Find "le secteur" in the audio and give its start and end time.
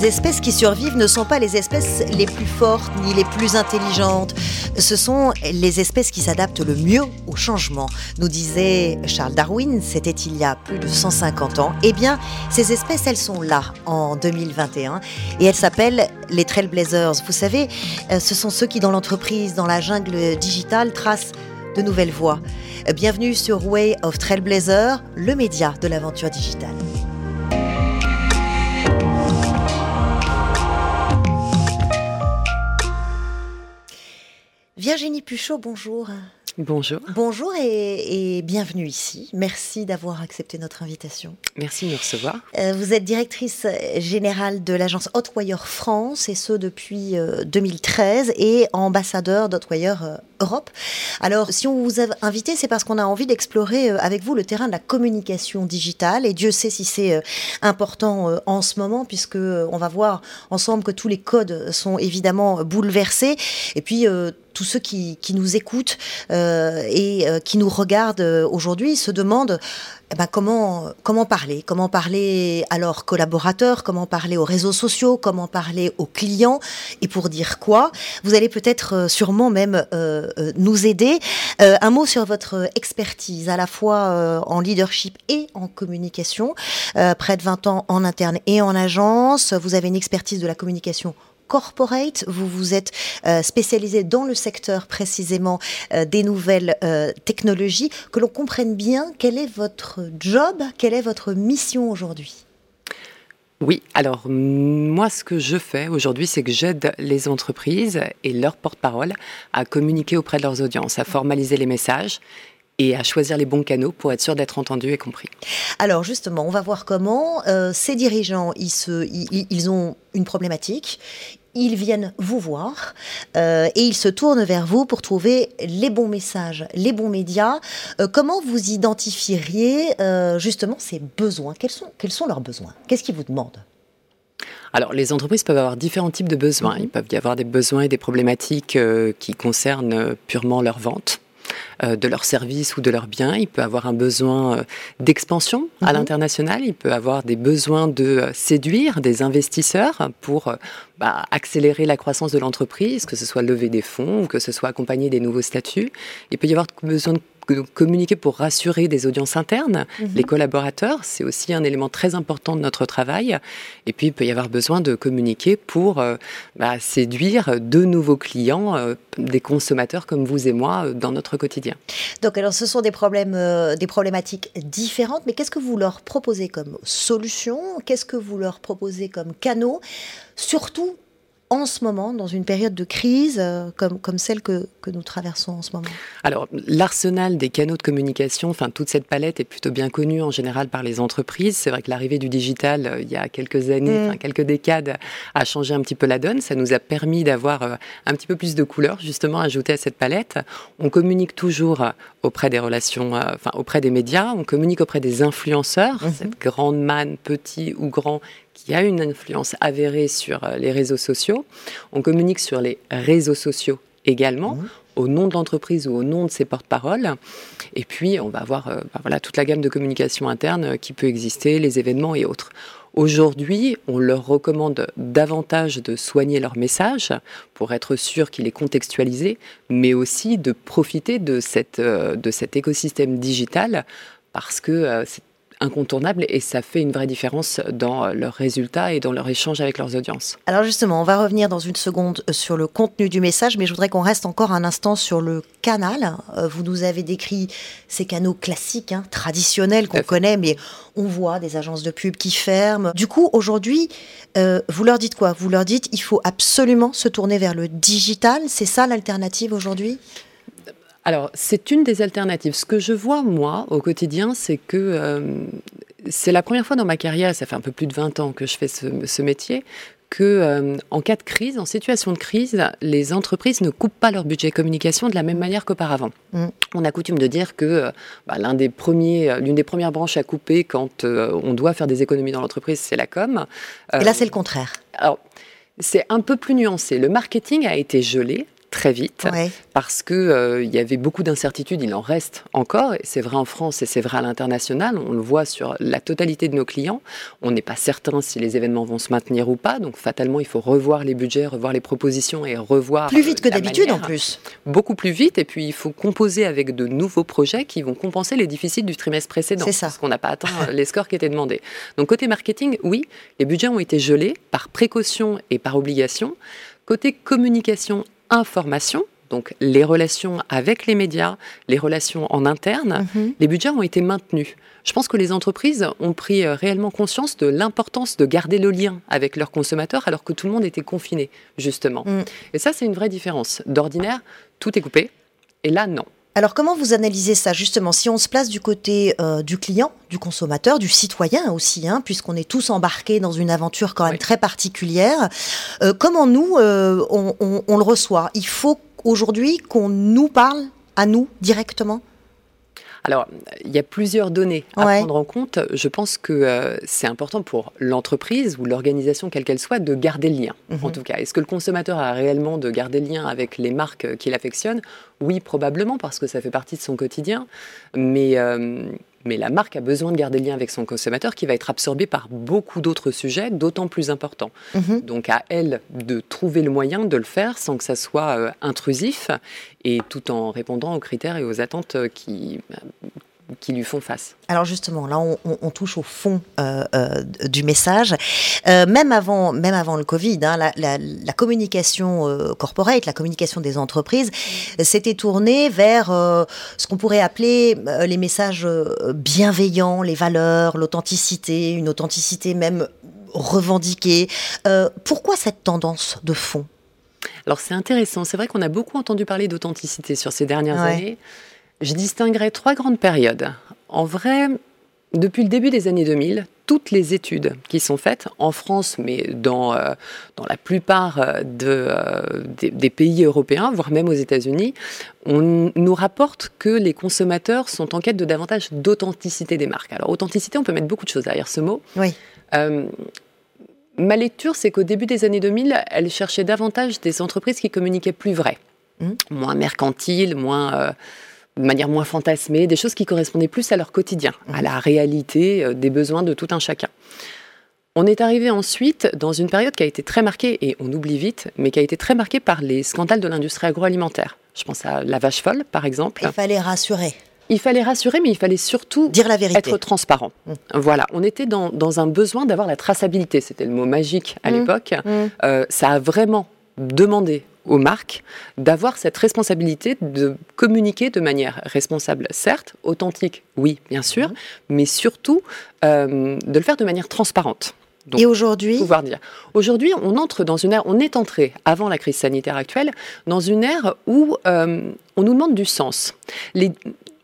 94.24-94.86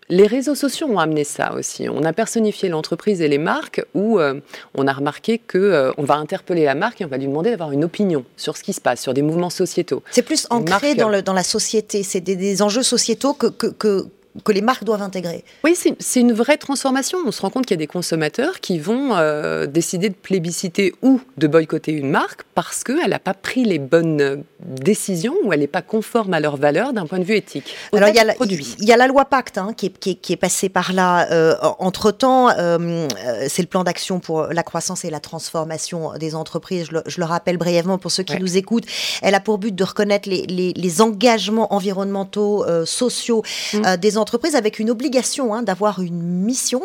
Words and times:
les 0.08 0.26
réseaux 0.26 0.54
sociaux 0.54 0.86
ont 0.88 0.98
amené 0.98 1.24
ça 1.24 1.54
aussi. 1.54 1.88
On 1.88 2.04
a 2.04 2.12
personnifié 2.12 2.68
l'entreprise 2.68 3.20
et 3.20 3.28
les 3.28 3.38
marques 3.38 3.84
où 3.94 4.18
euh, 4.18 4.40
on 4.74 4.86
a 4.86 4.92
remarqué 4.92 5.38
que 5.38 5.58
euh, 5.58 5.92
on 5.96 6.04
va 6.04 6.14
interpeller 6.16 6.64
la 6.64 6.74
marque 6.74 7.00
et 7.00 7.04
on 7.04 7.08
va 7.08 7.16
lui 7.16 7.26
demander 7.26 7.50
d'avoir 7.50 7.72
une 7.72 7.84
opinion 7.84 8.24
sur 8.36 8.56
ce 8.56 8.62
qui 8.62 8.72
se 8.72 8.80
passe, 8.80 9.00
sur 9.00 9.14
des 9.14 9.22
mouvements 9.22 9.50
sociétaux. 9.50 10.02
C'est 10.10 10.22
plus 10.22 10.46
ancré 10.50 10.94
dans, 10.94 11.08
le, 11.08 11.22
dans, 11.22 11.32
la 11.32 11.42
société. 11.42 12.02
C'est 12.02 12.20
des, 12.20 12.36
des, 12.36 12.62
enjeux 12.62 12.82
sociétaux 12.82 13.32
que, 13.32 13.46
que 13.46 13.66
que 13.66 14.06
les 14.52 14.60
marques 14.60 14.84
doivent 14.84 15.02
intégrer. 15.02 15.44
Oui, 15.62 15.76
c'est 15.76 16.20
une 16.20 16.32
vraie 16.32 16.56
transformation. 16.56 17.18
On 17.24 17.32
se 17.32 17.40
rend 17.40 17.50
compte 17.50 17.66
qu'il 17.66 17.76
y 17.76 17.78
a 17.78 17.84
des 17.84 17.86
consommateurs 17.86 18.60
qui 18.60 18.78
vont 18.78 19.14
euh, 19.14 19.66
décider 19.66 20.08
de 20.08 20.14
plébisciter 20.14 20.94
ou 21.02 21.20
de 21.38 21.46
boycotter 21.46 21.92
une 21.92 22.10
marque 22.10 22.42
parce 22.54 22.82
qu'elle 22.82 23.10
n'a 23.10 23.18
pas 23.18 23.34
pris 23.34 23.64
les 23.64 23.78
bonnes 23.78 24.42
décisions 24.60 25.34
ou 25.44 25.52
elle 25.52 25.60
n'est 25.60 25.66
pas 25.66 25.82
conforme 25.82 26.34
à 26.34 26.40
leurs 26.40 26.56
valeurs 26.56 26.92
d'un 26.92 27.06
point 27.06 27.18
de 27.18 27.24
vue 27.24 27.36
éthique. 27.36 27.74
Alors 27.92 28.08
il 28.08 28.16
y, 28.16 28.18
a 28.18 28.24
la, 28.24 28.34
il 28.40 28.84
y, 28.84 28.92
a 28.92 28.96
la 28.96 29.06
loi 29.06 29.24
Pacte 29.24 29.58
hein, 29.58 29.72
qui, 29.76 29.86
est, 29.86 30.14
qui, 30.14 30.32
est, 30.32 30.36
passée 30.36 30.68
par 30.68 30.92
là. 30.92 31.30
Euh, 31.30 31.56
entre-temps, 31.78 32.50
euh, 32.50 33.08
c'est 33.48 33.62
le 33.62 33.68
plan 33.68 33.84
d'action 33.84 34.20
pour 34.20 34.46
la 34.46 34.62
croissance 34.62 35.04
et 35.04 35.10
la 35.10 35.20
transformation 35.20 36.12
des 36.18 36.34
entreprises. 36.34 36.88
Je 37.06 37.20
le, 37.20 37.24
rappelle 37.24 37.56
brièvement 37.56 37.98
pour 37.98 38.10
ceux 38.10 38.22
qui 38.22 38.38
nous 38.38 38.56
écoutent. 38.56 38.86
Elle 39.22 39.34
a 39.34 39.40
pour 39.40 39.58
but 39.58 39.74
de 39.74 39.84
reconnaître 39.84 40.28
les, 40.28 40.44
les, 40.46 41.00
engagements 41.00 41.74
environnementaux, 41.74 42.64
sociaux 42.84 43.42
mmh. 43.72 43.96
des 43.96 44.18
entreprises 44.18 44.23
entreprise 44.24 44.56
avec 44.56 44.78
une 44.78 44.90
obligation 44.90 45.54
hein, 45.54 45.62
d'avoir 45.62 46.00
une 46.00 46.22
mission. 46.22 46.82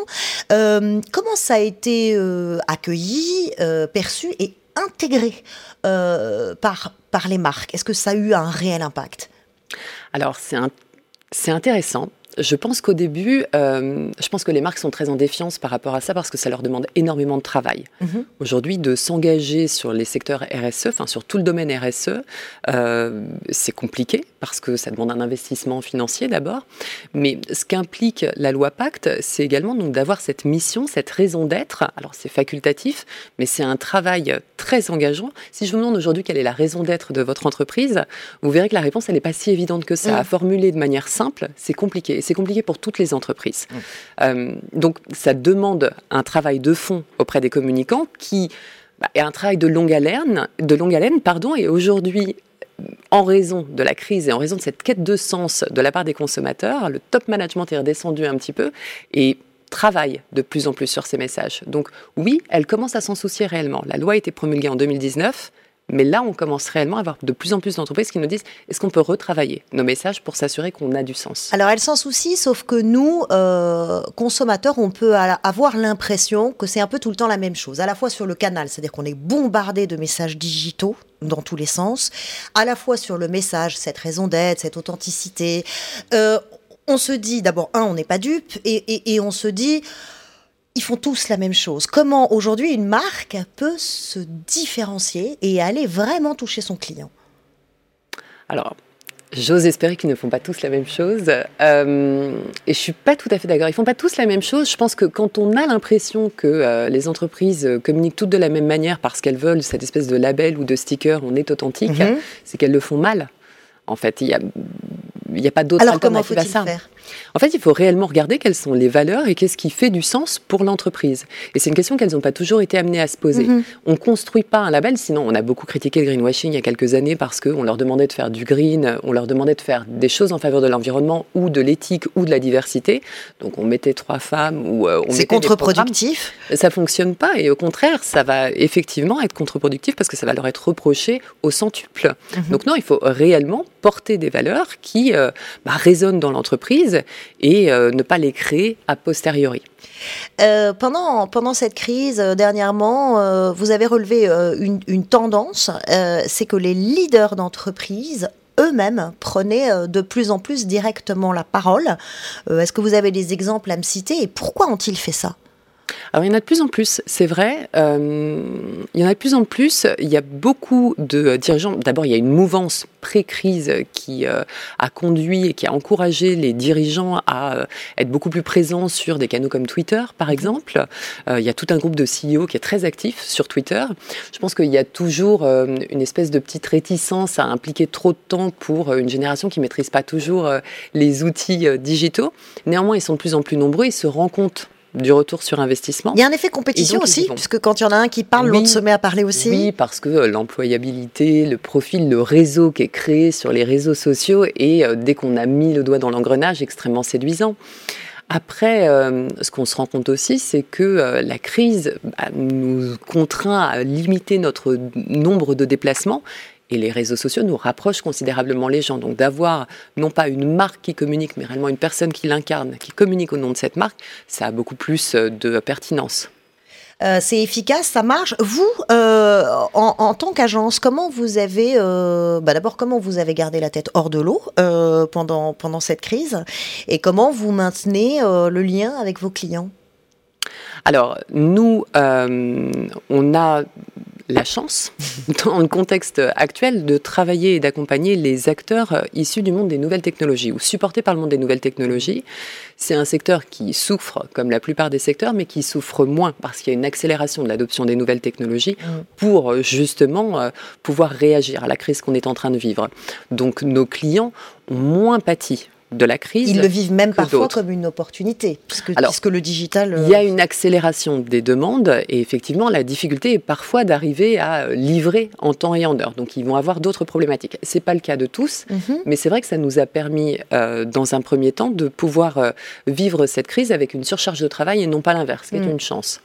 Euh, 0.52 1.02
comment 1.12 1.36
ça 1.36 1.56
a 1.56 1.60
été 1.60 2.14
euh, 2.16 2.60
accueilli, 2.68 3.52
euh, 3.60 3.88
perçu 3.88 4.28
et 4.40 4.54
intégré 4.76 5.34
par, 5.82 6.94
par 7.12 7.28
les 7.28 7.38
marques? 7.38 7.74
Est-ce 7.74 7.86
que 7.86 7.94
ça 7.94 8.12
a 8.12 8.14
eu 8.14 8.34
un 8.34 8.50
réel 8.50 8.82
impact? 8.82 9.30
Alors, 10.14 10.38
c'est 11.32 11.52
intéressant 11.52 12.10
je 12.40 12.56
pense 12.56 12.82
qu'au 12.82 12.94
début, 12.94 13.46
euh, 13.56 14.10
je 14.20 14.30
pense 14.30 14.44
que 14.44 14.52
les 14.52 14.62
marques 14.62 14.78
sont 14.78 14.90
très 14.90 15.10
en 15.10 15.16
défiance 15.16 15.60
par 15.60 15.72
rapport 15.72 15.96
à 15.96 16.02
ça 16.02 16.14
parce 16.14 16.30
que 16.30 16.38
ça 16.38 16.50
leur 16.50 16.62
demande 16.62 16.88
énormément 16.96 17.38
de 17.38 17.42
travail. 17.42 17.84
Mhm. 18.02 18.26
Aujourd'hui, 18.40 18.78
de 18.78 18.96
s'engager 18.96 19.68
sur 19.68 19.94
les 19.94 20.06
secteurs 20.06 20.46
RSE, 20.52 20.88
enfin 20.88 21.08
sur 21.08 21.24
tout 21.24 21.38
le 21.38 21.44
domaine 21.44 21.72
RSE, 21.72 22.22
euh, 22.70 23.26
c'est 23.50 23.72
compliqué 23.72 24.26
parce 24.40 24.60
que 24.60 24.78
ça 24.78 24.92
demande 24.92 25.12
un 25.12 25.22
investissement 25.22 25.82
financier 25.82 26.28
d'abord. 26.28 26.66
Mais 27.14 27.40
ce 27.52 27.66
qu'implique 27.66 28.26
la 28.36 28.52
loi 28.52 28.72
Pacte, 28.72 29.10
c'est 29.22 29.44
également 29.44 29.76
donc 29.76 29.92
d'avoir 29.92 30.22
cette 30.22 30.46
mission, 30.46 30.88
cette 30.88 31.10
raison 31.10 31.46
d'être. 31.46 31.92
Alors 31.98 32.16
c'est 32.16 32.30
facultatif, 32.30 33.06
mais 33.38 33.46
c'est 33.46 33.64
un 33.64 33.76
travail 33.76 34.40
très 34.58 34.92
engageant. 34.92 35.32
Si 35.52 35.66
je 35.66 35.72
vous 35.72 35.78
demande 35.78 35.98
aujourd'hui 35.98 36.24
quelle 36.24 36.38
est 36.38 36.44
la 36.44 36.52
raison 36.52 36.84
d'être 36.84 37.14
de 37.14 37.22
votre 37.22 37.46
entreprise, 37.46 38.04
vous 38.42 38.52
verrez 38.52 38.70
que 38.70 38.76
la 38.76 38.82
réponse 38.82 39.10
elle 39.10 39.16
n'est 39.16 39.22
pas 39.22 39.34
si 39.34 39.52
évidente 39.52 39.86
que 39.86 39.96
ça. 39.96 40.12
Mm. 40.12 40.16
À 40.20 40.24
formuler 40.24 40.72
de 40.72 40.78
manière 40.78 41.08
simple, 41.08 41.50
c'est 41.56 41.74
compliqué 41.74 42.22
c'est 42.30 42.36
compliqué 42.36 42.62
pour 42.62 42.78
toutes 42.78 43.00
les 43.00 43.16
entreprises. 43.16 43.68
Mmh. 43.70 43.76
Euh, 44.22 44.52
donc 44.74 45.00
ça 45.12 45.34
demande 45.34 45.92
un 46.12 46.22
travail 46.22 46.60
de 46.60 46.76
fond 46.76 47.04
auprès 47.18 47.42
des 47.42 47.50
communicants 47.50 48.06
qui 48.20 48.50
bah, 49.00 49.10
est 49.16 49.22
un 49.22 49.32
travail 49.32 49.58
de 49.58 49.68
longue 49.68 49.92
haleine, 49.92 50.48
de 50.60 50.76
longue 50.76 50.94
haleine 50.94 51.22
pardon, 51.22 51.56
et 51.56 51.68
aujourd'hui 51.68 52.36
en 53.10 53.24
raison 53.24 53.66
de 53.68 53.82
la 53.82 53.96
crise 53.96 54.30
et 54.30 54.32
en 54.32 54.38
raison 54.38 54.56
de 54.56 54.62
cette 54.62 54.84
quête 54.84 55.04
de 55.04 55.16
sens 55.16 55.66
de 55.70 55.82
la 55.82 55.92
part 55.92 56.04
des 56.04 56.14
consommateurs, 56.14 56.90
le 56.90 57.00
top 57.12 57.28
management 57.28 57.72
est 57.72 57.78
redescendu 57.78 58.26
un 58.26 58.36
petit 58.36 58.54
peu 58.54 58.72
et 59.14 59.38
travaille 59.72 60.22
de 60.32 60.44
plus 60.44 60.68
en 60.68 60.74
plus 60.74 60.88
sur 60.88 61.08
ces 61.08 61.18
messages. 61.18 61.62
Donc 61.66 61.90
oui, 62.16 62.42
elle 62.50 62.68
commence 62.68 62.96
à 62.96 63.02
s'en 63.02 63.16
soucier 63.16 63.48
réellement. 63.48 63.84
La 63.88 63.98
loi 63.98 64.14
a 64.14 64.16
été 64.16 64.32
promulguée 64.32 64.70
en 64.70 64.76
2019. 64.76 65.52
Mais 65.90 66.04
là, 66.04 66.22
on 66.22 66.34
commence 66.34 66.70
réellement 66.70 66.98
à 66.98 67.00
avoir 67.02 67.18
de 67.24 67.32
plus 67.32 67.54
en 67.54 67.60
plus 67.60 67.76
d'entreprises 67.76 68.12
qui 68.12 68.20
nous 68.20 68.28
disent 68.28 68.44
est-ce 68.68 68.80
qu'on 68.80 68.90
peut 68.90 69.02
retravailler 69.02 69.64
nos 69.74 69.84
messages 69.84 70.22
pour 70.22 70.36
s'assurer 70.36 70.72
qu'on 70.72 70.94
a 70.96 71.04
du 71.04 71.14
sens? 71.14 71.50
Alors, 71.52 71.70
elle 71.70 71.80
s'en 71.80 71.96
soucie, 71.96 72.38
sauf 72.38 72.64
que 72.64 72.76
nous, 72.76 73.26
euh, 73.32 74.02
consommateurs, 74.16 74.78
on 74.78 74.92
peut 74.92 75.16
avoir 75.16 75.76
l'impression 75.78 76.52
que 76.52 76.68
c'est 76.68 76.80
un 76.80 76.88
peu 76.88 77.00
tout 77.00 77.10
le 77.10 77.16
temps 77.16 77.28
la 77.28 77.38
même 77.38 77.56
chose. 77.56 77.80
À 77.80 77.86
la 77.86 77.96
fois 77.96 78.10
sur 78.10 78.26
le 78.26 78.36
canal, 78.36 78.70
c'est-à-dire 78.70 78.92
qu'on 78.92 79.06
est 79.06 79.16
bombardé 79.16 79.88
de 79.88 79.96
messages 79.96 80.38
digitaux 80.38 80.96
dans 81.22 81.42
tous 81.42 81.56
les 81.56 81.66
sens, 81.66 82.12
à 82.56 82.66
la 82.66 82.76
fois 82.76 82.98
sur 82.98 83.18
le 83.18 83.28
message, 83.28 83.78
cette 83.78 83.98
raison 83.98 84.28
d'être, 84.28 84.60
cette 84.60 84.78
authenticité. 84.78 85.66
Euh, 86.14 86.40
on 86.88 86.98
se 86.98 87.12
dit, 87.12 87.42
d'abord, 87.42 87.70
un, 87.74 87.84
on 87.84 87.94
n'est 87.94 88.04
pas 88.04 88.18
dupe, 88.18 88.58
et 88.66 89.20
on 89.20 89.32
se 89.32 89.48
dit 89.48 89.84
ils 90.80 90.82
font 90.82 90.96
tous 90.96 91.28
la 91.28 91.36
même 91.36 91.54
chose. 91.54 91.88
Comment 91.88 92.32
aujourd'hui 92.32 92.72
une 92.72 92.86
marque 92.86 93.38
peut 93.58 93.78
se 93.78 94.20
différencier 94.48 95.38
et 95.42 95.62
aller 95.62 95.86
vraiment 95.86 96.36
toucher 96.36 96.62
son 96.62 96.78
client? 96.78 97.12
Alors, 98.48 98.76
J'ose 99.32 99.68
espérer 99.68 99.96
qu'ils 99.96 100.10
ne 100.10 100.16
font 100.16 100.30
pas 100.30 100.40
tous 100.40 100.64
la 100.64 100.70
même 100.70 100.88
chose. 100.88 101.30
Euh, 101.62 102.32
et 102.66 102.74
je 102.74 102.80
suis 102.80 102.94
pas 102.94 103.16
tout 103.16 103.30
à 103.30 103.38
fait 103.38 103.48
d'accord. 103.48 103.70
Ils 103.70 103.74
font 103.74 103.84
pas 103.84 103.94
tous 103.94 104.18
la 104.18 104.26
même 104.26 104.42
chose. 104.42 104.68
Je 104.72 104.76
pense 104.76 104.96
que 104.96 105.06
quand 105.06 105.38
on 105.38 105.56
a 105.56 105.68
l'impression 105.68 106.32
que 106.36 106.48
euh, 106.48 106.90
les 106.90 107.08
entreprises 107.08 107.70
communiquent 107.84 108.16
toutes 108.16 108.30
de 108.30 108.40
la 108.40 108.50
même 108.50 108.66
manière 108.66 108.98
parce 108.98 109.22
qu'elles 109.22 109.38
veulent 109.38 109.62
cette 109.62 109.84
espèce 109.84 110.08
de 110.08 110.16
label 110.16 110.58
ou 110.58 110.64
de 110.64 110.76
sticker, 110.76 111.22
on 111.24 111.36
est 111.36 111.52
authentique, 111.52 112.00
mhm. 112.00 112.18
c'est 112.44 112.58
qu'elles 112.58 112.72
le 112.72 112.80
font 112.80 112.98
mal. 112.98 113.30
En 113.86 113.96
fait, 113.96 114.22
il 114.22 114.30
y 114.30 114.34
a 114.34 114.40
a 114.40 115.52
pas 115.52 115.64
d'autre 115.64 115.88
alternative 115.88 116.40
à 116.40 116.44
ça. 116.44 116.64
Faire? 116.64 116.90
En 117.36 117.40
fait, 117.40 117.54
il 117.54 117.60
faut 117.60 117.74
réellement 117.74 118.08
regarder 118.08 118.38
quelles 118.38 118.56
sont 118.56 118.74
les 118.74 118.88
valeurs 118.88 119.28
et 119.28 119.36
qu'est-ce 119.36 119.58
qui 119.58 119.70
fait 119.70 119.90
du 119.90 120.02
sens 120.02 120.40
pour 120.40 120.64
l'entreprise. 120.64 121.26
Et 121.56 121.60
c'est 121.60 121.70
une 121.70 121.76
question 121.76 121.98
qu'elles 121.98 122.12
n'ont 122.12 122.22
pas 122.22 122.32
toujours 122.32 122.62
été 122.62 122.78
amenées 122.78 123.02
à 123.02 123.08
se 123.08 123.18
poser. 123.18 123.44
Mhm. 123.44 123.64
On 123.86 123.92
ne 123.92 123.98
construit 123.98 124.44
pas 124.44 124.60
un 124.60 124.72
label, 124.72 124.98
sinon 124.98 125.26
on 125.28 125.36
a 125.36 125.42
beaucoup 125.42 125.66
critiqué 125.66 126.02
le 126.02 126.08
greenwashing 126.08 126.52
il 126.52 126.56
y 126.56 126.58
a 126.58 126.62
quelques 126.62 126.94
années 126.94 127.16
parce 127.16 127.40
qu'on 127.40 127.64
leur 127.64 127.78
demandait 127.78 128.08
de 128.08 128.14
faire 128.14 128.30
du 128.30 128.46
green, 128.46 128.98
on 129.04 129.12
leur 129.12 129.28
demandait 129.28 129.56
de 129.56 129.62
faire 129.62 129.86
des 129.88 130.10
choses 130.10 130.34
en 130.34 130.38
faveur 130.38 130.62
de 130.62 130.68
l'environnement 130.68 131.26
ou 131.36 131.50
de 131.50 131.62
l'éthique 131.62 132.06
ou 132.16 132.26
de 132.26 132.32
la 132.32 132.40
diversité. 132.40 133.02
Donc 133.40 133.58
on 133.58 133.64
mettait 133.64 133.94
trois 133.94 134.20
femmes 134.20 134.66
ou 134.66 134.88
euh, 134.88 135.02
on 135.08 135.14
C'est 135.14 135.26
contre-productif? 135.26 136.34
Ça 136.54 136.70
fonctionne 136.70 137.16
pas 137.16 137.38
et 137.38 137.50
au 137.50 137.56
contraire, 137.56 138.04
ça 138.04 138.24
va 138.24 138.52
effectivement 138.52 139.22
être 139.22 139.34
contre-productif 139.34 139.96
parce 139.96 140.08
que 140.08 140.18
ça 140.18 140.26
va 140.26 140.34
leur 140.34 140.48
être 140.48 140.68
reproché 140.68 141.22
au 141.44 141.52
centuple. 141.52 142.14
Mhm. 142.36 142.44
Donc 142.52 142.66
non, 142.66 142.76
il 142.76 142.84
faut 142.84 143.00
réellement 143.02 143.66
porter 143.82 144.18
des 144.18 144.30
valeurs 144.30 144.80
qui 144.82 145.14
euh, 145.14 145.32
bah, 145.66 145.72
résonnent 145.72 146.20
dans 146.20 146.32
l'entreprise 146.32 147.02
et 147.40 147.72
euh, 147.72 147.92
ne 147.92 148.04
pas 148.04 148.18
les 148.18 148.32
créer 148.32 148.78
a 148.88 148.96
posteriori. 148.96 149.62
Euh, 150.42 150.74
pendant, 150.74 151.28
pendant 151.28 151.54
cette 151.54 151.74
crise, 151.74 152.18
dernièrement, 152.18 153.52
vous 153.54 153.72
avez 153.72 153.86
relevé 153.86 154.28
une, 154.28 154.80
une, 154.88 155.06
tendance, 155.06 155.72
c'est 156.28 156.46
que 156.46 156.56
les 156.56 156.74
leaders 156.74 157.36
d'entreprise 157.36 158.30
eux-mêmes 158.60 159.12
prenaient 159.20 159.88
de 159.88 160.02
plus 160.02 160.32
en 160.32 160.40
plus 160.40 160.68
directement 160.68 161.34
la 161.34 161.44
parole. 161.44 161.98
Est-ce 162.50 162.72
que 162.72 162.82
vous 162.82 162.94
avez 162.94 163.12
des 163.12 163.34
exemples 163.34 163.72
à 163.72 163.78
me 163.78 163.84
citer 163.84 164.22
et 164.22 164.28
pourquoi 164.28 164.70
ont-ils 164.70 164.98
fait 164.98 165.12
ça? 165.12 165.36
Alors 166.12 166.26
il 166.26 166.30
y 166.30 166.32
en 166.32 166.34
a 166.36 166.40
de 166.40 166.46
plus 166.46 166.62
en 166.62 166.68
plus, 166.68 167.02
c'est 167.06 167.26
vrai. 167.28 167.70
Euh, 167.76 168.42
il 168.94 169.02
y 169.02 169.04
en 169.04 169.08
a 169.08 169.14
de 169.14 169.18
plus 169.18 169.34
en 169.34 169.44
plus. 169.44 169.86
Il 170.00 170.10
y 170.10 170.18
a 170.18 170.22
beaucoup 170.22 170.96
de 170.98 171.36
dirigeants. 171.38 171.76
D'abord, 171.76 172.06
il 172.06 172.12
y 172.12 172.16
a 172.16 172.18
une 172.18 172.30
mouvance 172.30 172.88
pré-crise 173.02 173.72
qui 173.94 174.26
euh, 174.26 174.44
a 174.80 174.90
conduit 174.90 175.48
et 175.48 175.54
qui 175.54 175.68
a 175.68 175.74
encouragé 175.74 176.36
les 176.36 176.54
dirigeants 176.54 177.22
à 177.28 177.56
euh, 177.56 177.66
être 177.98 178.10
beaucoup 178.10 178.30
plus 178.30 178.42
présents 178.42 178.88
sur 178.88 179.20
des 179.20 179.28
canaux 179.28 179.50
comme 179.50 179.68
Twitter, 179.68 180.04
par 180.18 180.30
exemple. 180.30 180.86
il 181.30 181.40
y 181.40 181.50
a 181.50 181.54
tout 181.54 181.68
un 181.70 181.78
groupe 181.78 181.96
de 181.96 182.06
CEO 182.06 182.48
qui 182.48 182.58
est 182.58 182.62
très 182.62 182.86
actif 182.86 183.22
sur 183.22 183.48
Twitter. 183.48 183.86
Je 184.34 184.40
pense 184.40 184.56
qu'il 184.56 184.66
y 184.66 184.78
a 184.78 184.84
toujours 184.84 185.44
une 185.44 186.02
espèce 186.02 186.32
de 186.32 186.40
petite 186.40 186.66
réticence 186.66 187.40
à 187.40 187.46
impliquer 187.46 187.88
trop 187.88 188.14
de 188.14 188.18
temps 188.28 188.50
pour 188.50 188.94
une 188.94 189.10
génération 189.10 189.50
qui 189.50 189.60
maîtrise 189.60 189.90
pas 189.90 190.04
toujours 190.04 190.52
les 190.94 191.24
outils 191.24 191.68
digitaux. 191.80 192.34
Néanmoins, 192.66 192.98
ils 192.98 193.02
sont 193.02 193.14
de 193.14 193.20
plus 193.20 193.36
en 193.36 193.42
plus 193.42 193.58
nombreux. 193.58 193.86
Ils 193.86 193.92
se 193.92 194.08
rendent 194.08 194.32
compte 194.32 194.70
du 194.94 195.12
retour 195.12 195.44
sur 195.44 195.60
investissement. 195.60 196.14
Il 196.16 196.20
y 196.20 196.24
a 196.24 196.28
un 196.28 196.32
effet 196.32 196.50
compétition 196.50 197.00
aussi, 197.02 197.28
puisque 197.30 197.60
quand 197.60 197.80
il 197.80 197.84
y 197.84 197.86
en 197.86 197.92
a 197.92 197.98
un 197.98 198.08
qui 198.08 198.24
parle, 198.24 198.48
l'autre 198.48 198.68
se 198.68 198.80
met 198.80 198.92
à 198.92 198.98
parler 198.98 199.24
aussi. 199.24 199.50
Oui, 199.50 199.72
parce 199.72 200.00
que 200.00 200.10
euh, 200.10 200.28
l'employabilité, 200.28 201.46
le 201.46 201.58
profil, 201.58 202.10
le 202.10 202.22
réseau 202.22 202.72
qui 202.72 202.84
est 202.84 202.88
créé 202.88 203.32
sur 203.32 203.52
les 203.52 203.64
réseaux 203.64 203.94
sociaux 203.94 204.46
est, 204.46 204.84
euh, 204.84 204.96
dès 204.96 205.16
qu'on 205.16 205.38
a 205.38 205.46
mis 205.46 205.74
le 205.74 205.84
doigt 205.84 206.00
dans 206.00 206.10
l'engrenage, 206.10 206.62
extrêmement 206.62 207.04
séduisant. 207.04 207.56
Après, 208.30 208.88
euh, 208.88 209.28
ce 209.42 209.52
qu'on 209.52 209.66
se 209.66 209.76
rend 209.76 209.88
compte 209.88 210.10
aussi, 210.10 210.38
c'est 210.38 210.62
que 210.62 211.20
la 211.24 211.40
crise 211.40 211.96
bah, 212.04 212.30
nous 212.36 212.96
contraint 213.08 213.60
à 213.60 213.84
limiter 213.84 214.38
notre 214.38 214.78
nombre 214.96 215.56
de 215.56 215.66
déplacements 215.66 216.22
et 216.70 216.78
les 216.78 216.92
réseaux 216.92 217.16
sociaux 217.16 217.44
nous 217.44 217.58
rapprochent 217.58 218.02
considérablement 218.02 218.68
les 218.68 218.82
gens. 218.82 218.98
Donc 218.98 219.16
d'avoir 219.16 219.68
non 219.98 220.12
pas 220.12 220.28
une 220.28 220.56
marque 220.56 220.82
qui 220.82 220.96
communique, 220.96 221.38
mais 221.38 221.46
réellement 221.46 221.70
une 221.70 221.78
personne 221.78 222.14
qui 222.14 222.28
l'incarne, 222.28 222.78
qui 222.80 222.92
communique 222.92 223.34
au 223.34 223.38
nom 223.38 223.52
de 223.52 223.58
cette 223.58 223.76
marque, 223.76 224.00
ça 224.28 224.48
a 224.48 224.52
beaucoup 224.52 224.76
plus 224.76 225.16
euh, 225.16 225.30
de 225.30 225.60
pertinence. 225.60 226.30
Euh, 227.02 227.20
c'est 227.22 227.42
efficace, 227.42 227.88
ça 227.88 228.04
marche. 228.04 228.36
Vous, 228.40 228.70
euh, 228.92 229.46
en, 229.74 230.14
tant 230.14 230.34
qu'agence, 230.34 230.82
comment 230.82 231.10
vous 231.10 231.38
avez, 231.38 231.76
bah 231.76 232.54
d'abord, 232.54 232.76
comment 232.76 233.00
vous 233.00 233.20
avez 233.20 233.34
gardé 233.34 233.62
la 233.62 233.70
tête 233.70 233.90
hors 233.94 234.10
de 234.10 234.20
l'eau 234.20 234.42
pendant, 235.14 235.54
pendant 235.54 235.80
cette 235.80 236.02
crise? 236.02 236.44
Et 236.90 237.00
comment 237.00 237.32
vous 237.32 237.54
maintenez 237.54 238.20
le 238.20 238.62
lien 238.62 238.92
avec 239.00 239.22
vos 239.22 239.30
clients? 239.30 239.70
Alors, 240.84 241.18
nous, 241.32 241.86
on 241.96 243.34
a 243.34 243.64
la 244.30 244.44
chance, 244.44 244.94
dans 245.46 245.60
le 245.60 245.68
contexte 245.68 246.22
actuel, 246.36 246.86
de 246.86 246.98
travailler 246.98 247.56
et 247.56 247.60
d'accompagner 247.60 248.16
les 248.16 248.48
acteurs 248.48 248.94
euh, 248.94 249.02
issus 249.14 249.42
du 249.42 249.52
monde 249.52 249.68
des 249.68 249.78
nouvelles 249.78 250.02
technologies 250.02 250.52
ou 250.52 250.60
supportés 250.60 251.02
par 251.02 251.16
le 251.16 251.20
monde 251.20 251.30
des 251.30 251.38
nouvelles 251.38 251.60
technologies. 251.60 252.24
C'est 252.78 252.94
un 252.94 253.06
secteur 253.06 253.46
qui 253.50 253.74
souffre, 253.74 254.28
comme 254.34 254.52
la 254.52 254.60
plupart 254.60 254.90
des 254.90 255.00
secteurs, 255.00 255.34
mais 255.34 255.46
qui 255.46 255.64
souffre 255.64 256.06
moins 256.06 256.34
parce 256.42 256.60
qu'il 256.60 256.72
y 256.72 256.76
a 256.76 256.80
une 256.80 256.86
accélération 256.86 257.44
de 257.44 257.48
l'adoption 257.50 257.86
des 257.86 257.96
nouvelles 257.96 258.22
technologies 258.22 258.78
mmh. 258.80 258.86
pour 259.18 259.52
euh, 259.52 259.62
justement 259.64 260.40
euh, 260.40 260.50
pouvoir 260.84 261.10
réagir 261.10 261.64
à 261.64 261.68
la 261.68 261.76
crise 261.76 262.02
qu'on 262.02 262.14
est 262.14 262.28
en 262.28 262.36
train 262.36 262.52
de 262.52 262.58
vivre. 262.58 262.90
Donc 263.32 263.64
nos 263.64 263.86
clients 263.86 264.32
ont 264.70 264.76
moins 264.76 265.20
pâti 265.20 265.70
de 265.92 266.06
la 266.06 266.18
crise. 266.18 266.50
Ils 266.50 266.62
le 266.62 266.68
vivent 266.68 266.92
même 266.92 267.14
parfois 267.14 267.48
comme 267.48 267.72
une 267.72 267.86
opportunité, 267.86 268.60
puisque, 268.68 268.94
puisque 268.94 269.26
le 269.26 269.42
digital. 269.42 269.96
Il 270.04 270.10
y 270.10 270.16
a 270.16 270.20
euh, 270.20 270.28
une 270.28 270.40
accélération 270.40 271.20
des 271.20 271.42
demandes 271.42 272.04
et 272.08 272.20
effectivement, 272.20 272.70
la 272.70 272.84
difficulté 272.84 273.34
est 273.34 273.40
parfois 273.40 273.86
d'arriver 273.86 274.38
à 274.38 274.66
euh, 274.66 274.76
livrer 274.76 275.32
en 275.40 275.54
temps 275.54 275.74
et 275.74 275.86
en 275.86 276.00
heure. 276.00 276.14
Donc, 276.16 276.38
ils 276.38 276.46
vont 276.46 276.56
avoir 276.56 276.80
d'autres 276.80 277.06
problématiques. 277.06 277.58
C'est 277.64 277.80
pas 277.80 277.96
le 277.96 278.00
cas 278.02 278.18
de 278.18 278.28
tous, 278.28 278.66
mhm. 278.70 279.00
mais 279.06 279.16
c'est 279.16 279.30
vrai 279.30 279.42
que 279.42 279.48
ça 279.48 279.58
nous 279.58 279.80
a 279.80 279.88
permis, 279.88 280.38
euh, 280.54 280.86
dans 280.86 281.16
un 281.16 281.22
premier 281.22 281.52
temps, 281.52 281.72
de 281.72 281.88
pouvoir 281.88 282.54
vivre 282.86 283.26
cette 283.26 283.48
crise 283.48 283.72
avec 283.72 283.94
une 283.94 284.04
surcharge 284.04 284.40
de 284.40 284.48
travail 284.48 284.84
et 284.84 284.88
non 284.88 285.02
pas 285.02 285.14
l'inverse, 285.14 285.48
ce 285.48 285.50
qui 285.52 285.58
est 285.58 285.62
mhm. 285.62 285.72
une 285.72 285.80
chance. 285.80 286.22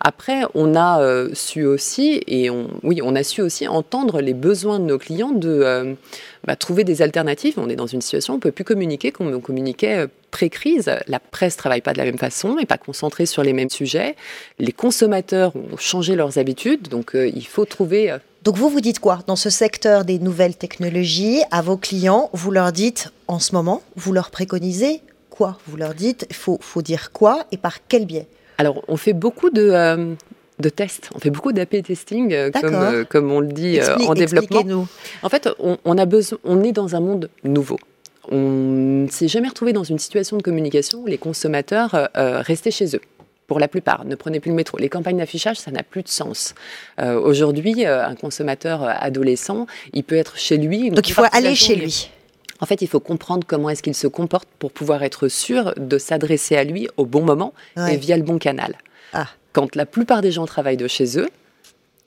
Après, 0.00 0.42
on 0.54 0.74
a 0.74 1.00
su 1.34 1.64
aussi, 1.64 2.20
et 2.26 2.50
on, 2.50 2.68
oui, 2.82 3.00
on 3.02 3.14
a 3.14 3.22
su 3.22 3.42
aussi 3.42 3.68
entendre 3.68 4.20
les 4.20 4.34
besoins 4.34 4.80
de 4.80 4.84
nos 4.84 4.98
clients 4.98 5.32
de 5.32 5.96
bah, 6.46 6.56
trouver 6.56 6.84
des 6.84 7.02
alternatives. 7.02 7.54
On 7.56 7.68
est 7.68 7.76
dans 7.76 7.86
une 7.86 8.00
situation 8.00 8.34
où 8.34 8.36
on 8.36 8.38
ne 8.38 8.42
peut 8.42 8.52
plus 8.52 8.64
communiquer 8.64 9.12
comme 9.12 9.32
on 9.32 9.40
communiquait 9.40 9.98
euh, 9.98 10.06
pré-crise. 10.30 10.90
La 11.08 11.20
presse 11.20 11.56
travaille 11.56 11.80
pas 11.80 11.92
de 11.92 11.98
la 11.98 12.04
même 12.04 12.18
façon, 12.18 12.56
n'est 12.56 12.66
pas 12.66 12.78
concentrée 12.78 13.26
sur 13.26 13.42
les 13.42 13.52
mêmes 13.52 13.70
sujets. 13.70 14.16
Les 14.58 14.72
consommateurs 14.72 15.54
ont 15.56 15.76
changé 15.76 16.16
leurs 16.16 16.38
habitudes, 16.38 16.88
donc 16.88 17.14
euh, 17.14 17.28
il 17.28 17.46
faut 17.46 17.64
trouver... 17.64 18.10
Euh, 18.10 18.18
donc 18.42 18.56
vous 18.56 18.68
vous 18.68 18.82
dites 18.82 18.98
quoi 18.98 19.20
Dans 19.26 19.36
ce 19.36 19.48
secteur 19.48 20.04
des 20.04 20.18
nouvelles 20.18 20.56
technologies, 20.56 21.40
à 21.50 21.62
vos 21.62 21.78
clients, 21.78 22.28
vous 22.34 22.50
leur 22.50 22.72
dites 22.72 23.10
en 23.26 23.38
ce 23.38 23.54
moment, 23.54 23.82
vous 23.96 24.12
leur 24.12 24.30
préconisez 24.30 25.00
quoi? 25.30 25.58
Vous 25.66 25.76
leur 25.76 25.94
dites, 25.94 26.26
il 26.28 26.36
faut, 26.36 26.58
faut 26.60 26.82
dire 26.82 27.10
quoi 27.10 27.46
et 27.52 27.56
par 27.56 27.86
quel 27.88 28.04
biais? 28.04 28.28
Alors, 28.58 28.84
on 28.86 28.96
fait 28.96 29.14
beaucoup 29.14 29.50
de, 29.50 30.14
de 30.58 30.68
tests. 30.68 31.10
On 31.14 31.18
fait 31.18 31.30
beaucoup 31.30 31.52
d'AP 31.52 31.82
testing, 31.82 32.32
euh, 32.32 32.50
comme, 32.50 32.74
euh, 32.74 33.04
comme, 33.04 33.32
on 33.32 33.40
le 33.40 33.48
dit 33.48 33.80
euh, 33.80 33.96
en 34.06 34.14
développement. 34.14 34.86
En 35.22 35.28
fait, 35.28 35.48
on, 35.58 35.98
a 35.98 36.06
besoin, 36.06 36.38
on 36.44 36.62
est 36.62 36.72
dans 36.72 36.94
un 36.94 37.00
monde 37.00 37.28
nouveau. 37.42 37.78
On 38.30 38.38
ne 38.38 39.08
s'est 39.08 39.28
jamais 39.28 39.48
retrouvé 39.48 39.72
dans 39.72 39.84
une 39.84 39.98
situation 39.98 40.36
de 40.36 40.42
communication 40.42 41.02
où 41.02 41.06
les 41.06 41.18
consommateurs 41.18 42.08
restaient 42.14 42.70
chez 42.70 42.96
eux 42.96 43.00
pour 43.46 43.60
la 43.60 43.68
plupart. 43.68 44.06
Ne 44.06 44.14
prenez 44.14 44.40
plus 44.40 44.50
le 44.50 44.56
métro. 44.56 44.78
Les 44.78 44.88
campagnes 44.88 45.18
d'affichage, 45.18 45.58
ça 45.58 45.70
n'a 45.70 45.82
plus 45.82 46.02
de 46.02 46.08
sens. 46.08 46.54
Aujourd'hui, 47.02 47.84
un 47.84 48.14
consommateur 48.14 48.82
adolescent, 48.82 49.66
il 49.92 50.04
peut 50.04 50.14
être 50.14 50.38
chez 50.38 50.56
lui. 50.56 50.90
Donc 50.90 51.06
il 51.06 51.12
faut 51.12 51.24
aller 51.32 51.54
chez 51.54 51.76
lui. 51.76 52.08
En 52.60 52.66
fait, 52.66 52.80
il 52.80 52.88
faut 52.88 53.00
comprendre 53.00 53.46
comment 53.46 53.68
est-ce 53.68 53.82
qu'il 53.82 53.94
se 53.94 54.06
comporte 54.06 54.48
pour 54.58 54.72
pouvoir 54.72 55.02
être 55.02 55.28
sûr 55.28 55.74
de 55.76 55.98
s'adresser 55.98 56.56
à 56.56 56.64
lui 56.64 56.88
au 56.96 57.04
bon 57.04 57.22
moment 57.22 57.52
et 57.76 57.98
via 57.98 58.16
le 58.16 58.22
bon 58.22 58.38
canal. 58.38 58.74
Quand 59.54 59.74
la 59.76 59.86
plupart 59.86 60.20
des 60.20 60.32
gens 60.32 60.46
travaillent 60.46 60.76
de 60.76 60.88
chez 60.88 61.18
eux, 61.18 61.30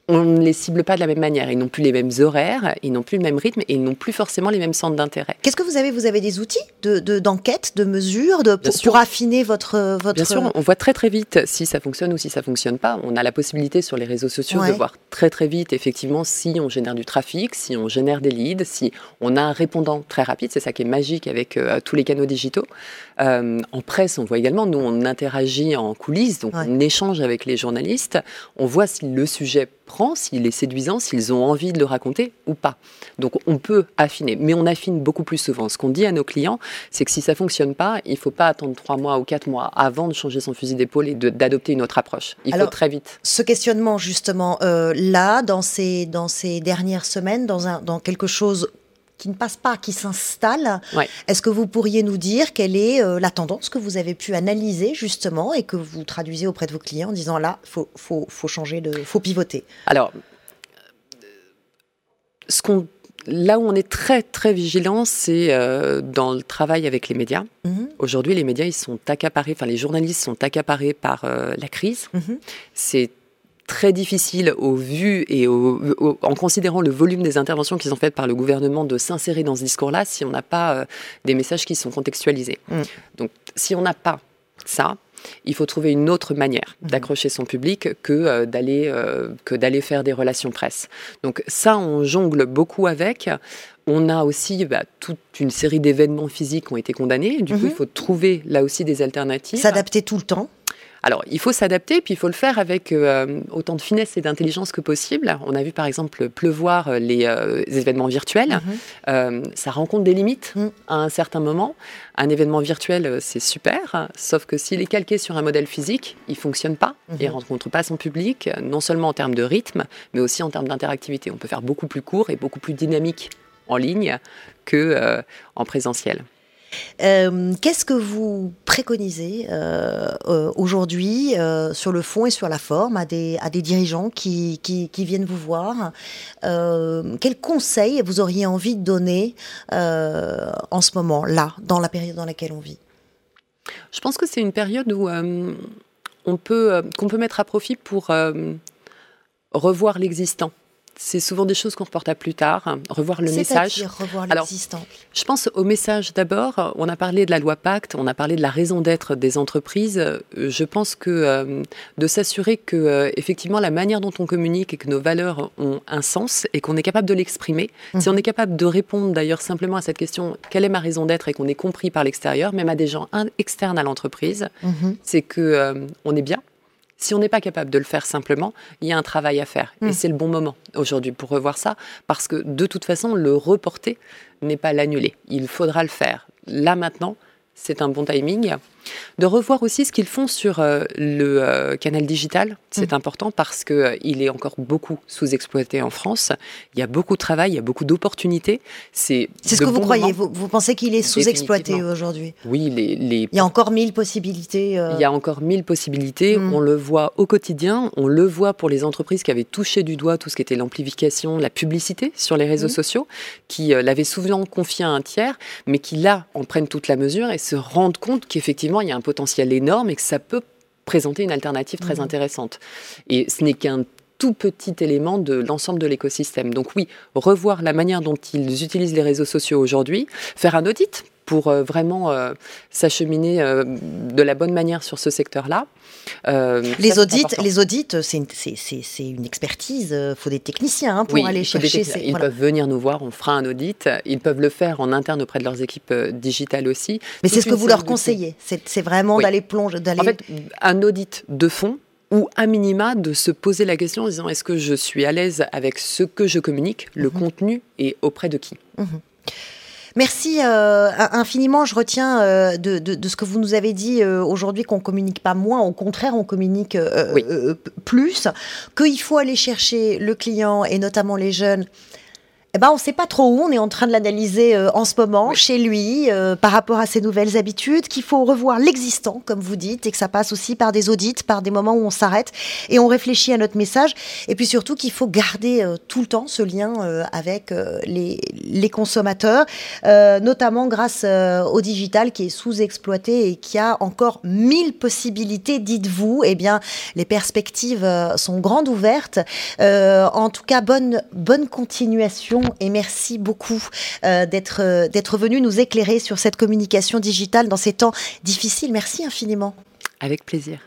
on 0.09 0.23
ne 0.23 0.41
les 0.41 0.53
cible 0.53 0.83
pas 0.83 0.95
de 0.95 1.01
la 1.01 1.07
même 1.07 1.19
manière. 1.19 1.51
Ils 1.51 1.57
n'ont 1.57 1.67
plus 1.67 1.83
les 1.83 1.91
mêmes 1.91 2.11
horaires, 2.19 2.75
ils 2.81 2.91
n'ont 2.91 3.03
plus 3.03 3.17
le 3.17 3.23
même 3.23 3.37
rythme 3.37 3.61
et 3.61 3.73
ils 3.73 3.83
n'ont 3.83 3.95
plus 3.95 4.13
forcément 4.13 4.49
les 4.49 4.59
mêmes 4.59 4.73
centres 4.73 4.95
d'intérêt. 4.95 5.35
Qu'est-ce 5.41 5.55
que 5.55 5.63
vous 5.63 5.75
avez? 5.75 5.91
Vous 5.91 6.05
avez 6.05 6.21
des 6.21 6.39
outils 6.39 6.59
d'enquête, 6.81 7.73
de, 7.75 7.83
de 7.83 7.89
mesure, 7.89 8.43
de, 8.43 8.55
pour, 8.55 8.95
affiner 8.95 9.43
votre, 9.43 9.97
votre... 10.01 10.13
Bien 10.13 10.25
sûr, 10.25 10.51
on 10.53 10.61
voit 10.61 10.75
très 10.75 10.93
très 10.93 11.09
vite 11.09 11.39
si 11.45 11.65
ça 11.65 11.79
fonctionne 11.79 12.13
ou 12.13 12.17
si 12.17 12.29
ça 12.29 12.41
fonctionne 12.41 12.77
pas. 12.77 12.99
On 13.03 13.15
a 13.15 13.23
la 13.23 13.31
possibilité 13.31 13.81
sur 13.81 13.97
les 13.97 14.05
réseaux 14.05 14.29
sociaux 14.29 14.65
de 14.65 14.71
voir 14.71 14.95
très 15.09 15.29
très 15.29 15.47
vite 15.47 15.73
effectivement 15.73 16.23
si 16.23 16.57
on 16.61 16.69
génère 16.69 16.95
du 16.95 17.03
trafic, 17.03 17.55
si 17.55 17.75
on 17.75 17.89
génère 17.89 18.21
des 18.21 18.31
leads, 18.31 18.63
si 18.65 18.91
on 19.19 19.35
a 19.35 19.41
un 19.41 19.51
répondant 19.51 20.03
très 20.07 20.23
rapide. 20.23 20.51
C'est 20.53 20.61
ça 20.61 20.71
qui 20.71 20.83
est 20.83 20.85
magique 20.85 21.27
avec 21.27 21.57
euh, 21.57 21.79
tous 21.83 21.95
les 21.95 22.03
canaux 22.03 22.25
digitaux. 22.25 22.65
Euh, 23.19 23.59
en 23.71 23.81
presse, 23.81 24.17
on 24.17 24.25
voit 24.25 24.37
également, 24.37 24.65
nous 24.65 24.79
on 24.79 25.05
interagit 25.05 25.75
en 25.75 25.93
coulisses, 25.93 26.39
donc 26.39 26.53
on 26.55 26.79
échange 26.79 27.21
avec 27.21 27.45
les 27.45 27.57
journalistes. 27.57 28.19
On 28.57 28.65
voit 28.65 28.87
si 28.87 29.07
le 29.07 29.25
sujet 29.25 29.67
prend, 29.85 30.15
s'il 30.15 30.45
est 30.45 30.51
séduisant, 30.51 30.99
s'ils 30.99 31.33
ont 31.33 31.43
envie 31.43 31.73
de 31.73 31.79
le 31.79 31.85
raconter 31.85 32.33
ou 32.45 32.53
pas. 32.53 32.77
Donc 33.17 33.33
on 33.47 33.57
peut 33.57 33.85
affiner, 33.97 34.35
mais 34.35 34.53
on 34.53 34.65
affine 34.65 34.99
beaucoup 34.99 35.23
plus 35.23 35.37
souvent. 35.37 35.69
Ce 35.69 35.77
qu'on 35.77 35.89
dit 35.89 36.05
à 36.05 36.11
nos 36.11 36.23
clients, 36.23 36.59
c'est 36.91 37.05
que 37.05 37.11
si 37.11 37.21
ça 37.21 37.33
fonctionne 37.33 37.73
pas, 37.73 38.01
il 38.05 38.17
faut 38.17 38.31
pas 38.31 38.47
attendre 38.47 38.75
trois 38.75 38.97
mois 38.97 39.17
ou 39.17 39.23
quatre 39.23 39.47
mois 39.47 39.71
avant 39.75 40.07
de 40.07 40.13
changer 40.13 40.39
son 40.39 40.53
fusil 40.53 40.75
d'épaule 40.75 41.07
et 41.07 41.15
d'adopter 41.15 41.73
une 41.73 41.81
autre 41.81 41.97
approche. 41.97 42.35
Il 42.45 42.55
faut 42.55 42.67
très 42.67 42.89
vite. 42.89 43.19
Ce 43.23 43.41
questionnement 43.41 43.97
justement 43.97 44.59
euh, 44.61 44.93
là, 44.95 45.41
dans 45.41 45.61
ces 45.61 46.05
dans 46.05 46.27
ces 46.27 46.59
dernières 46.59 47.05
semaines, 47.05 47.45
dans 47.45 47.67
un 47.67 47.81
dans 47.81 47.99
quelque 47.99 48.27
chose 48.27 48.69
qui 49.17 49.29
ne 49.29 49.33
passe 49.33 49.57
pas, 49.57 49.77
qui 49.77 49.93
s'installe. 49.93 50.81
Est-ce 51.27 51.41
que 51.41 51.49
vous 51.49 51.67
pourriez 51.67 52.03
nous 52.03 52.17
dire 52.17 52.53
quelle 52.53 52.75
est 52.75 53.01
euh, 53.01 53.19
la 53.19 53.31
tendance 53.31 53.69
que 53.69 53.77
vous 53.77 53.97
avez 53.97 54.13
pu 54.13 54.35
analyser 54.35 54.93
justement 54.93 55.53
et 55.53 55.63
que 55.63 55.75
vous 55.75 56.03
traduisez 56.03 56.47
auprès 56.47 56.67
de 56.67 56.73
vos 56.73 56.79
clients 56.79 57.09
en 57.09 57.13
disant 57.13 57.39
là, 57.39 57.59
faut, 57.63 57.89
faut, 57.95 58.25
faut 58.29 58.47
changer 58.47 58.81
de, 58.81 58.91
faut 58.91 59.19
pivoter? 59.19 59.63
Alors, 59.87 60.11
ce 62.47 62.61
qu'on 62.61 62.87
là 63.27 63.59
où 63.59 63.67
on 63.67 63.75
est 63.75 63.87
très 63.87 64.23
très 64.23 64.53
vigilant, 64.53 65.05
c'est 65.05 65.53
euh, 65.53 66.01
dans 66.01 66.33
le 66.33 66.41
travail 66.41 66.87
avec 66.87 67.09
les 67.09 67.15
médias. 67.15 67.43
Mhm. 67.65 67.89
Aujourd'hui, 67.99 68.33
les 68.33 68.43
médias, 68.43 68.65
ils 68.65 68.73
sont 68.73 68.99
accaparés, 69.07 69.51
enfin 69.51 69.65
les 69.65 69.77
journalistes 69.77 70.23
sont 70.23 70.41
accaparés 70.43 70.93
par 70.93 71.25
euh, 71.25 71.53
la 71.57 71.67
crise. 71.67 72.07
Mhm. 72.13 72.39
C'est 72.73 73.11
très 73.67 73.93
difficile 73.93 74.53
au 74.57 74.75
vu 74.75 75.25
et 75.27 75.47
en 75.47 76.35
considérant 76.35 76.81
le 76.81 76.89
volume 76.89 77.21
des 77.21 77.37
interventions 77.37 77.77
qui 77.77 77.89
sont 77.89 77.97
faites 77.97 78.15
par 78.15 78.25
le 78.25 78.33
gouvernement 78.33 78.85
de 78.85 78.97
s'insérer 78.97 79.43
dans 79.43 79.55
ce 79.55 79.63
discours-là 79.63 80.05
si 80.05 80.23
on 80.25 80.29
n'a 80.29 80.41
pas 80.41 80.73
euh, 80.73 80.85
des 81.25 81.35
messages 81.35 81.65
qui 81.65 81.75
sont 81.75 81.91
contextualisés. 81.91 82.59
Mm. 82.69 82.81
Donc 83.17 83.29
si 83.55 83.75
on 83.75 83.81
n'a 83.81 83.93
pas 83.93 84.19
ça, 84.65 84.97
il 85.45 85.53
faut 85.53 85.65
trouver 85.65 85.91
une 85.91 86.09
autre 86.09 86.33
manière 86.33 86.77
mm. 86.81 86.87
d'accrocher 86.87 87.27
son 87.27 87.43
public 87.43 87.89
que 88.01 88.13
euh, 88.13 88.45
d'aller 88.45 88.85
euh, 88.87 89.29
que 89.43 89.53
d'aller 89.53 89.81
faire 89.81 90.03
des 90.05 90.13
relations 90.13 90.49
presse. 90.49 90.87
Donc 91.21 91.43
ça, 91.47 91.77
on 91.77 92.03
jongle 92.05 92.45
beaucoup 92.45 92.87
avec. 92.87 93.29
On 93.85 94.09
a 94.09 94.23
aussi 94.23 94.65
bah, 94.65 94.83
toute 94.99 95.17
une 95.39 95.49
série 95.49 95.79
d'événements 95.79 96.27
physiques 96.27 96.67
qui 96.67 96.73
ont 96.73 96.77
été 96.77 96.93
condamnés. 96.93 97.41
Du 97.41 97.53
coup, 97.53 97.59
il 97.63 97.69
mm-hmm. 97.69 97.75
faut 97.75 97.85
trouver 97.85 98.41
là 98.45 98.63
aussi 98.63 98.85
des 98.85 99.01
alternatives. 99.01 99.59
S'adapter 99.59 100.01
tout 100.01 100.17
le 100.17 100.23
temps. 100.23 100.49
Alors, 101.07 101.23
il 101.31 101.39
faut 101.39 101.53
s'adapter, 101.53 102.01
puis 102.01 102.15
il 102.15 102.17
faut 102.17 102.27
le 102.27 102.33
faire 102.33 102.59
avec 102.59 102.91
euh, 102.91 103.39
autant 103.51 103.75
de 103.75 103.81
finesse 103.81 104.17
et 104.17 104.21
d'intelligence 104.21 104.73
que 104.73 104.81
possible. 104.81 105.39
On 105.45 105.55
a 105.55 105.63
vu 105.63 105.71
par 105.71 105.85
exemple 105.85 106.27
pleuvoir 106.27 106.89
euh, 106.89 106.99
les, 106.99 107.25
euh, 107.25 107.63
événements 107.65 108.07
virtuels. 108.07 108.59
Mhm. 109.07 109.43
ça 109.55 109.71
rencontre 109.71 110.03
des 110.03 110.13
limites 110.13 110.51
mhm. 110.57 110.69
à 110.89 110.95
un 110.95 111.07
certain 111.07 111.39
moment. 111.39 111.77
Un 112.17 112.27
événement 112.27 112.59
virtuel, 112.59 113.19
c'est 113.21 113.39
super, 113.39 114.09
sauf 114.17 114.45
que 114.45 114.57
s'il 114.57 114.81
est 114.81 114.85
calqué 114.85 115.17
sur 115.17 115.37
un 115.37 115.41
modèle 115.43 115.65
physique, 115.65 116.17
il 116.27 116.35
fonctionne 116.35 116.75
pas. 116.75 116.95
Il 117.07 117.23
ne 117.23 117.29
mhm. 117.29 117.35
rencontre 117.35 117.69
pas 117.69 117.83
son 117.83 117.95
public, 117.95 118.49
non 118.61 118.81
seulement 118.81 119.07
en 119.07 119.13
termes 119.13 119.35
de 119.35 119.43
rythme, 119.43 119.85
mais 120.13 120.19
aussi 120.19 120.43
en 120.43 120.49
termes 120.49 120.67
d'interactivité. 120.67 121.31
On 121.31 121.37
peut 121.37 121.47
faire 121.47 121.61
beaucoup 121.61 121.87
plus 121.87 122.01
court 122.01 122.31
et 122.31 122.35
beaucoup 122.35 122.59
plus 122.59 122.73
dynamique 122.73 123.29
en 123.69 123.77
ligne 123.77 124.19
que 124.65 125.23
en 125.55 125.63
présentiel. 125.63 126.25
Euh, 127.01 127.53
qu'est-ce 127.61 127.85
que 127.85 127.93
vous 127.93 128.53
préconisez 128.65 129.47
euh, 129.49 130.09
euh, 130.27 130.51
aujourd'hui 130.55 131.35
sur 131.73 131.91
le 131.91 132.01
fond 132.01 132.25
et 132.25 132.31
sur 132.31 132.49
la 132.49 132.57
forme 132.57 132.97
à 132.97 133.05
des, 133.05 133.37
à 133.41 133.49
des 133.49 133.61
dirigeants 133.61 134.09
qui, 134.09 134.59
qui, 134.59 135.05
viennent 135.05 135.25
vous 135.25 135.37
voir 135.37 135.91
Quels 136.41 137.39
conseils 137.41 138.01
vous 138.03 138.19
auriez 138.19 138.45
envie 138.45 138.75
de 138.75 138.83
donner 138.83 139.35
en 139.71 140.81
ce 140.81 140.91
moment, 140.95 141.25
là, 141.25 141.55
dans 141.61 141.79
la 141.79 141.89
période 141.89 142.15
dans 142.15 142.25
laquelle 142.25 142.51
on 142.51 142.59
vit? 142.59 142.79
Je 143.91 143.99
pense 143.99 144.17
que 144.17 144.25
c'est 144.25 144.41
une 144.41 144.53
période 144.53 144.91
où 144.91 145.09
on 145.09 146.37
peut, 146.37 146.83
qu'on 146.97 147.07
peut 147.07 147.17
mettre 147.17 147.39
à 147.39 147.45
profit 147.45 147.75
pour 147.75 148.11
revoir 149.53 149.99
l'existant 149.99 150.51
c'est 150.99 151.19
souvent 151.19 151.45
des 151.45 151.53
choses 151.53 151.75
qu'on 151.75 151.83
reporte 151.83 152.09
à 152.09 152.15
plus 152.15 152.33
tard, 152.33 152.77
revoir 152.89 153.21
le 153.21 153.31
message. 153.31 153.83
revoir 153.83 154.27
l'existant. 154.27 154.85
Je 155.13 155.23
pense 155.23 155.49
au 155.53 155.63
message 155.63 156.13
d'abord. 156.13 156.73
On 156.77 156.89
a 156.89 156.95
parlé 156.95 157.25
de 157.25 157.31
la 157.31 157.39
loi 157.39 157.55
Pacte, 157.55 157.95
on 157.95 158.07
a 158.07 158.13
parlé 158.13 158.35
de 158.35 158.41
la 158.41 158.49
raison 158.49 158.81
d'être 158.81 159.15
des 159.15 159.37
entreprises. 159.37 160.03
Je 160.35 160.63
pense 160.63 160.95
que 160.95 161.09
euh, 161.09 161.63
de 161.97 162.07
s'assurer 162.07 162.57
que 162.57 162.75
euh, 162.75 163.11
effectivement 163.17 163.59
la 163.59 163.71
manière 163.71 164.01
dont 164.01 164.11
on 164.19 164.25
communique 164.25 164.73
et 164.73 164.77
que 164.77 164.89
nos 164.89 164.99
valeurs 164.99 165.51
ont 165.57 165.81
un 165.87 166.01
sens 166.01 166.47
et 166.53 166.61
qu'on 166.61 166.75
est 166.77 166.83
capable 166.83 167.07
de 167.07 167.13
l'exprimer. 167.13 167.69
Si 167.99 168.09
mhm. 168.09 168.15
on 168.15 168.17
est 168.17 168.23
capable 168.23 168.55
de 168.55 168.65
répondre 168.65 169.13
d'ailleurs 169.13 169.41
simplement 169.41 169.77
à 169.77 169.81
cette 169.81 169.97
question 169.97 170.37
quelle 170.49 170.65
est 170.65 170.69
ma 170.69 170.79
raison 170.79 171.05
d'être 171.05 171.27
et 171.27 171.33
qu'on 171.33 171.47
est 171.47 171.55
compris 171.55 171.91
par 171.91 172.03
l'extérieur, 172.03 172.53
même 172.53 172.69
à 172.69 172.75
des 172.75 172.87
gens 172.87 173.07
externes 173.37 173.77
à 173.77 173.83
l'entreprise, 173.83 174.49
mhm. 174.63 174.97
c'est 175.03 175.21
que 175.21 175.41
euh, 175.41 175.87
on 176.05 176.15
est 176.15 176.21
bien 176.21 176.41
si 176.97 177.13
on 177.13 177.19
n'est 177.19 177.29
pas 177.29 177.41
capable 177.41 177.69
de 177.69 177.77
le 177.77 177.83
faire 177.83 178.05
simplement, 178.05 178.53
il 178.81 178.87
y 178.87 178.91
a 178.91 178.97
un 178.97 179.03
travail 179.03 179.39
à 179.39 179.45
faire. 179.45 179.73
Et 179.81 179.85
hmm. 179.85 179.93
c'est 179.93 180.07
le 180.07 180.15
bon 180.15 180.27
moment 180.27 180.55
aujourd'hui 180.75 181.11
pour 181.11 181.29
revoir 181.29 181.57
ça, 181.57 181.75
parce 182.07 182.27
que 182.27 182.35
de 182.43 182.65
toute 182.65 182.85
façon, 182.85 183.15
le 183.15 183.35
reporter 183.35 183.97
n'est 184.41 184.57
pas 184.57 184.73
l'annuler. 184.73 185.15
Il 185.27 185.47
faudra 185.47 185.83
le 185.83 185.89
faire 185.89 186.27
là 186.47 186.75
maintenant 186.75 187.15
c'est 187.57 187.81
un 187.81 187.89
bon 187.89 188.05
timing. 188.05 188.55
De 189.17 189.25
revoir 189.25 189.63
aussi 189.63 189.83
ce 189.83 189.91
qu'ils 189.91 190.05
font 190.05 190.27
sur 190.27 190.59
euh, 190.59 190.83
le 190.95 191.41
euh, 191.41 191.75
canal 191.75 192.05
digital, 192.05 192.57
c'est 192.71 192.91
mm. 192.91 192.95
important 192.95 193.31
parce 193.31 193.63
qu'il 193.63 193.75
euh, 193.75 193.97
il 194.01 194.21
est 194.21 194.29
encore 194.29 194.53
beaucoup 194.57 194.99
sous-exploité 195.07 195.81
en 195.81 195.89
France. 195.89 196.31
Il 196.75 196.79
y 196.79 196.81
a 196.81 196.87
beaucoup 196.87 197.15
de 197.15 197.19
travail, 197.19 197.51
il 197.51 197.55
y 197.55 197.59
a 197.59 197.63
beaucoup 197.63 197.83
d'opportunités. 197.83 198.61
C'est 198.93 199.29
ce 199.43 199.55
que 199.55 199.65
vous 199.65 199.81
croyez 199.81 200.13
vous, 200.13 200.47
pensez 200.47 200.75
qu'il 200.75 200.95
est 200.95 201.01
sous-exploité 201.01 201.83
aujourd'hui? 201.83 202.33
Oui, 202.45 202.69
les, 202.69 203.27
il 203.31 203.35
y 203.35 203.39
a 203.39 203.45
encore 203.45 203.71
mille 203.71 203.91
possibilités. 203.91 204.73
Il 204.73 204.99
y 204.99 205.03
a 205.03 205.11
encore 205.11 205.41
mille 205.41 205.63
possibilités. 205.63 206.37
Mm. 206.37 206.53
On 206.53 206.59
le 206.59 206.75
voit 206.75 207.13
au 207.17 207.25
quotidien. 207.25 207.91
On 207.97 208.07
le 208.07 208.25
voit 208.25 208.53
pour 208.53 208.69
les 208.69 208.83
entreprises 208.83 209.23
qui 209.23 209.31
avaient 209.31 209.43
touché 209.43 209.83
du 209.83 209.97
doigt 209.97 210.17
tout 210.17 210.29
ce 210.29 210.35
qui 210.35 210.41
était 210.41 210.55
l'amplification, 210.55 211.37
la 211.37 211.49
publicité 211.49 212.13
sur 212.15 212.37
les 212.37 212.45
réseaux 212.45 212.67
mm. 212.67 212.71
sociaux, 212.71 213.07
qui 213.47 213.69
l'avaient 213.69 214.03
souvent 214.03 214.45
confié 214.45 214.85
à 214.85 214.89
un 214.89 215.01
tiers, 215.01 215.37
mais 215.65 215.79
qui 215.79 215.97
là 215.97 216.25
en 216.33 216.43
prennent 216.43 216.67
toute 216.67 216.87
la 216.87 216.95
mesure 216.95 217.29
et 217.31 217.37
se 217.47 217.55
rendent 217.55 217.97
compte 217.97 218.25
qu'effectivement, 218.25 218.81
il 218.81 218.89
y 218.89 218.91
a 218.91 218.95
un 218.95 219.01
potentiel 219.01 219.53
énorme 219.53 219.89
et 219.89 219.95
que 219.95 220.01
ça 220.01 220.19
peut 220.19 220.41
présenter 220.85 221.23
une 221.23 221.31
alternative 221.31 221.79
très 221.79 221.95
mmh. 221.95 222.01
intéressante. 222.01 222.59
Et 223.09 223.29
ce 223.29 223.43
n'est 223.43 223.53
qu'un 223.53 223.83
tout 224.17 224.33
petit 224.33 224.75
élément 224.79 225.17
de 225.17 225.35
l'ensemble 225.35 225.79
de 225.79 225.87
l'écosystème. 225.87 226.53
Donc 226.53 226.75
oui, 226.75 226.87
revoir 227.15 227.61
la 227.61 227.73
manière 227.73 228.01
dont 228.01 228.15
ils 228.33 228.63
utilisent 228.63 228.93
les 228.93 229.03
réseaux 229.03 229.25
sociaux 229.25 229.59
aujourd'hui, 229.59 230.07
faire 230.35 230.55
un 230.55 230.65
audit 230.65 231.05
pour 231.25 231.47
euh, 231.49 231.61
vraiment 231.61 232.11
euh, 232.11 232.33
s'acheminer 232.71 233.41
euh, 233.41 233.63
de 233.65 234.23
la 234.23 234.33
bonne 234.33 234.53
manière 234.53 234.81
sur 234.81 234.97
ce 234.97 235.09
secteur-là. 235.09 235.67
Les, 236.25 236.99
audits, 236.99 237.25
les 237.41 237.59
audits, 237.59 237.87
c'est 238.01 238.17
une, 238.17 238.27
une, 238.99 239.25
expertise. 239.25 239.91
Il 239.91 240.15
faut 240.15 240.29
des 240.29 240.39
techniciens 240.39 240.99
hein, 240.99 241.05
pour 241.05 241.25
aller 241.25 241.43
chercher. 241.43 241.83
Ces, 241.83 241.99
ils 242.01 242.13
peuvent 242.13 242.37
venir 242.37 242.67
nous 242.67 242.79
voir, 242.79 243.01
on 243.01 243.11
fera 243.11 243.33
un 243.33 243.45
audit. 243.45 243.89
Ils 244.05 244.19
peuvent 244.19 244.41
le 244.41 244.49
faire 244.49 244.79
en 244.79 244.91
interne 244.91 245.21
auprès 245.21 245.39
de 245.39 245.43
leurs 245.43 245.61
équipes 245.61 245.93
digitales 246.11 246.67
aussi. 246.67 246.99
Mais 247.23 247.29
c'est 247.29 247.41
ce 247.41 247.49
que 247.49 247.55
vous 247.55 247.67
leur 247.67 247.85
conseillez. 247.85 248.35
C'est 248.39 248.81
vraiment 248.81 249.19
d'aller 249.19 249.41
plonger. 249.41 249.77
En 249.97 250.03
fait, 250.03 250.23
un 250.61 250.81
audit 250.81 251.23
de 251.29 251.47
fond 251.47 251.79
ou 252.11 252.29
à 252.35 252.47
minima 252.47 252.95
de 252.95 253.13
se 253.13 253.31
poser 253.31 253.65
la 253.65 253.77
question 253.77 254.03
en 254.03 254.07
disant 254.07 254.29
est-ce 254.29 254.43
que 254.43 254.57
je 254.57 254.73
suis 254.73 255.05
à 255.05 255.11
l'aise 255.11 255.45
avec 255.51 255.77
ce 255.77 256.03
que 256.03 256.27
je 256.27 256.39
communique, 256.39 256.87
le 256.93 257.09
mhm. 257.09 257.19
contenu 257.19 257.61
et 257.79 257.97
auprès 258.01 258.29
de 258.29 258.37
qui? 258.37 258.55
Mhm. 258.77 258.87
Merci 259.97 260.41
euh, 260.43 260.91
infiniment. 261.11 261.65
Je 261.65 261.73
retiens 261.73 262.21
euh, 262.21 262.57
de, 262.57 263.07
ce 263.07 263.15
que 263.15 263.25
vous 263.25 263.39
nous 263.39 263.55
avez 263.55 263.73
dit 263.73 264.03
euh, 264.03 264.23
aujourd'hui 264.23 264.61
qu'on 264.61 264.79
communique 264.79 265.21
pas 265.21 265.33
moins, 265.33 265.61
au 265.61 265.71
contraire, 265.71 266.13
on 266.15 266.23
communique 266.23 266.77
plus, 267.83 268.27
qu'il 268.75 269.01
faut 269.01 269.17
aller 269.17 269.35
chercher 269.35 269.97
le 269.97 270.13
client 270.13 270.63
et 270.65 270.77
notamment 270.77 271.15
les 271.15 271.31
jeunes 271.31 271.65
eh 272.53 272.59
ben, 272.59 272.69
on 272.69 272.75
ne 272.75 272.79
sait 272.79 272.93
pas 272.93 273.07
trop 273.07 273.29
où. 273.29 273.41
On 273.41 273.51
est 273.51 273.57
en 273.57 273.67
train 273.67 273.87
de 273.87 273.91
l'analyser 273.91 274.55
euh, 274.55 274.71
en 274.73 274.85
ce 274.85 274.93
moment 274.97 275.33
chez 275.33 275.57
lui 275.57 276.09
euh, 276.09 276.35
par 276.35 276.51
rapport 276.51 276.79
à 276.79 276.85
ses 276.85 277.01
nouvelles 277.01 277.35
habitudes, 277.37 277.87
qu'il 277.89 278.03
faut 278.03 278.23
revoir 278.23 278.57
l'existant, 278.57 279.21
comme 279.25 279.41
vous 279.41 279.57
dites, 279.57 279.85
et 279.85 279.91
que 279.91 279.97
ça 279.97 280.07
passe 280.07 280.31
aussi 280.31 280.55
par 280.55 280.71
des 280.71 280.89
audits, 280.89 281.13
par 281.25 281.41
des 281.41 281.51
moments 281.51 281.73
où 281.73 281.85
on 281.85 281.91
s'arrête 281.91 282.31
et 282.69 282.79
on 282.79 282.87
réfléchit 282.87 283.33
à 283.33 283.37
notre 283.37 283.57
message. 283.57 283.93
Et 284.29 284.35
puis 284.35 284.45
surtout 284.45 284.75
qu'il 284.75 284.91
faut 284.91 285.07
garder 285.07 285.61
euh, 285.61 285.75
tout 285.89 285.99
le 285.99 286.07
temps 286.07 286.25
ce 286.27 286.41
lien 286.41 286.73
avec 287.11 287.53
les, 287.85 288.19
les, 288.33 288.69
consommateurs, 288.69 289.45
notamment 289.83 290.67
grâce 290.67 291.03
au 291.03 291.61
digital 291.61 292.11
qui 292.11 292.27
est 292.27 292.29
sous-exploité 292.29 293.29
et 293.29 293.35
qui 293.35 293.57
a 293.57 293.77
encore 293.79 294.19
mille 294.23 294.73
possibilités, 294.73 295.59
dites-vous. 295.59 296.23
Eh 296.25 296.35
bien, 296.35 296.59
les 296.95 297.05
perspectives 297.05 297.87
sont 298.15 298.39
grandes 298.39 298.67
ouvertes. 298.67 299.19
en 299.59 300.29
tout 300.29 300.43
cas, 300.43 300.61
bonne, 300.61 301.01
bonne 301.13 301.47
continuation 301.47 302.36
et 302.59 302.69
merci 302.69 303.17
beaucoup 303.17 303.63
euh, 304.03 304.25
d'être 304.25 304.61
euh, 304.61 304.87
d'être 304.87 305.17
venu 305.17 305.41
nous 305.41 305.59
éclairer 305.59 305.99
sur 305.99 306.19
cette 306.19 306.35
communication 306.35 306.99
digitale 306.99 307.47
dans 307.47 307.57
ces 307.57 307.73
temps 307.73 307.91
difficiles. 308.23 308.71
Merci 308.71 309.05
infiniment. 309.05 309.55
Avec 309.99 310.25
plaisir. 310.25 310.66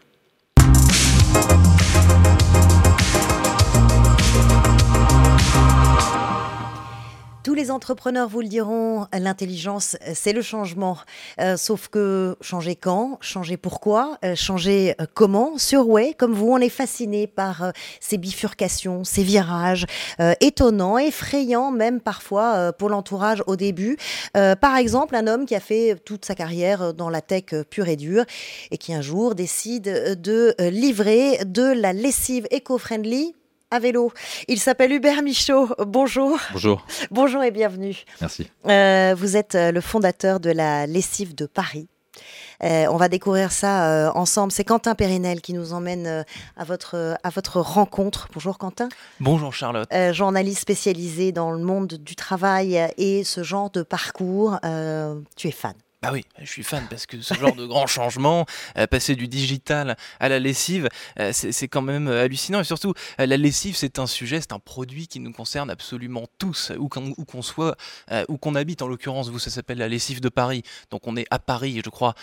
Tous 7.42 7.54
les 7.54 7.70
entrepreneurs 7.70 8.28
vous 8.28 8.42
le 8.42 8.48
diront, 8.48 9.06
l'intelligence, 9.18 9.96
c'est 10.12 10.34
le 10.34 10.42
changement. 10.42 10.98
Euh, 11.40 11.56
sauf 11.56 11.88
que 11.88 12.36
changer 12.42 12.76
quand, 12.76 13.16
changer 13.22 13.56
pourquoi, 13.56 14.18
euh, 14.26 14.34
changer 14.34 14.94
euh, 15.00 15.06
comment. 15.14 15.56
Sur 15.56 15.88
Way, 15.88 16.12
comme 16.12 16.34
vous, 16.34 16.50
on 16.50 16.58
est 16.58 16.68
fasciné 16.68 17.26
par 17.26 17.72
ces 17.98 18.18
bifurcations, 18.18 19.04
ces 19.04 19.22
virages 19.22 19.86
étonnants, 20.40 20.98
effrayants 20.98 21.70
même 21.70 22.00
parfois 22.00 22.72
pour 22.72 22.90
l'entourage 22.90 23.42
au 23.46 23.56
début. 23.56 23.96
par 24.32 24.76
exemple, 24.76 25.16
un 25.16 25.26
homme 25.26 25.46
qui 25.46 25.54
a 25.54 25.60
fait 25.60 25.96
toute 26.04 26.24
sa 26.24 26.34
carrière 26.34 26.92
dans 26.94 27.08
la 27.08 27.20
tech 27.20 27.44
pure 27.70 27.88
et 27.88 27.96
dure 27.96 28.24
et 28.70 28.78
qui 28.78 28.92
un 28.92 29.00
jour 29.00 29.34
décide 29.34 30.20
de 30.20 30.54
livrer 30.58 31.38
de 31.44 31.62
la 31.62 31.92
lessive 31.92 32.46
éco-friendly 32.50 33.34
à 33.70 33.78
vélo. 33.78 34.12
Il 34.48 34.58
s'appelle 34.58 34.92
Hubert 34.92 35.22
Michaud. 35.22 35.68
Bonjour. 35.86 36.38
Bonjour. 36.52 36.86
Bonjour 37.10 37.42
et 37.42 37.50
bienvenue. 37.50 38.04
Merci. 38.20 38.50
Euh, 38.66 39.14
vous 39.16 39.36
êtes 39.36 39.54
euh, 39.54 39.72
le 39.72 39.80
fondateur 39.80 40.40
de 40.40 40.50
la 40.50 40.86
lessive 40.86 41.34
de 41.34 41.46
Paris. 41.46 41.88
Euh, 42.62 42.86
on 42.90 42.96
va 42.96 43.08
découvrir 43.08 43.52
ça 43.52 44.12
ensemble. 44.14 44.52
C'est 44.52 44.64
Quentin 44.64 44.94
Périnel 44.94 45.40
qui 45.40 45.54
nous 45.54 45.72
emmène 45.72 46.26
à, 46.56 46.64
votre, 46.64 47.16
à 47.22 47.30
votre 47.30 47.60
rencontre. 47.60 48.28
Bonjour 48.34 48.58
Quentin. 48.58 48.90
Bonjour 49.18 49.54
Charlotte. 49.54 49.88
journaliste 50.12 50.60
spécialisé 50.60 51.32
dans 51.32 51.52
le 51.52 51.62
monde 51.62 51.94
du 51.94 52.16
travail 52.16 52.92
et 52.98 53.24
ce 53.24 53.42
genre 53.42 53.70
de 53.70 53.82
parcours. 53.82 54.58
tu 55.36 55.48
es 55.48 55.52
fan. 55.52 55.72
Bah 56.02 56.08
oui, 56.14 56.24
je 56.40 56.46
suis 56.46 56.62
fan 56.62 56.86
parce 56.88 57.04
que 57.04 57.20
ce 57.20 57.34
genre 57.34 57.54
de 57.54 57.66
grand 57.66 57.86
changement, 57.86 58.46
euh, 58.78 58.86
passer 58.86 59.16
du 59.16 59.28
digital 59.28 59.98
à 60.18 60.30
la 60.30 60.38
lessive, 60.38 60.88
euh, 61.18 61.30
c'est 61.34 61.68
quand 61.68 61.82
même 61.82 62.08
euh, 62.08 62.24
hallucinant. 62.24 62.60
Et 62.60 62.64
surtout, 62.64 62.94
la 63.18 63.36
lessive, 63.36 63.76
c'est 63.76 63.98
un 63.98 64.06
sujet, 64.06 64.40
c'est 64.40 64.52
un 64.52 64.58
produit 64.58 65.08
qui 65.08 65.20
nous 65.20 65.30
concerne 65.30 65.70
absolument 65.70 66.24
tous, 66.38 66.72
où 66.78 66.88
qu'on 66.88 67.42
soit, 67.42 67.76
où 68.28 68.38
qu'on 68.38 68.54
habite. 68.54 68.80
En 68.80 68.88
l'occurrence, 68.88 69.28
vous, 69.28 69.38
ça 69.38 69.50
s'appelle 69.50 69.76
la 69.76 69.88
lessive 69.88 70.22
de 70.22 70.30
Paris. 70.30 70.62
Donc 70.90 71.06
on 71.06 71.18
est 71.18 71.26
à 71.30 71.38
Paris, 71.38 71.82
je 71.84 71.90
crois, 71.90 72.14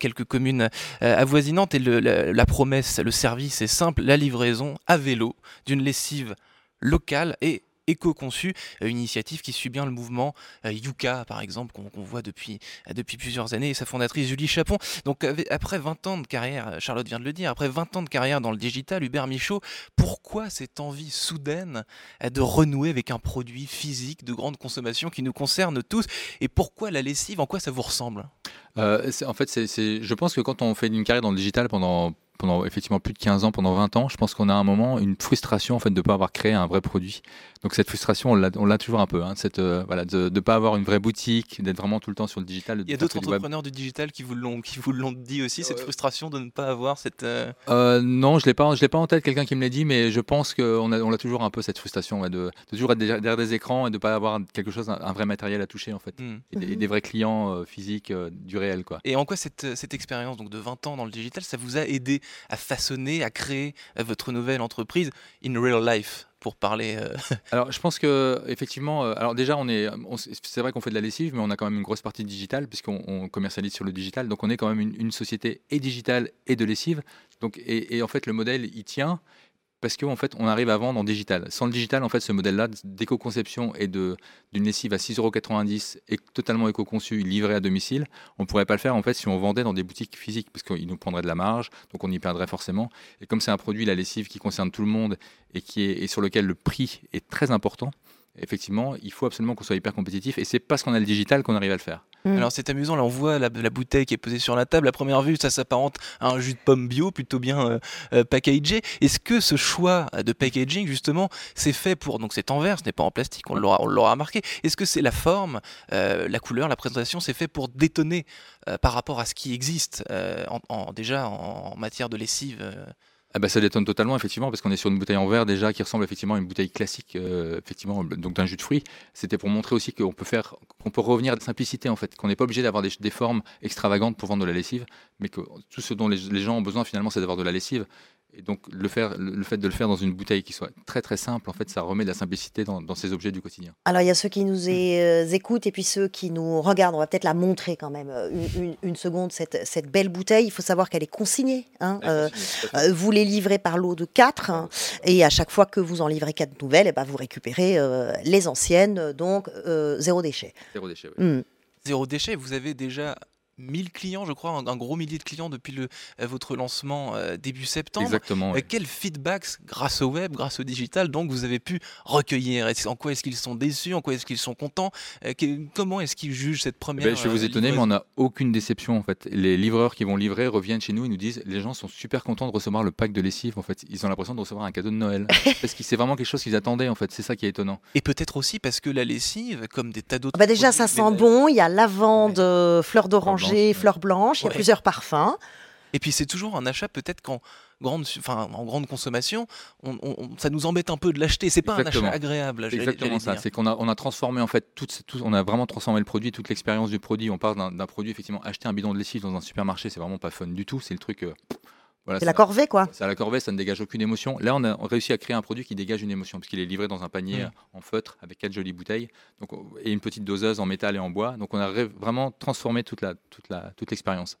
quelques 0.00 0.24
communes 0.24 0.70
avoisinantes. 1.02 1.74
Et 1.74 1.78
la 1.78 2.46
promesse, 2.46 2.98
le 3.00 3.10
service 3.10 3.60
est 3.60 3.66
simple, 3.66 4.02
la 4.02 4.16
livraison 4.16 4.76
à 4.86 4.96
vélo 4.96 5.36
d'une 5.66 5.82
lessive 5.82 6.34
locale 6.80 7.36
et 7.40 7.65
éco-conçu, 7.86 8.54
euh, 8.82 8.88
une 8.88 8.98
initiative 8.98 9.42
qui 9.42 9.52
suit 9.52 9.70
bien 9.70 9.84
le 9.84 9.90
mouvement 9.90 10.34
euh, 10.64 10.72
Yuka, 10.72 11.24
par 11.24 11.40
exemple, 11.40 11.72
qu'on 11.72 12.02
voit 12.02 12.22
depuis, 12.22 12.58
euh, 12.88 12.92
depuis 12.92 13.16
plusieurs 13.16 13.54
années, 13.54 13.70
et 13.70 13.74
sa 13.74 13.86
fondatrice 13.86 14.28
Julie 14.28 14.48
Chapon. 14.48 14.78
Donc 15.04 15.24
après 15.50 15.78
20 15.78 16.06
ans 16.06 16.18
de 16.18 16.26
carrière, 16.26 16.76
Charlotte 16.80 17.06
vient 17.06 17.18
de 17.18 17.24
le 17.24 17.32
dire, 17.32 17.50
après 17.50 17.68
20 17.68 17.96
ans 17.96 18.02
de 18.02 18.08
carrière 18.08 18.40
dans 18.40 18.50
le 18.50 18.56
digital, 18.56 19.02
Hubert 19.02 19.26
Michaud, 19.26 19.60
pourquoi 19.96 20.50
cette 20.50 20.80
envie 20.80 21.10
soudaine 21.10 21.84
de 22.22 22.40
renouer 22.40 22.90
avec 22.90 23.10
un 23.10 23.18
produit 23.18 23.66
physique 23.66 24.24
de 24.24 24.32
grande 24.32 24.56
consommation 24.56 25.10
qui 25.10 25.22
nous 25.22 25.32
concerne 25.32 25.82
tous 25.82 26.06
Et 26.40 26.48
pourquoi 26.48 26.90
la 26.90 27.02
lessive 27.02 27.40
En 27.40 27.46
quoi 27.46 27.60
ça 27.60 27.70
vous 27.70 27.82
ressemble? 27.82 28.28
En 28.76 29.34
fait, 29.34 29.50
je 29.54 30.14
pense 30.14 30.34
que 30.34 30.40
quand 30.40 30.62
on 30.62 30.74
fait 30.74 30.88
une 30.88 31.04
carrière 31.04 31.22
dans 31.22 31.30
le 31.30 31.36
digital 31.36 31.68
pendant 31.68 32.14
pendant 32.36 32.64
effectivement 32.64 33.00
plus 33.00 33.12
de 33.12 33.18
15 33.18 33.44
ans, 33.44 33.52
pendant 33.52 33.74
20 33.74 33.96
ans, 33.96 34.08
je 34.08 34.16
pense 34.16 34.34
qu'on 34.34 34.48
a 34.48 34.54
un 34.54 34.64
moment 34.64 34.98
une 34.98 35.16
frustration 35.18 35.76
en 35.76 35.78
fait 35.78 35.90
de 35.90 35.96
ne 35.96 36.02
pas 36.02 36.14
avoir 36.14 36.32
créé 36.32 36.52
un 36.52 36.66
vrai 36.66 36.80
produit. 36.80 37.22
Donc 37.66 37.74
cette 37.74 37.88
frustration, 37.88 38.30
on 38.30 38.64
l'a 38.64 38.78
toujours 38.78 39.00
un 39.00 39.08
peu, 39.08 39.24
hein, 39.24 39.34
cette, 39.34 39.58
euh, 39.58 39.82
voilà, 39.88 40.04
de 40.04 40.30
ne 40.32 40.38
pas 40.38 40.54
avoir 40.54 40.76
une 40.76 40.84
vraie 40.84 41.00
boutique, 41.00 41.60
d'être 41.60 41.78
vraiment 41.78 41.98
tout 41.98 42.10
le 42.10 42.14
temps 42.14 42.28
sur 42.28 42.38
le 42.38 42.46
digital. 42.46 42.84
Il 42.86 42.92
y 42.92 42.94
a 42.94 42.96
d'autres 42.96 43.18
entrepreneurs 43.18 43.64
du 43.64 43.72
digital 43.72 44.12
qui 44.12 44.22
vous 44.22 44.36
l'ont 44.36 45.10
dit 45.10 45.42
aussi, 45.42 45.64
cette 45.64 45.80
frustration 45.80 46.30
de 46.30 46.38
ne 46.38 46.48
pas 46.48 46.68
avoir 46.68 46.96
cette. 46.96 47.24
Euh, 47.24 47.52
euh, 47.68 48.00
non, 48.00 48.38
je 48.38 48.46
l'ai 48.46 48.54
pas, 48.54 48.72
je 48.76 48.80
l'ai 48.82 48.88
pas 48.88 48.98
en 48.98 49.08
tête 49.08 49.24
quelqu'un 49.24 49.44
qui 49.44 49.56
me 49.56 49.62
l'a 49.62 49.68
dit, 49.68 49.84
mais 49.84 50.12
je 50.12 50.20
pense 50.20 50.54
qu'on 50.54 50.92
a, 50.92 51.00
on 51.00 51.12
a 51.12 51.18
toujours 51.18 51.42
un 51.42 51.50
peu 51.50 51.60
cette 51.60 51.78
frustration 51.78 52.22
de, 52.22 52.28
de, 52.28 52.50
toujours 52.70 52.92
être 52.92 52.98
derrière 52.98 53.36
des 53.36 53.52
écrans 53.52 53.88
et 53.88 53.90
de 53.90 53.96
ne 53.96 54.00
pas 54.00 54.14
avoir 54.14 54.38
quelque 54.52 54.70
chose, 54.70 54.88
un, 54.88 55.12
vrai 55.12 55.26
matériel 55.26 55.60
à 55.60 55.66
toucher 55.66 55.92
en 55.92 55.98
fait, 55.98 56.14
hmm. 56.20 56.36
et, 56.52 56.76
des, 56.76 56.86
vrais 56.86 57.00
clients 57.00 57.64
physiques 57.64 58.12
du 58.30 58.58
réel 58.58 58.84
quoi. 58.84 59.00
Et 59.02 59.16
en 59.16 59.24
quoi 59.24 59.36
cette, 59.36 59.74
cette 59.74 59.92
expérience 59.92 60.36
donc 60.36 60.50
de 60.50 60.58
20 60.58 60.86
ans 60.86 60.96
dans 60.96 61.04
le 61.04 61.10
digital, 61.10 61.42
ça 61.42 61.56
vous 61.56 61.76
a 61.76 61.84
aidé 61.84 62.20
à 62.48 62.56
façonner, 62.56 63.24
à 63.24 63.30
créer 63.30 63.74
votre 63.98 64.30
nouvelle 64.30 64.60
entreprise 64.60 65.10
in 65.44 65.60
real 65.60 65.84
life? 65.84 66.28
Parler 66.54 66.96
euh, 66.96 67.08
Alors, 67.50 67.72
je 67.72 67.80
pense 67.80 67.98
que 67.98 68.40
effectivement, 68.46 69.04
euh, 69.04 69.14
alors 69.16 69.34
déjà, 69.34 69.56
on 69.56 69.68
est, 69.68 69.88
c'est 70.42 70.60
vrai 70.60 70.72
qu'on 70.72 70.80
fait 70.80 70.90
de 70.90 70.94
la 70.94 71.00
lessive, 71.00 71.34
mais 71.34 71.40
on 71.40 71.50
a 71.50 71.56
quand 71.56 71.66
même 71.66 71.76
une 71.76 71.82
grosse 71.82 72.02
partie 72.02 72.24
digitale 72.24 72.68
puisqu'on 72.68 73.28
commercialise 73.28 73.72
sur 73.72 73.84
le 73.84 73.92
digital. 73.92 74.28
Donc, 74.28 74.44
on 74.44 74.50
est 74.50 74.56
quand 74.56 74.68
même 74.72 74.80
une, 74.80 75.10
société 75.10 75.62
et 75.70 75.80
digitale 75.80 76.30
et 76.46 76.56
de 76.56 76.64
lessive. 76.64 77.02
Donc, 77.40 77.58
et, 77.58 77.96
et, 77.96 78.02
en 78.02 78.08
fait, 78.08 78.26
le 78.26 78.32
modèle, 78.32 78.64
il 78.64 78.84
tient 78.84 79.20
parce 79.80 79.96
qu'en 79.96 80.16
fait, 80.16 80.34
on 80.38 80.46
arrive 80.46 80.70
à 80.70 80.76
vendre 80.76 80.98
en 80.98 81.04
digital. 81.04 81.46
Sans 81.50 81.66
le 81.66 81.72
digital, 81.72 82.02
en 82.02 82.08
fait, 82.08 82.20
ce 82.20 82.32
modèle-là 82.32 82.68
d'éco-conception 82.84 83.74
et 83.74 83.88
d'une 83.88 84.16
lessive 84.52 84.92
à 84.92 84.96
6,90€ 84.96 85.98
et 86.08 86.18
totalement 86.34 86.68
éco-conçu, 86.68 87.18
livré 87.18 87.54
à 87.54 87.60
domicile, 87.60 88.06
on 88.38 88.42
ne 88.42 88.46
pourrait 88.46 88.66
pas 88.66 88.74
le 88.74 88.80
faire 88.80 88.96
en 88.96 89.02
fait 89.02 89.14
si 89.14 89.28
on 89.28 89.38
vendait 89.38 89.64
dans 89.64 89.74
des 89.74 89.82
boutiques 89.82 90.16
physiques, 90.16 90.50
parce 90.50 90.62
qu'il 90.62 90.86
nous 90.86 90.96
prendrait 90.96 91.22
de 91.22 91.26
la 91.26 91.34
marge, 91.34 91.70
donc 91.92 92.02
on 92.04 92.10
y 92.10 92.18
perdrait 92.18 92.46
forcément. 92.46 92.90
Et 93.20 93.26
comme 93.26 93.40
c'est 93.40 93.50
un 93.50 93.56
produit, 93.56 93.84
la 93.84 93.94
lessive, 93.94 94.28
qui 94.28 94.38
concerne 94.38 94.70
tout 94.70 94.82
le 94.82 94.88
monde 94.88 95.18
et, 95.54 95.60
qui 95.60 95.82
est, 95.82 96.02
et 96.02 96.06
sur 96.06 96.20
lequel 96.20 96.46
le 96.46 96.54
prix 96.54 97.02
est 97.12 97.28
très 97.28 97.50
important, 97.50 97.90
effectivement, 98.38 98.96
il 99.02 99.12
faut 99.12 99.26
absolument 99.26 99.54
qu'on 99.54 99.64
soit 99.64 99.76
hyper 99.76 99.94
compétitif. 99.94 100.38
Et 100.38 100.44
c'est 100.44 100.58
parce 100.58 100.82
qu'on 100.82 100.94
a 100.94 101.00
le 101.00 101.06
digital 101.06 101.42
qu'on 101.42 101.54
arrive 101.54 101.72
à 101.72 101.76
le 101.76 101.80
faire. 101.80 102.06
Mm. 102.26 102.36
Alors 102.38 102.52
c'est 102.52 102.68
amusant, 102.70 102.96
là 102.96 103.04
on 103.04 103.08
voit 103.08 103.38
la, 103.38 103.48
bouteille 103.48 104.04
qui 104.04 104.14
est 104.14 104.18
posée 104.18 104.38
sur 104.38 104.56
la 104.56 104.66
table. 104.66 104.88
À 104.88 104.92
première 104.92 105.22
vue, 105.22 105.36
ça 105.40 105.48
s'apparente 105.48 105.96
à 106.20 106.28
un 106.28 106.40
jus 106.40 106.54
de 106.54 106.58
pomme 106.58 106.88
bio, 106.88 107.10
plutôt 107.12 107.38
bien 107.38 107.64
euh, 107.64 107.78
euh, 108.12 108.24
packagé. 108.24 108.82
Est-ce 109.00 109.20
que 109.20 109.40
ce 109.40 109.56
choix 109.56 110.06
de 110.12 110.32
packaging, 110.32 110.86
justement, 110.86 111.28
c'est 111.54 111.72
fait 111.72 111.94
pour. 111.94 112.18
Donc 112.18 112.34
c'est 112.34 112.50
en 112.50 112.58
verre, 112.58 112.80
ce 112.80 112.84
n'est 112.84 112.92
pas 112.92 113.04
en 113.04 113.10
plastique, 113.12 113.48
on 113.48 113.54
l'aura, 113.54 113.78
remarqué. 114.10 114.42
Est-ce 114.64 114.76
que 114.76 114.84
c'est 114.84 115.02
la 115.02 115.12
forme, 115.12 115.60
euh, 115.92 116.28
la 116.28 116.38
couleur, 116.40 116.68
la 116.68 116.76
présentation, 116.76 117.20
c'est 117.20 117.34
fait 117.34 117.48
pour 117.48 117.68
détonner 117.68 118.26
par 118.82 118.94
rapport 118.94 119.20
à 119.20 119.24
ce 119.26 119.34
qui 119.34 119.54
existe 119.54 120.02
déjà 120.96 121.28
en 121.28 121.76
matière 121.76 122.08
de 122.08 122.16
lessive 122.16 122.74
ah 123.36 123.38
bah, 123.38 123.50
ça 123.50 123.60
détonne 123.60 123.84
totalement, 123.84 124.16
effectivement, 124.16 124.50
parce 124.50 124.62
qu'on 124.62 124.70
est 124.70 124.78
sur 124.78 124.88
une 124.88 124.98
bouteille 124.98 125.18
en 125.18 125.26
verre 125.26 125.44
déjà 125.44 125.70
qui 125.74 125.82
ressemble 125.82 126.04
effectivement 126.04 126.36
à 126.36 126.38
une 126.38 126.46
bouteille 126.46 126.70
classique, 126.70 127.16
euh, 127.16 127.58
effectivement, 127.58 128.02
donc 128.02 128.32
d'un 128.32 128.46
jus 128.46 128.56
de 128.56 128.62
fruits. 128.62 128.82
C'était 129.12 129.36
pour 129.36 129.50
montrer 129.50 129.74
aussi 129.76 129.92
qu'on 129.92 130.10
peut 130.10 130.24
faire, 130.24 130.54
revenir 130.96 131.34
à 131.34 131.36
la 131.36 131.42
simplicité 131.42 131.90
en 131.90 131.96
fait, 131.96 132.16
qu'on 132.16 132.28
n'est 132.28 132.34
pas 132.36 132.44
obligé 132.44 132.62
d'avoir 132.62 132.82
des, 132.82 133.10
formes 133.10 133.42
extravagantes 133.60 134.16
pour 134.16 134.30
vendre 134.30 134.40
de 134.40 134.46
la 134.46 134.54
lessive, 134.54 134.86
mais 135.20 135.28
que 135.28 135.42
tout 135.68 135.82
ce 135.82 135.92
dont 135.92 136.08
les 136.08 136.40
gens 136.40 136.56
ont 136.56 136.62
besoin 136.62 136.84
finalement, 136.84 137.10
c'est 137.10 137.20
d'avoir 137.20 137.36
de 137.36 137.42
la 137.42 137.52
lessive. 137.52 137.84
Et 138.38 138.42
donc 138.42 138.60
le, 138.70 138.86
faire, 138.88 139.16
le 139.18 139.42
fait 139.42 139.56
de 139.56 139.66
le 139.66 139.72
faire 139.72 139.88
dans 139.88 139.96
une 139.96 140.12
bouteille 140.12 140.42
qui 140.42 140.52
soit 140.52 140.70
très 140.84 141.00
très 141.00 141.16
simple, 141.16 141.48
en 141.48 141.54
fait, 141.54 141.70
ça 141.70 141.80
remet 141.80 142.04
de 142.04 142.08
la 142.08 142.14
simplicité 142.14 142.64
dans, 142.64 142.94
ces 142.94 143.12
objets 143.12 143.32
du 143.32 143.40
quotidien. 143.40 143.74
Alors 143.86 144.02
il 144.02 144.06
y 144.06 144.10
a 144.10 144.14
ceux 144.14 144.28
qui 144.28 144.44
nous 144.44 144.68
euh, 144.68 145.26
écoutent 145.26 145.66
et 145.66 145.72
puis 145.72 145.82
ceux 145.82 146.08
qui 146.08 146.30
nous 146.30 146.60
regardent. 146.60 146.94
On 146.94 146.98
va 146.98 147.06
peut-être 147.06 147.24
la 147.24 147.34
montrer 147.34 147.76
quand 147.76 147.90
même 147.90 148.10
euh, 148.10 148.30
une, 148.82 148.96
seconde, 148.96 149.32
cette, 149.32 149.66
cette, 149.66 149.90
belle 149.90 150.10
bouteille. 150.10 150.46
Il 150.46 150.50
faut 150.50 150.62
savoir 150.62 150.90
qu'elle 150.90 151.02
est 151.02 151.06
consignée. 151.06 151.66
Hein. 151.80 152.00
Euh, 152.04 152.28
vous 152.92 153.10
les 153.10 153.24
livrez 153.24 153.58
par 153.58 153.78
lot 153.78 153.94
de 153.94 154.04
4 154.04 154.50
hein. 154.50 154.68
et 155.04 155.24
à 155.24 155.30
chaque 155.30 155.50
fois 155.50 155.64
que 155.64 155.80
vous 155.80 156.02
en 156.02 156.08
livrez 156.08 156.34
4 156.34 156.60
nouvelles, 156.60 156.86
et 156.86 156.90
eh 156.90 156.92
ben, 156.92 157.04
vous 157.04 157.16
récupérez 157.16 157.78
les 158.24 158.48
anciennes, 158.48 159.12
donc 159.12 159.48
zéro 159.98 160.20
déchet. 160.20 160.52
Zéro 160.74 160.88
déchet, 160.88 161.08
oui. 161.16 161.24
Hmm. 161.24 161.42
Zéro 161.84 162.06
déchet, 162.06 162.34
vous 162.34 162.52
avez 162.52 162.74
déjà 162.74 163.16
1000 163.58 163.90
clients, 163.90 164.26
je 164.26 164.32
crois, 164.32 164.50
un, 164.50 164.76
gros 164.76 164.96
millier 164.96 165.18
de 165.18 165.22
clients 165.22 165.48
depuis 165.48 165.72
le, 165.72 165.88
euh, 166.20 166.26
votre 166.26 166.56
lancement 166.56 167.14
euh, 167.14 167.36
début 167.36 167.64
septembre. 167.64 168.06
Exactement. 168.06 168.54
Euh, 168.54 168.60
quel 168.66 168.84
feedback, 168.84 169.46
grâce 169.64 170.02
au 170.02 170.08
web, 170.08 170.32
grâce 170.32 170.60
au 170.60 170.64
digital, 170.64 171.08
donc 171.08 171.30
vous 171.30 171.44
avez 171.44 171.58
pu 171.58 171.80
recueillir? 172.04 172.70
En 172.86 172.96
quoi 172.96 173.12
est-ce 173.12 173.22
qu'ils 173.22 173.36
sont 173.36 173.54
déçus? 173.54 173.94
En 173.94 174.02
quoi 174.02 174.14
est-ce 174.14 174.26
qu'ils 174.26 174.38
sont 174.38 174.54
contents? 174.54 174.90
Comment 175.74 176.00
est-ce 176.00 176.16
qu'ils 176.16 176.32
jugent 176.32 176.62
cette 176.62 176.78
première 176.78 177.06
eh 177.06 177.10
ben, 177.10 177.16
Je 177.16 177.22
vais 177.22 177.28
vous 177.30 177.44
étonner, 177.44 177.72
mais 177.72 177.78
on 177.78 177.86
n'a 177.86 178.04
aucune 178.16 178.52
déception 178.52 178.98
en 178.98 179.02
fait. 179.02 179.26
Les 179.30 179.56
livreurs 179.56 179.94
qui 179.94 180.04
vont 180.04 180.16
livrer 180.16 180.46
reviennent 180.46 180.80
chez 180.80 180.92
nous 180.92 181.04
et 181.06 181.08
nous 181.08 181.16
disent 181.16 181.42
les 181.46 181.60
gens 181.60 181.72
sont 181.72 181.88
super 181.88 182.24
contents 182.24 182.46
de 182.48 182.52
recevoir 182.52 182.82
le 182.82 182.90
pack 182.90 183.12
de 183.12 183.20
lessive. 183.22 183.58
En 183.58 183.62
fait, 183.62 183.84
ils 183.88 184.04
ont 184.04 184.08
l'impression 184.08 184.34
de 184.34 184.40
recevoir 184.40 184.66
un 184.66 184.72
cadeau 184.72 184.90
de 184.90 184.96
Noël 184.96 185.26
parce 185.60 185.74
que 185.74 185.82
c'est 185.82 185.96
vraiment 185.96 186.16
quelque 186.16 186.26
chose 186.26 186.42
qu'ils 186.42 186.56
attendaient. 186.56 186.88
En 186.88 186.94
fait, 186.94 187.10
c'est 187.10 187.22
ça 187.22 187.36
qui 187.36 187.46
est 187.46 187.50
étonnant. 187.50 187.80
Et 187.94 188.02
peut-être 188.02 188.36
aussi 188.36 188.58
parce 188.58 188.80
que 188.80 188.90
la 188.90 189.04
lessive, 189.04 189.66
comme 189.72 189.92
des 189.92 190.02
tas 190.02 190.18
d'autres. 190.18 190.38
bah 190.38 190.46
déjà, 190.46 190.72
ça 190.72 190.86
sent 190.86 191.10
bon. 191.12 191.48
Il 191.48 191.56
y 191.56 191.60
a 191.60 191.68
lavande, 191.68 192.36
fleur 192.82 193.08
d'oranger, 193.08 193.45
fleur 193.74 193.98
blanche 193.98 194.42
il 194.42 194.44
y 194.44 194.48
a 194.48 194.50
plusieurs 194.50 194.82
parfums. 194.82 195.36
Et 195.92 195.98
puis 195.98 196.12
c'est 196.12 196.26
toujours 196.26 196.56
un 196.56 196.66
achat 196.66 196.88
peut-être 196.88 197.22
qu'en 197.22 197.40
grande, 197.80 198.04
enfin, 198.18 198.48
en 198.52 198.64
grande 198.64 198.86
consommation, 198.86 199.46
on, 199.82 199.96
ça 200.36 200.50
nous 200.50 200.66
embête 200.66 200.90
un 200.90 200.96
peu 200.96 201.12
de 201.12 201.20
l'acheter. 201.20 201.48
C'est 201.48 201.62
pas 201.62 201.76
un 201.76 201.86
achat 201.86 202.10
agréable. 202.10 202.68
Exactement 202.72 203.18
ça. 203.18 203.36
C'est 203.36 203.50
qu'on 203.50 203.66
a, 203.66 203.74
on 203.78 203.88
a 203.88 203.94
transformé 203.94 204.40
en 204.40 204.46
fait 204.46 204.74
tout, 204.74 204.86
on 205.22 205.32
a 205.32 205.42
vraiment 205.42 205.66
transformé 205.66 206.00
le 206.00 206.04
produit, 206.04 206.32
toute 206.32 206.48
l'expérience 206.48 206.90
du 206.90 206.98
produit. 206.98 207.30
On 207.30 207.38
parle 207.38 207.74
d'un 207.74 207.86
produit 207.86 208.10
effectivement 208.10 208.42
acheter 208.42 208.68
un 208.68 208.72
bidon 208.72 208.92
de 208.92 208.98
lessive 208.98 209.22
dans 209.22 209.34
un 209.34 209.40
supermarché, 209.40 209.88
c'est 209.88 210.00
vraiment 210.00 210.18
pas 210.18 210.30
fun 210.30 210.48
du 210.48 210.66
tout. 210.66 210.80
C'est 210.80 210.94
le 210.94 211.00
truc. 211.00 211.22
Euh, 211.22 211.34
c'est 212.06 212.24
la 212.24 212.32
corvée, 212.32 212.66
quoi. 212.66 212.88
C'est 212.92 213.06
la 213.06 213.14
corvée, 213.14 213.40
ça 213.40 213.52
ne 213.52 213.56
dégage 213.56 213.80
aucune 213.80 214.00
émotion. 214.00 214.38
Là, 214.38 214.54
on 214.54 214.64
a 214.64 214.76
réussi 214.86 215.12
à 215.12 215.18
créer 215.18 215.34
un 215.34 215.42
produit 215.42 215.64
qui 215.64 215.74
dégage 215.74 216.02
une 216.02 216.10
émotion, 216.10 216.38
puisqu'il 216.38 216.60
est 216.60 216.66
livré 216.66 216.88
dans 216.88 217.02
un 217.02 217.08
panier 217.08 217.46
en 217.72 217.80
feutre 217.80 218.16
avec 218.20 218.38
quatre 218.38 218.52
jolies 218.52 218.72
bouteilles 218.72 219.08
donc, 219.40 219.50
et 219.82 219.92
une 219.92 220.00
petite 220.00 220.24
doseuse 220.24 220.60
en 220.60 220.66
métal 220.66 220.96
et 220.96 221.00
en 221.00 221.10
bois. 221.10 221.36
Donc, 221.36 221.54
on 221.54 221.58
a 221.58 221.70
vraiment 221.70 222.30
transformé 222.30 222.84
toute 222.84 223.00
la, 223.00 223.14
toute 223.30 223.48
la, 223.48 223.72
toute 223.76 223.90
l'expérience. 223.90 224.38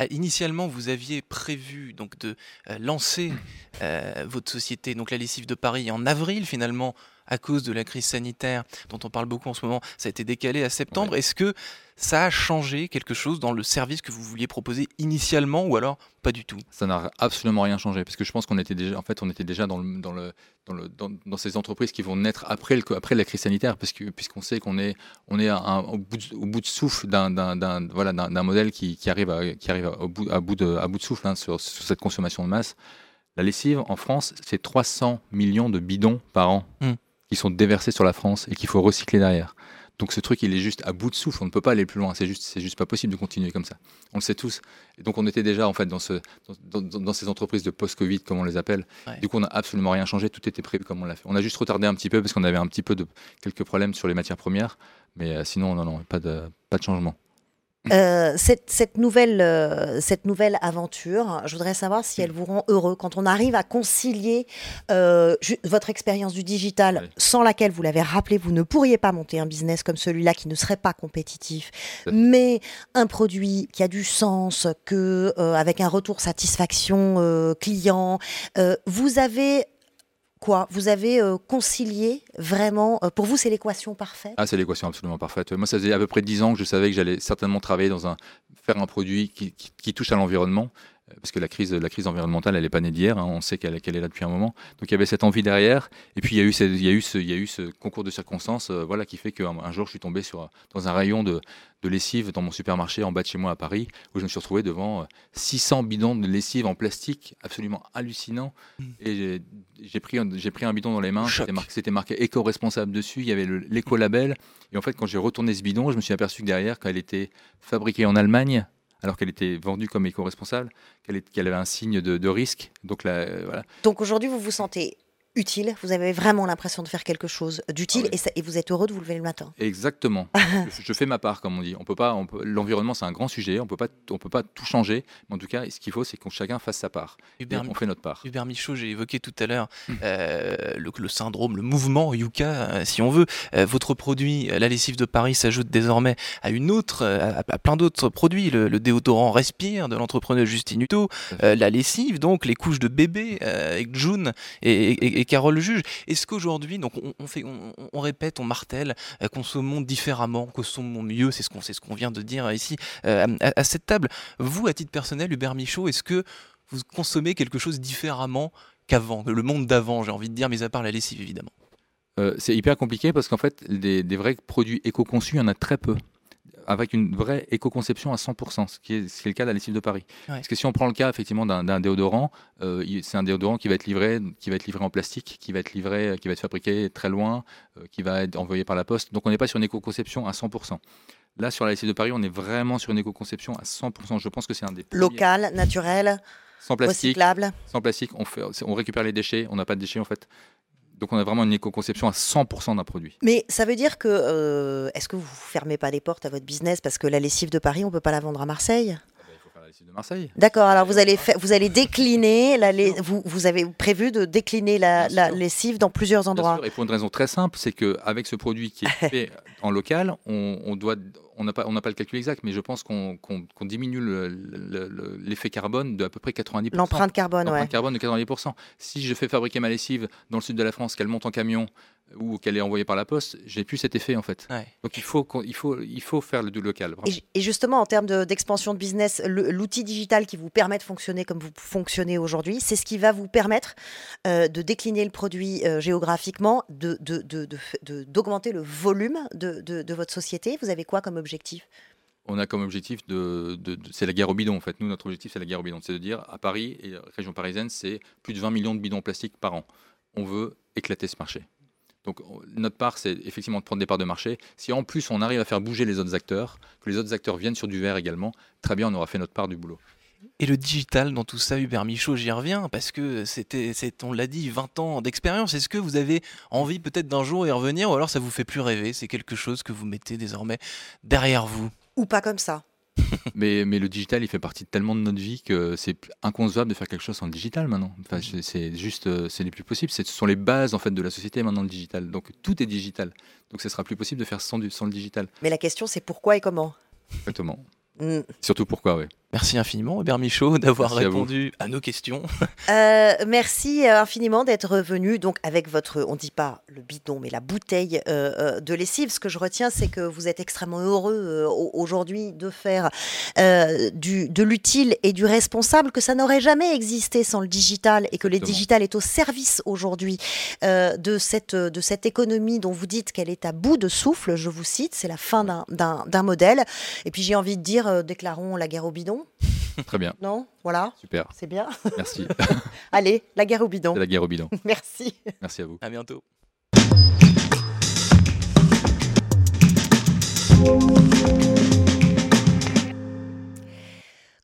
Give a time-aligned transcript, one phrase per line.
[0.00, 2.36] Euh, initialement, vous aviez prévu donc de
[2.70, 3.32] euh, lancer
[3.82, 6.94] euh, votre société, donc la lessive de Paris, en avril finalement
[7.26, 10.10] à cause de la crise sanitaire dont on parle beaucoup en ce moment, ça a
[10.10, 11.16] été décalé à septembre.
[11.16, 11.54] Est-ce que
[11.96, 15.98] ça a changé quelque chose dans le service que vous vouliez proposer initialement ou alors
[16.22, 16.58] pas du tout?
[16.70, 19.30] Ça n'a absolument rien changé parce que je pense qu'on était déjà, en fait, on
[19.30, 20.32] était déjà dans, le, dans, le,
[20.66, 20.90] dans, le,
[21.26, 24.42] dans, ces entreprises qui vont naître après, le, après la crise sanitaire parce que, puisqu'on
[24.42, 24.96] sait qu'on est,
[25.28, 29.30] on est au, bout de, au, bout de, souffle d'un voilà, modèle qui, qui, arrive,
[29.30, 32.00] à, qui arrive au bout, à, bout de, à bout de souffle hein, sur, cette
[32.00, 32.76] consommation de masse.
[33.36, 36.64] La lessive en France, c'est 300 millions de bidons par an.
[36.80, 36.92] Mmh
[37.32, 39.56] qui sont déversés sur la France et qu'il faut recycler derrière.
[39.98, 41.42] Donc ce truc, il est juste à bout de souffle.
[41.42, 42.12] On ne peut pas aller plus loin.
[42.12, 43.76] C'est juste, c'est juste pas possible de continuer comme ça.
[44.12, 44.60] On le sait tous.
[44.98, 46.20] Et donc on était déjà en fait dans, ce,
[46.74, 48.86] dans, ces entreprises de post-Covid, comme on les appelle.
[49.22, 50.28] Du coup, on n'a absolument rien changé.
[50.28, 51.22] Tout était prévu comme on l'a fait.
[51.24, 53.06] On a juste retardé un petit peu parce qu'on avait un petit peu de
[53.40, 54.76] quelques problèmes sur les matières premières.
[55.16, 57.14] Mais euh, sinon, non, non, pas de, pas de changement.
[57.90, 62.94] Euh, cette, nouvelle, euh, cette nouvelle aventure, je voudrais savoir si elle vous rend heureux.
[62.94, 64.46] Quand on arrive à concilier
[64.92, 69.40] euh, votre expérience du digital, sans laquelle, vous l'avez rappelé, vous ne pourriez pas monter
[69.40, 71.72] un business comme celui-là qui ne serait pas compétitif,
[72.10, 72.60] mais
[72.94, 78.18] un produit qui a du sens, que avec un retour satisfaction client,
[78.86, 79.66] vous avez
[80.70, 84.34] Vous avez euh, concilié vraiment euh, Pour vous, c'est l'équation parfaite?
[84.36, 85.52] Ah, c'est l'équation absolument parfaite.
[85.52, 87.88] Moi, ça faisait à peu près dix ans que je savais que j'allais certainement travailler
[87.88, 88.16] dans un
[88.64, 90.70] faire un produit qui touche à l'environnement
[91.20, 93.58] parce que la crise, la crise environnementale, elle n'est pas née d'hier, hein, on sait
[93.58, 94.54] qu'elle est là depuis un moment.
[94.78, 96.88] Donc il y avait cette envie derrière, et puis il y a eu, il y
[96.88, 99.32] a eu, ce, il y a eu ce concours de circonstances euh, voilà, qui fait
[99.32, 101.40] qu'un jour je suis tombé sur, dans un rayon de,
[101.82, 104.28] de, lessive dans mon supermarché en bas de chez moi à Paris, où je me
[104.28, 108.54] suis retrouvé devant 600 euh, bidons de lessive en plastique, absolument hallucinant.
[108.78, 108.84] Mmh.
[109.00, 109.42] Et
[109.82, 113.26] j'ai pris, un, pris un bidon dans les mains, c'était marqué, marqué éco-responsable dessus, il
[113.26, 114.36] y avait l'éco-label,
[114.72, 116.88] et en fait quand j'ai retourné ce bidon, je me suis aperçu que derrière, quand
[116.88, 118.66] elle était fabriquée en Allemagne,
[119.02, 120.70] alors qu'elle était vendue comme éco-responsable,
[121.04, 122.70] qu'elle avait un signe de, risque.
[122.84, 123.64] Donc, là, voilà.
[123.82, 124.96] Donc aujourd'hui, vous vous sentez
[125.34, 128.86] utile, vous avez vraiment l'impression de faire quelque chose d'utile ah et, vous êtes heureux
[128.86, 129.52] de vous lever le matin.
[129.58, 130.28] Exactement.
[130.84, 131.74] je, fais ma part, comme on dit.
[131.78, 134.64] On peut pas, l'environnement c'est un grand sujet, on peut pas, on peut pas tout
[134.64, 135.04] changer.
[135.28, 137.16] Mais en tout cas, ce qu'il faut, c'est qu'on chacun fasse sa part.
[137.40, 138.20] Hubert, on fait notre part.
[138.24, 139.98] Hubert Michaud, j'ai évoqué tout à l'heure hum.
[140.02, 143.26] euh, le, syndrome, le mouvement Yuka, euh, si on veut.
[143.54, 148.08] Euh, votre produit, la lessive de Paris, s'ajoute désormais à une autre, à, plein d'autres
[148.08, 148.50] produits.
[148.50, 151.08] Le, déodorant Respire de l'entrepreneur Justine Hutto,
[151.40, 155.82] la lessive, donc les couches de bébé avec June et et Carole juge.
[156.06, 161.42] Est-ce qu'aujourd'hui, donc on, fait, on, répète, on martèle, euh, consommons différemment, consommons mieux, c'est
[161.42, 164.08] ce qu'on ce vient de dire ici euh, à, cette table.
[164.38, 166.24] Vous, à titre personnel, Hubert Michaud, est-ce que
[166.70, 168.52] vous consommez quelque chose différemment
[168.86, 171.52] qu'avant, le monde d'avant, j'ai envie de dire, mis à part la lessive évidemment?
[172.20, 175.48] Euh, c'est hyper compliqué parce qu'en fait, des, des, vrais produits éco-conçus, il y en
[175.48, 175.96] a très peu
[176.66, 179.80] avec une vraie éco-conception à 100%, ce qui, est, le cas de la lessive de
[179.80, 180.04] Paris.
[180.26, 182.30] Parce que si on prend le cas effectivement d'un déodorant,
[182.62, 185.52] euh, c'est un déodorant qui va être livré, qui va être livré en plastique, qui
[185.52, 187.44] va être livré, qui va être fabriqué très loin,
[187.78, 189.12] euh, qui va être envoyé par la poste.
[189.12, 190.78] Donc on n'est pas sur une éco-conception à 100%.
[191.38, 194.18] Là, sur la lessive de Paris, on est vraiment sur une éco-conception à 100%.
[194.18, 196.20] Je pense que c'est un des local, naturel,
[196.60, 197.52] sans plastique, recyclable.
[197.66, 199.46] Sans plastique, on, fait, on récupère les déchets.
[199.50, 200.28] On n'a pas de déchets en fait.
[201.02, 203.18] Donc on a vraiment une éco-conception à 100% d'un produit.
[203.24, 206.28] Mais ça veut dire que, euh, est-ce que vous ne fermez pas les portes à
[206.28, 208.46] votre business parce que la lessive de Paris, on ne peut pas la vendre à
[208.46, 208.96] Marseille?
[209.80, 210.30] De Marseille.
[210.36, 215.08] D'accord, alors vous allez, vous allez décliner, la, vous, vous avez prévu de décliner la,
[215.30, 216.60] lessive dans plusieurs endroits.
[216.64, 219.30] et pour une raison très simple, c'est qu'avec ce produit qui est fait
[219.62, 220.96] en local, on, doit,
[221.36, 223.18] on n'a pas, on pas le calcul exact, mais je pense qu'on
[223.62, 224.00] diminue
[225.24, 226.76] l'effet carbone de à peu près 90%.
[226.76, 228.52] L'empreinte carbone, L'empreinte carbone de 90%.
[228.78, 231.30] Si je fais fabriquer ma lessive dans le sud de la France, qu'elle monte en
[231.30, 231.66] camion,
[232.18, 234.48] ou qu'elle est envoyée par la poste, j'ai plus cet effet en fait.
[234.82, 236.94] Donc il faut, il faut, il faut faire le du local.
[237.34, 241.38] Et, justement, en termes d'expansion de, business, l'outil digital qui vous permet de fonctionner comme
[241.38, 243.74] vous fonctionnez aujourd'hui, c'est ce qui va vous permettre
[244.26, 250.58] euh, de décliner le produit euh, géographiquement, d'augmenter de, de, le volume de, votre société.
[250.62, 251.66] Vous avez quoi comme objectif?
[252.26, 253.58] On a comme objectif de,
[253.90, 254.78] c'est la guerre au bidon en fait.
[254.78, 255.80] Nous, notre objectif, c'est la guerre au bidon.
[255.82, 259.02] C'est de dire à Paris et région parisienne, c'est plus de 20 millions de bidons
[259.02, 259.66] plastiques par an.
[260.14, 261.42] On veut éclater ce marché.
[262.04, 262.20] Donc
[262.56, 264.38] notre part, c'est effectivement de prendre des parts de marché.
[264.56, 267.36] Si en plus on arrive à faire bouger les autres acteurs, que les autres acteurs
[267.36, 269.78] viennent sur du verre également, très bien, on aura fait notre part du boulot.
[270.38, 274.26] Et le digital dans tout ça, Hubert Michaud, j'y reviens, parce que c'était, on l'a
[274.26, 275.54] dit, 20 ans d'expérience.
[275.54, 278.44] Est-ce que vous avez envie peut-être d'un jour y revenir, ou alors ça vous fait
[278.44, 278.92] plus rêver?
[278.92, 280.58] C'est quelque chose que vous mettez désormais
[281.02, 282.62] derrière vous Ou pas comme ça
[283.34, 286.74] mais, mais le digital, il fait partie tellement de notre vie que c'est inconcevable de
[286.74, 287.94] faire quelque chose sans le digital maintenant.
[288.00, 289.90] Enfin, c'est juste, euh, c'est les plus possible.
[289.90, 292.10] Ce sont les bases en fait de la société maintenant le digital.
[292.10, 293.12] Donc tout est digital.
[293.50, 295.28] Donc ce sera plus possible de faire sans, du, sans le digital.
[295.42, 296.74] Mais la question, c'est pourquoi et comment?
[297.20, 297.64] Exactement.
[298.00, 298.20] Mm.
[298.40, 299.04] Surtout pourquoi, oui.
[299.34, 302.22] Merci infiniment, Hubert Michaud, d'avoir répondu à, nos questions.
[302.68, 307.28] Euh, merci euh, infiniment d'être revenu donc avec votre, on dit pas le bidon, mais
[307.28, 309.10] la bouteille euh, de lessive.
[309.10, 312.88] Ce que je retiens, c'est que vous êtes extrêmement heureux aujourd'hui de faire
[313.94, 318.18] du, de l'utile et du responsable, que ça n'aurait jamais existé sans le digital et
[318.18, 320.18] que le digital est au service aujourd'hui
[320.62, 324.36] de, cette, de cette économie dont vous dites qu'elle est à bout de souffle.
[324.36, 326.64] Je vous cite, c'est la fin d'un modèle.
[327.04, 329.21] Et puis j'ai envie de dire, déclarons la guerre au bidon.
[329.86, 330.14] Très bien.
[330.20, 330.92] Non Voilà.
[331.00, 331.28] Super.
[331.34, 331.68] C'est bien.
[331.96, 332.26] Merci.
[332.92, 333.94] Allez, la guerre au bidon.
[333.94, 334.48] La guerre au bidon.
[334.64, 335.14] Merci.
[335.40, 335.78] Merci à vous.
[335.80, 336.22] À bientôt.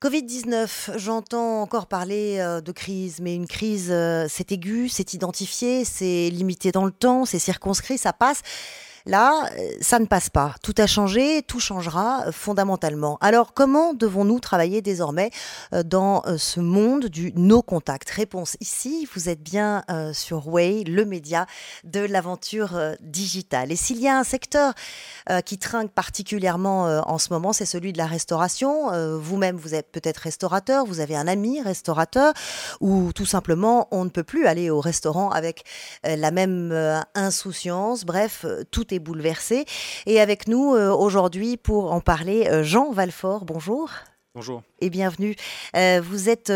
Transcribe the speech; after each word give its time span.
Covid-19, 0.01 0.97
j'entends 0.97 1.61
encore 1.61 1.89
parler 1.89 2.39
euh, 2.39 2.61
de 2.61 2.71
crise, 2.71 3.19
mais 3.21 3.35
une 3.35 3.49
crise, 3.49 3.89
euh, 3.91 4.27
c'est 4.29 4.53
aigu, 4.53 4.89
c'est 4.89 5.13
identifié, 5.13 5.85
c'est 5.85 6.31
limité 6.31 6.71
dans 6.71 6.85
le 6.85 6.93
temps, 6.93 7.25
c'est 7.25 7.41
circonscrit, 7.41 7.99
ça 7.99 8.13
passe. 8.13 8.43
Là, 9.09 9.49
euh, 9.57 9.71
ça 9.81 9.99
ne 10.01 10.05
passe 10.05 10.29
pas. 10.29 10.55
Tout 10.63 10.75
a 10.77 10.87
changé, 10.87 11.41
tout 11.41 11.61
changera 11.61 12.27
euh, 12.27 12.33
fondamentalement. 12.33 13.17
Alors, 13.23 13.55
comment 13.55 13.95
devons-nous 13.95 14.39
travailler 14.39 14.83
désormais 14.83 15.31
euh, 15.73 15.83
dans 15.83 16.23
ce 16.37 16.61
monde 16.61 17.07
du 17.07 17.33
no 17.35 17.63
contact? 17.63 18.11
Réponse 18.11 18.59
ici, 18.61 19.09
vous 19.15 19.31
êtes 19.31 19.43
bien 19.43 19.83
sur 20.13 20.49
Way, 20.49 20.85
le 20.85 21.07
média 21.07 21.47
de 21.85 22.01
l'aventure 22.01 22.79
digitale. 23.01 23.73
Et 23.73 23.77
s'il 23.77 23.99
y 23.99 24.09
a 24.09 24.19
un 24.19 24.25
secteur 24.25 24.75
qui 25.45 25.59
trinque 25.59 25.93
particulièrement 25.93 26.85
en 26.85 27.19
ce 27.19 27.33
moment, 27.33 27.53
c'est 27.53 27.65
celui 27.65 27.93
de 27.93 27.99
la 27.99 28.07
restauration. 28.07 28.91
Vous-même, 29.19 29.57
vous 29.57 29.75
êtes 29.75 29.91
peut-être 29.91 30.19
restaurateur, 30.19 30.85
vous 30.85 31.01
avez 31.01 31.17
un 31.17 31.29
ami 31.29 31.63
restaurateur, 31.63 32.35
ou 32.81 33.13
tout 33.15 33.27
simplement, 33.27 33.89
on 33.91 34.05
ne 34.05 34.11
peut 34.11 34.25
plus 34.25 34.47
aller 34.47 34.69
au 34.71 34.81
restaurant 34.81 35.31
avec 35.31 35.65
la 36.05 36.31
même 36.31 36.73
insouciance. 37.15 38.05
Bref, 38.05 38.45
tout 38.71 38.93
est 38.93 38.98
bouleversé. 38.99 39.65
Et 40.07 40.21
avec 40.21 40.49
nous 40.49 40.75
euh, 40.75 40.91
aujourd'hui 40.91 41.57
pour 41.57 41.93
en 41.93 42.01
parler, 42.01 42.49
euh, 42.49 42.63
Jean 42.63 42.93
Valfort, 42.93 43.45
bonjour. 43.45 43.91
Bonjour. 44.35 44.63
Et 44.81 44.89
bienvenue. 44.89 45.35
Euh, 45.75 46.01
vous 46.05 46.29
êtes 46.29 46.53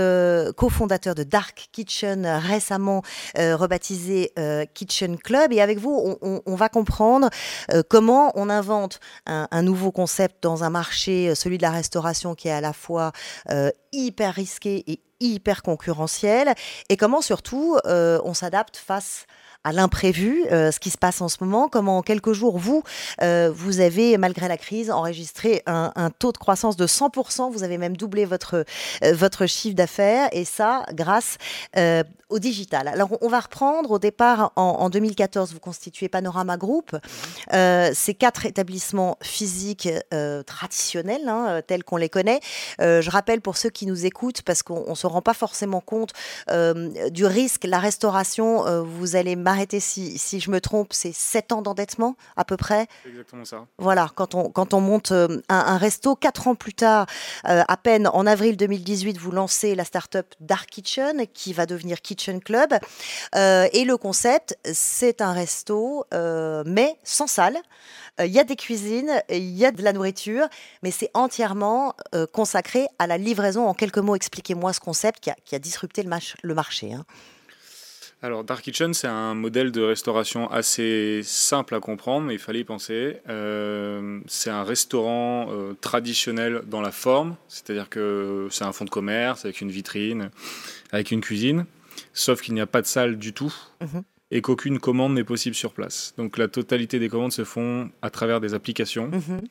cofondateur 0.57 1.17
de 1.17 1.25
Dark 1.25 1.69
Kitchen, 1.73 2.27
récemment 2.27 3.03
rebaptisé 3.35 4.33
Kitchen 4.73 5.19
Club. 5.19 5.53
Et 5.53 5.61
avec 5.61 5.79
vous, 5.79 6.17
on, 6.21 6.55
va 6.55 6.69
comprendre 6.69 7.29
comment 7.89 8.31
on 8.37 8.49
invente 8.51 9.01
un, 9.27 9.49
un, 9.51 9.63
nouveau 9.63 9.91
concept 9.91 10.45
dans 10.45 10.63
un 10.63 10.71
marché, 10.71 11.35
celui 11.35 11.57
de 11.57 11.63
la 11.63 11.73
restauration, 11.73 12.37
qui 12.37 12.47
est 12.47 12.53
à 12.53 12.61
la 12.61 12.73
fois 12.73 13.11
hyper 13.91 14.35
risqué 14.35 14.85
et 14.87 15.01
hyper 15.19 15.63
concurrentiel. 15.63 16.55
Et 16.89 16.97
comment 16.97 17.23
surtout 17.23 17.79
on 17.85 18.35
s'adapte 18.35 18.77
face 18.77 19.27
à 19.27 19.42
l'imprévu, 19.71 20.45
euh, 20.51 20.73
ce 20.73 20.81
qui 20.81 20.91
se 20.91 20.99
passe 20.99 21.21
en 21.21 21.29
ce 21.29 21.37
moment. 21.41 21.69
Comment 21.69 21.99
en 21.99 22.03
quelques 22.03 22.33
jours, 22.33 22.59
vous, 22.59 22.83
euh, 23.23 23.53
vous 23.55 23.79
avez, 23.79 24.19
malgré 24.19 24.49
la 24.49 24.57
crise, 24.57 24.91
enregistré 24.91 25.63
un, 25.67 25.93
taux 26.19 26.33
de 26.33 26.39
croissance 26.39 26.77
de 26.77 26.87
100%. 26.87 27.53
Vous 27.53 27.63
avez 27.63 27.79
même 27.79 27.97
doublé 27.97 28.25
votre, 28.25 28.65
euh, 29.05 29.13
votre 29.15 29.47
chiffre 29.47 29.77
d'affaires 29.77 30.29
et 30.33 30.45
ça 30.45 30.85
grâce 30.93 31.37
au 32.29 32.39
digital. 32.39 32.89
Alors, 32.89 33.11
on 33.21 33.29
va 33.29 33.41
reprendre 33.41 33.91
au 33.91 33.99
départ 33.99 34.53
en, 34.57 34.89
2014. 34.89 35.53
Vous 35.53 35.61
constituez 35.61 36.09
Panorama 36.09 36.57
Group. 36.57 36.97
ces 37.51 38.15
quatre 38.15 38.47
établissements 38.47 39.19
physiques 39.23 39.89
traditionnels, 40.47 41.29
hein, 41.29 41.61
tels 41.67 41.85
qu'on 41.85 41.99
les 41.99 42.09
connaît. 42.09 42.41
je 42.79 43.11
rappelle 43.11 43.41
pour 43.41 43.57
ceux 43.57 43.69
qui 43.69 43.87
nous 43.87 44.07
écoutent, 44.07 44.43
parce 44.43 44.63
qu'on 44.63 44.91
ne 44.91 44.95
se 44.95 45.07
rend 45.07 45.21
pas 45.21 45.35
forcément 45.35 45.81
compte 45.81 46.13
du 47.11 47.27
risque, 47.27 47.65
la 47.65 47.79
restauration, 47.79 48.83
vous 48.85 49.17
allez 49.17 49.37
arrêtez 49.53 49.81
si, 49.81 50.19
si 50.19 50.41
je 50.41 50.51
me 50.51 50.61
trompe, 50.61 50.93
c'est 50.93 51.15
7 51.15 51.53
ans 51.53 51.63
d'endettement 51.63 52.17
à 52.37 52.45
peu 52.45 52.57
près. 52.57 52.87
Exactement 53.07 53.45
ça. 53.45 53.67
Voilà, 53.79 54.11
quand 54.15 54.35
on, 54.35 54.51
quand 54.51 54.75
on 54.75 54.81
monte 54.81 55.13
euh, 55.13 55.41
un, 55.49 55.77
resto, 55.77 56.17
4 56.17 56.49
ans 56.49 56.55
plus 56.55 56.75
tard, 56.75 57.07
euh, 57.49 57.63
à 57.67 57.77
peine 57.77 58.09
en 58.09 58.27
avril 58.27 58.57
2018, 58.57 59.19
vous 59.19 59.31
lancez 59.31 59.75
la 59.75 59.85
start-up 59.85 60.27
Dark 60.41 60.69
Kitchen 60.71 61.27
qui 61.33 61.53
va 61.53 61.67
devenir 61.67 62.01
Kitchen 62.01 62.41
Club. 62.41 62.75
Euh, 63.35 63.69
et 63.73 63.85
le 63.85 63.97
concept, 63.97 64.59
c'est 64.65 65.21
un 65.21 65.33
resto, 65.33 66.05
mais 66.67 66.97
sans 67.05 67.27
salle. 67.27 67.57
Il 68.19 68.31
y 68.31 68.39
a 68.39 68.45
des 68.45 68.57
cuisines, 68.57 69.23
il 69.31 69.57
y 69.57 69.65
a 69.65 69.73
de 69.73 69.83
la 69.83 69.93
nourriture, 69.93 70.47
mais 70.83 70.91
c'est 70.91 71.11
entièrement 71.15 71.95
consacré 72.33 72.87
à 72.99 73.07
la 73.07 73.19
livraison. 73.19 73.67
En 73.67 73.75
quelques 73.75 73.99
mots, 73.99 74.17
expliquez-moi 74.17 74.73
ce 74.73 74.81
concept 74.81 75.21
qui 75.21 75.31
a, 75.31 75.37
qui 75.45 75.55
a 75.55 75.59
disrupté 75.59 76.03
le, 76.03 76.11
le 76.43 76.55
marché. 76.55 76.93
Hein. 76.93 77.05
Alors, 78.25 78.45
Dark 78.45 78.63
Kitchen, 78.63 78.95
c'est 78.95 79.09
un 79.09 79.35
modèle 79.35 79.73
de 79.73 79.83
restauration 79.83 80.49
assez 80.49 81.23
simple 81.25 81.75
à 81.75 81.81
comprendre, 81.81 82.29
mais 82.29 82.35
il 82.35 82.39
fallait 82.39 82.61
y 82.61 82.65
penser. 82.65 83.17
Euh, 83.29 84.21
c'est 84.29 84.49
un 84.49 84.63
restaurant 84.63 85.49
euh, 85.51 85.75
traditionnel 85.81 86.63
dans 86.69 86.81
la 86.81 86.93
forme, 86.93 87.35
c'est-à-dire 87.49 87.89
que 87.89 88.47
c'est 88.53 88.63
un 88.63 88.71
fonds 88.71 88.85
de 88.85 88.91
commerce 88.91 89.45
avec 89.45 89.61
une 89.61 89.73
vitrine, 89.73 90.31
avec 90.93 91.11
une 91.11 91.21
cuisine, 91.21 91.67
sauf 92.13 92.41
qu'il 92.43 92.55
n'y 92.55 92.61
a 92.61 92.67
pas 92.67 92.81
de 92.81 92.87
salle 92.87 93.17
du 93.19 93.33
tout. 93.33 93.53
Mhm. 93.81 94.03
Et 94.35 94.41
qu'aucune 94.41 94.79
commande 94.79 95.13
n'est 95.13 95.25
possible 95.25 95.57
sur 95.57 95.75
place. 95.75 96.15
Donc 96.17 96.39
la 96.39 96.49
totalité 96.49 96.99
des 96.99 97.11
commandes 97.11 97.33
se 97.33 97.45
font 97.45 97.91
à 98.01 98.09
travers 98.09 98.41
des 98.41 98.55
applications. 98.55 99.09
Mhm. 99.09 99.43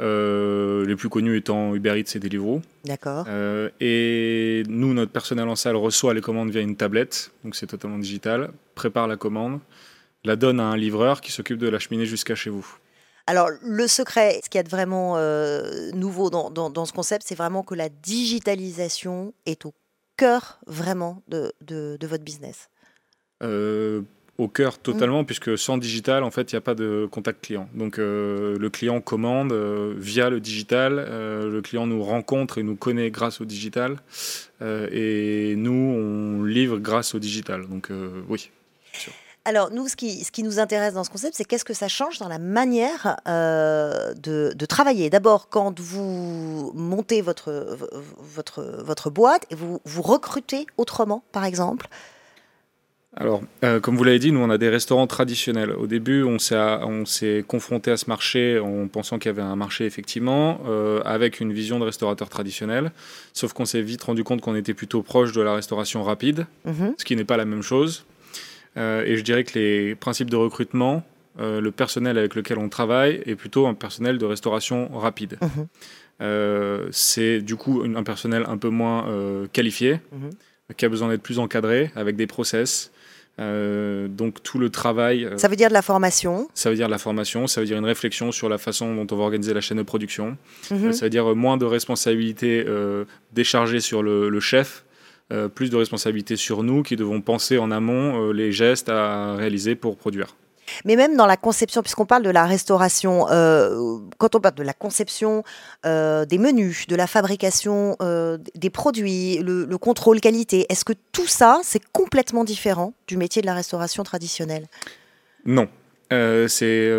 Euh, 0.00 0.84
les 0.86 0.96
plus 0.96 1.08
connus 1.08 1.36
étant 1.36 1.74
Uber 1.74 1.98
Eats 2.00 2.16
et 2.16 2.18
Deliveroo. 2.18 2.62
D'accord. 2.84 3.26
Euh, 3.28 3.70
et 3.80 4.64
nous, 4.68 4.92
notre 4.92 5.12
personnel 5.12 5.48
en 5.48 5.54
salle 5.54 5.76
reçoit 5.76 6.14
les 6.14 6.20
commandes 6.20 6.50
via 6.50 6.60
une 6.60 6.76
tablette, 6.76 7.30
donc 7.44 7.54
c'est 7.54 7.68
totalement 7.68 7.98
digital, 7.98 8.50
prépare 8.74 9.06
la 9.06 9.16
commande, 9.16 9.60
la 10.24 10.34
donne 10.34 10.58
à 10.58 10.64
un 10.64 10.76
livreur 10.76 11.20
qui 11.20 11.30
s'occupe 11.30 11.58
de 11.58 11.68
la 11.68 11.78
cheminée 11.78 12.06
jusqu'à 12.06 12.34
chez 12.34 12.50
vous. 12.50 12.66
Alors, 13.26 13.48
le 13.62 13.86
secret, 13.86 14.40
ce 14.44 14.50
qui 14.50 14.58
est 14.58 14.68
vraiment 14.68 15.16
euh, 15.16 15.90
nouveau 15.92 16.28
dans, 16.28 16.50
dans, 16.50 16.84
ce 16.84 16.92
concept, 16.92 17.24
c'est 17.26 17.36
vraiment 17.36 17.62
que 17.62 17.74
la 17.74 17.88
digitalisation 17.88 19.32
est 19.46 19.64
au 19.64 19.72
cœur 20.16 20.58
vraiment 20.66 21.22
de, 21.28 21.52
de, 21.60 21.96
de 21.98 22.06
votre 22.06 22.24
business 22.24 22.68
au 24.38 24.48
cœur 24.48 24.78
totalement, 24.78 25.22
mm. 25.22 25.26
puisque 25.26 25.56
sans 25.56 25.78
digital, 25.78 26.24
en 26.24 26.30
fait, 26.30 26.52
il 26.52 26.54
n'y 26.54 26.58
a 26.58 26.62
pas 26.62 26.74
de 26.74 27.08
contact 27.10 27.44
client. 27.44 27.68
Donc, 27.74 27.98
euh, 27.98 28.56
le 28.58 28.70
client 28.70 29.00
commande 29.00 29.52
euh, 29.52 29.94
via 29.96 30.28
le 30.28 30.40
digital, 30.40 30.96
euh, 30.98 31.48
le 31.48 31.62
client 31.62 31.86
nous 31.86 32.02
rencontre 32.02 32.58
et 32.58 32.62
nous 32.62 32.76
connaît 32.76 33.10
grâce 33.10 33.40
au 33.40 33.44
digital, 33.44 33.96
et 34.90 35.54
nous, 35.58 35.72
on 35.72 36.42
livre 36.42 36.78
grâce 36.78 37.14
au 37.14 37.18
digital. 37.18 37.66
Donc, 37.68 37.90
oui. 38.30 38.50
Alors, 39.44 39.70
nous, 39.70 39.88
ce 39.88 39.96
qui, 39.96 40.24
ce 40.24 40.30
qui 40.30 40.42
nous 40.42 40.58
intéresse 40.58 40.94
dans 40.94 41.04
ce 41.04 41.10
concept, 41.10 41.36
c'est 41.36 41.44
qu'est-ce 41.44 41.66
que 41.66 41.74
ça 41.74 41.86
change 41.86 42.18
dans 42.18 42.28
la 42.28 42.38
manière 42.38 43.18
de, 43.26 44.54
de, 44.54 44.66
travailler. 44.66 45.10
D'abord, 45.10 45.50
quand 45.50 45.78
vous 45.78 46.72
montez 46.74 47.20
votre, 47.20 47.76
votre, 48.16 48.62
votre 48.82 49.10
boîte 49.10 49.44
et 49.50 49.54
vous, 49.54 49.82
vous 49.84 50.00
recrutez 50.00 50.66
autrement, 50.78 51.22
par 51.30 51.44
exemple 51.44 51.88
alors, 53.16 53.42
euh, 53.62 53.78
comme 53.78 53.96
vous 53.96 54.02
l'avez 54.02 54.18
dit, 54.18 54.32
nous, 54.32 54.40
on 54.40 54.50
a 54.50 54.58
des 54.58 54.68
restaurants 54.68 55.06
traditionnels. 55.06 55.70
Au 55.70 55.86
début, 55.86 56.24
on 56.24 56.38
s'est 56.38 57.44
confronté 57.46 57.90
à 57.92 57.96
ce 57.96 58.06
marché 58.08 58.58
en 58.58 58.88
pensant 58.88 59.18
qu'il 59.18 59.28
y 59.28 59.30
avait 59.30 59.42
un 59.42 59.54
marché, 59.56 59.86
effectivement, 59.86 60.60
euh, 60.66 61.00
avec 61.04 61.38
une 61.38 61.52
vision 61.52 61.78
de 61.78 61.84
restaurateur 61.84 62.28
traditionnel. 62.28 62.90
Sauf 63.32 63.52
qu'on 63.52 63.66
s'est 63.66 63.82
vite 63.82 64.02
rendu 64.02 64.24
compte 64.24 64.40
qu'on 64.40 64.56
était 64.56 64.74
plutôt 64.74 65.02
proche 65.02 65.32
de 65.32 65.42
la 65.42 65.54
restauration 65.54 66.02
rapide, 66.02 66.46
mhm. 66.64 66.94
ce 66.98 67.04
qui 67.04 67.14
n'est 67.14 67.24
pas 67.24 67.36
la 67.36 67.44
même 67.44 67.62
chose. 67.62 68.04
Euh, 68.76 69.04
et 69.04 69.16
je 69.16 69.22
dirais 69.22 69.44
que 69.44 69.56
les 69.56 69.94
principes 69.94 70.30
de 70.30 70.36
recrutement, 70.36 71.04
le 71.38 71.70
personnel 71.70 72.16
avec 72.16 72.36
lequel 72.36 72.58
on 72.58 72.68
travaille 72.68 73.20
est 73.26 73.34
plutôt 73.34 73.66
un 73.66 73.74
personnel 73.74 74.18
de 74.18 74.24
restauration 74.24 74.88
rapide. 74.96 75.38
Mhm. 75.40 76.88
C'est 76.90 77.40
du 77.40 77.56
coup 77.56 77.82
un 77.84 78.02
personnel 78.02 78.44
un 78.48 78.56
peu 78.56 78.70
moins 78.70 79.06
qualifié, 79.52 80.00
mhm. 80.12 80.30
qui 80.76 80.84
a 80.84 80.88
besoin 80.88 81.08
d'être 81.08 81.22
plus 81.22 81.38
encadré, 81.38 81.92
avec 81.96 82.16
des 82.16 82.26
process. 82.26 82.92
Euh, 83.40 84.06
donc 84.06 84.42
tout 84.42 84.58
le 84.58 84.70
travail. 84.70 85.24
Euh, 85.24 85.38
ça 85.38 85.48
veut 85.48 85.56
dire 85.56 85.68
de 85.68 85.74
la 85.74 85.82
formation. 85.82 86.48
Ça 86.54 86.70
veut 86.70 86.76
dire 86.76 86.86
de 86.86 86.92
la 86.92 86.98
formation. 86.98 87.46
Ça 87.46 87.60
veut 87.60 87.66
dire 87.66 87.78
une 87.78 87.84
réflexion 87.84 88.30
sur 88.30 88.48
la 88.48 88.58
façon 88.58 88.94
dont 88.94 89.06
on 89.10 89.18
va 89.18 89.24
organiser 89.24 89.54
la 89.54 89.60
chaîne 89.60 89.78
de 89.78 89.82
production. 89.82 90.36
Mhm. 90.70 90.92
ça 90.92 91.06
veut 91.06 91.10
dire 91.10 91.34
moins 91.34 91.56
de 91.56 91.64
responsabilités 91.64 92.64
euh, 92.66 93.04
déchargées 93.32 93.80
sur 93.80 94.02
le, 94.02 94.40
chef, 94.40 94.84
plus 95.54 95.70
de 95.70 95.76
responsabilités 95.76 96.36
sur 96.36 96.62
nous 96.62 96.82
qui 96.82 96.96
devons 96.96 97.20
penser 97.20 97.58
en 97.58 97.70
amont 97.70 98.30
les 98.30 98.52
gestes 98.52 98.88
à 98.88 99.34
réaliser 99.34 99.74
pour 99.74 99.96
produire. 99.96 100.36
Mais 100.84 100.96
même 100.96 101.16
dans 101.16 101.26
la 101.26 101.36
conception, 101.36 101.82
puisqu'on 101.82 102.06
parle 102.06 102.22
de 102.22 102.30
la 102.30 102.46
restauration, 102.46 103.26
euh, 103.30 103.98
quand 104.18 104.34
on 104.34 104.40
parle 104.40 104.54
de 104.54 104.62
la 104.62 104.72
conception 104.72 105.44
euh, 105.86 106.24
des 106.24 106.38
menus, 106.38 106.86
de 106.86 106.96
la 106.96 107.06
fabrication 107.06 107.96
euh, 108.02 108.38
des 108.54 108.70
produits, 108.70 109.38
le, 109.38 109.78
contrôle 109.78 110.20
qualité, 110.20 110.66
est-ce 110.68 110.84
que 110.84 110.94
tout 111.12 111.26
ça, 111.26 111.60
c'est 111.62 111.82
complètement 111.92 112.44
différent 112.44 112.94
du 113.06 113.16
métier 113.16 113.42
de 113.42 113.46
la 113.46 113.54
restauration 113.54 114.02
traditionnelle? 114.02 114.66
Non. 115.44 115.68
c'est 116.10 116.90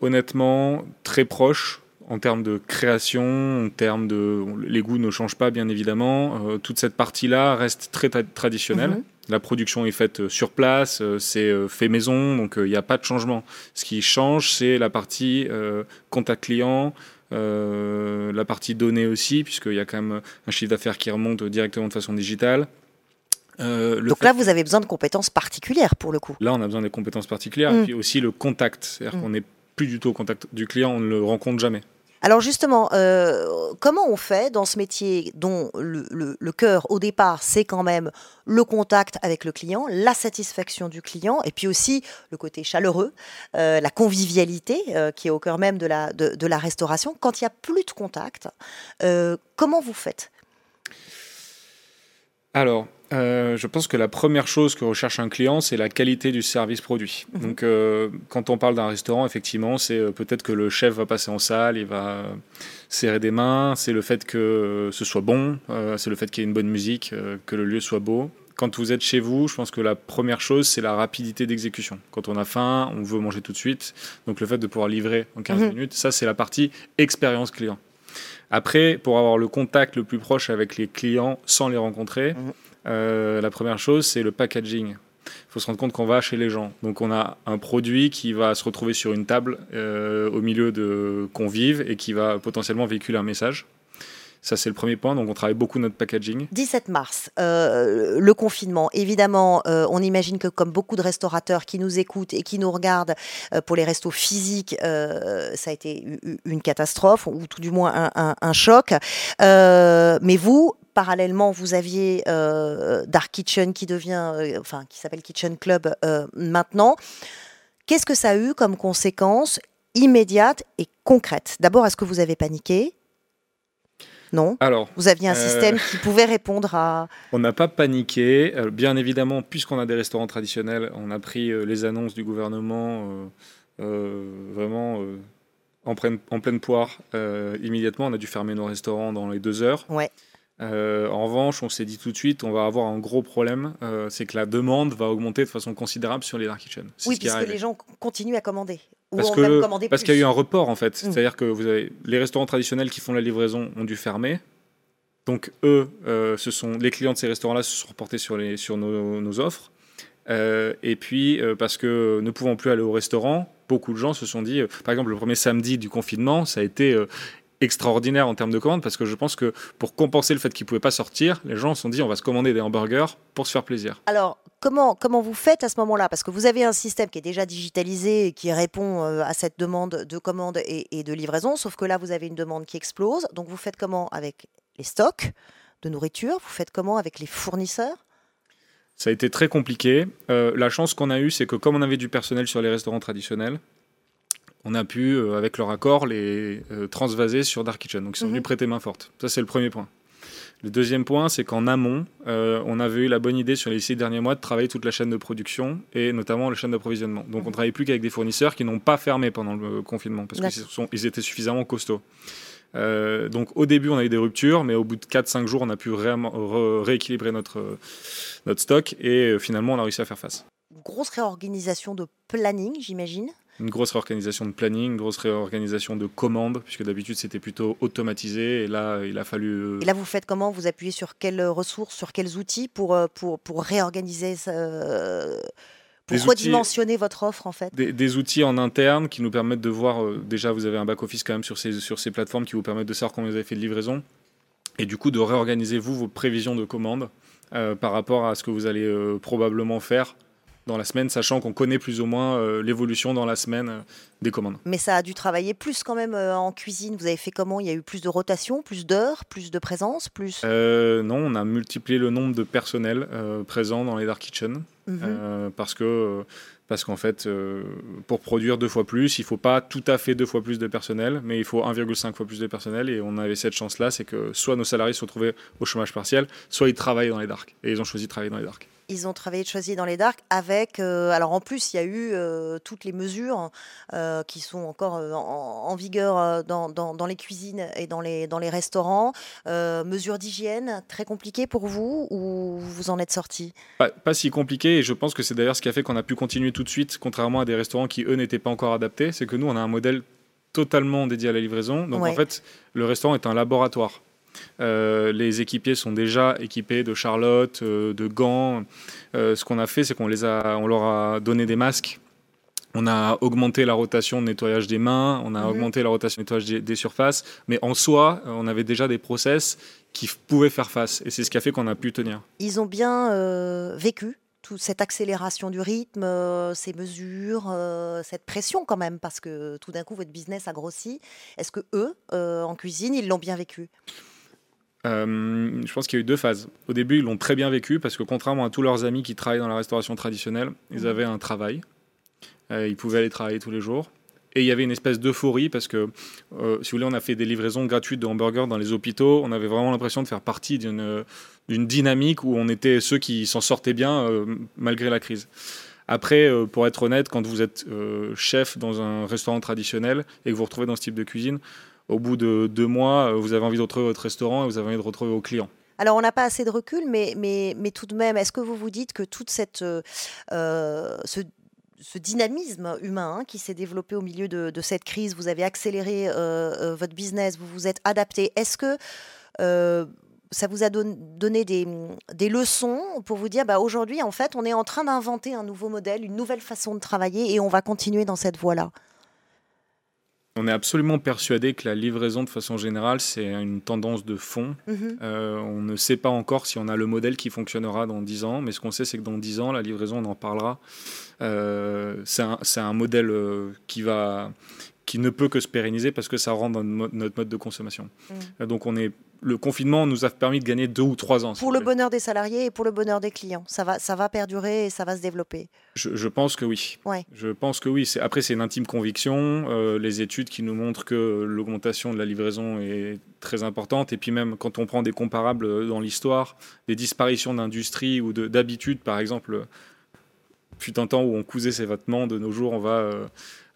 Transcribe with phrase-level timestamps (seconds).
[0.00, 1.81] honnêtement très proche
[2.12, 4.44] en termes de création, en termes de...
[4.66, 6.58] Les goûts ne changent pas, bien évidemment.
[6.62, 8.90] toute cette partie-là reste très traditionnelle.
[8.90, 9.02] Mhm.
[9.28, 12.76] La production est faite euh, sur place, euh, c'est euh, fait maison, donc il n'y
[12.76, 13.44] a pas de changement.
[13.74, 15.48] Ce qui change, c'est la partie
[16.10, 16.92] contact client,
[17.30, 21.88] la partie données aussi, puisqu'il y a quand même un chiffre d'affaires qui remonte directement
[21.88, 22.66] de façon digitale.
[23.58, 26.36] Donc là, vous avez besoin de compétences particulières pour le coup.
[26.40, 27.84] Là, on a besoin des compétences particulières, et mm.
[27.84, 28.84] puis aussi le contact.
[28.84, 29.22] C'est-à-dire mm.
[29.22, 29.44] qu'on n'est
[29.76, 31.82] plus du tout au contact du client, on ne le rencontre jamais.
[32.24, 37.64] Alors justement, euh, comment on fait dans ce métier dont le, cœur au départ, c'est
[37.64, 38.12] quand même
[38.44, 43.12] le contact avec le client, la satisfaction du client, et puis aussi le côté chaleureux,
[43.56, 47.16] euh, la convivialité euh, qui est au cœur même de la, de, la restauration.
[47.18, 48.48] Quand il n'y a plus de contact,
[49.56, 50.30] comment vous faites?
[52.54, 56.32] Alors, euh, je pense que la première chose que recherche un client, c'est la qualité
[56.32, 57.26] du service produit.
[57.32, 57.40] Mhm.
[57.40, 61.06] Donc, euh, quand on parle d'un restaurant, effectivement, c'est euh, peut-être que le chef va
[61.06, 62.24] passer en salle, il va
[62.88, 65.58] serrer des mains, c'est le fait que ce soit bon,
[65.96, 67.14] c'est le fait qu'il y ait une bonne musique,
[67.46, 68.30] que le lieu soit beau.
[68.54, 71.98] Quand vous êtes chez vous, je pense que la première chose, c'est la rapidité d'exécution.
[72.10, 73.94] Quand on a faim, on veut manger tout de suite.
[74.26, 75.68] Donc, le fait de pouvoir livrer en 15 mhm.
[75.68, 77.78] minutes, ça, c'est la partie expérience client.
[78.50, 82.52] Après, pour avoir le contact le plus proche avec les clients sans les rencontrer, mhm.
[82.86, 84.96] Euh, la première chose, c'est le packaging.
[85.26, 86.72] Il faut se rendre compte qu'on va chez les gens.
[86.82, 90.72] Donc on a un produit qui va se retrouver sur une table euh, au milieu
[90.72, 93.66] de convives et qui va potentiellement véhiculer un message.
[94.42, 95.14] Ça, c'est le premier point.
[95.14, 96.48] Donc, on travaille beaucoup notre packaging.
[96.52, 98.90] 17 mars, euh, le confinement.
[98.92, 103.14] Évidemment, on imagine que comme beaucoup de restaurateurs qui nous écoutent et qui nous regardent
[103.66, 108.92] pour les restos physiques, ça a été une catastrophe ou tout du moins un, choc.
[109.40, 115.56] mais vous, parallèlement, vous aviez euh, Dark Kitchen qui devient, euh, enfin, qui s'appelle Kitchen
[115.56, 116.96] Club euh, maintenant.
[117.86, 119.58] Qu'est-ce que ça a eu comme conséquence
[119.94, 122.94] immédiate et concrète D'abord, est-ce que vous avez paniqué?
[124.32, 127.08] Non Alors, Vous aviez un système qui pouvait répondre à...
[127.32, 128.54] On n'a pas paniqué.
[128.72, 133.30] Bien évidemment, puisqu'on a des restaurants traditionnels, on a pris les annonces du gouvernement
[133.78, 135.00] vraiment
[135.84, 136.98] en, pleine, en pleine poire
[137.62, 138.06] immédiatement.
[138.06, 139.84] On a dû fermer nos restaurants dans les deux heures.
[139.88, 140.10] Ouais.
[140.62, 143.74] Euh, en revanche, on s'est dit tout de suite, on va avoir un gros problème,
[143.82, 146.88] euh, c'est que la demande va augmenter de façon considérable sur les dark kitchen.
[147.06, 148.80] Oui, puisque les gens continuent à commander.
[149.14, 151.12] Parce que parce qu'il y a eu un report en fait, mm.
[151.12, 154.40] c'est-à-dire que vous avez les restaurants traditionnels qui font la livraison ont dû fermer.
[155.26, 158.56] Donc eux, euh, ce sont les clients de ces restaurants-là se sont reportés sur les
[158.56, 159.70] sur nos, offres.
[160.28, 164.42] et puis parce que ne pouvant plus aller au restaurant, beaucoup de gens se sont
[164.42, 166.96] dit, par exemple le premier samedi du confinement, ça a été
[167.62, 170.64] extraordinaire en termes de commandes parce que je pense que pour compenser le fait qu'ils
[170.64, 173.06] ne pouvaient pas sortir, les gens se sont dit on va se commander des hamburgers
[173.34, 174.02] pour se faire plaisir.
[174.06, 176.08] Alors, comment, comment vous faites à ce moment-là?
[176.08, 179.34] Parce que vous avez un système qui est déjà digitalisé et qui répond euh, à
[179.34, 182.78] cette demande de commande et, de livraison, sauf que là, vous avez une demande qui
[182.78, 183.26] explose.
[183.34, 184.46] Donc, vous faites comment avec
[184.78, 185.32] les stocks
[185.82, 186.34] de nourriture?
[186.34, 188.06] Vous faites comment avec les fournisseurs?
[188.96, 190.06] Ça a été très compliqué.
[190.30, 192.70] Euh, la chance qu'on a eue, c'est que comme on avait du personnel sur les
[192.70, 193.58] restaurants traditionnels,
[194.64, 198.04] on a pu, euh, avec leur accord, les euh, transvaser sur Dark Kitchen.
[198.04, 198.44] Donc ils sont venus mhm.
[198.44, 199.10] prêter main forte.
[199.20, 199.88] Ça, c'est le premier point.
[200.62, 203.80] Le deuxième point, c'est qu'en amont, euh, on avait eu la bonne idée sur les
[203.80, 207.24] six derniers mois de travailler toute la chaîne de production et notamment la chaîne d'approvisionnement.
[207.28, 210.26] Donc on ne travaillait plus qu'avec des fournisseurs qui n'ont pas fermé pendant le confinement
[210.26, 210.40] parce
[210.88, 212.00] qu'ils étaient suffisamment costauds.
[212.74, 215.70] donc au début, on a eu des ruptures, mais au bout de 4-5 jours, on
[215.70, 217.78] a pu rééquilibrer notre,
[218.46, 220.44] notre stock et finalement, on a réussi à faire face.
[220.84, 223.30] grosse réorganisation de planning, j'imagine.
[223.62, 228.64] Une grosse réorganisation de planning, une grosse réorganisation de commandes, puisque d'habitude c'était plutôt automatisé,
[228.64, 229.52] et là il a fallu...
[229.52, 230.50] Euh, et là vous faites comment?
[230.50, 234.34] Vous appuyez sur quelles ressources, sur quels outils pour, euh, pour, pour réorganiser
[236.08, 237.72] pour redimensionner votre offre en fait?
[237.72, 241.22] Des, outils en interne qui nous permettent de voir, euh, déjà vous avez un back-office
[241.22, 243.44] quand même sur ces, sur ces plateformes qui vous permettent de savoir combien vous avez
[243.44, 244.02] fait de livraison,
[244.80, 247.10] et du coup de réorganiser vous vos prévisions de commandes
[247.80, 250.16] par rapport à ce que vous allez probablement faire
[250.66, 253.78] dans la semaine, sachant qu'on connaît plus ou moins euh, l'évolution dans la semaine euh,
[254.20, 254.56] des commandes.
[254.64, 256.96] Mais ça a dû travailler plus quand même euh, en cuisine.
[256.96, 257.60] Vous avez fait comment?
[257.60, 261.34] Il y a eu plus de rotation, plus d'heures, plus de présence, plus Non, on
[261.34, 263.08] a multiplié le nombre de personnels
[263.46, 265.50] présents dans les dark kitchens mhm.
[265.56, 266.24] parce que
[266.68, 267.28] parce qu'en fait,
[268.06, 270.66] pour produire deux fois plus, il faut pas tout à fait deux fois plus de
[270.66, 272.88] personnel, mais il faut 1,5 fois plus de personnel.
[272.88, 276.26] Et on avait cette chance-là, c'est que soit nos salariés se retrouvaient au chômage partiel,
[276.48, 277.54] soit ils travaillent dans les dark.
[277.62, 279.84] Et ils ont choisi de travailler dans les dark ils ont travaillé de choisir dans
[279.84, 280.78] les darks avec.
[280.78, 283.50] Euh, alors en plus, il y a eu euh, toutes les mesures
[283.92, 288.50] euh, qui sont encore en, vigueur dans, dans, les cuisines et dans les, dans les
[288.50, 289.12] restaurants.
[289.46, 293.54] mesures d'hygiène, très compliquées pour vous ou vous en êtes sorti?
[293.78, 296.02] Pas, si compliqué et je pense que c'est d'ailleurs ce qui a fait qu'on a
[296.02, 299.12] pu continuer tout de suite, contrairement à des restaurants qui eux n'étaient pas encore adaptés.
[299.12, 300.02] C'est que nous, on a un modèle
[300.52, 301.86] totalement dédié à la livraison.
[301.86, 302.42] Donc en fait,
[302.74, 304.02] le restaurant est un laboratoire.
[304.60, 308.64] Euh, les équipiers sont déjà équipés de charlotte, euh, de gants.
[309.14, 312.00] Euh, ce qu'on a fait, c'est qu'on les a, on leur a donné des masques.
[312.74, 315.50] On a augmenté la rotation de nettoyage des mains, on a mhm.
[315.50, 319.58] augmenté la rotation de nettoyage des, surfaces, mais en soi, on avait déjà des process
[319.92, 322.22] qui pouvaient faire face, et c'est ce qui a fait qu'on a pu tenir.
[322.38, 326.06] Ils ont bien vécu toute cette accélération du rythme,
[326.54, 327.54] ces mesures,
[328.04, 330.98] cette pression quand même, parce que tout d'un coup votre business a grossi.
[331.36, 333.68] Est-ce que eux, en cuisine, ils l'ont bien vécu?
[334.84, 336.48] Euh, je pense qu'il y a eu deux phases.
[336.68, 339.14] Au début, ils l'ont très bien vécu parce que contrairement à tous leurs amis qui
[339.14, 340.86] travaillent dans la restauration traditionnelle, ils mhm.
[340.86, 341.60] avaient un travail.
[342.50, 343.90] Euh, ils pouvaient aller travailler tous les jours.
[344.34, 345.90] Et il y avait une espèce d'euphorie parce que,
[346.38, 349.20] euh, si vous voulez, on a fait des livraisons gratuites de hamburgers dans les hôpitaux.
[349.22, 351.04] On avait vraiment l'impression de faire partie d'une
[351.48, 354.08] dynamique où on était ceux qui s'en sortaient bien
[354.56, 355.28] malgré la crise.
[355.86, 357.66] Après, pour être honnête, quand vous êtes
[358.14, 361.38] chef dans un restaurant traditionnel et que vous vous retrouvez dans ce type de cuisine,
[361.88, 364.58] au bout de deux mois, euh, vous avez envie de retrouver votre restaurant et vous
[364.58, 365.48] avez envie de retrouver vos clients.
[365.78, 367.14] Alors, on n'a pas assez de recul, mais,
[367.72, 369.82] tout de même, est-ce que vous vous dites que toute cette, euh,
[370.30, 371.20] euh, ce,
[371.80, 376.06] ce, dynamisme humain hein, qui s'est développé au milieu de, cette crise, vous avez accéléré
[376.76, 378.76] votre business, vous vous êtes adapté, est-ce que
[380.30, 381.66] ça vous a donné des,
[382.14, 385.42] des, leçons pour vous dire, bah, aujourd'hui, en fait, on est en train d'inventer un
[385.42, 388.70] nouveau modèle, une nouvelle façon de travailler et on va continuer dans cette voie-là?
[390.36, 394.56] On est absolument persuadé que la livraison, de façon générale, c'est une tendance de fond.
[394.66, 394.98] Mhm.
[395.02, 398.24] Euh, on ne sait pas encore si on a le modèle qui fonctionnera dans 10
[398.24, 400.58] ans, mais ce qu'on sait, c'est que dans 10 ans, la livraison, on en parlera.
[401.20, 404.32] Euh, c'est un, modèle euh, qui, va,
[404.86, 407.88] qui ne peut que se pérenniser parce que ça rentre dans notre mode de consommation.
[408.40, 408.46] Mhm.
[408.46, 411.34] Donc on est le confinement nous a permis de gagner deux ou trois ans.
[411.34, 414.08] Pour le bonheur des salariés et pour le bonheur des clients, ça va, ça va
[414.08, 415.48] perdurer et ça va se développer.
[415.76, 416.78] Je, pense que oui.
[416.84, 417.04] Ouais.
[417.14, 417.88] Je pense que oui.
[418.00, 419.46] Après, c'est une intime conviction.
[419.48, 423.92] Euh, les études qui nous montrent que l'augmentation de la livraison est très importante.
[423.92, 428.80] Et puis même quand on prend des comparables dans l'histoire, des disparitions d'industrie ou d'habitudes,
[428.80, 429.46] par exemple,
[430.58, 433.06] fut un temps où on cousait ses vêtements, de nos jours, on va euh,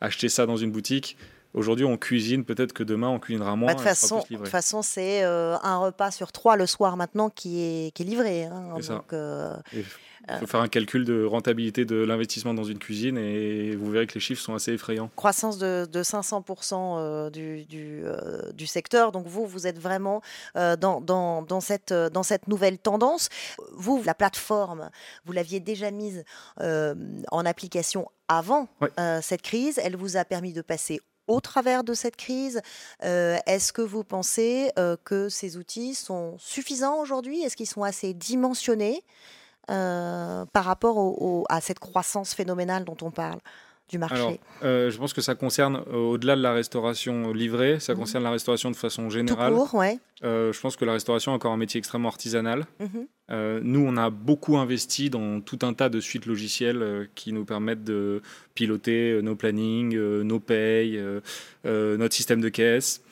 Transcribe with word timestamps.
acheter 0.00 0.28
ça 0.28 0.46
dans 0.46 0.56
une 0.56 0.70
boutique. 0.70 1.16
Aujourd'hui, 1.54 1.84
on 1.86 1.96
cuisine, 1.96 2.44
peut-être 2.44 2.72
que 2.72 2.82
demain, 2.82 3.08
on 3.08 3.18
cuisinera 3.18 3.56
moins. 3.56 3.68
Bah, 3.68 3.74
de 3.74 4.36
toute 4.36 4.48
façon, 4.48 4.82
c'est 4.82 5.24
euh, 5.24 5.56
un 5.62 5.78
repas 5.78 6.10
sur 6.10 6.30
trois 6.30 6.56
le 6.56 6.66
soir 6.66 6.96
maintenant 6.96 7.30
qui 7.30 7.62
est, 7.62 7.90
qui 7.92 8.02
est 8.02 8.06
livré. 8.06 8.44
Hein, 8.44 8.74
euh, 9.12 9.56
il 9.72 10.38
faut 10.40 10.46
faire 10.46 10.60
un 10.60 10.68
calcul 10.68 11.04
de 11.04 11.24
rentabilité 11.24 11.84
de 11.84 11.96
l'investissement 11.96 12.52
dans 12.52 12.64
une 12.64 12.78
cuisine 12.78 13.16
et 13.16 13.74
vous 13.76 13.90
verrez 13.90 14.06
que 14.06 14.14
les 14.14 14.20
chiffres 14.20 14.42
sont 14.42 14.54
assez 14.54 14.72
effrayants. 14.72 15.08
Croissance 15.16 15.56
de, 15.56 15.88
500% 15.94 16.74
euh, 16.74 17.30
du, 17.30 17.64
du, 17.64 18.02
du, 18.52 18.66
secteur. 18.66 19.12
Donc 19.12 19.26
vous, 19.26 19.46
vous 19.46 19.66
êtes 19.66 19.78
vraiment 19.78 20.20
dans, 20.54 21.00
dans, 21.00 21.42
dans, 21.42 21.60
cette, 21.60 21.92
dans 21.92 22.22
cette 22.22 22.48
nouvelle 22.48 22.78
tendance. 22.78 23.28
Vous, 23.72 24.02
la 24.04 24.14
plateforme, 24.14 24.90
vous 25.24 25.32
l'aviez 25.32 25.60
déjà 25.60 25.90
mise 25.90 26.24
en 26.58 27.46
application 27.46 28.10
avant 28.28 28.68
cette 29.22 29.42
crise. 29.42 29.80
Elle 29.82 29.96
vous 29.96 30.16
a 30.16 30.24
permis 30.24 30.52
de 30.52 30.60
passer 30.60 31.00
au 31.26 31.40
travers 31.40 31.84
de 31.84 31.94
cette 31.94 32.16
crise 32.16 32.60
euh, 33.04 33.38
Est-ce 33.46 33.72
que 33.72 33.82
vous 33.82 34.04
pensez 34.04 34.70
euh, 34.78 34.96
que 35.04 35.28
ces 35.28 35.56
outils 35.56 35.94
sont 35.94 36.36
suffisants 36.38 37.00
aujourd'hui? 37.00 37.42
Est-ce 37.42 37.56
qu'ils 37.56 37.68
sont 37.68 37.82
assez 37.82 38.14
dimensionnés 38.14 39.04
euh, 39.70 40.44
par 40.46 40.64
rapport 40.64 41.46
à 41.48 41.60
cette 41.60 41.78
croissance 41.78 42.34
phénoménale 42.34 42.84
dont 42.84 42.96
on 43.02 43.10
parle? 43.10 43.40
Du 43.88 43.98
marché 43.98 44.40
Je 44.62 44.96
pense 44.96 45.12
que 45.12 45.20
ça 45.20 45.34
concerne, 45.34 45.76
au-delà 45.92 46.36
de 46.36 46.42
la 46.42 46.52
restauration 46.52 47.32
livrée, 47.32 47.80
ça 47.80 47.94
mmh 47.94 47.96
concerne 47.96 48.24
la 48.24 48.30
restauration 48.30 48.70
de 48.70 48.76
façon 48.76 49.10
générale. 49.10 49.52
Tout 49.52 49.58
court, 49.58 49.74
ouais. 49.74 49.98
je 50.22 50.60
pense 50.60 50.76
que 50.76 50.84
la 50.84 50.92
restauration 50.92 51.32
est 51.32 51.36
encore 51.36 51.52
un 51.52 51.56
métier 51.56 51.78
extrêmement 51.78 52.08
artisanal. 52.08 52.66
Mmh 52.80 52.86
euh, 53.30 53.60
nous, 53.62 53.80
on 53.80 53.96
a 53.96 54.10
beaucoup 54.10 54.56
investi 54.56 55.10
dans 55.10 55.40
tout 55.40 55.58
un 55.62 55.74
tas 55.74 55.88
de 55.88 56.00
suites 56.00 56.26
logicielles 56.26 56.82
euh, 56.82 57.06
qui 57.14 57.32
nous 57.32 57.44
permettent 57.44 57.82
de 57.82 58.22
piloter 58.54 59.12
euh, 59.12 59.20
nos 59.20 59.34
plannings, 59.34 59.96
nos 59.96 60.40
payes, 60.40 61.02
notre 61.64 62.14
système 62.14 62.40
de 62.40 62.48
caisse. 62.48 63.02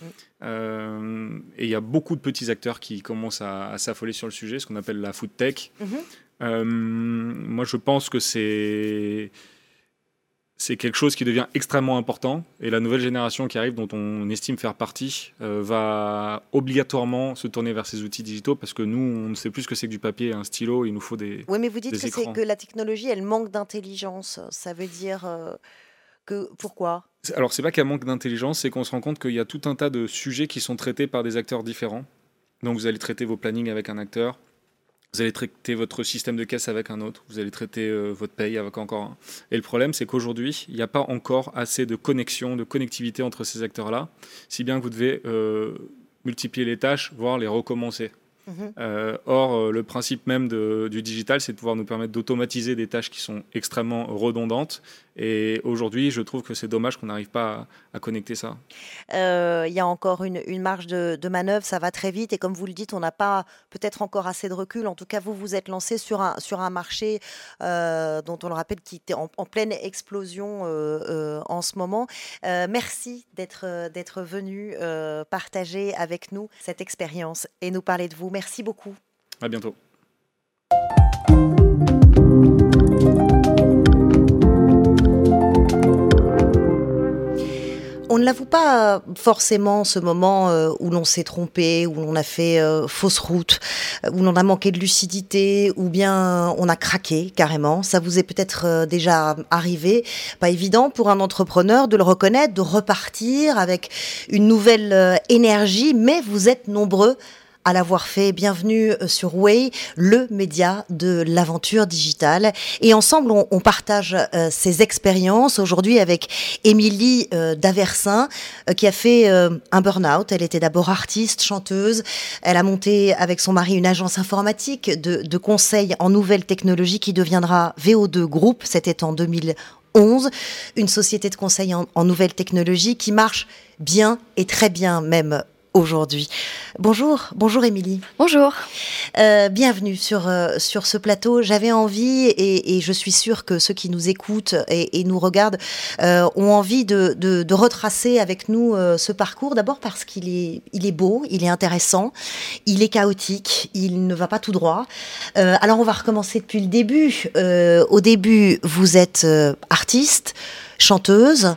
Mm. 0.43 1.41
et 1.57 1.65
il 1.65 1.71
y 1.71 1.75
a 1.75 1.81
beaucoup 1.81 2.17
de 2.17 2.21
petits 2.21 2.51
acteurs 2.51 2.79
qui 2.79 3.01
commencent 3.01 3.41
à, 3.41 3.77
s'affoler 3.79 4.13
sur 4.13 4.27
le 4.27 4.33
sujet, 4.33 4.59
ce 4.59 4.67
qu'on 4.67 4.77
appelle 4.77 5.01
la 5.01 5.13
food 5.13 5.31
tech. 5.37 5.73
Mm-hmm. 5.81 6.65
moi, 6.65 7.65
je 7.65 7.77
pense 7.77 8.09
que 8.09 8.21
c'est 8.21 9.33
c'est 10.57 10.77
quelque 10.77 10.97
chose 10.97 11.17
qui 11.17 11.25
devient 11.25 11.47
extrêmement 11.55 11.99
important 11.99 12.45
et 12.61 12.71
la 12.71 12.81
nouvelle 12.81 13.01
génération 13.01 13.49
qui 13.49 13.59
arrive, 13.59 13.75
dont 13.75 13.89
on 13.93 14.29
estime 14.31 14.57
faire 14.57 14.75
partie, 14.75 15.33
euh, 15.41 15.61
va 15.63 16.43
obligatoirement 16.53 17.35
se 17.35 17.49
tourner 17.49 17.73
vers 17.73 17.87
ces 17.87 18.03
outils 18.03 18.23
digitaux 18.23 18.55
parce 18.55 18.73
que 18.73 18.83
nous, 18.83 18.99
on 18.99 19.29
ne 19.31 19.35
sait 19.35 19.51
plus 19.51 19.63
ce 19.63 19.69
que 19.69 19.75
c'est 19.75 19.87
que 19.87 19.91
du 19.91 19.99
papier, 19.99 20.33
un 20.33 20.45
stylo, 20.45 20.85
il 20.85 20.93
nous 20.93 21.01
faut 21.01 21.17
des. 21.17 21.45
Oui, 21.49 21.59
mais 21.59 21.69
vous 21.69 21.81
dites 21.81 21.93
que, 21.93 21.99
c'est 21.99 22.33
que 22.33 22.41
la 22.41 22.57
technologie, 22.57 23.09
elle 23.09 23.23
manque 23.23 23.51
d'intelligence. 23.51 24.41
Ça 24.51 24.73
veut 24.73 24.87
dire 24.87 25.25
euh, 25.25 25.55
que. 26.25 26.49
Pourquoi? 26.59 27.05
Alors, 27.35 27.53
c'est 27.53 27.63
pas 27.63 27.73
qu'elle 27.73 27.87
manque 27.87 28.05
d'intelligence, 28.05 28.61
c'est 28.61 28.71
qu'on 28.71 28.85
se 28.85 28.93
rend 28.93 29.01
compte 29.01 29.19
qu'il 29.19 29.33
y 29.33 29.41
a 29.41 29.45
tout 29.45 29.63
un 29.65 29.75
tas 29.75 29.91
de 29.91 30.07
sujets 30.07 30.47
qui 30.47 30.61
sont 30.61 30.77
traités 30.77 31.07
par 31.07 31.23
des 31.23 31.37
acteurs 31.37 31.65
différents. 31.65 32.05
Donc, 32.63 32.75
vous 32.75 32.87
allez 32.87 32.99
traiter 32.99 33.25
vos 33.25 33.37
plannings 33.37 33.71
avec 33.71 33.89
un 33.89 33.99
acteur, 33.99 34.39
vous 35.15 35.21
allez 35.21 35.33
traiter 35.33 35.77
votre 35.77 36.03
système 36.03 36.37
de 36.37 36.43
caisse 36.43 36.67
avec 36.67 36.91
un 36.91 37.01
autre, 37.01 37.23
vous 37.29 37.39
allez 37.39 37.53
traiter 37.53 37.89
euh, 37.89 38.11
votre 38.11 38.33
paye 38.33 38.59
avec 38.59 38.77
encore 38.77 39.03
un. 39.03 39.17
Et 39.53 39.57
le 39.57 39.63
problème, 39.63 39.93
c'est 39.93 40.07
qu'aujourd'hui, 40.07 40.67
il 40.69 40.75
n'y 40.75 40.83
a 40.83 40.89
pas 40.89 41.03
encore 41.03 41.53
assez 41.55 41.87
de 41.87 41.95
connexion, 41.95 42.57
de 42.57 42.65
connectivité 42.65 43.23
entre 43.23 43.45
ces 43.45 43.63
acteurs-là, 43.63 44.09
si 44.49 44.65
bien 44.65 44.79
que 44.79 44.83
vous 44.83 44.91
devez 44.91 45.23
euh, 45.25 45.75
multiplier 46.25 46.67
les 46.67 46.79
tâches, 46.79 47.13
voire 47.17 47.39
les 47.39 47.47
recommencer. 47.47 48.11
Mhm. 48.49 48.73
Euh, 48.79 49.17
or, 49.25 49.71
le 49.71 49.83
principe 49.85 50.27
même 50.27 50.49
du 50.49 51.01
digital, 51.01 51.41
c'est 51.41 51.53
de 51.53 51.59
pouvoir 51.59 51.77
nous 51.77 51.85
permettre 51.85 52.13
d'automatiser 52.13 52.75
des 52.75 52.89
tâches 52.89 53.09
qui 53.09 53.21
sont 53.21 53.45
extrêmement 53.55 54.07
redondantes 54.07 54.83
et 55.17 55.61
aujourd'hui, 55.63 56.11
je 56.11 56.21
trouve 56.21 56.43
que 56.43 56.55
c'est 56.55 56.67
dommage 56.67 56.97
qu'on 56.97 57.07
n'arrive 57.07 57.31
pas 57.31 57.67
à, 57.93 58.01
connecter 58.01 58.35
ça. 58.35 58.57
Euh, 59.13 59.65
il 59.69 59.73
y 59.73 59.81
a 59.81 59.87
encore 59.87 60.25
une, 60.25 60.43
marge 60.61 60.87
de, 60.87 61.29
manœuvre, 61.29 61.65
ça 61.65 61.79
va 61.79 61.91
très 61.91 62.11
vite. 62.11 62.33
Et 62.33 62.39
comme 62.39 62.55
vous 62.55 62.67
le 62.67 62.73
dites, 62.73 62.93
on 62.95 63.01
n'a 63.01 63.13
pas 63.13 63.45
peut-être 63.71 64.03
encore 64.03 64.27
assez 64.27 64.49
de 64.49 64.55
recul. 64.55 64.87
En 64.87 64.95
tout 64.95 65.07
cas, 65.07 65.21
vous 65.21 65.35
vous 65.35 65.55
êtes 65.55 65.69
lancé 65.69 65.99
sur 65.99 66.21
un, 66.21 66.35
sur 66.39 66.61
un 66.61 66.71
marché 66.71 67.21
euh, 67.63 68.23
dont 68.23 68.39
on 68.43 68.49
le 68.49 68.55
rappelle 68.55 68.81
qui 68.81 68.97
était 68.97 69.15
en, 69.15 69.29
pleine 69.45 69.73
explosion 69.73 70.63
euh, 70.65 71.41
en 71.47 71.63
ce 71.63 71.79
moment. 71.79 72.07
merci 72.43 73.27
d'être 73.35 73.89
d'être 73.91 74.23
venu 74.23 74.75
partager 75.31 75.95
avec 75.95 76.33
nous 76.33 76.49
cette 76.61 76.81
expérience 76.81 77.47
et 77.61 77.71
nous 77.71 77.83
parler 77.83 78.09
de 78.09 78.17
vous. 78.17 78.31
Merci 78.31 78.63
beaucoup. 78.63 78.95
À 79.41 79.49
bientôt. 79.49 79.75
On 88.11 88.19
ne 88.19 88.25
l'avoue 88.25 88.45
pas 88.45 89.03
forcément 89.17 89.83
ce 89.83 89.99
moment 89.99 90.51
euh, 90.51 90.71
où 90.79 90.91
l'on 90.91 91.05
s'est 91.05 91.25
trompé, 91.25 91.87
où 91.87 91.95
l'on 91.95 92.15
a 92.17 92.23
fait 92.23 92.61
euh, 92.61 92.87
fausse 92.87 93.19
route, 93.19 93.61
où 94.13 94.23
l'on 94.23 94.37
a 94.37 94.43
manqué 94.43 94.73
de 94.73 94.79
lucidité, 94.79 95.73
ou 95.77 95.89
bien 95.89 96.55
on 96.59 96.69
a 96.69 96.77
craqué 96.77 97.33
carrément. 97.35 97.83
Ça 97.83 98.01
vous 98.01 98.19
est 98.19 98.23
peut-être 98.23 98.67
euh, 98.67 98.87
déjà 98.87 99.37
arrivé. 99.51 100.05
Pas 100.39 100.51
évident 100.51 100.91
pour 100.91 101.09
un 101.09 101.19
entrepreneur 101.21 101.89
de 101.89 101.97
le 101.97 102.03
reconnaître, 102.03 102.53
de 102.53 102.61
repartir 102.61 103.59
avec 103.59 103.91
une 104.29 104.47
nouvelle 104.47 105.21
énergie, 105.31 105.95
mais 105.95 106.21
vous 106.21 106.49
êtes 106.49 106.69
nombreux 106.69 107.17
à 107.65 107.73
l'avoir 107.73 108.07
fait. 108.07 108.33
Bienvenue 108.33 108.93
euh, 108.93 109.09
sur 109.09 109.37
Way, 109.37 109.71
le 109.97 110.27
média 110.31 110.85
de 110.91 111.25
l'aventure 111.27 111.87
digitale. 111.87 112.53
Et 112.81 112.93
ensemble, 112.93 113.31
on, 113.31 113.61
partage 113.61 114.15
euh, 114.35 114.49
ces 114.51 114.83
expériences 114.83 115.59
aujourd'hui 115.59 115.99
avec 115.99 116.29
Émilie 116.65 117.29
euh, 117.33 117.55
Daversin, 117.55 118.29
qui 118.77 118.87
a 118.87 118.93
fait 118.93 119.29
un 119.29 119.81
burn-out. 119.81 120.33
Elle 120.33 120.43
était 120.43 120.61
d'abord 120.61 120.91
artiste, 120.91 121.43
chanteuse. 121.43 122.03
Elle 122.43 122.57
a 122.57 122.63
monté 122.63 123.15
avec 123.15 123.41
son 123.41 123.53
mari 123.53 123.75
une 123.75 123.87
agence 123.87 124.19
informatique 124.19 124.91
de, 125.01 125.23
de 125.23 125.39
conseil 125.39 125.95
en 125.99 126.11
nouvelles 126.11 126.45
technologies 126.45 127.01
qui 127.01 127.13
deviendra 127.13 127.75
VO2 127.81 128.25
Group. 128.25 128.63
C'était 128.65 129.03
en 129.03 129.13
2011, 129.13 130.31
une 130.77 130.89
société 130.89 131.31
de 131.31 131.37
conseil 131.37 131.75
en 131.75 132.05
nouvelles 132.05 132.35
technologies 132.35 132.97
qui 132.97 133.13
marche 133.13 133.47
bien 133.79 134.19
et 134.37 134.45
très 134.45 134.69
bien 134.69 135.01
même 135.01 135.43
aujourd'hui. 135.75 136.29
Bonjour, 136.79 137.31
bonjour 137.35 137.65
Émilie. 137.65 138.01
Bonjour. 138.17 138.53
Euh, 139.19 139.49
bienvenue 139.49 139.97
sur, 139.97 140.29
euh, 140.29 140.59
sur 140.59 140.87
ce 140.87 140.97
plateau. 140.97 141.43
J'avais 141.43 141.73
envie, 141.73 142.33
et, 142.37 142.81
je 142.81 142.93
suis 142.93 143.11
sûre 143.11 143.45
que 143.45 143.59
ceux 143.59 143.75
qui 143.75 143.91
nous 143.91 144.09
écoutent 144.09 144.55
et, 144.69 145.03
nous 145.05 145.19
regardent 145.19 145.59
euh, 146.01 146.29
ont 146.37 146.53
envie 146.53 146.85
de, 146.85 147.15
de, 147.19 147.55
retracer 147.55 148.21
avec 148.21 148.49
nous 148.49 148.75
ce 148.97 149.13
parcours. 149.13 149.55
D'abord 149.55 149.79
parce 149.81 150.05
qu'il 150.05 150.29
est, 150.29 150.63
il 150.73 150.87
est 150.87 150.93
beau, 150.93 151.25
il 151.29 151.45
est 151.45 151.49
intéressant, 151.49 152.13
il 152.67 152.83
est 152.83 152.89
chaotique, 152.89 153.71
il 153.75 154.07
ne 154.07 154.15
va 154.15 154.29
pas 154.29 154.39
tout 154.39 154.53
droit. 154.53 154.87
alors 155.35 155.79
on 155.79 155.85
va 155.85 155.93
recommencer 155.93 156.41
depuis 156.41 156.61
le 156.61 156.67
début. 156.67 157.31
au 157.91 158.01
début, 158.01 158.59
vous 158.63 158.97
êtes 158.97 159.27
artiste, 159.71 160.35
chanteuse, 160.79 161.57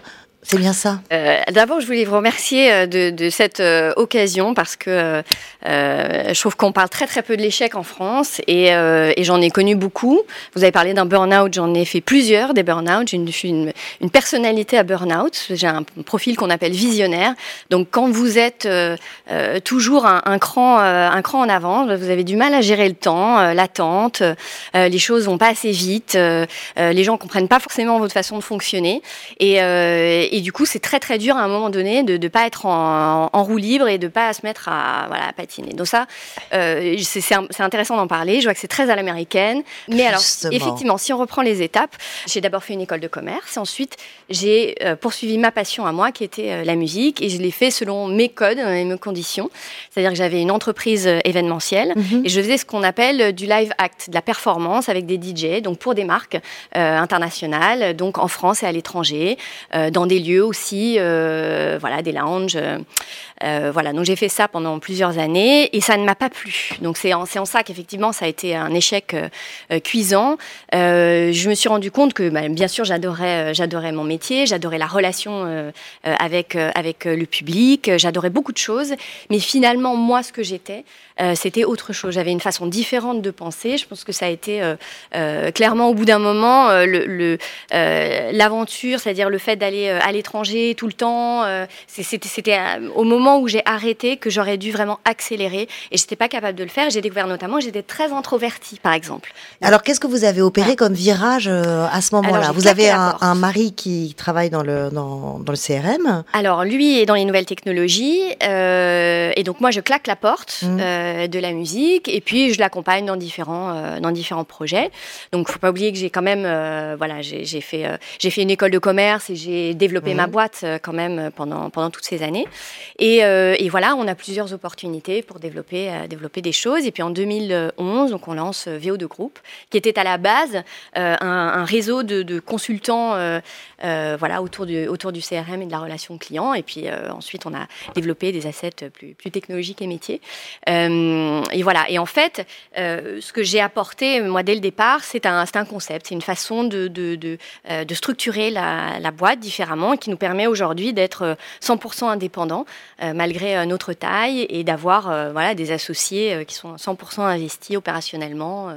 c'est 0.49 0.57
bien 0.57 0.71
ça. 0.71 1.01
Euh, 1.11 1.41
d'abord, 1.51 1.81
je 1.81 1.85
voulais 1.85 2.05
vous 2.05 2.15
remercier 2.15 2.71
euh, 2.71 2.85
de, 2.87 3.29
cette 3.29 3.59
euh, 3.59 3.91
occasion 3.97 4.53
parce 4.53 4.77
que 4.77 5.21
je 5.65 6.39
trouve 6.39 6.55
qu'on 6.55 6.71
parle 6.71 6.87
très 6.87 7.05
très 7.05 7.21
peu 7.21 7.35
de 7.35 7.41
l'échec 7.41 7.75
en 7.75 7.83
France 7.83 8.39
et, 8.47 8.71
j'en 9.19 9.41
ai 9.41 9.49
connu 9.49 9.75
beaucoup. 9.75 10.21
Vous 10.55 10.63
avez 10.63 10.71
parlé 10.71 10.93
d'un 10.93 11.05
burn-out, 11.05 11.53
j'en 11.53 11.73
ai 11.73 11.83
fait 11.83 11.99
plusieurs 11.99 12.53
des 12.53 12.63
burn-out. 12.63 13.09
J'ai 13.09 13.17
une, 13.17 13.73
une, 13.99 14.09
personnalité 14.09 14.77
à 14.77 14.83
burn-out. 14.83 15.47
J'ai 15.49 15.67
un 15.67 15.83
profil 16.05 16.37
qu'on 16.37 16.49
appelle 16.49 16.71
visionnaire. 16.71 17.33
Donc, 17.69 17.89
quand 17.91 18.09
vous 18.09 18.37
êtes 18.37 18.69
toujours 19.65 20.05
un, 20.05 20.39
cran, 20.39 20.77
un 20.77 21.21
cran 21.21 21.41
en 21.41 21.49
avant, 21.49 21.85
vous 21.97 22.09
avez 22.09 22.23
du 22.23 22.37
mal 22.37 22.53
à 22.53 22.61
gérer 22.61 22.87
le 22.87 22.95
temps, 22.95 23.51
l'attente, 23.51 24.23
les 24.73 24.99
choses 24.99 25.25
vont 25.25 25.37
pas 25.37 25.49
assez 25.49 25.71
vite, 25.71 26.17
les 26.77 27.03
gens 27.03 27.17
comprennent 27.17 27.49
pas 27.49 27.59
forcément 27.59 27.99
votre 27.99 28.13
façon 28.13 28.37
de 28.37 28.43
fonctionner 28.43 29.01
du 30.41 30.51
coup, 30.51 30.65
c'est 30.65 30.79
très 30.79 30.99
très 30.99 31.17
dur 31.17 31.35
à 31.35 31.41
un 31.41 31.47
moment 31.47 31.69
donné 31.69 32.03
de 32.03 32.17
ne 32.17 32.27
pas 32.27 32.45
être 32.45 32.65
en, 32.65 33.29
roue 33.43 33.57
libre 33.57 33.87
et 33.87 33.97
de 33.97 34.07
ne 34.07 34.11
pas 34.11 34.33
se 34.33 34.41
mettre 34.43 34.67
à, 34.67 35.05
voilà, 35.07 35.31
patiner. 35.35 35.73
Donc 35.73 35.87
ça, 35.87 36.05
euh, 36.53 36.95
c'est 36.99 37.61
intéressant 37.61 37.95
d'en 37.95 38.07
parler. 38.07 38.39
Je 38.41 38.45
vois 38.45 38.53
que 38.53 38.59
c'est 38.59 38.67
très 38.67 38.89
à 38.89 38.95
l'américaine. 38.95 39.63
Mais 39.87 40.05
alors, 40.05 40.21
effectivement, 40.51 40.97
si 40.97 41.13
on 41.13 41.17
reprend 41.17 41.41
les 41.41 41.61
étapes, 41.61 41.95
j'ai 42.27 42.41
d'abord 42.41 42.63
fait 42.63 42.73
une 42.73 42.81
école 42.81 42.99
de 42.99 43.07
commerce. 43.07 43.57
Ensuite, 43.57 43.97
j'ai 44.29 44.75
euh, 44.83 44.95
poursuivi 44.95 45.37
ma 45.37 45.51
passion 45.51 45.85
à 45.85 45.91
moi, 45.91 46.11
qui 46.11 46.23
était 46.23 46.51
euh, 46.51 46.63
la 46.63 46.75
musique. 46.75 47.21
Et 47.21 47.29
je 47.29 47.37
l'ai 47.37 47.51
fait 47.51 47.71
selon 47.71 48.07
mes 48.07 48.29
codes 48.29 48.59
et 48.59 48.83
mes 48.83 48.97
conditions. 48.97 49.49
C'est-à-dire 49.89 50.11
que 50.11 50.17
j'avais 50.17 50.41
une 50.41 50.51
entreprise 50.51 51.07
événementielle 51.23 51.93
mhm. 51.95 52.25
et 52.25 52.29
je 52.29 52.41
faisais 52.41 52.57
ce 52.57 52.65
qu'on 52.65 52.83
appelle 52.83 53.33
du 53.33 53.45
live 53.45 53.71
act, 53.77 54.09
de 54.09 54.13
la 54.13 54.21
performance 54.21 54.89
avec 54.89 55.05
des 55.05 55.15
DJ, 55.15 55.61
donc 55.61 55.79
pour 55.79 55.95
des 55.95 56.03
marques 56.03 56.39
internationales, 56.73 57.95
donc 57.95 58.17
en 58.17 58.27
France 58.27 58.63
et 58.63 58.65
à 58.65 58.71
l'étranger, 58.71 59.37
dans 59.91 60.05
des 60.05 60.19
lieux 60.19 60.26
aussi, 60.35 60.97
euh, 60.99 61.77
voilà, 61.79 62.01
des 62.01 62.11
lounges. 62.11 62.57
Euh, 63.43 63.71
voilà, 63.71 63.93
donc 63.93 64.05
j'ai 64.05 64.15
fait 64.15 64.29
ça 64.29 64.47
pendant 64.47 64.79
plusieurs 64.79 65.19
années 65.19 65.69
et 65.75 65.81
ça 65.81 65.95
ne 65.97 66.03
m'a 66.03 66.15
pas 66.15 66.29
plu. 66.29 66.71
Donc 66.81 66.97
c'est 66.97 67.13
en, 67.13 67.23
en, 67.23 67.45
ça 67.45 67.63
qu'effectivement 67.63 68.11
ça 68.11 68.25
a 68.25 68.27
été 68.27 68.55
un 68.55 68.73
échec 68.73 69.13
euh, 69.13 69.79
cuisant. 69.79 70.37
je 70.73 71.49
me 71.49 71.53
suis 71.53 71.69
rendu 71.69 71.91
compte 71.91 72.13
que 72.13 72.29
bah, 72.29 72.47
bien 72.49 72.67
sûr 72.67 72.83
j'adorais, 72.83 73.53
j'adorais 73.53 73.91
mon 73.91 74.03
métier, 74.03 74.47
j'adorais 74.47 74.79
la 74.79 74.87
relation 74.87 75.71
avec, 76.03 76.55
avec 76.55 77.05
le 77.05 77.25
public, 77.25 77.91
j'adorais 77.97 78.31
beaucoup 78.31 78.53
de 78.53 78.57
choses, 78.57 78.93
mais 79.29 79.39
finalement 79.39 79.95
moi 79.95 80.23
ce 80.23 80.33
que 80.33 80.41
j'étais, 80.41 80.83
c'était 81.35 81.63
autre 81.63 81.93
chose. 81.93 82.13
J'avais 82.13 82.31
une 82.31 82.41
façon 82.41 82.67
différente 82.67 83.21
de 83.21 83.31
penser. 83.31 83.77
Je 83.77 83.87
pense 83.87 84.03
que 84.03 84.11
ça 84.11 84.25
a 84.25 84.29
été 84.29 84.61
clairement 85.53 85.89
au 85.89 85.93
bout 85.93 86.05
d'un 86.05 86.19
moment 86.19 86.69
le, 86.85 87.37
l'aventure, 87.71 88.99
c'est-à-dire 88.99 89.29
le 89.29 89.37
fait 89.37 89.55
d'aller 89.55 89.89
à 89.89 90.11
l'étranger 90.11 90.75
tout 90.75 90.87
le 90.87 90.93
temps. 90.93 91.43
Euh, 91.43 91.65
c'était 91.87 92.59
au 92.95 93.03
moment 93.03 93.39
où 93.39 93.47
j'ai 93.47 93.61
arrêté 93.65 94.17
que 94.17 94.29
j'aurais 94.29 94.57
dû 94.57 94.71
vraiment 94.71 94.99
accélérer 95.05 95.67
et 95.91 95.97
j'étais 95.97 96.15
pas 96.15 96.27
capable 96.27 96.57
de 96.57 96.63
le 96.63 96.69
faire. 96.69 96.89
J'ai 96.89 97.01
découvert 97.01 97.27
notamment 97.27 97.59
j'étais 97.59 97.81
très 97.81 98.11
introvertie, 98.11 98.79
par 98.81 98.93
exemple. 98.93 99.33
Alors 99.61 99.83
qu'est-ce 99.83 99.99
que 99.99 100.07
vous 100.07 100.23
avez 100.23 100.41
opéré 100.41 100.75
comme 100.75 100.93
virage 100.93 101.47
euh, 101.47 101.87
à 101.91 102.01
ce 102.01 102.15
moment-là? 102.15 102.51
Vous 102.53 102.67
avez 102.67 102.89
un, 102.89 103.35
mari 103.35 103.73
qui 103.73 104.15
travaille 104.17 104.49
dans 104.49 104.63
le, 104.63 104.89
dans, 104.89 105.39
le 105.47 105.55
CRM 105.55 106.23
Alors 106.33 106.63
lui 106.63 106.99
est 106.99 107.05
dans 107.05 107.13
les 107.13 107.25
nouvelles 107.25 107.45
technologies 107.45 108.21
euh, 108.43 109.31
et 109.35 109.43
donc 109.43 109.61
moi 109.61 109.69
je 109.71 109.79
claque 109.79 110.07
la 110.07 110.15
porte 110.15 110.63
mmh. 110.63 110.77
De 111.27 111.39
la 111.39 111.51
musique 111.51 112.07
et 112.07 112.21
puis 112.21 112.53
je 112.53 112.59
l'accompagne 112.59 113.05
dans 113.05 113.15
différents, 113.15 113.99
dans 113.99 114.11
différents 114.11 114.43
projets. 114.43 114.91
Donc 115.31 115.49
faut 115.49 115.59
pas 115.59 115.69
oublier 115.69 115.91
que 115.91 115.97
j'ai 115.97 116.09
quand 116.09 116.21
même 116.21 116.43
voilà 116.97 117.21
j'ai 117.21 117.61
fait, 117.61 117.85
j'ai 118.19 118.29
fait 118.29 118.41
une 118.41 118.49
école 118.49 118.71
de 118.71 118.79
commerce 118.79 119.29
et 119.29 119.35
j'ai 119.35 119.73
développé 119.73 120.13
ma 120.13 120.27
boîte 120.27 120.65
quand 120.81 120.93
même 120.93 121.31
pendant, 121.35 121.69
pendant 121.69 121.89
toutes 121.89 122.05
ces 122.05 122.23
années. 122.23 122.45
Et, 122.99 123.17
et, 123.17 123.69
voilà, 123.69 123.95
on 123.95 124.07
a 124.07 124.15
plusieurs 124.15 124.53
opportunités 124.53 125.21
pour 125.21 125.39
développer, 125.39 125.91
développer 126.09 126.41
des 126.41 126.51
choses. 126.51 126.85
Et 126.85 126.91
puis 126.91 127.03
en 127.03 127.09
2011, 127.09 128.11
donc 128.11 128.27
on 128.27 128.33
lance 128.33 128.67
VO2 128.67 129.05
Group, 129.05 129.39
qui 129.69 129.77
était 129.77 129.97
à 129.99 130.03
la 130.03 130.17
base 130.17 130.63
un, 130.93 131.65
réseau 131.65 132.03
de, 132.03 132.23
de 132.23 132.39
consultants 132.39 133.15
voilà, 133.81 134.41
autour, 134.41 134.65
du, 134.65 134.87
autour 134.87 135.11
du 135.11 135.21
CRM 135.21 135.61
et 135.61 135.65
de 135.65 135.71
la 135.71 135.79
relation 135.79 136.17
client. 136.17 136.53
Et 136.53 136.63
puis 136.63 136.85
ensuite, 137.11 137.45
on 137.45 137.53
a 137.53 137.67
développé 137.95 138.31
des 138.31 138.47
assets 138.47 138.89
plus, 138.93 139.13
plus 139.13 139.31
technologiques 139.31 139.81
et 139.81 139.87
métiers. 139.87 140.21
Et 141.51 141.63
voilà. 141.63 141.89
Et 141.89 141.99
en 141.99 142.05
fait, 142.05 142.47
ce 142.75 143.31
que 143.31 143.43
j'ai 143.43 143.61
apporté, 143.61 144.21
moi, 144.21 144.43
dès 144.43 144.53
le 144.53 144.59
départ, 144.59 145.03
c'est 145.03 145.25
un, 145.25 145.45
un 145.53 145.65
concept, 145.65 146.07
c'est 146.07 146.15
une 146.15 146.21
façon 146.21 146.63
de, 146.63 146.87
de, 146.87 147.15
de, 147.15 147.37
de 147.83 147.95
structurer 147.95 148.49
la, 148.51 148.99
la, 148.99 149.11
boîte 149.11 149.39
différemment 149.39 149.97
qui 149.97 150.09
nous 150.09 150.17
permet 150.17 150.47
aujourd'hui 150.47 150.93
d'être 150.93 151.37
100% 151.61 152.05
indépendant 152.05 152.65
malgré 153.01 153.65
notre 153.65 153.93
taille 153.93 154.45
et 154.49 154.63
d'avoir 154.63 155.31
voilà, 155.31 155.55
des 155.55 155.71
associés 155.71 156.45
qui 156.45 156.55
sont 156.55 156.75
100% 156.75 157.21
investis 157.21 157.77
opérationnellement. 157.77 158.75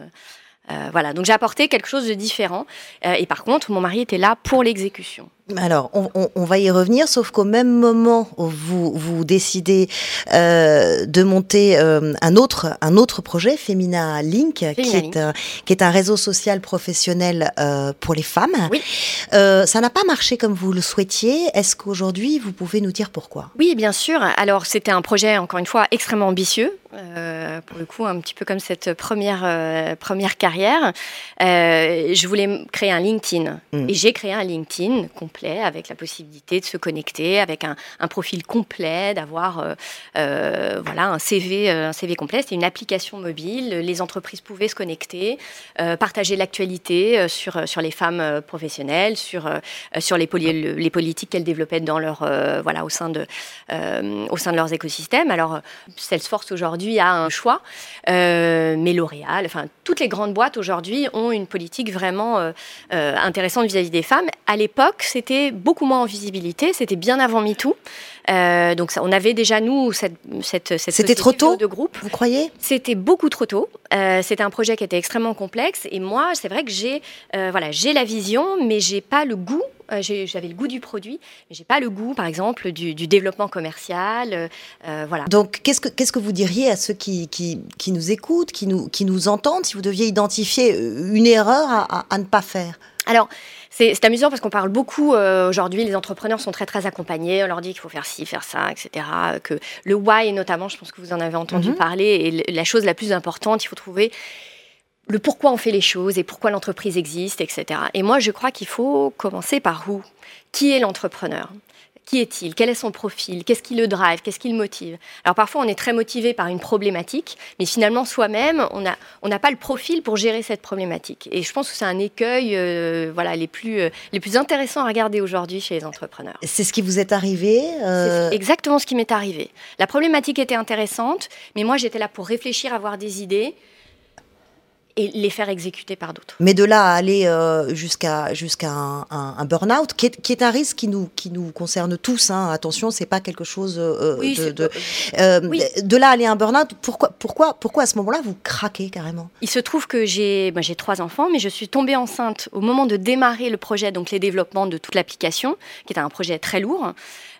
voilà, 0.92 1.12
donc 1.12 1.26
j'ai 1.26 1.32
apporté 1.32 1.68
quelque 1.68 1.88
chose 1.88 2.06
de 2.06 2.14
différent. 2.14 2.66
et 3.02 3.26
par 3.26 3.44
contre, 3.44 3.70
mon 3.70 3.80
mari 3.80 4.00
était 4.00 4.18
là 4.18 4.36
pour 4.42 4.62
l'exécution. 4.62 5.28
Alors, 5.56 5.90
on, 5.92 6.44
va 6.44 6.58
y 6.58 6.70
revenir, 6.70 7.08
sauf 7.08 7.30
qu'au 7.30 7.44
même 7.44 7.70
moment 7.70 8.28
où 8.36 8.46
vous, 8.46 8.92
vous 8.92 9.24
décidez 9.24 9.88
euh, 10.32 11.06
de 11.06 11.22
monter 11.22 11.78
euh, 11.78 12.14
un, 12.22 12.36
autre, 12.36 12.76
un 12.80 12.96
autre 12.96 13.22
projet, 13.22 13.56
Femina 13.56 14.22
Link, 14.22 14.54
qui, 14.54 14.64
est, 14.64 15.16
euh, 15.16 15.32
qui, 15.64 15.72
est, 15.72 15.82
un 15.82 15.90
réseau 15.90 16.16
social 16.16 16.60
professionnel 16.60 17.52
pour 18.00 18.14
les 18.14 18.22
femmes. 18.22 18.68
Oui. 18.70 18.82
ça 19.32 19.80
n'a 19.80 19.90
pas 19.90 20.04
marché 20.04 20.36
comme 20.36 20.54
vous 20.54 20.72
le 20.72 20.80
souhaitiez. 20.80 21.48
Est-ce 21.54 21.76
qu'aujourd'hui, 21.76 22.38
vous 22.38 22.52
pouvez 22.52 22.80
nous 22.80 22.92
dire 22.92 23.10
pourquoi? 23.10 23.50
Oui, 23.58 23.74
bien 23.74 23.92
sûr. 23.92 24.20
Alors, 24.36 24.66
c'était 24.66 24.90
un 24.90 25.02
projet, 25.02 25.38
encore 25.38 25.58
une 25.58 25.66
fois, 25.66 25.86
extrêmement 25.90 26.28
ambitieux. 26.28 26.79
Pour 26.90 27.78
le 27.78 27.84
coup, 27.86 28.06
un 28.06 28.20
petit 28.20 28.34
peu 28.34 28.44
comme 28.44 28.60
cette 28.60 28.94
première, 28.94 29.96
première 29.98 30.36
carrière. 30.36 30.92
je 31.40 32.26
voulais 32.26 32.64
créer 32.72 32.90
un 32.92 33.00
LinkedIn. 33.00 33.60
Mm. 33.72 33.88
Et 33.88 33.94
j'ai 33.94 34.12
créé 34.12 34.32
un 34.32 34.44
LinkedIn 34.44 35.08
complet 35.08 35.60
avec 35.60 35.88
la 35.88 35.94
possibilité 35.94 36.60
de 36.60 36.64
se 36.64 36.76
connecter, 36.76 37.40
avec 37.40 37.64
un, 37.64 37.76
profil 38.08 38.44
complet, 38.44 39.14
d'avoir 39.14 39.60
euh, 39.60 39.74
euh, 40.16 40.80
voilà, 40.84 41.08
un, 41.08 41.18
CV, 41.18 41.70
euh, 41.70 41.88
un 41.88 41.92
CV 41.92 42.16
complet. 42.16 42.42
C'était 42.42 42.54
une 42.54 42.64
application 42.64 43.18
mobile. 43.18 43.80
Les 43.80 44.00
entreprises 44.00 44.40
pouvaient 44.40 44.68
se 44.68 44.74
connecter, 44.74 45.38
partager 45.98 46.36
l'actualité 46.36 47.28
sur, 47.28 47.68
sur 47.68 47.80
les 47.80 47.90
femmes 47.90 48.40
professionnelles, 48.46 49.16
sur, 49.16 49.48
sur 49.98 50.16
les, 50.16 50.28
les 50.52 50.90
politiques 50.90 51.30
qu'elles 51.30 51.44
développaient 51.44 51.80
dans 51.80 51.98
leur, 51.98 52.18
voilà, 52.62 52.84
au, 52.84 52.88
sein 52.88 53.08
de, 53.08 53.26
au 54.30 54.36
sein 54.36 54.52
de 54.52 54.56
leurs 54.56 54.72
écosystèmes. 54.72 55.30
Alors, 55.30 55.60
Salesforce 55.96 56.52
aujourd'hui 56.52 56.79
a 56.98 57.12
un 57.12 57.28
choix, 57.28 57.62
mais 58.06 58.92
L'Oréal, 58.92 59.46
enfin, 59.46 59.66
toutes 59.84 60.00
les 60.00 60.08
grandes 60.08 60.34
boîtes 60.34 60.56
aujourd'hui 60.56 61.08
ont 61.12 61.30
une 61.30 61.46
politique 61.46 61.92
vraiment 61.92 62.52
intéressante 62.90 63.66
vis-à-vis 63.66 63.88
-vis 63.88 63.92
des 63.92 64.02
femmes. 64.02 64.28
À 64.46 64.56
l'époque, 64.56 65.02
c'était 65.02 65.50
beaucoup 65.50 65.86
moins 65.86 66.00
en 66.00 66.06
visibilité. 66.06 66.72
C'était 66.72 66.96
bien 66.96 67.20
avant 67.20 67.40
MeToo. 67.40 67.76
Euh, 68.30 68.74
donc 68.74 68.90
ça, 68.90 69.02
on 69.02 69.10
avait 69.12 69.34
déjà 69.34 69.60
nous 69.60 69.92
cette 69.92 70.14
cette, 70.42 70.78
cette 70.78 70.94
c'était 70.94 71.14
trop 71.14 71.32
tôt 71.32 71.56
de 71.56 71.66
groupe. 71.66 71.96
Vous 72.02 72.10
croyez? 72.10 72.50
C'était 72.58 72.94
beaucoup 72.94 73.28
trop 73.28 73.46
tôt. 73.46 73.68
Euh, 73.92 74.20
c'était 74.22 74.42
un 74.42 74.50
projet 74.50 74.76
qui 74.76 74.84
était 74.84 74.98
extrêmement 74.98 75.34
complexe 75.34 75.88
et 75.90 75.98
moi 75.98 76.30
c'est 76.34 76.48
vrai 76.48 76.62
que 76.64 76.70
j'ai 76.70 77.02
euh, 77.34 77.48
voilà 77.50 77.72
j'ai 77.72 77.92
la 77.92 78.04
vision 78.04 78.44
mais 78.64 78.80
j'ai 78.80 79.00
pas 79.00 79.24
le 79.24 79.36
goût. 79.36 79.62
J'avais 80.02 80.46
le 80.46 80.54
goût 80.54 80.68
du 80.68 80.78
produit, 80.78 81.18
mais 81.50 81.56
j'ai 81.56 81.64
pas 81.64 81.80
le 81.80 81.90
goût, 81.90 82.14
par 82.14 82.26
exemple, 82.26 82.70
du, 82.70 82.94
du 82.94 83.08
développement 83.08 83.48
commercial. 83.48 84.48
voilà. 84.84 85.24
Donc, 85.24 85.62
qu'est-ce 85.64 85.80
que 85.80 85.88
qu'est-ce 85.88 86.12
que 86.12 86.20
vous 86.20 86.30
diriez 86.30 86.70
à 86.70 86.76
ceux 86.76 86.94
qui, 86.94 87.26
qui, 87.26 87.58
qui, 87.76 87.90
nous 87.90 88.12
écoutent, 88.12 88.52
qui 88.52 88.68
nous 88.68 88.86
qui 88.86 89.04
nous 89.04 89.26
entendent, 89.26 89.66
si 89.66 89.74
vous 89.74 89.82
deviez 89.82 90.06
identifier 90.06 90.78
une 90.78 91.26
erreur 91.26 91.68
à, 91.68 92.02
à, 92.02 92.06
à 92.08 92.18
ne 92.18 92.22
pas 92.24 92.40
faire? 92.40 92.78
Alors. 93.06 93.28
C'est 93.80 94.04
amusant 94.04 94.28
parce 94.28 94.42
qu'on 94.42 94.50
parle 94.50 94.68
beaucoup 94.68 95.14
euh, 95.14 95.48
aujourd'hui, 95.48 95.84
les 95.84 95.96
entrepreneurs 95.96 96.38
sont 96.38 96.52
très 96.52 96.66
très 96.66 96.84
accompagnés, 96.84 97.42
on 97.42 97.46
leur 97.46 97.62
dit 97.62 97.70
qu'il 97.70 97.80
faut 97.80 97.88
faire 97.88 98.04
ci, 98.04 98.26
faire 98.26 98.42
ça, 98.42 98.70
etc. 98.70 99.06
Que 99.42 99.58
le 99.84 99.94
why 99.94 100.32
notamment, 100.34 100.68
je 100.68 100.76
pense 100.76 100.92
que 100.92 101.00
vous 101.00 101.14
en 101.14 101.20
avez 101.20 101.36
entendu 101.36 101.70
mhm. 101.70 101.76
parler, 101.76 102.44
est 102.46 102.50
la 102.50 102.64
chose 102.64 102.84
la 102.84 102.92
plus 102.92 103.10
importante, 103.12 103.64
il 103.64 103.68
faut 103.68 103.76
trouver 103.76 104.12
le 105.08 105.18
pourquoi 105.18 105.50
on 105.50 105.56
fait 105.56 105.70
les 105.70 105.80
choses 105.80 106.18
et 106.18 106.24
pourquoi 106.24 106.50
l'entreprise 106.50 106.98
existe, 106.98 107.40
etc. 107.40 107.80
Et 107.94 108.02
moi, 108.02 108.18
je 108.18 108.30
crois 108.30 108.50
qu'il 108.50 108.66
faut 108.66 109.12
commencer 109.16 109.60
par 109.60 109.84
où? 109.88 110.02
Qui 110.52 110.72
est 110.72 110.78
l'entrepreneur? 110.78 111.48
Qui 112.10 112.18
est-il? 112.18 112.56
Quel 112.56 112.68
est 112.68 112.74
son 112.74 112.90
profil? 112.90 113.44
Qu'est-ce 113.44 113.62
qui 113.62 113.76
le 113.76 113.86
drive? 113.86 114.20
Qu'est-ce 114.20 114.40
qui 114.40 114.48
le 114.48 114.56
motive? 114.56 114.98
Alors 115.22 115.36
parfois, 115.36 115.60
on 115.60 115.68
est 115.68 115.76
très 115.76 115.92
motivé 115.92 116.34
par 116.34 116.48
une 116.48 116.58
problématique, 116.58 117.38
mais 117.60 117.66
finalement, 117.66 118.04
soi-même, 118.04 118.66
on 118.72 118.80
n'a 118.80 118.96
on 119.22 119.30
pas 119.30 119.52
le 119.52 119.56
profil 119.56 120.02
pour 120.02 120.16
gérer 120.16 120.42
cette 120.42 120.60
problématique. 120.60 121.28
Et 121.30 121.44
je 121.44 121.52
pense 121.52 121.70
que 121.70 121.76
c'est 121.76 121.84
un 121.84 122.00
écueil 122.00 122.56
euh, 122.56 123.12
voilà, 123.14 123.36
les, 123.36 123.46
plus, 123.46 123.78
euh, 123.78 123.90
les 124.12 124.18
plus 124.18 124.36
intéressants 124.36 124.80
à 124.80 124.88
regarder 124.88 125.20
aujourd'hui 125.20 125.60
chez 125.60 125.78
les 125.78 125.84
entrepreneurs. 125.84 126.36
C'est 126.42 126.64
ce 126.64 126.72
qui 126.72 126.82
vous 126.82 126.98
est 126.98 127.12
arrivé 127.12 127.62
euh 127.84 128.28
C'est 128.28 128.34
exactement 128.34 128.80
ce 128.80 128.86
qui 128.86 128.96
m'est 128.96 129.12
arrivé. 129.12 129.52
La 129.78 129.86
problématique 129.86 130.40
était 130.40 130.56
intéressante, 130.56 131.28
mais 131.54 131.62
moi, 131.62 131.76
j'étais 131.76 132.00
là 132.00 132.08
pour 132.08 132.26
réfléchir, 132.26 132.74
avoir 132.74 132.98
des 132.98 133.22
idées 133.22 133.54
et 134.96 135.08
les 135.14 135.30
faire 135.30 135.48
exécuter 135.48 135.96
par 135.96 136.14
d'autres. 136.14 136.36
Mais 136.40 136.54
de 136.54 136.64
là 136.64 136.92
à 136.92 136.94
aller 136.94 137.26
euh, 137.26 137.74
jusqu'à 137.74 138.34
jusqu'à 138.34 138.70
un, 138.70 139.06
un, 139.10 139.44
burn-out, 139.44 139.94
qui 139.94 140.06
est, 140.06 140.20
qui 140.20 140.32
est, 140.32 140.42
un 140.42 140.50
risque 140.50 140.76
qui 140.76 140.88
nous 140.88 141.10
qui 141.16 141.30
nous 141.30 141.50
concerne 141.52 141.96
tous. 141.96 142.30
Hein. 142.30 142.50
Attention, 142.50 142.90
c'est 142.90 143.06
pas 143.06 143.20
quelque 143.20 143.44
chose 143.44 143.78
euh, 143.78 144.16
oui, 144.18 144.36
de 144.36 144.50
de, 144.50 144.70
euh, 145.18 145.40
de 145.40 145.96
là 145.96 146.08
à 146.08 146.12
aller 146.12 146.26
à 146.26 146.32
un 146.32 146.36
burn-out. 146.36 146.70
Pourquoi 146.82 147.10
pourquoi 147.18 147.54
pourquoi 147.54 147.84
à 147.84 147.86
ce 147.86 147.96
moment-là 147.98 148.20
vous 148.24 148.36
craquez 148.42 148.90
carrément? 148.90 149.30
Il 149.40 149.50
se 149.50 149.58
trouve 149.58 149.86
que 149.86 150.04
j'ai 150.04 150.52
j'ai 150.58 150.74
trois 150.74 151.00
enfants, 151.00 151.28
mais 151.30 151.38
je 151.38 151.48
suis 151.48 151.68
tombée 151.68 151.96
enceinte 151.96 152.48
au 152.52 152.60
moment 152.60 152.86
de 152.86 152.96
démarrer 152.96 153.50
le 153.50 153.56
projet, 153.56 153.92
donc 153.92 154.10
les 154.10 154.18
développements 154.18 154.66
de 154.66 154.78
toute 154.78 154.94
l'application, 154.94 155.56
qui 155.86 155.92
était 155.92 156.00
un 156.00 156.08
projet 156.08 156.38
très 156.38 156.60
lourd. 156.60 156.92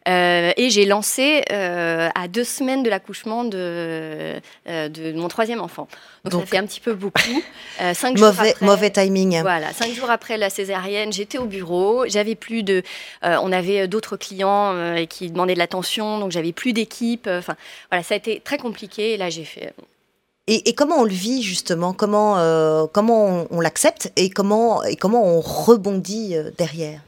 Euh, 0.08 0.52
et 0.56 0.70
j'ai 0.70 0.86
lancé 0.86 1.44
euh, 1.52 2.08
à 2.14 2.26
deux 2.26 2.44
semaines 2.44 2.82
de 2.82 2.88
l'accouchement 2.88 3.44
de, 3.44 4.40
euh, 4.66 4.88
de 4.88 5.12
mon 5.12 5.28
troisième 5.28 5.60
enfant. 5.60 5.88
Donc, 6.24 6.40
ça 6.40 6.46
fait 6.46 6.56
un 6.56 6.64
petit 6.64 6.80
peu 6.80 6.94
beaucoup. 6.94 7.20
cinq 7.92 8.18
mauvais, 8.18 8.18
jours 8.18 8.28
après, 8.28 8.66
mauvais 8.66 8.90
timing. 8.90 9.40
Voilà, 9.42 9.72
cinq 9.74 9.92
jours 9.92 10.08
après 10.10 10.38
la 10.38 10.48
césarienne, 10.48 11.12
j'étais 11.12 11.36
au 11.36 11.44
bureau. 11.44 12.04
J'avais 12.06 12.34
plus 12.34 12.62
de. 12.62 12.82
on 13.22 13.52
avait 13.52 13.88
d'autres 13.88 14.16
clients 14.16 14.74
qui 15.08 15.30
demandaient 15.30 15.54
de 15.54 15.58
l'attention, 15.58 16.18
donc 16.18 16.32
j'avais 16.32 16.52
plus 16.52 16.72
d'équipe. 16.72 17.26
Enfin, 17.30 17.56
voilà, 17.90 18.02
ça 18.02 18.14
a 18.14 18.16
été 18.16 18.40
très 18.40 18.56
compliqué. 18.56 19.12
Et 19.12 19.16
là, 19.18 19.28
j'ai 19.28 19.44
fait. 19.44 19.74
Et, 20.46 20.70
et, 20.70 20.74
comment 20.74 20.96
on 20.96 21.04
le 21.04 21.10
vit 21.10 21.42
justement? 21.42 21.92
Comment, 21.92 22.36
comment 22.92 23.26
on, 23.26 23.48
on 23.50 23.60
l'accepte? 23.60 24.10
Et 24.16 24.30
comment, 24.30 24.82
et 24.82 24.96
comment 24.96 25.24
on 25.24 25.40
rebondit 25.40 26.36
derrière? 26.56 27.00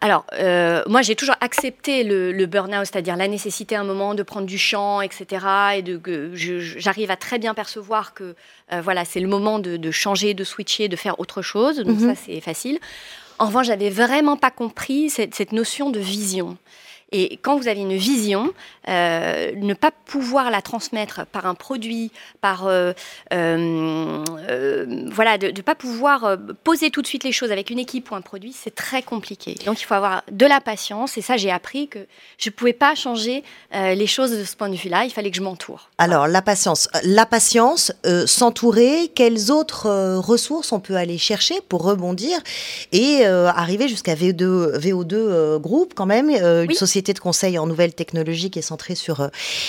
Alors, 0.00 0.24
euh, 0.34 0.82
moi, 0.86 1.02
j'ai 1.02 1.16
toujours 1.16 1.34
accepté 1.40 2.04
le, 2.04 2.30
le 2.30 2.46
burn-out, 2.46 2.86
c'est-à-dire 2.86 3.16
la 3.16 3.26
nécessité 3.26 3.74
à 3.74 3.80
un 3.80 3.84
moment 3.84 4.14
de 4.14 4.22
prendre 4.22 4.46
du 4.46 4.58
champ, 4.58 5.00
etc. 5.00 5.44
Et 5.76 5.82
de, 5.82 6.00
j'arrive 6.34 7.10
à 7.10 7.16
très 7.16 7.40
bien 7.40 7.52
percevoir 7.52 8.14
que 8.14 8.36
euh, 8.72 8.80
voilà, 8.80 9.04
c'est 9.04 9.18
le 9.18 9.26
moment 9.26 9.58
de, 9.58 9.76
de, 9.76 9.90
changer, 9.90 10.34
de 10.34 10.44
switcher, 10.44 10.88
de 10.88 10.94
faire 10.94 11.18
autre 11.18 11.42
chose. 11.42 11.78
Donc 11.78 11.98
mhm. 11.98 12.14
ça, 12.14 12.20
c'est 12.26 12.40
facile. 12.40 12.78
En 13.40 13.46
revanche, 13.46 13.66
j'avais 13.66 13.90
vraiment 13.90 14.36
pas 14.36 14.52
compris 14.52 15.10
cette, 15.10 15.34
cette 15.34 15.52
notion 15.52 15.90
de 15.90 15.98
vision. 15.98 16.56
Et 17.10 17.38
quand 17.38 17.56
vous 17.56 17.68
avez 17.68 17.80
une 17.80 17.96
vision, 17.96 18.52
euh, 18.88 19.52
ne 19.56 19.72
pas 19.72 19.90
pouvoir 19.90 20.50
la 20.50 20.60
transmettre 20.60 21.24
par 21.26 21.46
un 21.46 21.54
produit, 21.54 22.10
par 22.40 22.66
euh, 22.66 22.92
euh, 23.32 24.24
voilà, 25.10 25.38
de 25.38 25.46
ne 25.48 25.62
pas 25.62 25.74
pouvoir 25.74 26.36
poser 26.64 26.90
tout 26.90 27.00
de 27.00 27.06
suite 27.06 27.24
les 27.24 27.32
choses 27.32 27.50
avec 27.50 27.70
une 27.70 27.78
équipe 27.78 28.10
ou 28.10 28.14
un 28.14 28.20
produit, 28.20 28.52
c'est 28.52 28.74
très 28.74 29.02
compliqué. 29.02 29.54
Donc 29.64 29.80
il 29.80 29.84
faut 29.84 29.94
avoir 29.94 30.22
de 30.30 30.44
la 30.44 30.60
patience. 30.60 31.16
Et 31.16 31.22
ça, 31.22 31.36
j'ai 31.38 31.50
appris 31.50 31.88
que 31.88 32.00
je 32.36 32.50
ne 32.50 32.54
pouvais 32.54 32.72
pas 32.74 32.94
changer 32.94 33.42
les 33.72 34.06
choses 34.06 34.32
de 34.32 34.44
ce 34.44 34.56
point 34.56 34.68
de 34.68 34.76
vue-là. 34.76 35.04
Il 35.04 35.10
fallait 35.10 35.30
que 35.30 35.36
je 35.36 35.42
m'entoure. 35.42 35.90
Alors 35.98 36.26
la 36.26 36.42
patience, 36.42 36.88
la 37.04 37.24
patience, 37.26 37.92
s'entourer. 38.26 39.10
Quelles 39.14 39.50
autres 39.50 40.16
ressources 40.16 40.72
on 40.72 40.80
peut 40.80 40.96
aller 40.96 41.18
chercher 41.18 41.54
pour 41.68 41.82
rebondir 41.82 42.38
et 42.92 43.24
arriver 43.24 43.88
jusqu'à 43.88 44.14
VO2, 44.14 44.78
VO2 44.78 45.58
Group 45.58 45.92
quand 45.94 46.06
même, 46.06 46.30
une 46.30 46.74
société 46.74 46.97
de 47.02 47.18
conseil 47.18 47.58
en 47.58 47.66
nouvelles 47.66 47.94
technologies 47.94 48.50
qui 48.50 48.58
est 48.58 48.62
centrée 48.62 48.94
sur 48.94 49.20
euh, 49.20 49.28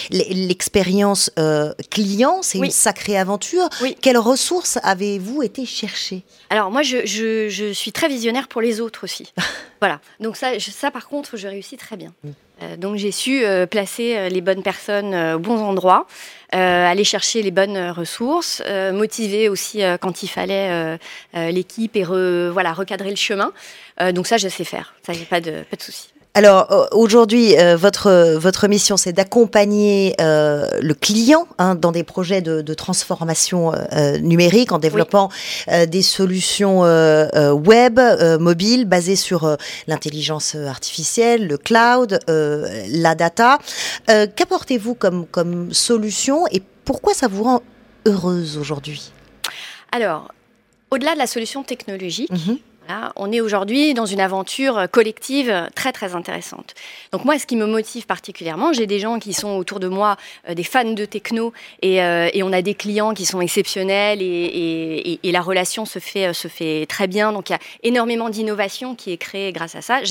l'expérience 0.09 1.31
euh, 1.39 1.73
client. 1.89 2.41
C'est 2.41 2.57
une 2.57 2.71
sacrée 2.71 3.17
aventure. 3.17 3.69
Quelles 4.01 4.17
ressources 4.17 4.79
avez-vous 4.83 5.43
été 5.43 5.65
chercher? 5.65 6.23
Alors 6.49 6.71
moi, 6.71 6.81
je, 6.81 7.05
je, 7.05 7.71
suis 7.73 7.91
très 7.91 8.07
visionnaire 8.07 8.47
pour 8.47 8.61
les 8.61 8.81
autres 8.81 9.03
aussi. 9.03 9.31
voilà. 9.79 9.99
Donc 10.19 10.35
ça, 10.35 10.59
ça, 10.59 10.91
par 10.91 11.07
contre, 11.07 11.37
je 11.37 11.47
réussis 11.47 11.77
très 11.77 11.97
bien. 11.97 12.13
Mm. 12.23 12.29
Euh, 12.61 12.75
donc 12.75 12.97
j'ai 12.97 13.11
su 13.11 13.43
placer 13.71 14.29
les 14.29 14.41
bonnes 14.41 14.63
personnes 14.63 15.15
aux 15.15 15.39
bons 15.39 15.59
endroits, 15.59 16.07
aller 16.51 17.05
chercher 17.05 17.41
les 17.41 17.51
bonnes 17.51 17.91
ressources, 17.91 18.61
motiver 18.91 19.47
aussi 19.47 19.81
quand 20.01 20.23
il 20.23 20.27
fallait 20.27 20.99
l'équipe 21.33 21.95
et 21.95 22.03
voilà 22.03 22.73
recadrer 22.73 23.11
le 23.11 23.15
chemin. 23.15 23.53
donc 24.13 24.27
ça 24.27 24.35
je 24.35 24.49
sais 24.49 24.65
faire, 24.65 24.93
ça 25.05 25.13
a 25.13 25.25
pas 25.29 25.39
de 25.39 25.63
pas 25.69 25.77
de 25.77 25.81
souci. 25.81 26.09
Alors 26.35 26.71
euh, 26.71 26.85
aujourd'hui, 26.91 27.57
euh, 27.57 27.75
votre, 27.75 28.35
votre 28.37 28.67
mission, 28.67 28.97
c'est 28.97 29.13
d'accompagner 29.13 30.15
euh, 30.21 30.69
le 30.79 30.93
client 30.93 31.47
hein, 31.57 31.73
dans 31.73 31.91
des 31.91 32.03
projets 32.03 32.41
de, 32.41 32.61
de 32.61 32.73
transformation 32.73 33.73
numérique 34.21 34.71
en 34.71 34.79
développant 34.79 35.29
des 35.67 36.01
solutions 36.01 36.81
web, 36.81 37.99
mobiles, 38.39 38.85
basées 38.85 39.15
sur 39.15 39.57
l'intelligence 39.87 40.55
artificielle, 40.55 41.47
le 41.47 41.57
cloud, 41.57 42.19
la 42.27 43.15
data. 43.15 43.59
Qu'apportez-vous 44.07 44.95
comme, 44.95 45.25
comme 45.25 45.73
solution 45.73 46.45
et 46.51 46.61
pourquoi 46.85 47.13
ça 47.13 47.27
vous 47.27 47.43
rend 47.43 47.61
heureuse 48.05 48.57
aujourd'hui? 48.57 49.11
Alors, 49.91 50.31
au-delà 50.91 51.13
de 51.13 51.19
la 51.19 51.27
solution 51.27 51.63
technologique, 51.63 52.31
mhm 52.89 53.09
on 53.15 53.31
est 53.31 53.41
aujourd'hui 53.41 53.93
dans 53.93 54.05
une 54.05 54.19
aventure 54.19 54.87
collective 54.91 55.69
très 55.75 55.91
très 55.91 56.15
intéressante. 56.15 56.73
Donc 57.11 57.25
moi, 57.25 57.37
ce 57.37 57.45
qui 57.45 57.55
me 57.55 57.65
motive 57.65 58.05
particulièrement, 58.05 58.73
j'ai 58.73 58.87
des 58.87 58.99
gens 58.99 59.19
qui 59.19 59.33
sont 59.33 59.57
autour 59.57 59.79
de 59.79 59.87
moi, 59.87 60.17
euh, 60.47 60.53
des 60.53 60.63
fans 60.63 60.91
de 60.91 61.05
techno, 61.05 61.53
euh, 61.83 62.29
et, 62.33 62.43
on 62.43 62.53
a 62.53 62.61
des 62.61 62.73
clients 62.73 63.13
qui 63.13 63.25
sont 63.25 63.41
exceptionnels, 63.41 64.21
et, 64.21 65.19
la 65.23 65.41
relation 65.41 65.85
se 65.85 65.99
fait, 65.99 66.27
euh, 66.27 66.33
se 66.33 66.47
fait 66.47 66.85
très 66.87 67.07
bien. 67.07 67.31
Donc 67.31 67.49
il 67.49 67.53
y 67.53 67.55
a 67.55 67.59
énormément 67.83 68.29
d'innovation 68.29 68.95
qui 68.95 69.11
est 69.11 69.17
créée 69.17 69.51
grâce 69.51 69.75
à 69.75 69.81
ça 69.81 70.01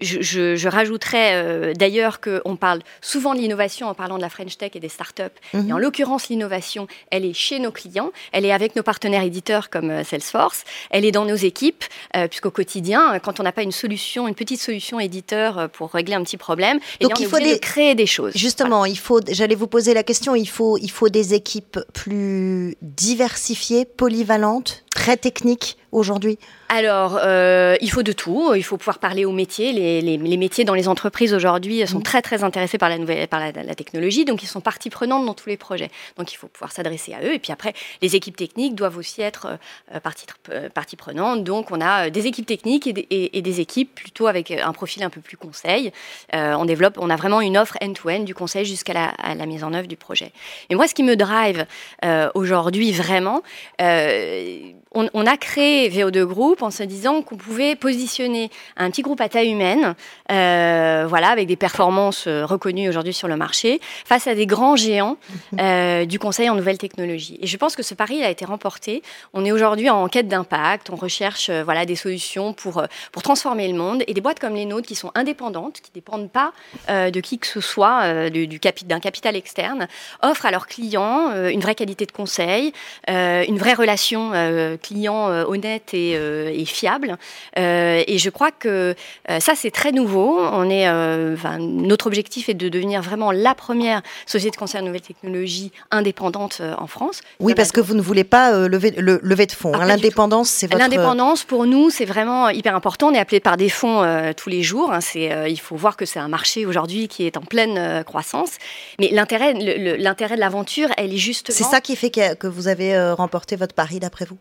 je, 0.00 0.56
je, 0.56 0.68
rajouterais 0.68 1.32
euh, 1.34 1.72
d'ailleurs 1.74 2.20
qu'on 2.20 2.56
parle 2.56 2.80
souvent 3.00 3.34
de 3.34 3.40
l'innovation 3.40 3.88
en 3.88 3.94
parlant 3.94 4.16
de 4.16 4.22
la 4.22 4.28
French 4.28 4.56
Tech 4.58 4.72
et 4.74 4.80
des 4.80 4.88
startups. 4.88 5.22
Mhm. 5.54 5.68
Et 5.68 5.72
en 5.72 5.78
l'occurrence, 5.78 6.28
l'innovation, 6.28 6.86
elle 7.10 7.24
est 7.24 7.32
chez 7.32 7.58
nos 7.58 7.70
clients, 7.70 8.12
elle 8.32 8.44
est 8.44 8.52
avec 8.52 8.76
nos 8.76 8.82
partenaires 8.82 9.22
éditeurs 9.22 9.70
comme 9.70 9.90
euh, 9.90 10.04
Salesforce, 10.04 10.64
elle 10.90 11.04
est 11.04 11.12
dans 11.12 11.24
nos 11.24 11.36
équipes, 11.36 11.84
euh, 12.16 12.28
puisqu'au 12.28 12.50
quotidien, 12.50 13.18
quand 13.20 13.40
on 13.40 13.42
n'a 13.42 13.52
pas 13.52 13.62
une 13.62 13.72
solution, 13.72 14.28
une 14.28 14.34
petite 14.34 14.60
solution 14.60 15.00
éditeur 15.00 15.68
pour 15.70 15.92
régler 15.92 16.14
un 16.14 16.22
petit 16.22 16.36
problème, 16.36 16.78
eh 17.00 17.04
Donc 17.04 17.18
il 17.20 17.26
faut 17.26 17.38
créer 17.60 17.94
des 17.94 18.06
choses. 18.06 18.32
Justement, 18.34 18.84
il 18.84 18.98
faut. 18.98 19.20
J'allais 19.28 19.54
vous 19.54 19.66
poser 19.66 19.94
la 19.94 20.02
question. 20.02 20.34
Il 20.34 20.48
faut, 20.48 20.78
il 20.78 20.90
faut 20.90 21.08
des 21.08 21.34
équipes 21.34 21.78
plus 21.92 22.76
diversifiées, 22.82 23.84
polyvalentes, 23.84 24.85
très 24.96 25.18
techniques 25.18 25.76
aujourd'hui 25.92 26.38
alors, 26.68 27.18
euh, 27.22 27.76
il 27.80 27.90
faut 27.90 28.02
de 28.02 28.12
tout. 28.12 28.52
Il 28.54 28.64
faut 28.64 28.76
pouvoir 28.76 28.98
parler 28.98 29.24
aux 29.24 29.32
métiers. 29.32 29.72
Les, 29.72 30.36
métiers 30.36 30.64
dans 30.64 30.74
les 30.74 30.88
entreprises 30.88 31.32
aujourd'hui 31.32 31.86
sont 31.86 32.00
mmh. 32.00 32.02
très 32.02 32.22
très 32.22 32.44
intéressés 32.44 32.78
par 32.78 32.88
la 32.88 32.98
nouvelle, 32.98 33.28
par 33.28 33.40
la, 33.40 33.52
technologie, 33.74 34.24
donc 34.24 34.42
ils 34.42 34.46
sont 34.46 34.60
partie 34.60 34.90
prenante 34.90 35.26
dans 35.26 35.34
tous 35.34 35.48
les 35.48 35.56
projets. 35.56 35.90
Donc, 36.16 36.32
il 36.32 36.36
faut 36.36 36.48
pouvoir 36.48 36.72
s'adresser 36.72 37.14
à 37.14 37.22
eux. 37.22 37.34
Et 37.34 37.38
puis 37.38 37.52
après, 37.52 37.72
les 38.02 38.16
équipes 38.16 38.36
techniques 38.36 38.74
doivent 38.74 38.96
aussi 38.96 39.22
être 39.22 39.58
euh, 39.94 40.00
partie, 40.00 40.26
euh, 40.50 40.68
partie, 40.68 40.96
prenante. 40.96 41.44
Donc, 41.44 41.70
on 41.70 41.80
a 41.80 42.10
des 42.10 42.26
équipes 42.26 42.46
techniques 42.46 42.86
et 42.86 42.92
des, 43.42 43.60
équipes 43.60 43.94
plutôt 43.94 44.26
avec 44.26 44.50
un 44.50 44.72
profil 44.72 45.02
un 45.02 45.10
peu 45.10 45.20
plus 45.20 45.36
conseil. 45.36 45.92
on 46.32 46.64
développe, 46.64 46.98
on 46.98 47.10
a 47.10 47.16
vraiment 47.16 47.40
une 47.40 47.56
offre 47.56 47.76
end-to-end 47.82 48.20
du 48.20 48.34
conseil 48.34 48.64
jusqu'à 48.64 48.92
la, 48.92 49.14
la, 49.34 49.46
mise 49.46 49.62
en 49.64 49.72
œuvre 49.72 49.88
du 49.88 49.96
projet. 49.96 50.32
Et 50.68 50.74
moi, 50.74 50.88
ce 50.88 50.94
qui 50.94 51.02
me 51.02 51.16
drive 51.16 51.66
aujourd'hui 52.34 52.92
vraiment, 52.92 53.42
on, 54.96 55.08
on, 55.12 55.26
a 55.26 55.36
créé 55.36 55.88
VO2 55.90 56.24
Group 56.24 56.62
en 56.62 56.70
se 56.70 56.82
disant 56.82 57.22
qu'on 57.22 57.36
pouvait 57.36 57.76
positionner 57.76 58.50
un 58.76 58.90
petit 58.90 59.02
groupe 59.02 59.20
à 59.20 59.28
taille 59.28 59.50
humaine, 59.50 59.94
euh, 60.32 61.04
voilà, 61.06 61.28
avec 61.28 61.46
des 61.46 61.56
performances 61.56 62.26
euh, 62.26 62.46
reconnues 62.46 62.88
aujourd'hui 62.88 63.12
sur 63.12 63.28
le 63.28 63.36
marché, 63.36 63.80
face 63.82 64.26
à 64.26 64.34
des 64.34 64.46
grands 64.46 64.76
géants 64.76 65.18
euh, 65.60 66.06
du 66.06 66.18
conseil 66.18 66.48
en 66.48 66.54
nouvelles 66.54 66.78
technologies. 66.78 67.38
Et 67.42 67.46
je 67.46 67.56
pense 67.58 67.76
que 67.76 67.82
ce 67.82 67.94
pari 67.94 68.24
a 68.24 68.30
été 68.30 68.44
remporté. 68.44 69.02
On 69.34 69.44
est 69.44 69.52
aujourd'hui 69.52 69.90
en 69.90 70.08
quête 70.08 70.28
d'impact, 70.28 70.88
on 70.90 70.96
recherche 70.96 71.50
voilà, 71.50 71.84
des 71.84 71.96
solutions 71.96 72.54
pour, 72.54 72.82
pour 73.12 73.22
transformer 73.22 73.68
le 73.68 73.74
monde. 73.76 74.02
Et 74.06 74.14
des 74.14 74.22
boîtes 74.22 74.40
comme 74.40 74.54
les 74.54 74.64
nôtres 74.64 74.88
qui 74.88 74.94
sont 74.94 75.12
indépendantes, 75.14 75.80
qui 75.80 75.90
ne 75.90 75.94
dépendent 75.94 76.30
pas 76.30 76.52
de 76.88 77.20
qui 77.20 77.38
que 77.38 77.46
ce 77.46 77.60
soit, 77.60 78.30
du, 78.30 78.46
d'un 78.86 79.00
capital 79.00 79.36
externe, 79.36 79.88
offrent 80.22 80.46
à 80.46 80.50
leurs 80.50 80.66
clients 80.66 81.32
une 81.48 81.60
vraie 81.60 81.74
qualité 81.74 82.06
de 82.06 82.12
conseil, 82.12 82.72
une 83.08 83.58
vraie 83.58 83.74
relation 83.74 84.32
client 84.86 85.28
honnête 85.46 85.94
et, 85.94 86.12
et 86.12 86.64
fiable. 86.64 87.16
Euh, 87.58 88.02
et 88.06 88.18
je 88.18 88.30
crois 88.30 88.50
que 88.50 88.94
euh, 89.30 89.40
ça, 89.40 89.54
c'est 89.54 89.70
très 89.70 89.92
nouveau. 89.92 90.38
On 90.40 90.68
est, 90.68 90.88
euh, 90.88 91.36
notre 91.58 92.06
objectif 92.06 92.48
est 92.48 92.54
de 92.54 92.68
devenir 92.68 93.02
vraiment 93.02 93.32
la 93.32 93.54
première 93.54 94.02
société 94.26 94.52
de 94.52 94.56
conseil 94.56 94.80
en 94.80 94.84
nouvelles 94.84 95.00
technologies 95.00 95.72
indépendante 95.90 96.60
en 96.78 96.86
France. 96.86 97.20
Oui, 97.40 97.54
parce 97.54 97.72
que 97.72 97.80
vous 97.80 97.94
ne 97.94 98.02
voulez 98.02 98.24
pas 98.24 98.68
lever, 98.68 98.92
le, 98.96 99.20
lever 99.22 99.46
de 99.46 99.52
fonds. 99.52 99.74
Hein. 99.74 99.86
L'indépendance, 99.86 100.48
c'est 100.48 100.66
votre... 100.66 100.78
L'indépendance, 100.78 101.44
pour 101.44 101.66
nous, 101.66 101.90
c'est 101.90 102.04
vraiment 102.04 102.48
hyper 102.48 102.74
important. 102.74 103.08
On 103.08 103.14
est 103.14 103.18
appelé 103.18 103.40
par 103.40 103.56
des 103.56 103.68
fonds 103.68 104.04
tous 104.36 104.48
les 104.48 104.62
jours. 104.62 104.92
Hein. 104.92 105.00
C'est, 105.00 105.50
il 105.50 105.60
faut 105.60 105.76
voir 105.76 105.96
que 105.96 106.04
c'est 106.04 106.18
un 106.18 106.28
marché 106.28 106.66
aujourd'hui 106.66 107.08
qui 107.08 107.26
est 107.26 107.36
en 107.36 107.42
pleine 107.42 108.04
croissance. 108.04 108.50
Mais 108.98 109.08
l'intérêt, 109.10 109.52
l'intérêt 109.98 110.36
de 110.36 110.40
l'aventure, 110.40 110.88
elle 110.96 111.12
est 111.12 111.18
justement... 111.18 111.56
C'est 111.56 111.64
ça 111.64 111.80
qui 111.80 111.96
fait 111.96 112.10
que, 112.10 112.34
que 112.34 112.46
vous 112.46 112.68
avez 112.68 113.12
remporté 113.12 113.56
votre 113.56 113.74
pari, 113.74 114.00
d'après 114.00 114.24
vous? 114.24 114.38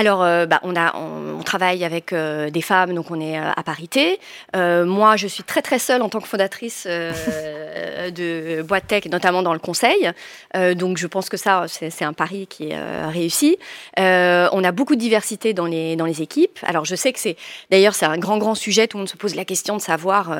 Alors, 0.00 0.22
euh, 0.22 0.46
bah, 0.46 0.60
on, 0.62 0.74
a, 0.76 0.96
on, 0.96 1.42
travaille 1.42 1.84
avec 1.84 2.14
euh, 2.14 2.48
des 2.48 2.62
femmes, 2.62 2.94
donc 2.94 3.10
on 3.10 3.20
est 3.20 3.38
euh, 3.38 3.50
à 3.54 3.62
parité. 3.62 4.18
moi, 4.54 5.16
je 5.16 5.26
suis 5.26 5.42
très 5.42 5.60
très 5.60 5.78
seule 5.78 6.00
en 6.00 6.08
tant 6.08 6.20
que 6.20 6.28
fondatrice 6.28 6.86
de 6.86 8.62
Boîte 8.62 8.86
Tech, 8.86 9.04
notamment 9.06 9.42
dans 9.42 9.52
le 9.52 9.58
conseil. 9.58 10.10
donc, 10.74 10.96
je 10.96 11.06
pense 11.06 11.28
que 11.28 11.36
ça, 11.36 11.66
c'est 11.68 12.04
un 12.04 12.14
pari 12.14 12.46
qui 12.46 12.70
est 12.70 13.06
réussi. 13.08 13.58
on 13.98 14.64
a 14.64 14.72
beaucoup 14.72 14.94
de 14.94 15.00
diversité 15.00 15.52
dans 15.52 15.66
les, 15.66 15.96
dans 15.96 16.06
les 16.06 16.22
équipes. 16.22 16.58
Alors, 16.62 16.86
je 16.86 16.94
sais 16.94 17.12
que 17.12 17.18
c'est, 17.18 17.36
d'ailleurs, 17.70 17.94
c'est 17.94 18.06
un 18.06 18.18
grand 18.18 18.38
grand 18.38 18.54
sujet. 18.54 18.88
Tout 18.88 18.96
le 18.96 19.02
monde 19.02 19.08
se 19.08 19.18
pose 19.18 19.34
la 19.34 19.44
question 19.44 19.76
de 19.76 19.82
savoir 19.82 20.34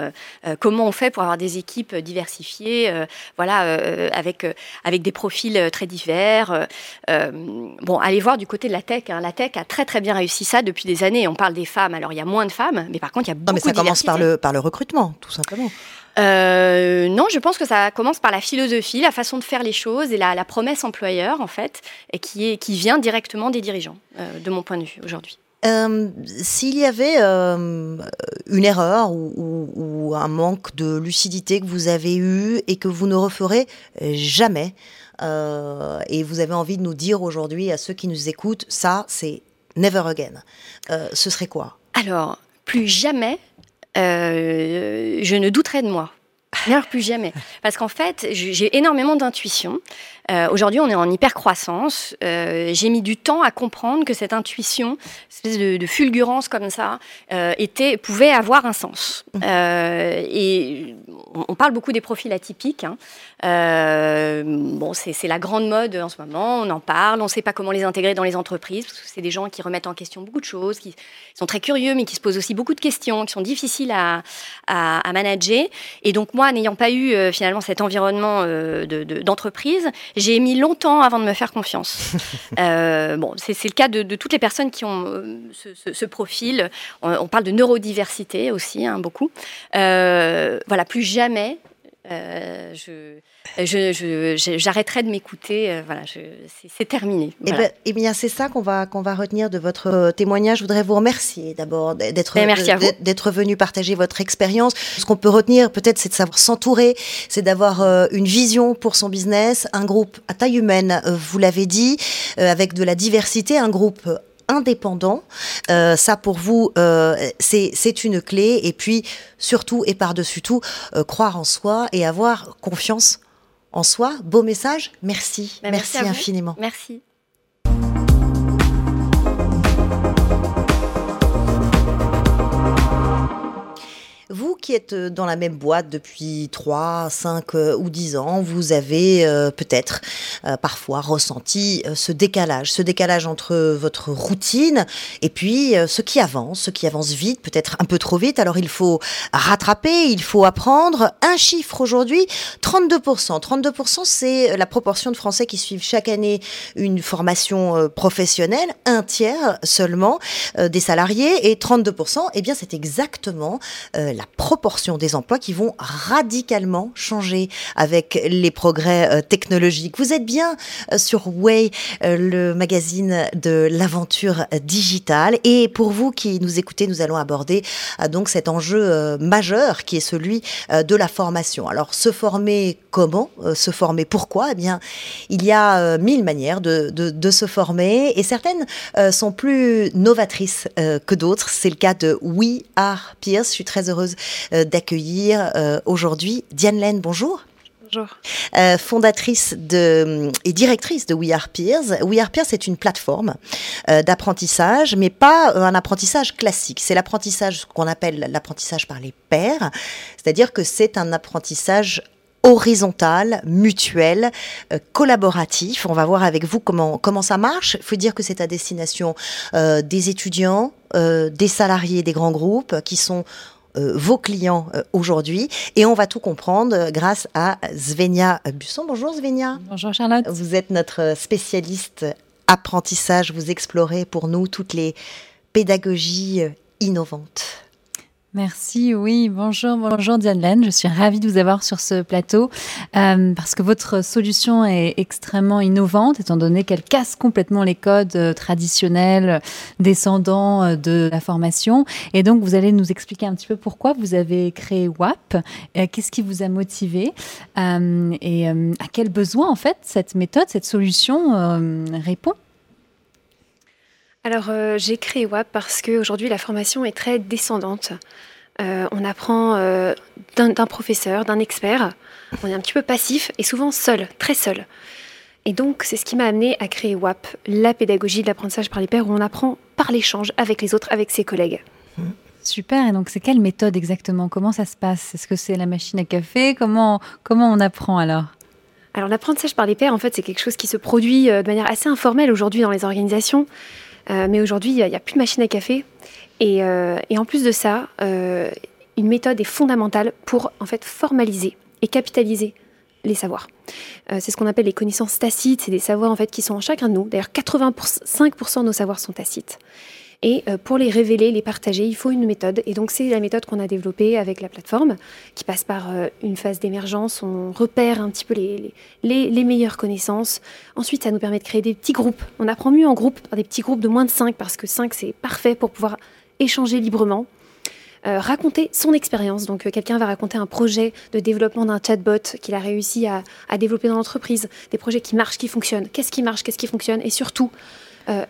comment 0.59 0.87
on 0.87 0.93
fait 0.93 1.11
pour 1.11 1.23
avoir 1.23 1.37
des 1.37 1.59
équipes 1.59 1.95
diversifiées, 1.97 2.93
voilà, 3.37 3.77
avec 4.13 4.47
avec 4.85 5.03
des 5.03 5.13
profils 5.13 5.69
très 5.71 5.87
divers. 5.87 6.67
bon, 7.09 7.99
allez 7.99 8.21
voir 8.21 8.39
du 8.39 8.47
côté 8.47 8.69
de 8.69 8.73
la 8.73 8.83
tech. 8.83 9.05
Hein. 9.11 9.21
La 9.21 9.33
tech 9.33 9.50
a 9.59 9.65
très 9.65 9.85
très 9.85 10.01
bien 10.01 10.15
réussi 10.15 10.45
ça 10.45 10.63
depuis 10.63 10.87
des 10.87 11.05
années. 11.05 11.27
On 11.29 11.35
parle 11.35 11.55
des 11.55 11.65
femmes, 11.65 11.95
alors 11.95 12.13
il 12.13 12.17
y 12.17 12.21
a 12.21 12.25
moins 12.25 12.47
de 12.47 12.53
femmes, 12.53 12.87
mais 12.91 12.99
par 12.99 13.13
contre 13.13 13.29
il 13.29 13.31
y 13.31 13.33
a 13.33 13.35
beaucoup 13.35 13.47
de 13.47 13.51
Non 13.51 13.55
mais 13.55 13.61
ça 13.61 13.73
commence 13.73 14.03
par 14.03 14.19
le, 14.19 14.37
par 14.37 14.53
le 14.53 14.61
recrutement, 14.61 15.15
tout 15.21 15.31
simplement. 15.31 15.71
Euh, 16.19 17.09
non, 17.09 17.27
je 17.31 17.39
pense 17.39 17.57
que 17.57 17.67
ça 17.67 17.91
commence 17.91 18.19
par 18.19 18.31
la 18.31 18.41
philosophie, 18.41 19.01
la 19.01 19.11
façon 19.11 19.39
de 19.39 19.45
faire 19.45 19.63
les 19.63 19.73
choses 19.73 20.13
et 20.13 20.17
la, 20.17 20.45
promesse 20.45 20.85
employeur, 20.85 21.41
en 21.41 21.47
fait, 21.47 21.83
et 22.13 22.19
qui, 22.19 22.51
est, 22.51 22.57
qui 22.57 22.75
vient 22.75 22.99
directement 22.99 23.51
des 23.51 23.61
dirigeants, 23.61 23.97
euh, 24.19 24.39
de 24.41 24.51
mon 24.51 24.63
point 24.63 24.79
de 24.79 24.85
vue 24.85 25.01
aujourd'hui. 25.05 25.39
Euh, 25.67 26.09
s'il 26.27 26.79
y 26.79 26.87
avait 26.87 27.19
une 27.21 28.65
erreur 28.65 29.13
ou, 29.13 29.69
ou, 29.75 30.15
un 30.15 30.29
manque 30.29 30.75
de 30.75 30.97
lucidité 30.97 31.61
que 31.61 31.67
vous 31.67 31.89
avez 31.89 32.17
eu 32.17 32.63
et 32.67 32.77
que 32.77 32.89
vous 32.89 33.07
ne 33.07 33.15
referez 33.15 33.67
jamais, 34.01 34.75
euh, 35.23 36.01
et 36.09 36.23
vous 36.23 36.41
avez 36.41 36.55
envie 36.55 36.77
de 36.77 36.83
nous 36.83 36.95
dire 36.95 37.23
aujourd'hui 37.23 37.71
à 37.71 37.77
ceux 37.77 37.95
qui 37.95 38.09
nous 38.09 38.29
écoutent, 38.29 38.65
ça, 38.69 39.05
c'est 39.09 39.43
never 39.77 40.03
again. 40.07 40.43
Euh, 40.91 41.09
ce 41.13 41.31
serait 41.31 41.47
quoi? 41.47 41.79
Alors, 41.95 42.39
plus 42.65 42.87
jamais, 42.87 43.39
euh, 43.97 45.21
je 45.23 45.37
ne 45.37 45.49
douterai 45.51 45.83
de 45.83 45.89
moi. 45.89 46.11
Alors 46.67 46.87
plus 46.87 47.01
jamais. 47.01 47.33
Parce 47.63 47.77
qu'en 47.77 47.89
fait, 47.89 48.27
j'ai 48.33 48.77
énormément 48.77 49.17
d'intuition. 49.17 49.81
Euh, 50.31 50.49
aujourd'hui, 50.51 50.81
on 50.81 50.89
est 50.89 50.95
en 50.95 51.11
hyper 51.11 51.35
croissance. 51.35 52.17
Euh, 52.23 52.71
j'ai 52.73 52.89
mis 52.89 53.03
du 53.03 53.17
temps 53.17 53.43
à 53.43 53.51
comprendre 53.51 54.05
que 54.05 54.15
cette 54.15 54.33
intuition, 54.33 54.97
cette 55.29 55.47
espèce 55.47 55.79
de, 55.79 55.87
fulgurance 55.87 56.49
comme 56.49 56.71
ça, 56.71 56.99
euh, 57.33 57.53
était, 57.59 57.97
pouvait 57.97 58.31
avoir 58.31 58.65
un 58.65 58.73
sens. 58.73 59.25
Mmh. 59.35 59.41
et 59.43 60.95
on, 61.49 61.55
parle 61.55 61.73
beaucoup 61.73 61.93
des 61.93 62.01
profils 62.01 62.33
atypiques. 62.33 62.85
Hein. 62.85 62.97
bon, 64.45 64.93
c'est 64.95 65.29
la 65.29 65.39
grande 65.39 65.69
mode 65.69 65.97
en 65.97 66.09
ce 66.09 66.21
moment. 66.21 66.61
On 66.61 66.71
en 66.71 66.81
parle. 66.81 67.21
On 67.21 67.25
ne 67.25 67.29
sait 67.29 67.43
pas 67.43 67.53
comment 67.53 67.73
les 67.73 67.83
intégrer 67.83 68.15
dans 68.15 68.23
les 68.23 68.37
entreprises 68.37 68.87
parce 68.87 69.01
que 69.01 69.09
c'est 69.09 69.21
des 69.21 69.31
gens 69.31 69.49
qui 69.49 69.63
remettent 69.63 69.87
en 69.87 69.95
question 69.95 70.23
beaucoup 70.23 70.41
de 70.41 70.45
choses, 70.45 70.79
qui 70.79 70.95
sont 71.35 71.47
très 71.47 71.61
curieux, 71.61 71.95
mais 71.95 72.05
qui 72.05 72.15
se 72.15 72.21
posent 72.21 72.39
aussi 72.39 72.55
beaucoup 72.55 72.75
de 72.75 72.81
questions, 72.81 73.25
qui 73.25 73.33
sont 73.33 73.41
difficiles 73.41 73.91
à, 73.91 74.23
à, 74.67 75.13
manager. 75.13 75.67
Et 76.03 76.13
donc 76.13 76.35
moi, 76.35 76.53
n'ayant 76.53 76.77
pas 76.77 76.91
eu 76.91 77.33
finalement 77.33 77.61
cet 77.61 77.81
environnement 77.81 78.45
d'entreprise, 79.25 79.91
j'ai 80.21 80.39
mis 80.39 80.55
longtemps 80.55 81.01
avant 81.01 81.19
de 81.19 81.25
me 81.25 81.35
faire 81.35 81.53
confiance. 81.53 82.13
Euh, 82.59 83.17
bon, 83.17 83.33
c'est 83.37 83.65
le 83.65 83.73
cas 83.73 83.89
de, 83.89 84.03
toutes 84.17 84.33
les 84.33 84.39
personnes 84.39 84.71
qui 84.71 84.85
ont 84.85 85.05
euh, 85.07 85.39
ce, 85.93 86.05
profil. 86.05 86.69
On, 87.01 87.29
parle 87.29 87.45
de 87.45 87.53
neurodiversité 87.53 88.51
aussi, 88.51 88.87
hein, 88.87 88.99
beaucoup. 88.99 89.31
Euh, 89.77 90.59
voilà, 90.67 90.85
plus 90.85 91.03
jamais 91.03 91.59
euh, 92.11 92.75
je, 92.75 94.57
j'arrêterai 94.57 95.03
de 95.03 95.11
m'écouter. 95.11 95.71
Euh, 95.71 95.83
voilà, 95.85 96.03
c'est 96.07 96.89
terminé. 96.89 97.35
Eh, 97.47 97.53
ben, 97.53 97.71
eh, 97.85 97.93
bien, 97.93 98.15
c'est 98.15 98.29
ça 98.29 98.49
qu'on 98.49 98.63
va, 98.63 98.87
qu'on 98.87 99.03
va 99.03 99.15
retenir 99.15 99.51
de 99.51 99.59
votre 99.59 99.89
euh, 99.89 100.11
témoignage. 100.11 100.59
Je 100.59 100.65
voudrais 100.65 100.83
vous 100.83 100.95
remercier 100.95 101.55
d'abord 101.55 101.95
d'être, 101.95 102.35
ben, 102.35 102.57
d'être 103.01 103.31
venu 103.31 103.57
partager 103.57 103.95
votre 103.95 104.21
expérience. 104.21 104.73
Ce 104.97 105.05
qu'on 105.05 105.17
peut 105.17 105.29
retenir, 105.29 105.71
peut-être, 105.71 105.99
c'est 105.99 106.09
de 106.09 106.15
savoir 106.15 106.39
s'entourer, 106.39 106.97
c'est 107.29 107.43
d'avoir 107.43 107.83
une 108.13 108.25
vision 108.25 108.75
pour 108.75 108.97
son 108.97 109.09
business, 109.09 109.69
un 109.73 109.85
groupe 109.85 110.19
à 110.29 110.35
taille 110.35 110.57
humaine, 110.57 111.03
vous 111.07 111.39
l'avez 111.39 111.67
dit, 111.67 111.97
avec 112.37 112.75
de 112.75 112.85
la 112.85 112.95
diversité, 112.95 113.59
un 113.59 113.69
groupe 113.69 114.09
indépendant. 114.51 115.23
ça, 115.69 116.17
pour 116.17 116.37
vous, 116.37 116.73
c'est 117.39 118.05
une 118.05 118.21
clé. 118.21 118.61
Et 118.65 118.73
puis, 118.73 119.05
surtout 119.39 119.85
et 119.87 119.95
par-dessus 119.95 120.43
tout, 120.43 120.61
croire 121.07 121.39
en 121.39 121.45
soi 121.45 121.87
et 121.93 122.05
avoir 122.05 122.57
confiance 122.61 123.21
en 123.73 123.83
soi. 123.83 124.15
Beau 124.25 124.43
message. 124.43 124.93
Merci. 125.03 125.61
Bah, 125.63 125.71
merci 125.71 125.99
infiniment. 125.99 126.57
Merci. 126.59 127.03
Vous 134.31 134.55
qui 134.55 134.75
êtes 134.75 134.93
euh, 134.93 135.11
dans 135.11 135.27
la 135.27 135.35
même 135.35 135.57
boîte 135.57 135.89
depuis 135.89 136.49
3, 136.53 137.09
5 137.11 137.55
euh, 137.57 137.77
ou 137.77 137.91
10 137.91 138.17
ans, 138.17 138.41
vous 138.41 138.71
avez 138.71 139.27
euh, 139.27 139.51
peut-être 139.51 140.01
parfois 140.63 141.01
ressenti 141.01 141.83
ce 141.95 142.13
décalage, 142.13 142.73
ce 142.73 142.81
décalage 142.81 143.27
entre 143.27 143.77
votre 143.79 144.11
routine 144.11 144.87
et 145.21 145.29
puis 145.29 145.75
ce 145.87 146.01
qui 146.01 146.19
avance, 146.19 146.61
ce 146.63 146.71
qui 146.71 146.87
avance 146.87 147.11
vite, 147.11 147.43
peut-être 147.43 147.77
un 147.79 147.85
peu 147.85 147.99
trop 147.99 148.17
vite. 148.17 148.39
Alors 148.39 148.57
il 148.57 148.69
faut 148.69 149.01
rattraper, 149.35 150.07
il 150.07 150.23
faut 150.23 150.47
apprendre. 150.47 151.13
Un 151.21 151.37
chiffre 151.37 151.83
aujourd'hui, 151.83 152.27
32%. 152.63 153.41
32%, 153.43 154.01
c'est 154.05 154.57
la 154.57 154.67
proportion 154.67 155.11
de 155.11 155.17
Français 155.17 155.45
qui 155.45 155.59
suivent 155.59 155.83
chaque 155.83 156.09
année 156.09 156.41
une 156.75 157.03
formation 157.03 157.91
professionnelle, 157.95 158.71
un 158.87 159.03
tiers 159.03 159.59
seulement 159.63 160.19
des 160.57 160.81
salariés 160.81 161.51
et 161.51 161.57
32%, 161.57 162.21
eh 162.33 162.41
bien 162.41 162.55
c'est 162.55 162.73
exactement 162.73 163.61
la 163.95 164.20
proportion 164.27 164.99
des 164.99 165.15
emplois 165.15 165.39
qui 165.39 165.53
vont 165.53 165.75
radicalement 165.79 166.91
changer 166.95 167.49
avec 167.77 168.21
les 168.29 168.51
progrès 168.51 169.09
euh, 169.11 169.21
technologiques. 169.23 169.99
Vous 169.99 170.13
êtes 170.13 170.25
bien 170.25 170.57
euh, 170.93 170.99
sur 170.99 171.29
Way, 171.29 171.71
euh, 172.05 172.17
le 172.17 172.55
magazine 172.55 173.27
de 173.35 173.69
l'aventure 173.71 174.47
digitale. 174.63 175.39
Et 175.45 175.69
pour 175.69 175.91
vous 175.91 176.11
qui 176.11 176.41
nous 176.41 176.59
écoutez, 176.59 176.87
nous 176.87 177.03
allons 177.03 177.17
aborder 177.17 177.63
donc 178.11 178.29
cet 178.29 178.49
enjeu 178.49 179.17
majeur 179.19 179.85
qui 179.85 179.97
est 179.97 180.01
celui 180.01 180.43
de 180.71 180.97
la 180.97 181.09
formation. 181.09 181.69
Alors, 181.69 181.95
se 181.95 182.13
former 182.13 182.79
comment 182.91 183.31
Se 183.55 183.71
former 183.71 184.05
pourquoi? 184.05 184.53
Eh 184.53 184.55
bien, 184.55 184.81
il 185.29 185.45
y 185.45 185.53
a 185.53 185.99
mille 185.99 186.25
manières 186.25 186.61
de, 186.61 186.91
de, 186.91 187.31
se 187.31 187.47
former 187.47 188.13
et 188.17 188.23
certaines 188.23 188.67
sont 189.13 189.33
plus 189.33 189.91
novatrices 189.95 190.69
que 190.77 191.15
d'autres. 191.15 191.49
C'est 191.51 191.71
le 191.71 191.77
cas 191.77 191.95
de 191.95 192.19
We 192.23 192.63
Are 192.77 193.15
Pierce. 193.21 193.49
Je 193.49 193.55
suis 193.55 193.65
très 193.65 193.89
heureuse 193.89 194.10
euh, 194.53 194.65
d'accueillir 194.65 195.53
euh, 195.55 195.81
aujourd'hui 195.87 196.45
Diane 196.53 196.79
Laine. 196.79 197.01
Bonjour. 197.01 197.45
Bonjour. 197.93 198.17
Euh, 198.57 198.79
fondatrice 198.79 199.55
de, 199.59 200.31
et 200.45 200.53
directrice 200.53 201.07
de 201.07 201.15
We 201.15 201.33
Are 201.33 201.49
Peers. 201.49 202.03
We 202.03 202.21
Are 202.21 202.31
Peers, 202.31 202.45
c'est 202.47 202.69
une 202.69 202.77
plateforme 202.77 203.35
d'apprentissage, 203.89 204.95
mais 204.95 205.11
pas 205.11 205.53
un 205.57 205.75
apprentissage 205.75 206.37
classique. 206.37 206.81
C'est 206.81 206.95
l'apprentissage 206.95 207.65
qu'on 207.65 207.89
appelle 207.89 208.29
l'apprentissage 208.31 208.87
par 208.87 209.01
les 209.01 209.13
pairs, 209.29 209.73
c'est-à-dire 210.17 210.53
que 210.53 210.63
c'est 210.63 210.99
un 210.99 211.13
apprentissage 211.13 212.05
horizontal, 212.45 213.43
mutuel, 213.45 214.31
collaboratif. 214.93 215.85
On 215.87 215.93
va 215.93 216.07
voir 216.07 216.23
avec 216.23 216.45
vous 216.45 216.61
comment, 216.61 216.97
comment 216.97 217.23
ça 217.23 217.39
marche. 217.39 217.77
Il 217.81 217.85
faut 217.85 217.97
dire 217.97 218.15
que 218.15 218.23
c'est 218.23 218.41
à 218.41 218.47
destination 218.47 219.17
des 219.53 220.11
étudiants, 220.11 220.73
des 220.95 221.49
salariés 221.49 222.05
des 222.05 222.13
grands 222.13 222.31
groupes 222.31 222.81
qui 222.83 222.97
sont 222.97 223.25
euh, 223.77 223.93
vos 223.95 224.19
clients 224.19 224.67
euh, 224.75 224.83
aujourd'hui. 224.93 225.49
Et 225.77 225.87
on 225.87 225.95
va 225.95 226.07
tout 226.07 226.21
comprendre 226.21 226.75
euh, 226.75 226.91
grâce 226.91 227.29
à 227.35 227.59
Svenia 227.77 228.41
Busson. 228.55 228.85
Bonjour 228.87 229.15
Svenia. 229.15 229.59
Bonjour 229.69 229.95
Charlotte. 229.95 230.27
Vous 230.29 230.55
êtes 230.55 230.71
notre 230.71 231.15
spécialiste 231.17 232.07
apprentissage. 232.47 233.33
Vous 233.33 233.51
explorez 233.51 234.05
pour 234.05 234.29
nous 234.29 234.49
toutes 234.49 234.73
les 234.73 234.95
pédagogies 235.53 236.43
innovantes. 236.81 237.45
Merci, 238.33 238.95
oui, 238.95 239.29
bonjour, 239.29 239.77
bonjour 239.77 240.17
Diane 240.17 240.41
Laine, 240.41 240.65
je 240.65 240.71
suis 240.71 240.87
ravie 240.87 241.19
de 241.19 241.29
vous 241.29 241.37
avoir 241.37 241.65
sur 241.65 241.81
ce 241.81 242.01
plateau 242.03 242.49
euh, 242.97 243.35
parce 243.35 243.57
que 243.57 243.63
votre 243.65 244.05
solution 244.05 244.65
est 244.65 244.95
extrêmement 244.99 245.61
innovante 245.61 246.21
étant 246.21 246.37
donné 246.37 246.63
qu'elle 246.63 246.85
casse 246.85 247.17
complètement 247.17 247.65
les 247.65 247.75
codes 247.75 248.15
euh, 248.15 248.33
traditionnels 248.33 249.43
descendants 249.81 250.63
euh, 250.63 250.77
de 250.77 251.09
la 251.11 251.19
formation. 251.19 251.85
Et 252.13 252.23
donc 252.23 252.41
vous 252.45 252.55
allez 252.55 252.71
nous 252.71 252.93
expliquer 252.93 253.27
un 253.27 253.35
petit 253.35 253.49
peu 253.49 253.57
pourquoi 253.57 253.95
vous 253.95 254.15
avez 254.15 254.53
créé 254.53 254.87
WAP, 254.87 255.39
qu'est-ce 255.75 256.13
qui 256.13 256.23
vous 256.23 256.45
a 256.45 256.49
motivé 256.49 257.13
et 257.57 258.49
à 258.49 258.89
quel 258.93 259.09
besoin 259.09 259.51
en 259.51 259.57
fait 259.57 259.79
cette 259.83 260.15
méthode, 260.15 260.45
cette 260.47 260.65
solution 260.65 261.33
répond 262.05 262.35
alors, 264.23 264.47
euh, 264.51 264.77
j'ai 264.77 264.99
créé 264.99 265.25
WAP 265.25 265.49
parce 265.51 265.81
qu'aujourd'hui, 265.81 266.29
la 266.29 266.37
formation 266.37 266.85
est 266.85 266.95
très 266.95 267.19
descendante. 267.19 267.93
Euh, 268.61 268.87
on 268.93 269.03
apprend 269.03 269.57
euh, 269.57 269.95
d'un 270.37 270.67
professeur, 270.67 271.25
d'un 271.25 271.39
expert. 271.39 271.95
On 272.43 272.49
est 272.49 272.53
un 272.53 272.61
petit 272.61 272.75
peu 272.75 272.83
passif 272.83 273.33
et 273.39 273.43
souvent 273.43 273.71
seul, 273.71 274.09
très 274.19 274.35
seul. 274.35 274.67
Et 275.47 275.55
donc, 275.55 275.85
c'est 275.85 275.97
ce 275.97 276.05
qui 276.05 276.17
m'a 276.17 276.27
amené 276.27 276.59
à 276.61 276.69
créer 276.69 276.95
WAP, 276.95 277.29
la 277.47 277.73
pédagogie 277.73 278.21
de 278.21 278.27
l'apprentissage 278.27 278.69
par 278.69 278.81
les 278.81 278.87
pairs, 278.87 279.09
où 279.09 279.13
on 279.15 279.23
apprend 279.23 279.57
par 279.77 279.91
l'échange 279.91 280.33
avec 280.37 280.61
les 280.61 280.75
autres, 280.75 280.89
avec 280.91 281.11
ses 281.11 281.25
collègues. 281.25 281.65
Super, 282.43 282.87
et 282.87 282.93
donc 282.93 283.09
c'est 283.09 283.21
quelle 283.21 283.41
méthode 283.41 283.75
exactement? 283.75 284.29
Comment 284.29 284.53
ça 284.53 284.67
se 284.67 284.77
passe? 284.77 285.15
Est-ce 285.15 285.27
que 285.27 285.37
c'est 285.37 285.57
la 285.57 285.67
machine 285.67 285.99
à 285.99 286.05
café? 286.05 286.55
Comment, 286.55 287.01
comment 287.23 287.51
on 287.51 287.59
apprend 287.59 287.97
alors? 287.97 288.25
Alors 288.93 289.09
l'apprentissage 289.09 289.55
par 289.55 289.65
les 289.65 289.75
pairs, 289.75 289.95
en 289.95 289.99
fait, 289.99 290.15
c'est 290.15 290.23
quelque 290.23 290.41
chose 290.41 290.57
qui 290.57 290.67
se 290.67 290.77
produit 290.77 291.27
de 291.27 291.47
manière 291.47 291.71
assez 291.71 291.89
informelle 291.89 292.31
aujourd'hui 292.31 292.61
dans 292.61 292.71
les 292.71 292.85
organisations. 292.85 293.47
Euh, 294.11 294.27
mais 294.29 294.41
aujourd'hui, 294.41 294.71
il 294.71 294.77
n'y 294.77 294.97
a, 294.97 295.01
plus 295.01 295.15
de 295.15 295.19
machine 295.19 295.43
à 295.43 295.49
café. 295.49 295.85
Et, 296.41 296.63
euh, 296.65 296.99
en 297.17 297.25
plus 297.25 297.45
de 297.45 297.53
ça, 297.53 297.89
euh, 298.03 298.51
une 298.97 299.09
méthode 299.09 299.41
est 299.41 299.45
fondamentale 299.45 300.13
pour 300.27 300.53
en 300.61 300.67
fait 300.67 300.85
formaliser 300.85 301.57
et 301.83 301.89
capitaliser 301.89 302.55
les 303.05 303.15
savoirs. 303.15 303.47
c'est 304.11 304.31
ce 304.31 304.37
qu'on 304.37 304.47
appelle 304.47 304.67
les 304.67 304.75
connaissances 304.75 305.19
tacites. 305.19 305.63
C'est 305.63 305.71
des 305.71 305.79
savoirs 305.79 306.11
en 306.11 306.17
fait 306.17 306.31
qui 306.31 306.43
sont 306.43 306.55
en 306.55 306.61
chacun 306.61 306.89
de 306.89 306.95
nous. 306.95 307.09
D'ailleurs, 307.09 307.31
85% 307.33 308.61
de 308.61 308.67
nos 308.67 308.73
savoirs 308.73 308.99
sont 308.99 309.13
tacites. 309.13 309.59
Et 310.23 310.45
euh, 310.49 310.59
pour 310.63 310.77
les 310.77 310.91
révéler, 310.91 311.31
les 311.31 311.41
partager, 311.41 311.87
il 311.87 311.97
faut 311.97 312.11
une 312.11 312.27
méthode. 312.27 312.63
Et 312.67 312.75
donc 312.75 312.91
c'est 312.91 313.09
la 313.09 313.21
méthode 313.21 313.47
qu'on 313.47 313.59
a 313.59 313.67
développée 313.67 314.19
avec 314.19 314.43
la 314.43 314.51
plateforme, 314.51 314.97
qui 315.35 315.45
passe 315.45 315.65
par 315.65 315.91
euh, 315.91 316.09
une 316.23 316.37
phase 316.37 316.61
d'émergence. 316.61 317.23
On 317.23 317.53
repère 317.53 318.03
un 318.03 318.11
petit 318.11 318.27
peu 318.27 318.35
les, 318.35 318.75
les, 319.03 319.45
meilleures 319.45 319.79
connaissances. 319.79 320.43
Ensuite, 320.77 321.05
ça 321.05 321.11
nous 321.11 321.19
permet 321.19 321.39
de 321.39 321.45
créer 321.45 321.63
des 321.63 321.73
petits 321.73 321.93
groupes. 321.93 322.23
On 322.39 322.49
apprend 322.49 322.71
mieux 322.71 322.87
en 322.87 322.93
groupe, 322.93 323.19
des 323.35 323.45
petits 323.45 323.63
groupes 323.63 323.81
de 323.81 323.89
moins 323.89 324.05
de 324.05 324.11
5, 324.11 324.35
parce 324.35 324.59
que 324.59 324.67
5, 324.67 324.93
c'est 324.93 325.15
parfait 325.15 325.55
pour 325.55 325.71
pouvoir 325.71 325.97
échanger 326.39 326.81
librement. 326.81 327.25
Euh, 328.07 328.19
raconter 328.19 328.69
son 328.73 328.93
expérience. 328.93 329.47
Donc, 329.47 329.71
quelqu'un 329.71 329.97
va 329.97 330.07
raconter 330.07 330.37
un 330.37 330.47
projet 330.47 330.93
de 331.13 331.21
développement 331.21 331.65
d'un 331.65 331.81
chatbot 331.87 332.37
qu'il 332.41 332.55
a 332.55 332.59
réussi 332.59 333.07
à, 333.07 333.25
à 333.49 333.57
développer 333.57 333.89
dans 333.89 333.97
l'entreprise, 333.97 334.49
des 334.71 334.79
projets 334.79 335.01
qui 335.01 335.17
marchent, 335.17 335.39
qui 335.39 335.49
fonctionnent. 335.49 335.89
Qu'est-ce 335.89 336.13
qui 336.13 336.23
marche, 336.23 336.43
qu'est-ce 336.43 336.59
qui 336.59 336.67
fonctionne, 336.67 337.01
et 337.03 337.11
surtout 337.11 337.51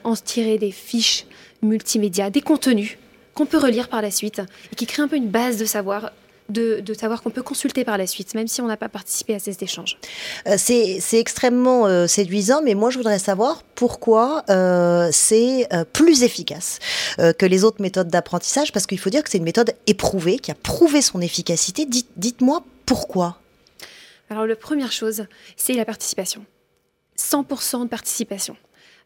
en 0.05 0.14
se 0.14 0.22
tirer 0.22 0.59
des 0.59 0.72
fiches 0.72 1.24
multimédia, 1.62 2.30
des 2.30 2.40
contenus 2.40 2.98
qu'on 3.34 3.46
peut 3.46 3.58
relire 3.58 3.88
par 3.88 4.02
la 4.02 4.11
suite 4.11 4.42
et 4.72 4.76
qui 4.76 4.86
créent 4.86 5.02
un 5.02 5.08
peu 5.08 5.16
une 5.16 5.28
base 5.28 5.56
de 5.56 5.64
savoir 5.64 6.12
de, 6.50 6.82
savoir 6.94 7.22
qu'on 7.22 7.30
peut 7.30 7.42
consulter 7.42 7.84
par 7.84 7.98
la 7.98 8.06
suite, 8.06 8.34
même 8.34 8.48
si 8.48 8.61
on 8.61 8.66
n'a 8.66 8.76
pas 8.76 8.88
participé 8.88 9.34
à 9.34 9.38
ces 9.38 9.56
échanges. 9.62 9.98
Euh, 10.46 10.56
c'est 10.58 11.00
extrêmement 11.18 11.86
euh, 11.86 12.06
séduisant, 12.06 12.61
mais 12.62 12.74
moi 12.74 12.90
je 12.90 12.98
voudrais 12.98 13.18
savoir 13.18 13.62
pourquoi 13.74 14.44
euh, 14.50 15.08
c'est 15.12 15.68
plus 15.92 16.22
efficace 16.22 16.78
que 17.38 17.46
les 17.46 17.64
autres 17.64 17.80
méthodes 17.80 18.08
d'apprentissage, 18.08 18.72
parce 18.72 18.86
qu'il 18.86 18.98
faut 18.98 19.11
dire 19.11 19.22
que 19.22 19.30
c'est 19.30 19.38
une 19.38 19.44
méthode 19.44 19.74
éprouvée, 19.86 20.38
qui 20.38 20.50
a 20.50 20.54
prouvé 20.54 21.02
son 21.02 21.20
efficacité. 21.20 21.86
Dites-moi 22.16 22.64
pourquoi. 22.86 23.38
Alors 24.28 24.46
la 24.46 24.56
première 24.56 24.92
chose, 24.92 25.26
c'est 25.56 25.74
la 25.74 25.84
participation. 25.84 26.44
100% 27.18 27.84
de 27.84 27.88
participation. 27.88 28.56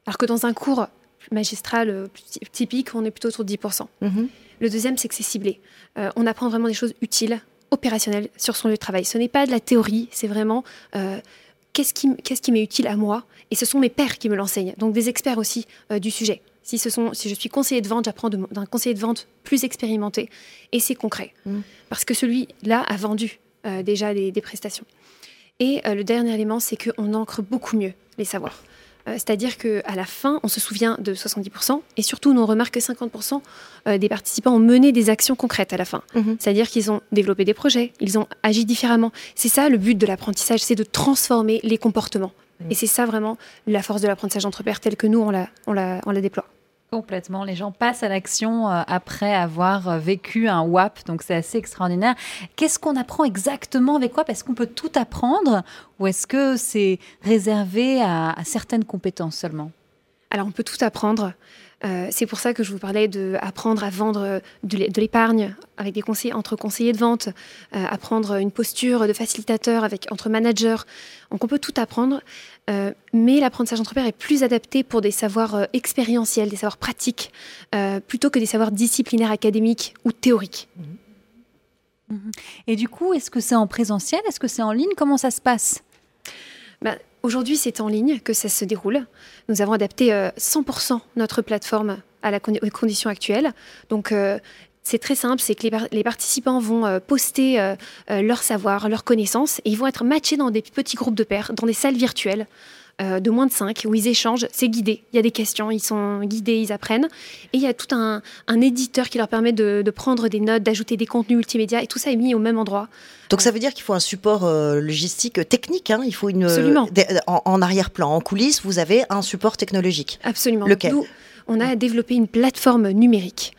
Alors 0.06 0.18
que 0.18 0.26
dans 0.26 0.46
un 0.46 0.52
cours 0.52 0.86
magistral 1.32 1.88
euh, 1.88 2.06
typique, 2.52 2.94
on 2.94 3.04
est 3.04 3.10
plutôt 3.10 3.28
autour 3.28 3.44
de 3.44 3.52
10%. 3.52 3.86
Mhm. 4.00 4.28
Le 4.60 4.70
deuxième, 4.70 4.96
c'est 4.96 5.08
que 5.08 5.14
c'est 5.14 5.22
ciblé. 5.22 5.60
Euh, 5.98 6.10
on 6.16 6.26
apprend 6.26 6.48
vraiment 6.48 6.68
des 6.68 6.74
choses 6.74 6.94
utiles, 7.00 7.40
opérationnelles 7.70 8.28
sur 8.36 8.56
son 8.56 8.68
lieu 8.68 8.74
de 8.74 8.78
travail. 8.78 9.04
Ce 9.04 9.18
n'est 9.18 9.28
pas 9.28 9.46
de 9.46 9.50
la 9.50 9.60
théorie, 9.60 10.08
c'est 10.10 10.28
vraiment 10.28 10.64
euh, 10.94 11.18
qu'est-ce 11.72 11.92
qui, 11.92 12.52
m'est 12.52 12.62
utile 12.62 12.86
à 12.86 12.96
moi? 12.96 13.24
Et 13.50 13.56
ce 13.56 13.66
sont 13.66 13.78
mes 13.78 13.88
pairs 13.88 14.18
qui 14.18 14.28
me 14.28 14.36
l'enseignent, 14.36 14.74
donc 14.78 14.94
des 14.94 15.08
experts 15.08 15.38
aussi 15.38 15.66
du 16.00 16.10
sujet. 16.10 16.40
Si, 16.62 16.78
ce 16.78 16.88
sont, 16.88 17.12
si 17.12 17.28
je 17.28 17.34
suis 17.34 17.50
conseiller 17.50 17.82
de 17.82 17.88
vente, 17.88 18.06
j'apprends 18.06 18.30
d'un 18.30 18.66
conseiller 18.66 18.94
de 18.94 19.00
vente 19.00 19.28
plus 19.42 19.64
expérimenté. 19.64 20.30
Et 20.72 20.80
c'est 20.80 20.94
concret. 20.94 21.34
Mhm. 21.44 21.62
Parce 21.90 22.04
que 22.04 22.14
celui-là 22.14 22.80
a 22.80 22.96
vendu 22.96 23.38
déjà 23.82 24.14
des, 24.14 24.30
des, 24.30 24.40
prestations. 24.40 24.84
Et 25.58 25.80
le 25.84 26.04
dernier 26.04 26.32
élément, 26.34 26.60
c'est 26.60 26.76
qu'on 26.76 27.12
ancre 27.12 27.42
beaucoup 27.42 27.76
mieux 27.76 27.92
les 28.18 28.24
savoirs. 28.24 28.62
Euh, 29.06 29.12
c'est-à-dire 29.14 29.58
qu'à 29.58 29.94
la 29.94 30.04
fin, 30.04 30.40
on 30.42 30.48
se 30.48 30.60
souvient 30.60 30.96
de 30.98 31.14
70%, 31.14 31.80
et 31.96 32.02
surtout, 32.02 32.34
on 32.36 32.46
remarque 32.46 32.74
que 32.74 32.80
50% 32.80 33.42
euh, 33.86 33.98
des 33.98 34.08
participants 34.08 34.54
ont 34.54 34.58
mené 34.58 34.92
des 34.92 35.10
actions 35.10 35.36
concrètes 35.36 35.72
à 35.72 35.76
la 35.76 35.84
fin. 35.84 36.02
Mhm. 36.14 36.36
C'est-à-dire 36.38 36.68
qu'ils 36.68 36.90
ont 36.90 37.00
développé 37.12 37.44
des 37.44 37.54
projets, 37.54 37.92
ils 38.00 38.18
ont 38.18 38.26
agi 38.42 38.64
différemment. 38.64 39.12
C'est 39.34 39.48
ça 39.48 39.68
le 39.68 39.78
but 39.78 39.96
de 39.96 40.06
l'apprentissage, 40.06 40.60
c'est 40.60 40.74
de 40.74 40.84
transformer 40.84 41.60
les 41.62 41.78
comportements. 41.78 42.32
Et 42.70 42.74
c'est 42.74 42.86
ça 42.86 43.04
vraiment 43.04 43.36
la 43.66 43.82
force 43.82 44.00
de 44.00 44.06
l'apprentissage 44.06 44.46
entre 44.46 44.62
pairs 44.62 44.80
tel 44.80 44.96
que 44.96 45.06
nous, 45.06 45.20
on 45.20 45.30
la, 45.30 45.48
on 45.66 45.74
la, 45.74 46.00
on 46.06 46.12
la 46.12 46.22
déploie. 46.22 46.46
Complètement. 46.90 47.44
Les 47.44 47.56
gens 47.56 47.72
passent 47.72 48.02
à 48.02 48.08
l'action 48.08 48.70
euh, 48.70 48.82
après 48.86 49.34
avoir 49.34 49.88
euh, 49.88 49.98
vécu 49.98 50.48
un 50.48 50.62
WAP, 50.62 51.04
donc 51.06 51.22
c'est 51.22 51.34
assez 51.34 51.58
extraordinaire. 51.58 52.14
Qu'est-ce 52.54 52.78
qu'on 52.78 52.96
apprend 52.96 53.24
exactement 53.24 53.96
avec 53.96 54.16
WAP 54.16 54.30
Est-ce 54.30 54.44
qu'on 54.44 54.54
peut 54.54 54.66
tout 54.66 54.92
apprendre 54.94 55.64
ou 55.98 56.06
est-ce 56.06 56.26
que 56.26 56.56
c'est 56.56 57.00
réservé 57.22 58.00
à, 58.00 58.36
certaines 58.44 58.84
compétences 58.84 59.36
seulement? 59.36 59.72
Alors 60.30 60.46
on 60.46 60.52
peut 60.52 60.62
tout 60.62 60.82
apprendre. 60.82 61.32
Euh, 61.84 62.08
c'est 62.10 62.26
pour 62.26 62.38
ça 62.38 62.54
que 62.54 62.62
je 62.62 62.72
vous 62.72 62.78
parlais 62.78 63.08
de 63.08 63.36
apprendre 63.40 63.84
à 63.84 63.90
vendre 63.90 64.40
de 64.62 65.00
l'épargne 65.00 65.54
avec 65.76 65.92
des 65.94 66.00
conseillers 66.00 66.32
entre 66.32 66.56
conseillers 66.56 66.92
de 66.92 66.98
vente, 66.98 67.28
euh, 67.74 67.84
apprendre 67.90 68.36
une 68.36 68.50
posture 68.50 69.06
de 69.06 69.12
facilitateur 69.12 69.84
avec 69.84 70.06
entre 70.10 70.28
managers. 70.28 70.76
Donc 71.30 71.44
on 71.44 71.46
peut 71.46 71.58
tout 71.58 71.74
apprendre, 71.76 72.22
euh, 72.70 72.92
mais 73.12 73.40
l'apprentissage 73.40 73.80
entre 73.80 73.94
pairs 73.94 74.06
est 74.06 74.12
plus 74.12 74.42
adapté 74.42 74.82
pour 74.82 75.00
des 75.00 75.10
savoirs 75.10 75.66
expérientiels, 75.72 76.48
des 76.48 76.56
savoirs 76.56 76.78
pratiques, 76.78 77.32
plutôt 78.06 78.30
que 78.30 78.38
des 78.38 78.46
savoirs 78.46 78.70
disciplinaires 78.70 79.32
académiques 79.32 79.94
ou 80.04 80.12
théoriques. 80.12 80.68
Mmh. 80.76 82.14
Mmh. 82.14 82.30
Et 82.68 82.76
du 82.76 82.88
coup, 82.88 83.12
est-ce 83.14 83.30
que 83.30 83.40
c'est 83.40 83.54
en 83.54 83.66
présentiel? 83.66 84.20
Est-ce 84.28 84.38
que 84.38 84.48
c'est 84.48 84.62
en 84.62 84.72
ligne? 84.72 84.90
Comment 84.96 85.16
ça 85.16 85.30
se 85.30 85.40
passe? 85.40 85.82
Bah, 86.82 86.96
Aujourd'hui, 87.24 87.56
c'est 87.56 87.80
en 87.80 87.88
ligne 87.88 88.20
que 88.20 88.34
ça 88.34 88.50
se 88.50 88.66
déroule. 88.66 89.06
Nous 89.48 89.62
avons 89.62 89.72
adapté 89.72 90.10
100% 90.10 90.92
euh, 90.92 90.98
notre 91.16 91.40
plateforme 91.40 91.96
à 92.22 92.30
la 92.30 92.36
aux 92.36 92.70
conditions 92.70 93.08
actuelles. 93.08 93.54
Donc, 93.88 94.12
euh, 94.12 94.38
c'est 94.82 94.98
très 94.98 95.14
simple, 95.14 95.40
c'est 95.40 95.54
que 95.54 95.66
les, 95.90 96.02
participants 96.04 96.58
vont 96.58 96.84
euh, 96.84 97.00
poster 97.00 97.74
leur 98.10 98.42
savoir, 98.42 98.90
leurs 98.90 99.04
connaissances, 99.04 99.60
et 99.60 99.70
ils 99.70 99.78
vont 99.78 99.86
être 99.86 100.04
matchés 100.04 100.36
dans 100.36 100.50
des 100.50 100.60
petits 100.60 100.96
groupes 100.96 101.14
de 101.14 101.24
pairs, 101.24 101.52
dans 101.54 101.66
des 101.66 101.72
salles 101.72 101.96
virtuelles. 101.96 102.46
Euh, 103.02 103.18
de 103.18 103.28
moins 103.30 103.46
de 103.46 103.50
5 103.50 103.86
où 103.86 103.94
ils 103.94 104.06
échangent. 104.06 104.46
C'est 104.52 104.68
guidé. 104.68 105.02
Il 105.12 105.16
y 105.16 105.18
a 105.18 105.22
des 105.22 105.32
questions, 105.32 105.72
ils 105.72 105.80
sont 105.80 106.20
guidés, 106.20 106.58
ils 106.58 106.70
apprennent. 106.70 107.08
Et 107.52 107.56
il 107.56 107.60
y 107.60 107.66
a 107.66 107.74
tout 107.74 107.92
un, 107.92 108.22
éditeur 108.60 109.08
qui 109.08 109.18
leur 109.18 109.26
permet 109.26 109.52
de, 109.52 109.82
prendre 109.90 110.28
des 110.28 110.38
notes, 110.38 110.62
d'ajouter 110.62 110.96
des 110.96 111.06
contenus 111.06 111.38
multimédia 111.38 111.82
et 111.82 111.88
tout 111.88 111.98
ça 111.98 112.12
est 112.12 112.16
mis 112.16 112.36
au 112.36 112.38
même 112.38 112.56
endroit. 112.56 112.88
Donc 113.30 113.40
ça 113.40 113.50
veut 113.50 113.58
dire 113.58 113.74
qu'il 113.74 113.82
faut 113.82 113.94
un 113.94 114.00
support 114.00 114.44
euh, 114.44 114.80
logistique 114.80 115.38
euh, 115.38 115.44
technique. 115.44 115.90
Hein. 115.90 116.02
Il 116.06 116.14
faut 116.14 116.28
une 116.28 116.44
Absolument. 116.44 116.88
en, 117.26 117.62
arrière-plan, 117.62 118.14
en 118.14 118.20
coulisses, 118.20 118.62
vous 118.62 118.78
avez 118.78 119.02
un 119.10 119.22
support 119.22 119.56
technologique. 119.56 120.20
Absolument. 120.22 120.66
Lequel? 120.66 120.94
On 121.48 121.60
a 121.60 121.74
développé 121.74 122.14
une 122.14 122.28
plateforme 122.28 122.90
numérique 122.90 123.56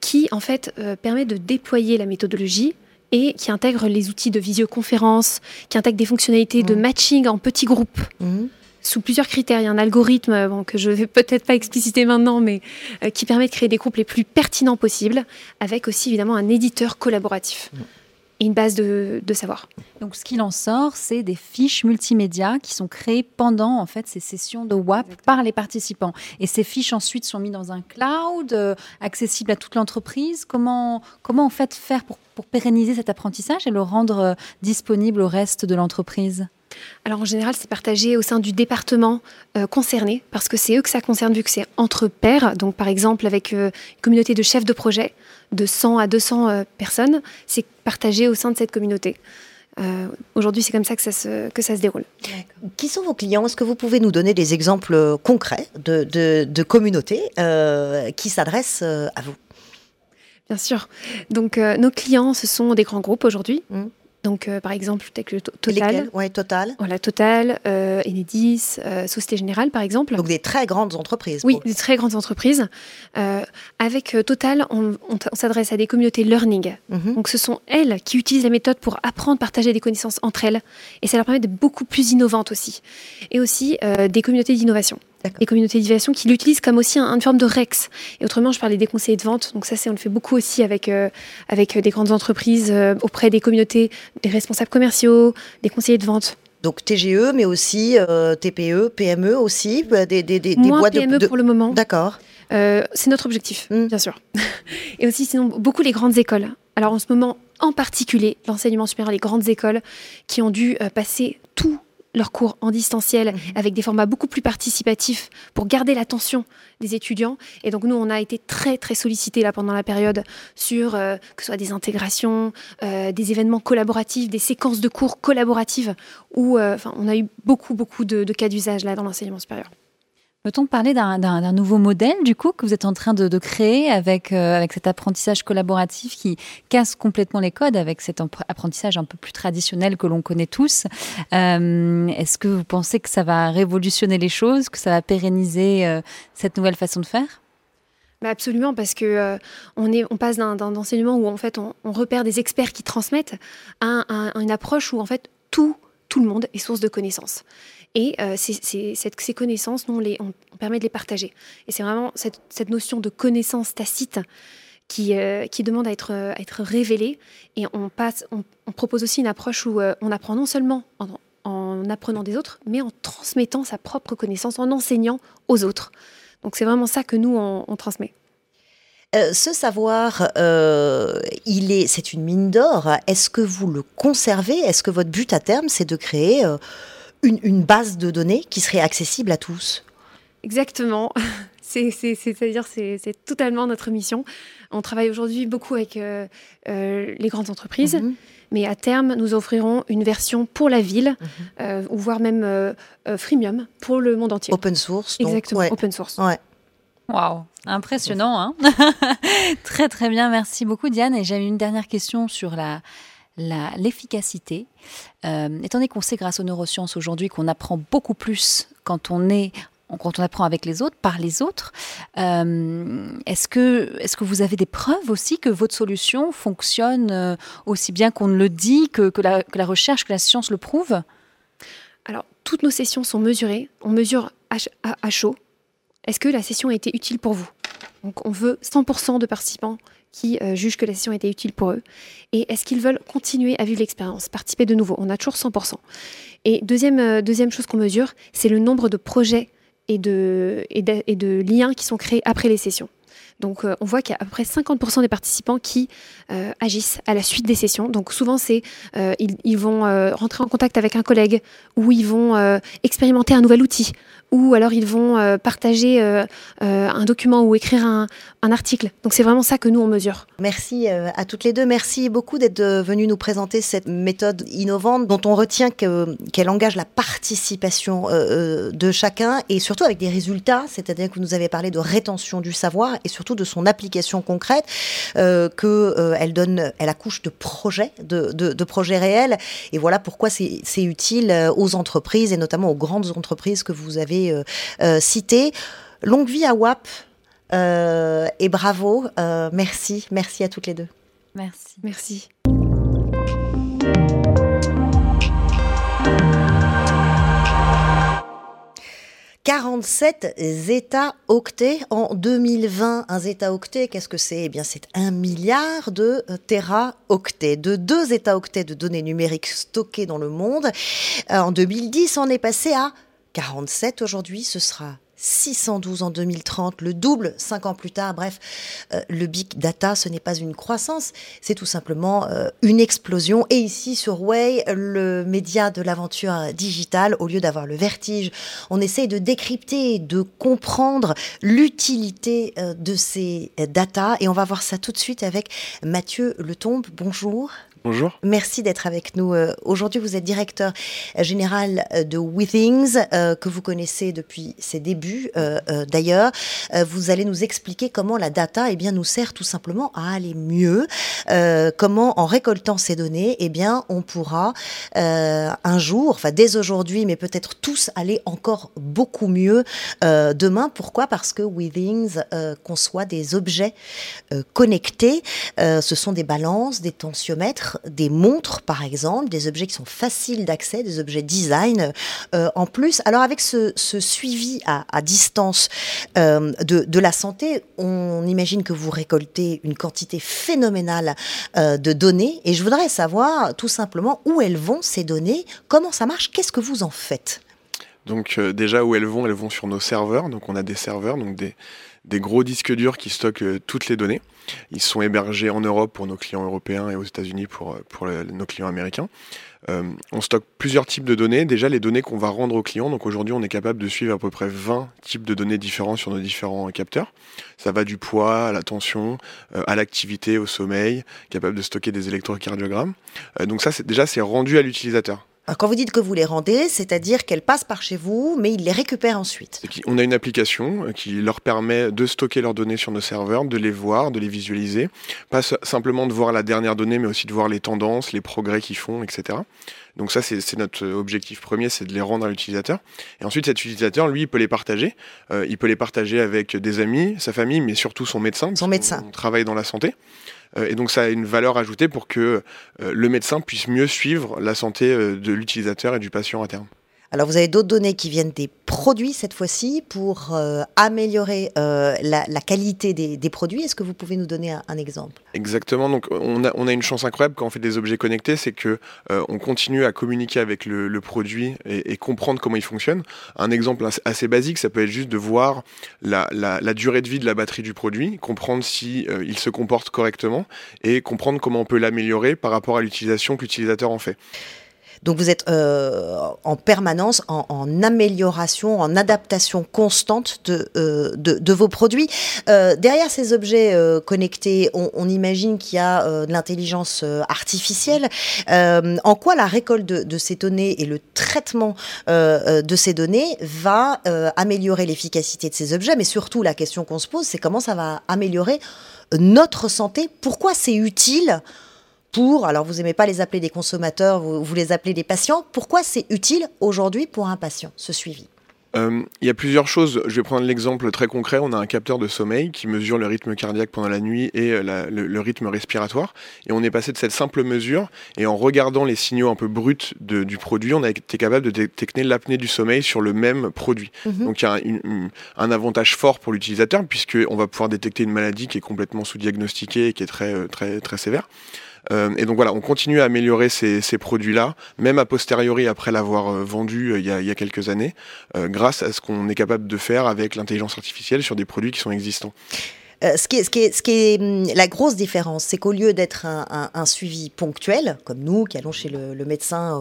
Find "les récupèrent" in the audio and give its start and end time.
428.62-429.18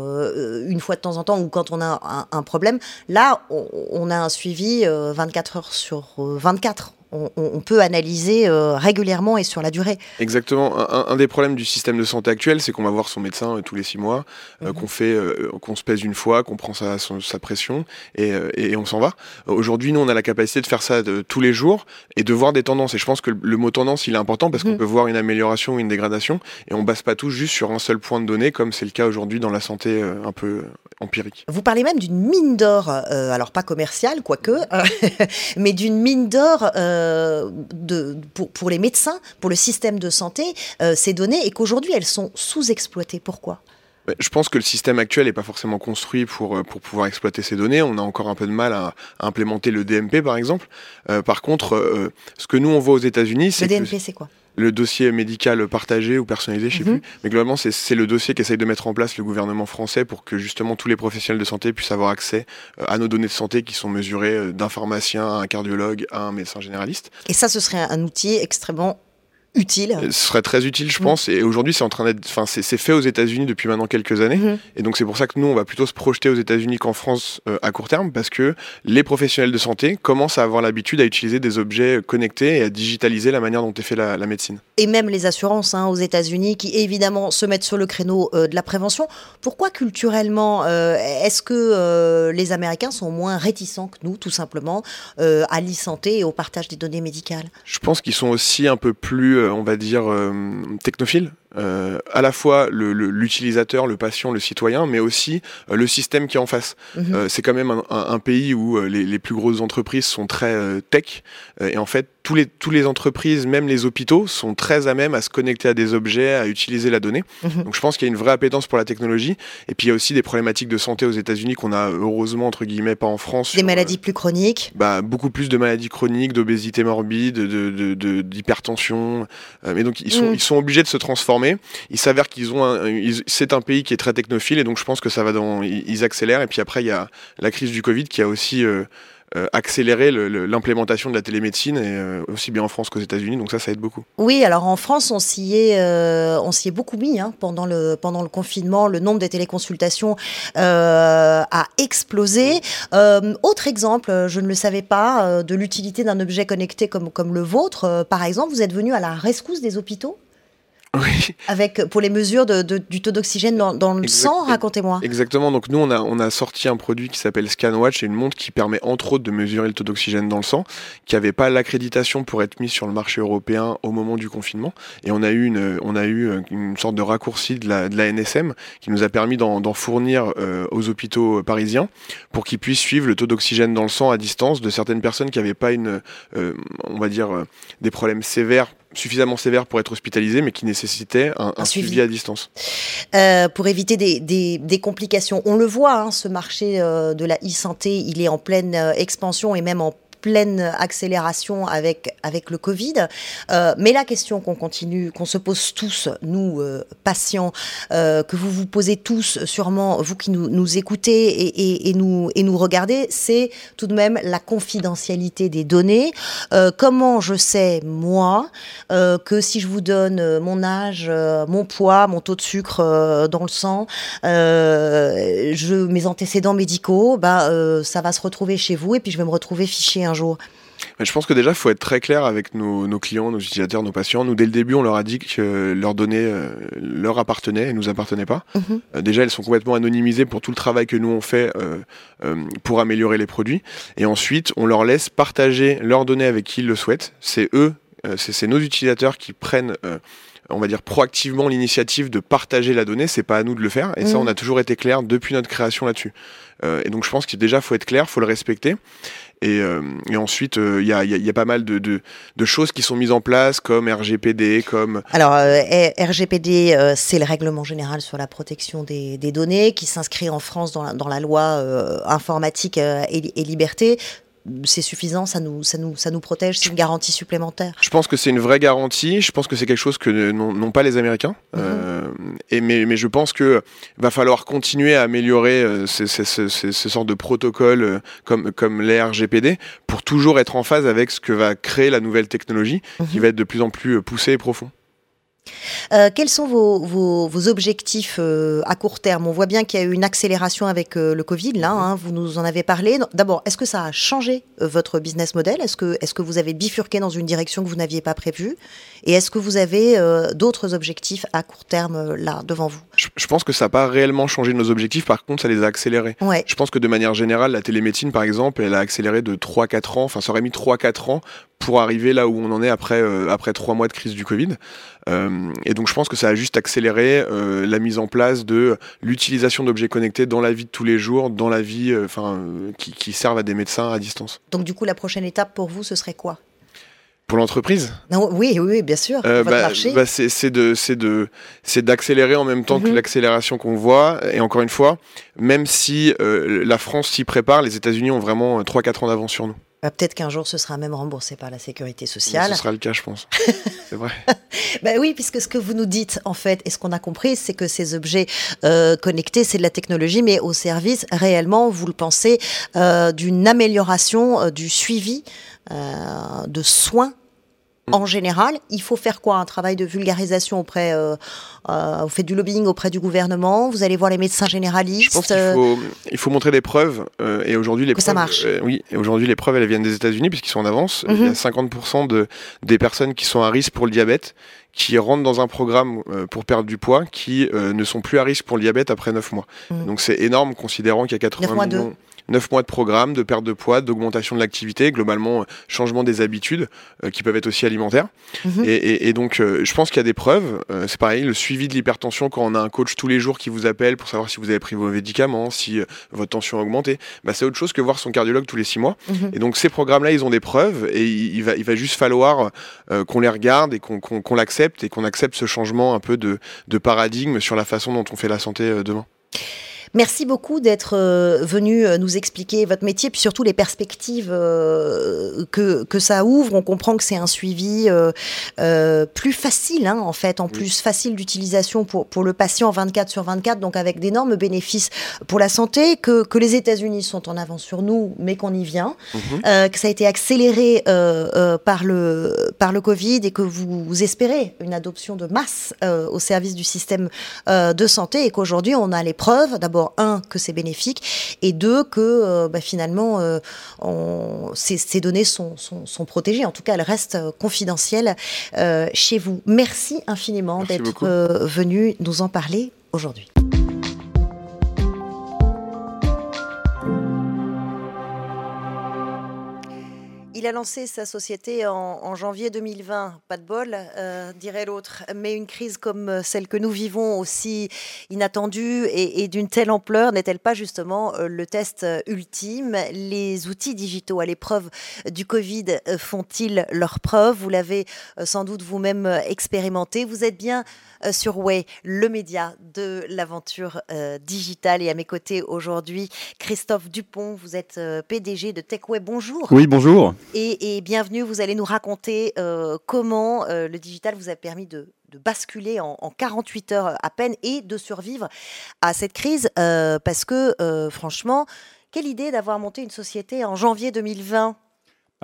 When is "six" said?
13.83-13.97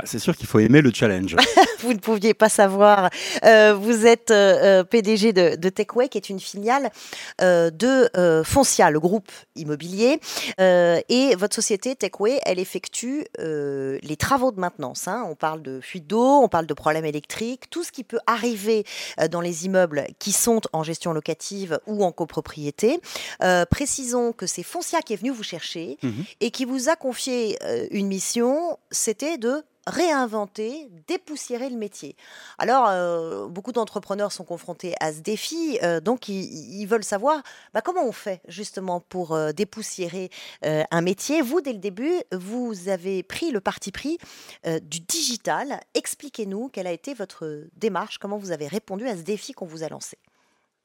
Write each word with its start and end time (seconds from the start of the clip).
C'est 0.06 0.18
sûr 0.18 0.36
qu'il 0.36 0.48
faut 0.48 0.58
aimer 0.58 0.82
le 0.82 0.92
challenge. 0.92 1.36
vous 1.82 1.94
ne 1.94 2.00
pouviez 2.00 2.34
pas 2.34 2.50
savoir. 2.50 3.12
Euh, 3.46 3.76
vous 3.76 4.08
êtes 4.08 4.32
euh, 4.32 4.80
euh, 4.80 4.84
PDG 4.84 5.34
de, 5.34 5.56
de 5.56 5.70
Techway, 5.70 6.10
qui 6.10 6.18
est 6.18 6.30
une 6.30 6.40
filiale 6.40 6.90
euh, 7.42 7.70
de 7.70 8.10
Foncia, 8.44 8.90
le 8.90 9.00
groupe 9.00 9.32
immobilier. 9.56 10.20
Et 10.58 11.36
votre 11.38 11.54
société 11.54 11.96
Techway, 11.96 12.40
elle 12.44 12.58
effectue 12.58 13.26
les 13.40 14.16
travaux 14.18 14.52
de 14.52 14.60
maintenance. 14.60 15.08
hein. 15.08 15.24
On 15.30 15.36
parle 15.36 15.62
de 15.62 15.80
fuite 15.80 16.08
d'eau, 16.08 16.42
on 16.42 16.48
parle 16.48 16.66
de 16.66 16.74
problèmes 16.74 17.06
électriques, 17.06 17.70
tout 17.70 17.84
ce 17.84 17.92
qui 17.92 18.04
peut 18.04 18.20
arriver 18.26 18.86
dans 19.30 19.42
les 19.42 19.66
immeubles 19.66 20.06
qui 20.18 20.32
sont 20.32 20.62
en 20.74 20.82
gestion 20.84 21.14
locative 21.14 21.80
ou 21.86 22.04
en 22.04 22.12
copropriété. 22.12 23.00
Précisons 23.70 24.34
que 24.34 24.48
c'est 24.48 24.64
Foncia 24.64 25.02
qui 25.02 25.14
est 25.14 25.18
venu 25.18 25.30
vous 25.32 25.44
chercher 25.44 25.98
Mhm. 26.02 26.24
et 26.42 26.50
qui 26.52 26.66
vous 26.66 26.90
a 26.90 26.96
confié 26.96 27.58
une 27.92 28.08
mission, 28.08 28.78
c'était 28.92 29.38
de 29.38 29.64
réinventer, 29.88 30.90
dépoussiérer 31.08 31.70
le 31.70 31.78
métier. 31.78 32.16
Alors, 32.58 32.88
euh, 32.88 33.48
beaucoup 33.48 33.72
d'entrepreneurs 33.72 34.32
sont 34.32 34.44
confrontés 34.44 34.96
à 35.00 35.12
ce 35.12 35.20
défi, 35.20 35.78
euh, 35.84 36.00
donc 36.00 36.30
ils, 36.30 36.86
veulent 36.86 37.04
savoir 37.04 37.42
bah, 37.74 37.82
comment 37.82 38.06
on 38.06 38.12
fait 38.12 38.42
justement 38.48 39.00
pour 39.00 39.34
euh, 39.34 39.52
dépoussiérer 39.52 40.30
un 40.64 41.02
métier. 41.02 41.42
Vous, 41.42 41.62
dès 41.62 41.74
le 41.74 41.80
début, 41.80 42.14
vous 42.32 42.90
avez 42.90 43.24
pris 43.24 43.52
le 43.52 43.60
parti 43.60 43.92
pris 43.92 44.18
du 44.66 45.00
digital. 45.00 45.80
Expliquez-nous 45.94 46.70
quelle 46.70 46.88
a 46.88 46.92
été 46.92 47.14
votre 47.14 47.68
démarche, 47.76 48.18
comment 48.18 48.38
vous 48.38 48.52
avez 48.52 48.68
répondu 48.68 49.08
à 49.08 49.16
ce 49.16 49.22
défi 49.22 49.54
qu'on 49.54 49.66
vous 49.66 49.84
a 49.84 49.90
lancé. 49.90 50.18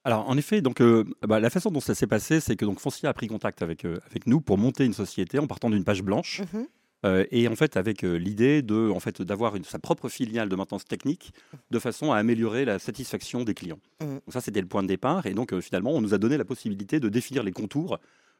Alors, 0.05 0.29
en 0.29 0.37
effet, 0.37 0.61
donc, 0.61 0.83
bah, 1.23 1.41
la 1.41 1.51
façon 1.51 1.71
dont 1.71 1.81
ça 1.81 1.95
s'est 1.95 2.07
passé, 2.07 2.41
c'est 2.41 2.57
que 2.57 2.65
donc, 2.65 2.81
Foncia 2.81 3.09
a 3.09 3.15
pris 3.15 3.29
contact 3.29 3.63
avec, 3.63 3.85
avec 3.85 4.27
nous 4.27 4.41
pour 4.41 4.59
monter 4.59 4.85
une 4.85 4.95
société 4.95 5.39
en 5.39 5.47
partant 5.47 5.71
d'une 5.71 5.85
page 5.85 6.03
blanche. 6.03 6.43
Mmh 6.53 6.65
euh, 7.07 7.25
et 7.31 7.47
en 7.47 7.55
fait, 7.55 7.77
avec 7.77 8.05
euh, 8.05 8.17
l'idée 8.17 8.63
de, 8.63 8.91
en 8.91 9.01
fait, 9.01 9.23
d'avoir 9.23 9.55
sa 9.65 9.79
propre 9.79 10.09
filiale 10.09 10.49
de 10.49 10.57
maintenance 10.57 10.85
technique, 10.85 11.33
de 11.71 11.79
façon 11.79 12.13
à 12.13 12.17
améliorer 12.17 12.65
la 12.65 12.79
satisfaction 12.79 13.45
des 13.45 13.55
clients. 13.55 13.79
Mmh. 14.01 14.07
Donc 14.07 14.23
ça, 14.31 14.41
c'était 14.41 14.61
le 14.61 14.67
point 14.67 14.83
de 14.83 14.89
départ. 14.89 15.27
Et 15.27 15.35
donc, 15.35 15.53
euh, 15.53 15.61
finalement, 15.61 15.93
on 15.93 16.01
nous 16.01 16.15
a 16.15 16.19
donné 16.19 16.37
la 16.37 16.45
possibilité 16.45 16.99
de 16.99 17.09
définir 17.09 17.43
les 17.43 17.53
contours 17.53 17.99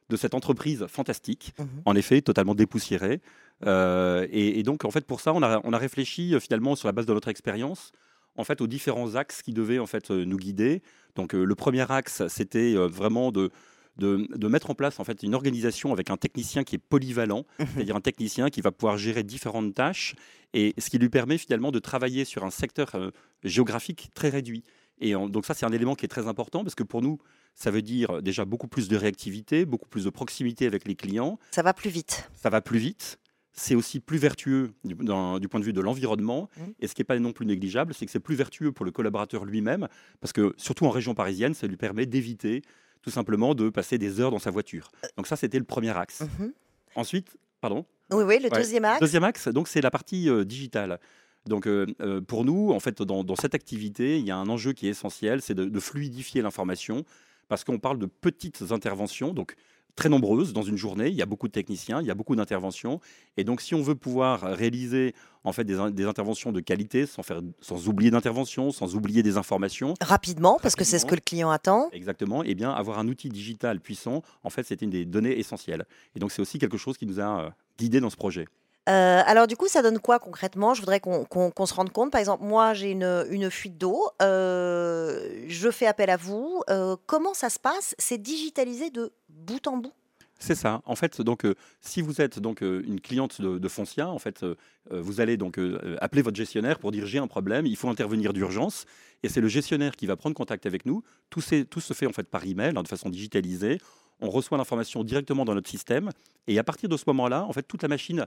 de 0.09 0.17
cette 0.17 0.35
entreprise 0.35 0.87
fantastique, 0.89 1.53
mmh. 1.59 1.65
en 1.85 1.95
effet, 1.95 2.21
totalement 2.23 2.55
dépoussiérée. 2.55 3.21
Et, 3.67 4.63
donc, 4.63 4.85
en 4.85 4.91
fait, 4.91 5.05
pour 5.05 5.21
ça, 5.21 5.35
on 5.35 5.43
a, 5.43 5.61
on 5.65 5.73
a 5.73 5.79
réfléchi 5.79 6.35
finalement 6.41 6.77
sur 6.77 6.89
la 6.89 6.93
base 6.93 7.07
de 7.07 7.13
notre 7.13 7.29
expérience, 7.29 7.93
en 8.37 8.45
fait, 8.45 8.61
aux 8.61 8.67
différents 8.67 9.17
axes 9.17 9.43
qui 9.43 9.53
devaient 9.53 9.81
en 9.81 9.87
fait 9.87 10.11
nous 10.11 10.37
guider. 10.39 10.81
Donc, 11.15 11.35
le 11.35 11.55
premier 11.55 11.91
axe, 11.91 12.27
c'était 12.29 12.75
vraiment 12.75 13.33
de 13.33 13.51
de, 13.99 14.49
mettre 14.49 14.71
en 14.71 14.75
place 14.75 15.01
en 15.01 15.05
fait 15.05 15.23
une 15.23 15.35
organisation 15.35 15.93
avec 15.93 16.11
un 16.11 16.17
technicien 16.17 16.65
qui 16.65 16.77
est 16.77 16.79
polyvalent, 16.79 17.45
mhm. 17.59 17.67
c'est-à-dire 17.75 17.97
un 17.97 18.01
technicien 18.01 18.51
qui 18.51 18.61
va 18.61 18.73
pouvoir 18.73 18.97
gérer 18.97 19.23
différentes 19.23 19.75
tâches 19.75 20.15
et 20.55 20.75
ce 20.79 20.89
qui 20.89 20.99
lui 20.99 21.09
permet 21.09 21.39
finalement 21.39 21.71
de 21.71 21.79
travailler 21.79 22.25
sur 22.25 22.45
un 22.45 22.51
secteur 22.51 22.95
euh, 22.95 23.11
géographique 23.45 24.11
très 24.15 24.29
réduit. 24.29 24.65
Et 25.01 25.13
donc 25.13 25.47
ça, 25.47 25.55
c'est 25.55 25.67
un 25.67 25.73
élément 25.73 25.95
qui 25.95 26.05
est 26.05 26.09
très 26.09 26.27
important 26.27 26.65
parce 26.65 26.75
que 26.75 26.83
pour 26.83 27.03
nous, 27.03 27.19
ça 27.55 27.71
veut 27.71 27.83
dire 27.83 28.23
déjà 28.23 28.45
beaucoup 28.45 28.69
plus 28.69 28.89
de 28.89 28.97
réactivité, 28.97 29.65
beaucoup 29.65 29.89
plus 29.89 30.05
de 30.05 30.11
proximité 30.11 30.67
avec 30.67 30.87
les 30.87 30.97
clients. 30.97 31.39
Ça 31.51 31.63
va 31.63 31.73
plus 31.73 31.91
vite. 31.91 32.29
Ça 32.35 32.51
va 32.51 32.61
plus 32.61 32.79
vite. 32.79 33.19
C'est 33.53 33.75
aussi 33.75 33.99
plus 33.99 34.19
vertueux 34.19 34.73
du, 34.85 34.95
point 34.97 35.61
de 35.61 35.65
vue 35.65 35.73
de 35.73 35.81
l'environnement. 35.81 36.49
Mhm. 36.57 36.75
Et 36.81 36.87
ce 36.87 36.95
qui 36.95 37.01
n'est 37.01 37.07
pas 37.07 37.19
non 37.19 37.33
plus 37.33 37.47
négligeable, 37.47 37.95
c'est 37.95 38.07
que 38.07 38.13
c'est 38.13 38.21
plus 38.21 38.37
vertueux 38.37 38.73
pour 38.73 38.85
le 38.85 38.93
collaborateur 38.93 39.45
lui-même, 39.45 39.89
parce 40.21 40.33
que 40.33 40.55
surtout 40.57 40.87
en 40.87 40.91
région 40.91 41.15
parisienne, 41.15 41.55
ça 41.55 41.67
lui 41.67 41.77
permet 41.77 42.07
d'éviter 42.07 42.63
tout 43.09 43.15
simplement 43.15 43.55
de 43.55 43.71
passer 43.71 43.97
des 43.97 44.21
heures 44.21 44.31
dans 44.31 44.39
sa 44.39 44.51
voiture. 44.51 44.91
Donc 45.17 45.27
ça, 45.27 45.37
c'était 45.37 45.59
le 45.59 45.65
premier 45.65 45.97
axe. 45.97 46.21
Mhm. 46.21 46.53
Ensuite, 46.95 47.39
pardon? 47.63 47.87
Oui, 48.11 48.23
oui, 48.23 48.39
le 48.43 48.51
deuxième 48.51 48.85
axe. 48.85 49.01
Deuxième 49.01 49.25
axe, 49.25 49.49
donc 49.49 49.67
c'est 49.67 49.81
la 49.81 49.91
partie 49.91 50.29
euh, 50.29 50.45
digitale. 50.45 51.01
Donc 51.47 51.67
euh, 51.67 51.87
euh, 52.03 52.21
pour 52.21 52.45
nous, 52.45 52.71
en 52.71 52.81
fait, 52.81 53.01
dans, 53.01 53.37
cette 53.37 53.55
activité, 53.55 54.19
il 54.19 54.27
y 54.27 54.31
a 54.31 54.37
un 54.37 54.49
enjeu 54.51 54.75
qui 54.75 54.89
est 54.89 54.91
essentiel, 54.91 55.41
c'est 55.41 55.55
de, 55.55 55.65
de 55.65 55.81
fluidifier 55.81 56.43
l'information, 56.43 57.05
parce 57.49 57.65
qu'on 57.65 57.79
parle 57.79 57.99
de 57.99 58.05
petites 58.05 58.73
interventions. 58.73 59.33
Donc 59.33 59.57
très 59.97 60.11
nombreuses 60.11 60.53
dans 60.53 60.63
une 60.63 60.77
journée. 60.77 61.09
Il 61.09 61.15
y 61.15 61.23
a 61.23 61.27
beaucoup 61.27 61.49
de 61.49 61.53
techniciens, 61.53 62.03
il 62.03 62.07
y 62.07 62.11
a 62.11 62.15
beaucoup 62.15 62.37
d'interventions. 62.37 63.01
Et 63.37 63.45
donc, 63.45 63.63
si 63.63 63.75
on 63.75 63.83
veut 63.83 63.97
pouvoir 63.97 64.43
réaliser 64.43 65.15
en 65.49 65.53
fait 65.53 65.65
des, 65.65 65.77
des 65.91 66.05
interventions 66.05 66.53
de 66.53 66.61
qualité, 66.61 67.07
sans, 67.07 67.23
faire, 67.23 67.41
sans 67.61 67.89
oublier 67.89 68.11
d'intervention, 68.11 68.71
sans 68.71 68.95
oublier 68.95 69.23
des 69.23 69.37
informations. 69.37 69.95
Rapidement, 70.01 70.59
parce 70.63 70.77
que 70.77 70.85
c'est 70.85 70.99
ce 70.99 71.07
que 71.07 71.15
le 71.15 71.21
client 71.21 71.51
attend. 71.51 71.89
Exactement. 71.93 72.45
Et 72.45 72.51
eh 72.51 72.55
bien, 72.55 72.71
avoir 72.71 72.99
un 72.99 73.09
outil 73.09 73.29
digital 73.29 73.81
puissant, 73.81 74.23
en 74.45 74.51
fait, 74.51 74.65
c'est 74.65 74.83
une 74.83 74.91
des 74.91 75.05
données 75.05 75.39
essentielles. 75.39 75.85
Et 76.15 76.19
donc, 76.19 76.33
c'est 76.33 76.43
aussi 76.43 76.59
quelque 76.59 76.77
chose 76.77 76.97
qui 76.97 77.07
nous 77.07 77.21
a 77.21 77.41
euh, 77.41 77.51
guidés 77.79 78.01
dans 78.01 78.11
ce 78.11 78.17
projet. 78.17 78.47
Euh, 78.89 79.21
alors 79.27 79.47
du 79.47 79.57
coup, 79.57 79.69
ça 79.69 79.83
donne 79.83 79.99
quoi 79.99 80.19
concrètement? 80.19 80.73
Je 80.73 80.81
voudrais 80.81 81.01
qu'on 81.01 81.67
se 81.67 81.75
rende 81.75 81.91
compte. 81.91 82.11
Par 82.11 82.21
exemple, 82.21 82.45
moi, 82.45 82.73
j'ai 82.73 82.91
une, 82.91 83.51
fuite 83.51 83.77
d'eau. 83.77 84.09
Euh, 84.23 85.29
je 85.47 85.71
fais 85.71 85.87
appel 85.87 86.09
à 86.09 86.17
vous. 86.17 86.63
Euh, 86.71 86.97
comment 87.07 87.35
ça 87.35 87.51
se 87.51 87.59
passe? 87.59 87.95
C'est 87.99 88.19
digitalisé 88.19 88.91
de 88.91 89.13
bout 89.29 89.67
en 89.67 89.77
bout 89.77 89.93
c'est 90.39 90.55
ça. 90.55 90.83
En 90.85 90.95
fait, 90.95 91.21
donc, 91.21 91.45
si 91.81 92.01
vous 92.01 92.21
êtes 92.21 92.39
donc 92.39 92.61
une 92.61 93.01
cliente 93.01 93.41
de, 93.41 93.69
Foncia, 93.69 94.09
en 94.09 94.19
fait, 94.19 94.45
vous 94.91 95.21
allez 95.21 95.37
donc 95.37 95.59
appeler 96.01 96.23
votre 96.23 96.37
gestionnaire 96.37 96.79
pour 96.79 96.93
dire 96.93 97.07
j'ai 97.07 97.19
un 97.19 97.27
problème, 97.27 97.67
il 97.67 97.77
faut 97.77 97.89
intervenir 97.89 98.33
d'urgence, 98.33 98.87
et 99.23 99.29
c'est 99.29 99.41
le 99.41 99.49
gestionnaire 99.49 99.97
qui 99.97 100.07
va 100.07 100.17
prendre 100.17 100.37
contact 100.37 100.67
avec 100.67 100.87
nous. 100.87 101.03
Tout, 101.29 101.43
tout 101.69 101.81
se 101.81 101.93
fait 101.93 102.07
en 102.07 102.13
fait 102.13 102.29
par 102.29 102.47
email, 102.47 102.73
hein, 102.77 102.83
de 102.83 102.89
façon 102.89 103.11
digitalisée. 103.11 103.79
On 104.21 104.31
reçoit 104.31 104.59
l'information 104.59 105.05
directement 105.05 105.45
dans 105.45 105.55
notre 105.55 105.71
système, 105.71 106.11
et 106.47 106.59
à 106.59 106.65
partir 106.65 106.89
de 106.89 106.97
ce 106.97 107.05
moment-là, 107.09 107.45
en 107.45 107.53
fait, 107.53 107.63
toute 107.63 107.83
la 107.83 107.89
machine 107.89 108.27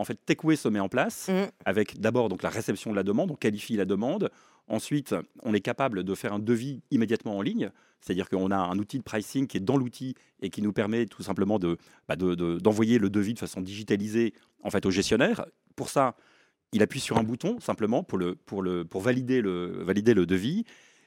en 0.00 0.04
fait, 0.04 0.18
Techway 0.24 0.56
se 0.56 0.68
met 0.68 0.80
en 0.80 0.88
place 0.88 1.28
mm. 1.28 1.50
avec 1.66 2.00
d'abord 2.00 2.30
donc 2.30 2.42
la 2.42 2.48
réception 2.48 2.90
de 2.90 2.96
la 2.96 3.02
demande, 3.02 3.30
on 3.30 3.36
qualifie 3.36 3.76
la 3.76 3.84
demande. 3.84 4.30
Ensuite, 4.70 5.16
on 5.42 5.52
est 5.52 5.60
capable 5.60 6.04
de 6.04 6.14
faire 6.14 6.32
un 6.32 6.38
devis 6.38 6.80
immédiatement 6.92 7.36
en 7.36 7.42
ligne, 7.42 7.72
c'est-à-dire 8.00 8.28
qu'on 8.28 8.52
a 8.52 8.56
un 8.56 8.78
outil 8.78 8.98
de 8.98 9.02
pricing 9.02 9.48
qui 9.48 9.56
est 9.56 9.60
dans 9.60 9.76
l'outil 9.76 10.14
et 10.40 10.48
qui 10.48 10.62
nous 10.62 10.72
permet 10.72 11.06
tout 11.06 11.24
simplement 11.24 11.58
bah, 12.08 12.14
d'envoyer 12.14 12.98
le 13.00 13.10
devis 13.10 13.34
de 13.34 13.40
façon 13.40 13.60
digitalisée 13.60 14.32
en 14.62 14.70
fait 14.70 14.86
au 14.86 14.92
gestionnaire. 14.92 15.44
Pour 15.74 15.88
ça, 15.88 16.14
il 16.72 16.82
appuie 16.82 17.00
sur 17.00 17.18
un 17.18 17.24
bouton 17.24 17.58
simplement 17.58 18.04
pour, 18.04 18.16
le, 18.16 18.36
pour, 18.36 18.62
le, 18.62 18.84
pour 18.84 19.00
valider, 19.00 19.40
le, 19.40 19.82
valider 19.82 20.14
le 20.14 20.24
devis. 20.24 20.64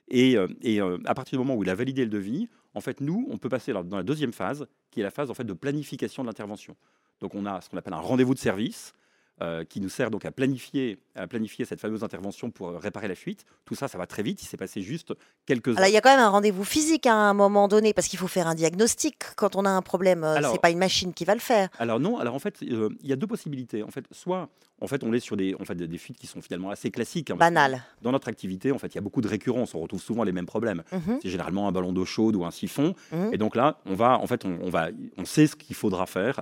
Et, 0.10 0.36
euh, 0.36 0.48
et 0.62 0.82
euh, 0.82 0.98
à 1.06 1.14
partir 1.14 1.40
du 1.40 1.46
moment 1.46 1.58
où 1.58 1.64
il 1.64 1.70
a 1.70 1.76
validé 1.76 2.04
le 2.04 2.10
devis, 2.10 2.50
en 2.74 2.82
fait, 2.82 3.00
nous, 3.00 3.26
on 3.30 3.38
peut 3.38 3.48
passer 3.48 3.72
dans 3.72 3.96
la 3.96 4.04
deuxième 4.04 4.34
phase, 4.34 4.68
qui 4.92 5.00
est 5.00 5.04
la 5.04 5.12
phase 5.12 5.32
en 5.32 5.34
fait 5.34 5.46
de 5.46 5.54
planification 5.54 6.24
de 6.24 6.28
l'intervention. 6.28 6.76
Donc 7.22 7.34
on 7.34 7.46
a 7.46 7.62
ce 7.62 7.70
qu'on 7.70 7.78
appelle 7.78 7.94
un 7.94 8.00
rendez-vous 8.02 8.34
de 8.34 8.40
service 8.40 8.94
euh, 9.42 9.64
qui 9.64 9.82
nous 9.82 9.90
sert 9.90 10.12
donc 10.12 10.26
à 10.26 10.32
planifier, 10.32 11.00
à 11.16 11.26
planifier 11.26 11.66
cette 11.66 11.80
fameuse 11.80 12.04
intervention 12.04 12.52
pour 12.52 12.72
réparer 12.72 13.08
la 13.08 13.16
fuite. 13.16 13.46
Tout 13.66 13.74
ça, 13.74 13.88
ça 13.88 13.98
va 13.98 14.06
très 14.06 14.22
vite. 14.22 14.42
Il 14.44 14.46
s'est 14.46 14.58
passé 14.58 14.82
juste 14.82 15.14
quelques 15.46 15.70
heures. 15.70 15.78
Alors, 15.78 15.90
il 15.90 15.94
y 15.94 15.98
a 15.98 16.02
quand 16.02 16.12
même 16.12 16.20
un 16.20 16.30
rendez-vous 16.30 16.64
physique 16.64 17.08
à 17.08 17.16
un 17.16 17.34
moment 17.34 17.68
donné 17.68 17.94
parce 17.94 18.08
qu'il 18.08 18.20
faut 18.20 18.28
faire 18.28 18.48
un 18.48 18.56
diagnostic 18.56 19.16
quand 19.36 19.56
on 19.56 19.66
a 19.66 19.70
un 19.70 19.82
problème. 19.82 20.24
Euh, 20.24 20.40
c'est 20.52 20.62
pas 20.62 20.70
une 20.70 20.78
machine 20.78 21.14
qui 21.14 21.26
va 21.26 21.34
le 21.34 21.40
faire. 21.40 21.70
Alors 21.80 22.00
non. 22.00 22.20
Alors 22.20 22.36
en 22.36 22.40
fait, 22.40 22.62
euh, 22.62 22.90
il 23.02 23.10
y 23.10 23.14
a 23.14 23.16
deux 23.16 23.28
possibilités. 23.28 23.82
En 23.82 23.90
fait, 23.90 24.06
soit 24.12 24.50
en 24.84 24.88
fait, 24.88 25.04
on 25.04 25.14
est 25.14 25.20
sur 25.20 25.38
des, 25.38 25.56
en 25.60 25.64
fait, 25.64 25.76
des 25.76 25.98
fuites 25.98 26.18
qui 26.18 26.28
sont 26.28 26.42
finalement 26.42 26.70
assez 26.70 26.92
classiques. 26.92 27.32
Hein, 27.32 27.38
Banales. 27.38 27.82
Dans 28.02 28.12
notre 28.12 28.28
activité, 28.28 28.74
en 28.74 28.78
fait, 28.78 28.88
il 28.88 28.96
y 28.96 28.98
a 28.98 29.02
beaucoup 29.02 29.22
de 29.22 29.30
récurrence. 29.30 29.74
On 29.76 29.80
retrouve 29.80 30.02
souvent 30.02 30.24
les 30.24 30.34
mêmes 30.34 30.46
problèmes. 30.46 30.84
Mhm. 30.92 31.20
C'est 31.22 31.30
généralement 31.30 31.70
un 31.70 31.72
ballon 31.72 31.94
d'eau 31.94 32.04
chaude 32.04 32.36
ou 32.36 32.44
un 32.44 32.52
siphon. 32.52 32.94
Mhm. 33.14 33.30
Et 33.34 33.38
donc 33.38 33.56
là, 33.56 33.80
on 33.86 33.96
va, 33.96 34.20
en 34.20 34.28
fait, 34.28 34.44
on, 34.44 34.70
va, 34.70 34.90
on 35.18 35.24
sait 35.24 35.48
ce 35.48 35.56
qu'il 35.56 35.76
faudra 35.76 36.06
faire 36.06 36.42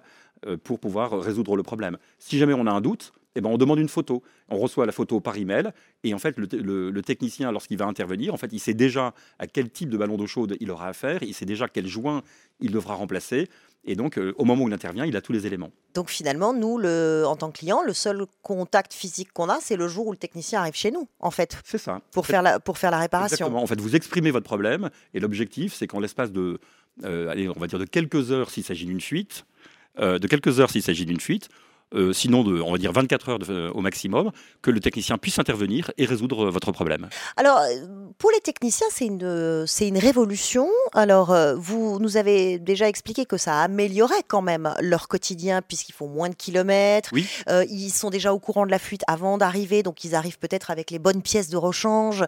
pour 0.64 0.80
pouvoir 0.80 1.20
résoudre 1.22 1.56
le 1.56 1.64
problème. 1.64 1.98
Si 2.18 2.38
jamais 2.38 2.54
on 2.54 2.66
a 2.66 2.72
un 2.72 2.82
doute, 2.82 3.14
eh 3.36 3.42
ben, 3.42 3.50
on 3.50 3.58
demande 3.58 3.80
une 3.80 3.90
photo. 3.90 4.24
On 4.50 4.58
reçoit 4.58 4.86
la 4.86 4.92
photo 4.92 5.20
par 5.20 5.38
email 5.38 5.72
et 6.04 6.14
en 6.14 6.20
fait 6.20 6.36
le, 6.38 7.02
technicien 7.02 7.52
lorsqu'il 7.52 7.78
va 7.78 7.86
intervenir, 7.86 8.34
en 8.34 8.38
fait 8.38 8.52
il 8.52 8.60
sait 8.60 8.74
déjà 8.74 9.14
à 9.40 9.48
quel 9.48 9.70
type 9.70 9.90
de 9.90 9.98
ballon 9.98 10.18
d'eau 10.18 10.28
chaude 10.28 10.58
il 10.60 10.70
aura 10.72 10.88
affaire, 10.88 11.24
il 11.24 11.34
sait 11.34 11.46
déjà 11.46 11.68
quel 11.68 11.88
joint 11.88 12.24
il 12.60 12.72
devra 12.72 12.96
remplacer 12.96 13.48
et 13.84 13.96
donc 13.96 14.18
euh, 14.18 14.34
au 14.38 14.46
moment 14.46 14.66
où 14.66 14.68
il 14.68 14.74
intervient, 14.74 15.06
il 15.06 15.16
a 15.16 15.22
tous 15.22 15.32
les 15.32 15.48
éléments. 15.48 15.72
Donc 15.96 16.10
finalement, 16.10 16.54
nous, 16.54 16.78
le, 16.78 17.24
en 17.26 17.36
tant 17.36 17.50
que 17.50 17.58
client, 17.60 17.82
le 17.84 17.94
seul 17.94 18.26
contact 18.44 18.94
physique 18.94 19.34
qu'on 19.34 19.50
a, 19.50 19.60
c'est 19.60 19.76
le 19.76 19.88
jour 19.88 20.08
où 20.08 20.12
le 20.12 20.18
technicien 20.18 20.60
arrive 20.60 20.76
chez 20.76 20.92
nous, 20.92 21.08
en 21.20 21.32
fait. 21.32 21.58
C'est 21.66 21.80
ça. 21.80 22.00
Pour, 22.12 22.28
faire 22.28 22.44
la, 22.44 22.60
pour 22.60 22.78
faire 22.78 22.92
la 22.92 23.00
réparation. 23.00 23.34
Exactement. 23.34 23.64
En 23.64 23.66
fait, 23.66 23.82
vous 23.82 23.96
exprimez 23.96 24.30
votre 24.30 24.46
problème 24.46 24.92
et 25.16 25.20
l'objectif, 25.20 25.74
c'est 25.74 25.88
qu'en 25.88 26.00
l'espace 26.00 26.32
de, 26.32 26.60
euh, 27.04 27.30
allez, 27.30 27.50
on 27.50 27.60
va 27.60 27.66
dire 27.66 27.80
de 27.80 27.86
quelques 27.86 28.32
heures 28.32 28.52
s'il 28.52 28.64
s'agit 28.64 28.86
d'une 28.86 29.02
fuite, 29.02 29.46
euh, 29.46 29.61
de 29.98 30.28
quelques 30.28 30.60
heures 30.60 30.70
s'il 30.72 30.82
s'agit 30.82 31.06
d'une 31.06 31.20
fuite, 31.20 31.50
euh, 31.94 32.14
sinon 32.14 32.44
de, 32.44 32.62
on 32.62 32.72
va 32.72 32.78
dire 32.78 32.94
24 32.94 33.30
heures 33.30 33.40
euh, 33.50 33.70
au 33.74 33.82
maximum, 33.82 34.32
que 34.62 34.72
le 34.72 34.80
technicien 34.80 35.18
puisse 35.18 35.40
intervenir 35.40 35.92
et 35.98 36.06
résoudre 36.06 36.50
votre 36.50 36.72
problème. 36.72 37.10
Alors, 37.36 37.60
pour 38.18 38.32
les 38.32 38.40
techniciens, 38.40 38.88
c'est 38.92 39.06
une, 39.06 39.66
c'est 39.68 39.88
une 39.88 39.98
révolution. 39.98 40.70
Alors, 40.94 41.32
euh, 41.32 41.56
vous 41.56 42.00
nous 42.00 42.16
avez 42.16 42.60
déjà 42.60 42.88
expliqué 42.88 43.26
que 43.26 43.38
ça 43.38 43.62
améliorait 43.62 44.24
quand 44.26 44.42
même 44.42 44.74
leur 44.80 45.10
quotidien 45.10 45.62
puisqu'ils 45.62 45.94
font 45.94 46.08
moins 46.08 46.30
de 46.30 46.36
kilomètres. 46.36 47.10
Oui. 47.14 47.28
ils 47.70 47.92
sont 47.92 48.10
déjà 48.10 48.34
au 48.34 48.40
courant 48.40 48.66
de 48.66 48.72
la 48.72 48.80
fuite 48.80 49.04
avant 49.08 49.38
d'arriver, 49.38 49.84
donc 49.84 50.04
ils 50.04 50.16
arrivent 50.16 50.40
peut-être 50.40 50.72
avec 50.72 50.92
les 50.92 51.00
bonnes 51.00 51.22
pièces 51.22 51.50
de 51.50 51.58
rechange. 51.58 52.24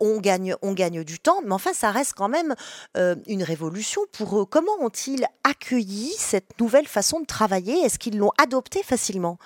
on, 0.00 0.20
gagne, 0.20 0.54
on 0.62 0.72
gagne 0.72 1.02
du 1.02 1.18
temps, 1.18 1.40
mais 1.44 1.52
enfin, 1.52 1.72
ça 1.72 1.90
reste 1.90 2.14
quand 2.14 2.28
même 2.28 2.54
une 3.26 3.42
révolution 3.42 4.02
pour 4.12 4.38
eux. 4.38 4.44
Comment 4.44 4.72
ont-ils 4.80 5.24
accueilli 5.44 6.12
cette 6.16 6.58
nouvelle 6.60 6.86
façon 6.86 7.20
de 7.20 7.26
travailler? 7.26 7.74
Est-ce 7.80 7.98
qu'ils 7.98 8.18
l'ont 8.18 8.32
adoptée 8.38 8.82
facilement 8.92 9.38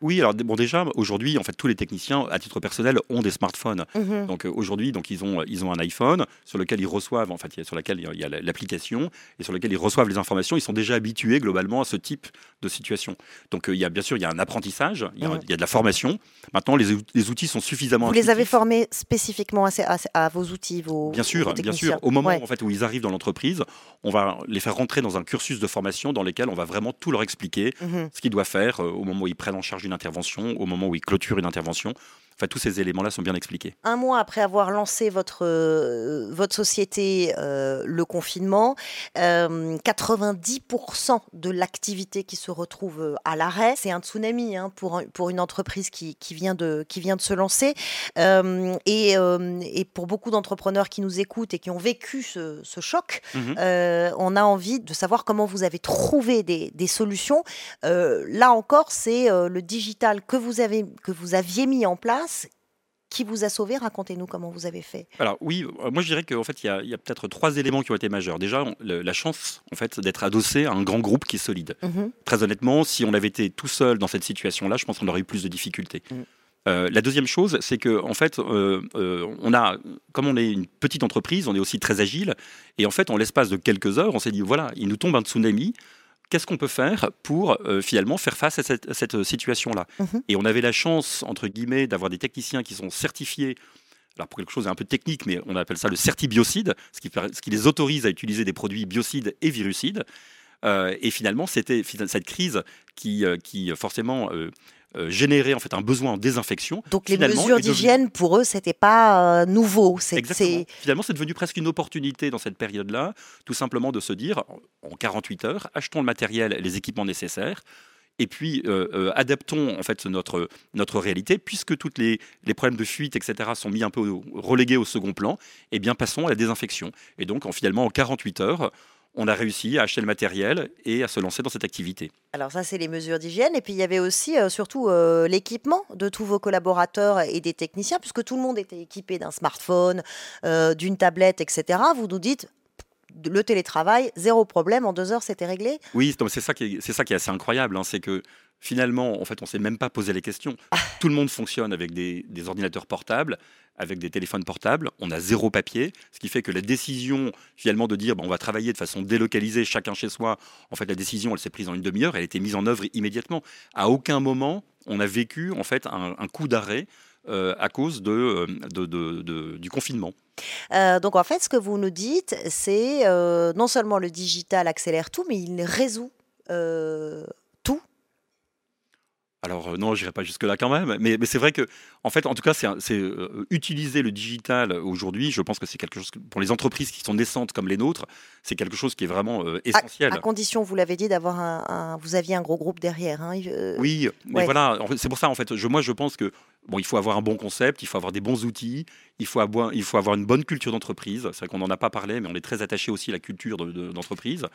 oui, 0.00 0.20
alors 0.20 0.34
bon 0.34 0.54
déjà 0.54 0.86
aujourd'hui 0.94 1.38
en 1.38 1.42
fait 1.42 1.52
tous 1.52 1.66
les 1.66 1.74
techniciens 1.74 2.26
à 2.30 2.38
titre 2.38 2.60
personnel 2.60 2.98
ont 3.08 3.20
des 3.20 3.30
smartphones. 3.30 3.84
Mhm. 3.94 4.26
Donc 4.26 4.46
euh, 4.46 4.52
aujourd'hui 4.54 4.92
donc 4.92 5.10
ils 5.10 5.24
ont 5.24 5.42
ils 5.46 5.64
ont 5.64 5.72
un 5.72 5.78
iPhone 5.78 6.24
sur 6.44 6.58
lequel 6.58 6.80
ils 6.80 6.86
reçoivent 6.86 7.32
en 7.32 7.38
fait 7.38 7.64
sur 7.64 7.76
lequel 7.76 8.00
il 8.00 8.20
y 8.20 8.24
a 8.24 8.28
l'application 8.28 9.10
et 9.38 9.44
sur 9.44 9.52
lequel 9.52 9.72
ils 9.72 9.76
reçoivent 9.76 10.08
les 10.08 10.18
informations. 10.18 10.56
Ils 10.56 10.60
sont 10.60 10.72
déjà 10.72 10.94
habitués 10.94 11.40
globalement 11.40 11.80
à 11.80 11.84
ce 11.84 11.96
type 11.96 12.28
de 12.62 12.68
situation. 12.68 13.16
Donc 13.50 13.68
euh, 13.68 13.74
il 13.74 13.78
y 13.78 13.84
a 13.84 13.88
bien 13.88 14.02
sûr 14.02 14.16
il 14.16 14.20
y 14.20 14.24
a 14.24 14.30
un 14.30 14.38
apprentissage, 14.38 15.06
il 15.16 15.22
y 15.22 15.26
a, 15.26 15.56
de 15.56 15.60
la 15.60 15.66
formation. 15.66 16.18
Maintenant 16.52 16.76
les, 16.76 16.96
les, 17.14 17.30
outils 17.30 17.48
sont 17.48 17.60
suffisamment. 17.60 18.06
Vous 18.06 18.12
les 18.12 18.30
avez 18.30 18.44
formés 18.44 18.86
spécifiquement 18.90 19.66
à, 19.66 19.70
à, 20.14 20.28
vos 20.28 20.44
outils, 20.44 20.82
vos 20.82 21.10
bien 21.10 21.22
sûr 21.22 21.54
bien 21.54 21.72
sûr 21.72 21.98
au 22.02 22.10
moment 22.10 22.30
en 22.30 22.46
fait 22.46 22.62
où 22.62 22.70
ils 22.70 22.84
arrivent 22.84 23.02
dans 23.02 23.10
l'entreprise, 23.10 23.62
on 24.04 24.10
va 24.10 24.38
les 24.46 24.60
faire 24.60 24.76
rentrer 24.76 25.02
dans 25.02 25.16
un 25.16 25.24
cursus 25.24 25.58
de 25.58 25.66
formation 25.66 26.12
dans 26.12 26.22
lequel 26.22 26.48
on 26.48 26.54
va 26.54 26.64
vraiment 26.64 26.92
tout 26.92 27.10
leur 27.10 27.22
expliquer, 27.22 27.74
mhm. 27.80 28.10
ce 28.12 28.20
qu'ils 28.20 28.30
doivent 28.30 28.46
faire 28.46 28.80
euh, 28.80 28.90
au 28.90 29.04
moment 29.04 29.22
où 29.22 29.26
ils 29.26 29.34
prennent 29.34 29.56
en 29.56 29.62
charge 29.62 29.84
une 29.88 29.94
intervention, 29.94 30.54
au 30.60 30.66
moment 30.66 30.86
où 30.86 30.94
il 30.94 31.00
clôture 31.00 31.38
une 31.38 31.46
intervention. 31.46 31.94
Enfin, 32.40 32.46
tous 32.46 32.60
ces 32.60 32.80
éléments-là 32.80 33.10
sont 33.10 33.22
bien 33.22 33.34
expliqués. 33.34 33.74
Un 33.82 33.96
mois 33.96 34.20
après 34.20 34.40
avoir 34.42 34.70
lancé 34.70 35.10
votre, 35.10 35.44
euh, 35.44 36.28
votre 36.30 36.54
société, 36.54 37.34
euh, 37.36 37.82
le 37.84 38.04
confinement, 38.04 38.76
90% 39.16 41.14
euh, 41.14 41.18
de 41.32 41.50
l'activité 41.50 42.22
qui 42.22 42.36
se 42.36 42.52
retrouve 42.52 43.18
à 43.24 43.34
l'arrêt, 43.34 43.74
c'est 43.76 43.90
un 43.90 43.98
tsunami 43.98 44.56
hein, 44.56 44.70
pour, 44.76 45.02
pour 45.14 45.30
une 45.30 45.40
entreprise 45.40 45.90
qui, 45.90 46.14
qui, 46.14 46.34
vient 46.34 46.54
de, 46.54 46.86
qui 46.88 47.00
vient 47.00 47.16
de 47.16 47.20
se 47.20 47.34
lancer. 47.34 47.74
Et, 48.16 49.14
et, 49.14 49.84
pour 49.84 50.06
beaucoup 50.06 50.30
d'entrepreneurs 50.30 50.88
qui 50.88 51.00
nous 51.00 51.18
écoutent 51.18 51.54
et 51.54 51.58
qui 51.58 51.70
ont 51.70 51.78
vécu 51.78 52.22
ce, 52.22 52.60
ce 52.62 52.80
choc, 52.80 53.22
mhm. 53.34 53.56
on 54.16 54.36
a 54.36 54.44
envie 54.44 54.78
de 54.78 54.94
savoir 54.94 55.24
comment 55.24 55.44
vous 55.44 55.64
avez 55.64 55.80
trouvé 55.80 56.44
des, 56.44 56.70
des 56.72 56.86
solutions. 56.86 57.42
là 57.82 58.52
encore, 58.52 58.92
c'est 58.92 59.28
le 59.28 59.60
digital 59.60 60.22
que 60.22 60.36
vous, 60.36 60.60
avez, 60.60 60.84
que 61.02 61.10
vous 61.10 61.34
aviez 61.34 61.66
mis 61.66 61.84
en 61.84 61.96
place 61.96 62.27
qui 63.10 63.24
vous 63.24 63.44
a 63.44 63.48
sauvé? 63.48 63.76
Racontez-nous 63.76 64.26
comment 64.26 64.50
vous 64.50 64.66
avez 64.66 64.82
fait. 64.82 65.08
Alors 65.18 65.38
oui, 65.40 65.64
euh, 65.64 65.90
moi 65.90 66.02
je 66.02 66.08
dirais 66.08 66.22
qu'en 66.22 66.44
fait 66.44 66.62
il 66.62 66.66
y 66.66 66.94
a, 66.94 66.98
peut-être 66.98 67.28
trois 67.28 67.56
éléments 67.56 67.82
qui 67.82 67.90
ont 67.90 67.94
été 67.94 68.08
majeurs. 68.08 68.38
Déjà 68.38 68.64
la 68.80 69.12
chance 69.12 69.62
en 69.72 69.76
fait 69.76 70.00
d'être 70.00 70.24
adossé 70.24 70.66
à 70.66 70.72
un 70.72 70.82
grand 70.82 71.00
groupe 71.00 71.24
qui 71.24 71.36
est 71.36 71.40
solide. 71.40 71.76
Mhm. 71.82 72.10
Très 72.24 72.42
honnêtement, 72.42 72.84
si 72.84 73.04
on 73.04 73.14
avait 73.14 73.28
été 73.28 73.50
tout 73.50 73.68
seul 73.68 73.98
dans 73.98 74.08
cette 74.08 74.24
situation-là, 74.24 74.76
je 74.76 74.84
pense 74.84 74.98
qu'on 74.98 75.08
aurait 75.08 75.20
eu 75.20 75.24
plus 75.24 75.42
de 75.42 75.48
difficultés. 75.48 76.02
Mhm. 76.10 76.24
Euh, 76.66 76.88
la 76.92 77.00
deuxième 77.00 77.26
chose, 77.26 77.56
c'est 77.60 77.78
que 77.78 78.02
en 78.02 78.14
fait, 78.14 78.38
euh, 78.38 78.82
on 79.40 79.54
a, 79.54 79.76
comme 80.12 80.26
on 80.26 80.36
est 80.36 80.50
une 80.50 80.66
petite 80.66 81.02
entreprise, 81.02 81.48
on 81.48 81.54
est 81.54 81.60
aussi 81.60 81.78
très 81.78 82.00
agile, 82.00 82.34
et 82.76 82.84
en 82.84 82.90
fait, 82.90 83.10
en 83.10 83.16
l'espace 83.16 83.48
de 83.48 83.56
quelques 83.56 83.98
heures, 83.98 84.14
on 84.14 84.18
s'est 84.18 84.32
dit 84.32 84.42
voilà, 84.42 84.70
il 84.76 84.88
nous 84.88 84.96
tombe 84.96 85.16
un 85.16 85.22
tsunami, 85.22 85.72
qu'est-ce 86.30 86.46
qu'on 86.46 86.56
peut 86.56 86.68
faire 86.68 87.10
pour 87.22 87.58
euh, 87.66 87.80
finalement 87.80 88.18
faire 88.18 88.36
face 88.36 88.58
à 88.58 88.62
cette, 88.62 89.14
euh, 89.14 89.24
situation-là 89.24 89.86
mhm. 89.98 90.22
Et 90.28 90.36
on 90.36 90.44
avait 90.44 90.60
la 90.60 90.72
chance, 90.72 91.22
entre 91.24 91.48
guillemets, 91.48 91.86
d'avoir 91.86 92.10
des 92.10 92.18
techniciens 92.18 92.62
qui 92.62 92.74
sont 92.74 92.90
certifiés. 92.90 93.56
Alors 94.16 94.28
pour 94.28 94.38
quelque 94.38 94.50
chose 94.50 94.64
d'un 94.64 94.74
peu 94.74 94.84
technique, 94.84 95.26
mais 95.26 95.40
on 95.46 95.54
appelle 95.54 95.78
ça 95.78 95.88
le 95.88 95.96
certibiocide, 95.96 96.74
ce 96.92 97.00
qui, 97.00 97.10
ce 97.10 97.40
qui 97.40 97.50
les 97.50 97.66
autorise 97.66 98.04
à 98.04 98.08
utiliser 98.08 98.44
des 98.44 98.52
produits 98.52 98.84
biocides 98.84 99.36
et 99.40 99.50
virucides. 99.50 100.04
Euh, 100.64 100.96
et 101.00 101.10
finalement, 101.12 101.46
c'était 101.46 101.82
cette 101.84 102.24
crise 102.24 102.62
qui, 102.96 103.24
qui 103.44 103.70
forcément 103.76 104.30
euh, 104.32 104.50
générer 105.08 105.54
en 105.54 105.58
fait 105.58 105.74
un 105.74 105.80
besoin 105.80 106.12
en 106.12 106.16
désinfection. 106.16 106.82
Donc 106.90 107.08
les 107.08 107.18
mesures 107.18 107.60
d'hygiène 107.60 108.10
pour 108.10 108.38
eux 108.38 108.44
c'était 108.44 108.72
pas 108.72 109.42
euh, 109.42 109.46
nouveau. 109.46 109.98
Exactement. 110.12 110.64
Finalement 110.80 111.02
c'est 111.02 111.12
devenu 111.12 111.34
presque 111.34 111.56
une 111.56 111.66
opportunité 111.66 112.30
dans 112.30 112.38
cette 112.38 112.56
période-là, 112.56 113.14
tout 113.44 113.54
simplement 113.54 113.92
de 113.92 114.00
se 114.00 114.12
dire 114.12 114.42
en 114.82 114.96
48 114.96 115.44
heures 115.44 115.70
achetons 115.74 116.00
le 116.00 116.06
matériel, 116.06 116.58
les 116.60 116.76
équipements 116.76 117.04
nécessaires 117.04 117.62
et 118.18 118.26
puis 118.26 118.62
euh, 118.66 119.12
adaptons 119.14 119.78
en 119.78 119.82
fait 119.82 120.06
notre, 120.06 120.48
notre 120.74 120.98
réalité, 120.98 121.38
puisque 121.38 121.76
tous 121.76 121.90
les, 121.98 122.18
les, 122.44 122.54
problèmes 122.54 122.76
de 122.76 122.84
fuite, 122.84 123.16
etc., 123.16 123.50
sont 123.54 123.70
mis 123.70 123.84
un 123.84 123.90
peu 123.90 124.20
relégués 124.34 124.76
au 124.76 124.84
second 124.84 125.12
plan, 125.12 125.34
et 125.70 125.76
eh 125.76 125.78
bien 125.78 125.94
passons 125.94 126.26
à 126.26 126.30
la 126.30 126.34
désinfection. 126.34 126.90
Et 127.18 127.26
donc 127.26 127.46
en, 127.46 127.52
finalement 127.52 127.84
en 127.84 127.90
48 127.90 128.40
heures, 128.40 128.72
on 129.18 129.26
a 129.26 129.34
réussi 129.34 129.78
à 129.78 129.82
acheter 129.82 130.00
le 130.00 130.06
matériel 130.06 130.70
et 130.84 131.02
à 131.02 131.08
se 131.08 131.18
lancer 131.18 131.42
dans 131.42 131.50
cette 131.50 131.64
activité. 131.64 132.12
Alors 132.32 132.52
ça, 132.52 132.62
c'est 132.62 132.78
les 132.78 132.86
mesures 132.86 133.18
d'hygiène. 133.18 133.54
Et 133.56 133.60
puis 133.60 133.72
il 133.72 133.78
y 133.78 133.82
avait 133.82 133.98
aussi 133.98 134.38
euh, 134.38 134.48
surtout 134.48 134.88
euh, 134.88 135.26
l'équipement 135.26 135.84
de 135.94 136.08
tous 136.08 136.24
vos 136.24 136.38
collaborateurs 136.38 137.20
et 137.20 137.40
des 137.40 137.52
techniciens, 137.52 137.98
puisque 137.98 138.22
tout 138.22 138.36
le 138.36 138.42
monde 138.42 138.58
était 138.58 138.80
équipé 138.80 139.18
d'un 139.18 139.32
smartphone, 139.32 140.02
euh, 140.44 140.72
d'une 140.74 140.96
tablette, 140.96 141.40
etc. 141.40 141.80
Vous 141.96 142.06
nous 142.06 142.20
dites, 142.20 142.48
le 143.28 143.42
télétravail, 143.42 144.12
zéro 144.14 144.44
problème, 144.44 144.86
en 144.86 144.92
deux 144.92 145.10
heures, 145.10 145.24
c'était 145.24 145.46
réglé 145.46 145.78
Oui, 145.94 146.14
c'est 146.28 146.40
ça, 146.40 146.54
qui 146.54 146.76
est, 146.76 146.92
ça 146.92 147.04
qui 147.04 147.12
est 147.12 147.16
assez 147.16 147.30
incroyable. 147.30 147.76
Hein, 147.76 147.82
c'est 147.82 148.00
que 148.00 148.22
finalement, 148.60 149.20
en 149.20 149.24
fait, 149.24 149.40
on 149.42 149.44
ne 149.44 149.48
s'est 149.48 149.58
même 149.58 149.78
pas 149.78 149.90
posé 149.90 150.12
les 150.12 150.22
questions. 150.22 150.56
Ah. 150.70 150.76
Tout 151.00 151.08
le 151.08 151.14
monde 151.14 151.30
fonctionne 151.30 151.72
avec 151.72 151.92
des, 151.92 152.24
ordinateurs 152.46 152.86
portables, 152.86 153.38
avec 153.78 153.98
des 153.98 154.10
téléphones 154.10 154.44
portables. 154.44 154.90
On 154.98 155.10
a 155.10 155.20
zéro 155.20 155.50
papier, 155.50 155.92
ce 156.12 156.18
qui 156.18 156.28
fait 156.28 156.42
que 156.42 156.50
la 156.50 156.60
décision, 156.60 157.32
finalement, 157.56 157.88
de 157.88 157.96
dire 157.96 158.16
bon, 158.16 158.24
on 158.24 158.28
va 158.28 158.38
travailler 158.38 158.72
de 158.72 158.78
façon 158.78 159.02
délocalisée, 159.02 159.64
chacun 159.64 159.94
chez 159.94 160.08
soi, 160.08 160.38
en 160.70 160.76
fait, 160.76 160.86
la 160.86 160.94
décision, 160.94 161.32
elle 161.32 161.38
s'est 161.38 161.50
prise 161.50 161.68
en 161.68 161.74
une 161.74 161.82
demi-heure, 161.82 162.16
elle 162.16 162.22
a 162.22 162.24
été 162.24 162.40
mise 162.40 162.54
en 162.54 162.66
œuvre 162.66 162.84
immédiatement. 162.92 163.42
À 163.74 163.88
aucun 163.88 164.20
moment, 164.20 164.64
on 164.86 165.00
a 165.00 165.06
vécu, 165.06 165.52
en 165.52 165.64
fait, 165.64 165.86
un, 165.86 166.28
coup 166.28 166.48
d'arrêt 166.48 166.86
euh, 167.28 167.54
à 167.58 167.68
cause 167.68 168.02
euh, 168.06 168.46
de, 168.70 169.56
du 169.56 169.70
confinement. 169.70 170.12
Euh, 170.72 171.00
donc 171.00 171.16
en 171.16 171.24
fait, 171.24 171.42
ce 171.42 171.48
que 171.48 171.56
vous 171.56 171.78
nous 171.78 171.90
dites, 171.90 172.36
c'est 172.48 173.04
non 173.54 173.66
seulement 173.66 173.98
le 173.98 174.10
digital 174.10 174.66
accélère 174.68 175.10
tout, 175.10 175.24
mais 175.28 175.38
il 175.38 175.62
résout 175.62 176.10
alors 179.42 179.68
euh, 179.68 179.76
non, 179.76 179.94
je 179.94 180.02
n'irai 180.02 180.12
pas 180.12 180.24
jusque-là 180.24 180.56
quand 180.56 180.68
même, 180.68 180.96
mais, 181.00 181.16
c'est 181.24 181.38
vrai 181.38 181.52
que, 181.52 181.66
en 182.02 182.10
fait, 182.10 182.26
en 182.26 182.34
tout 182.34 182.42
cas, 182.42 182.54
c'est 182.54 182.66
euh, 182.90 183.46
utiliser 183.50 184.02
le 184.02 184.10
digital 184.10 184.72
aujourd'hui. 184.72 185.30
Je 185.30 185.42
pense 185.42 185.60
que 185.60 185.66
c'est 185.66 185.78
quelque 185.78 186.00
chose 186.00 186.10
pour 186.30 186.40
les 186.40 186.50
entreprises 186.50 186.90
qui 186.90 187.00
sont 187.00 187.14
naissantes 187.14 187.52
comme 187.52 187.68
les 187.68 187.76
nôtres, 187.76 188.06
c'est 188.42 188.56
quelque 188.56 188.76
chose 188.76 188.96
qui 188.96 189.04
est 189.04 189.08
vraiment 189.08 189.44
euh, 189.44 189.60
essentiel. 189.64 190.12
À, 190.12 190.18
condition, 190.18 190.62
vous 190.62 190.74
l'avez 190.74 190.96
dit, 190.96 191.08
d'avoir 191.08 191.38
un, 191.38 191.98
vous 192.02 192.16
aviez 192.16 192.34
un 192.34 192.42
gros 192.42 192.56
groupe 192.56 192.80
derrière. 192.80 193.22
Hein, 193.22 193.40
oui, 193.78 194.08
mais 194.26 194.44
voilà, 194.44 194.78
c'est 194.96 195.08
pour 195.08 195.18
ça 195.18 195.28
en 195.28 195.34
fait. 195.36 195.54
Je, 195.54 195.68
moi, 195.68 195.82
je 195.82 195.92
pense 195.92 196.16
que 196.16 196.32
bon, 196.66 196.78
il 196.78 196.84
faut 196.84 196.96
avoir 196.96 197.16
un 197.16 197.22
bon 197.22 197.36
concept, 197.36 197.82
il 197.82 197.86
faut 197.86 197.96
avoir 197.96 198.12
des 198.12 198.20
bons 198.20 198.44
outils, 198.44 198.86
il 199.18 199.26
faut 199.26 199.40
avoir, 199.40 199.72
il 199.72 199.82
faut 199.82 199.98
avoir 199.98 200.16
une 200.16 200.26
bonne 200.26 200.44
culture 200.44 200.72
d'entreprise. 200.72 201.28
C'est 201.32 201.38
vrai 201.38 201.48
qu'on 201.48 201.58
n'en 201.58 201.70
a 201.70 201.76
pas 201.76 201.90
parlé, 201.90 202.20
mais 202.20 202.28
on 202.30 202.34
est 202.34 202.40
très 202.40 202.62
attaché 202.62 202.90
aussi 202.90 203.10
à 203.10 203.14
la 203.14 203.18
culture 203.18 203.56
d'entreprise. 203.56 204.46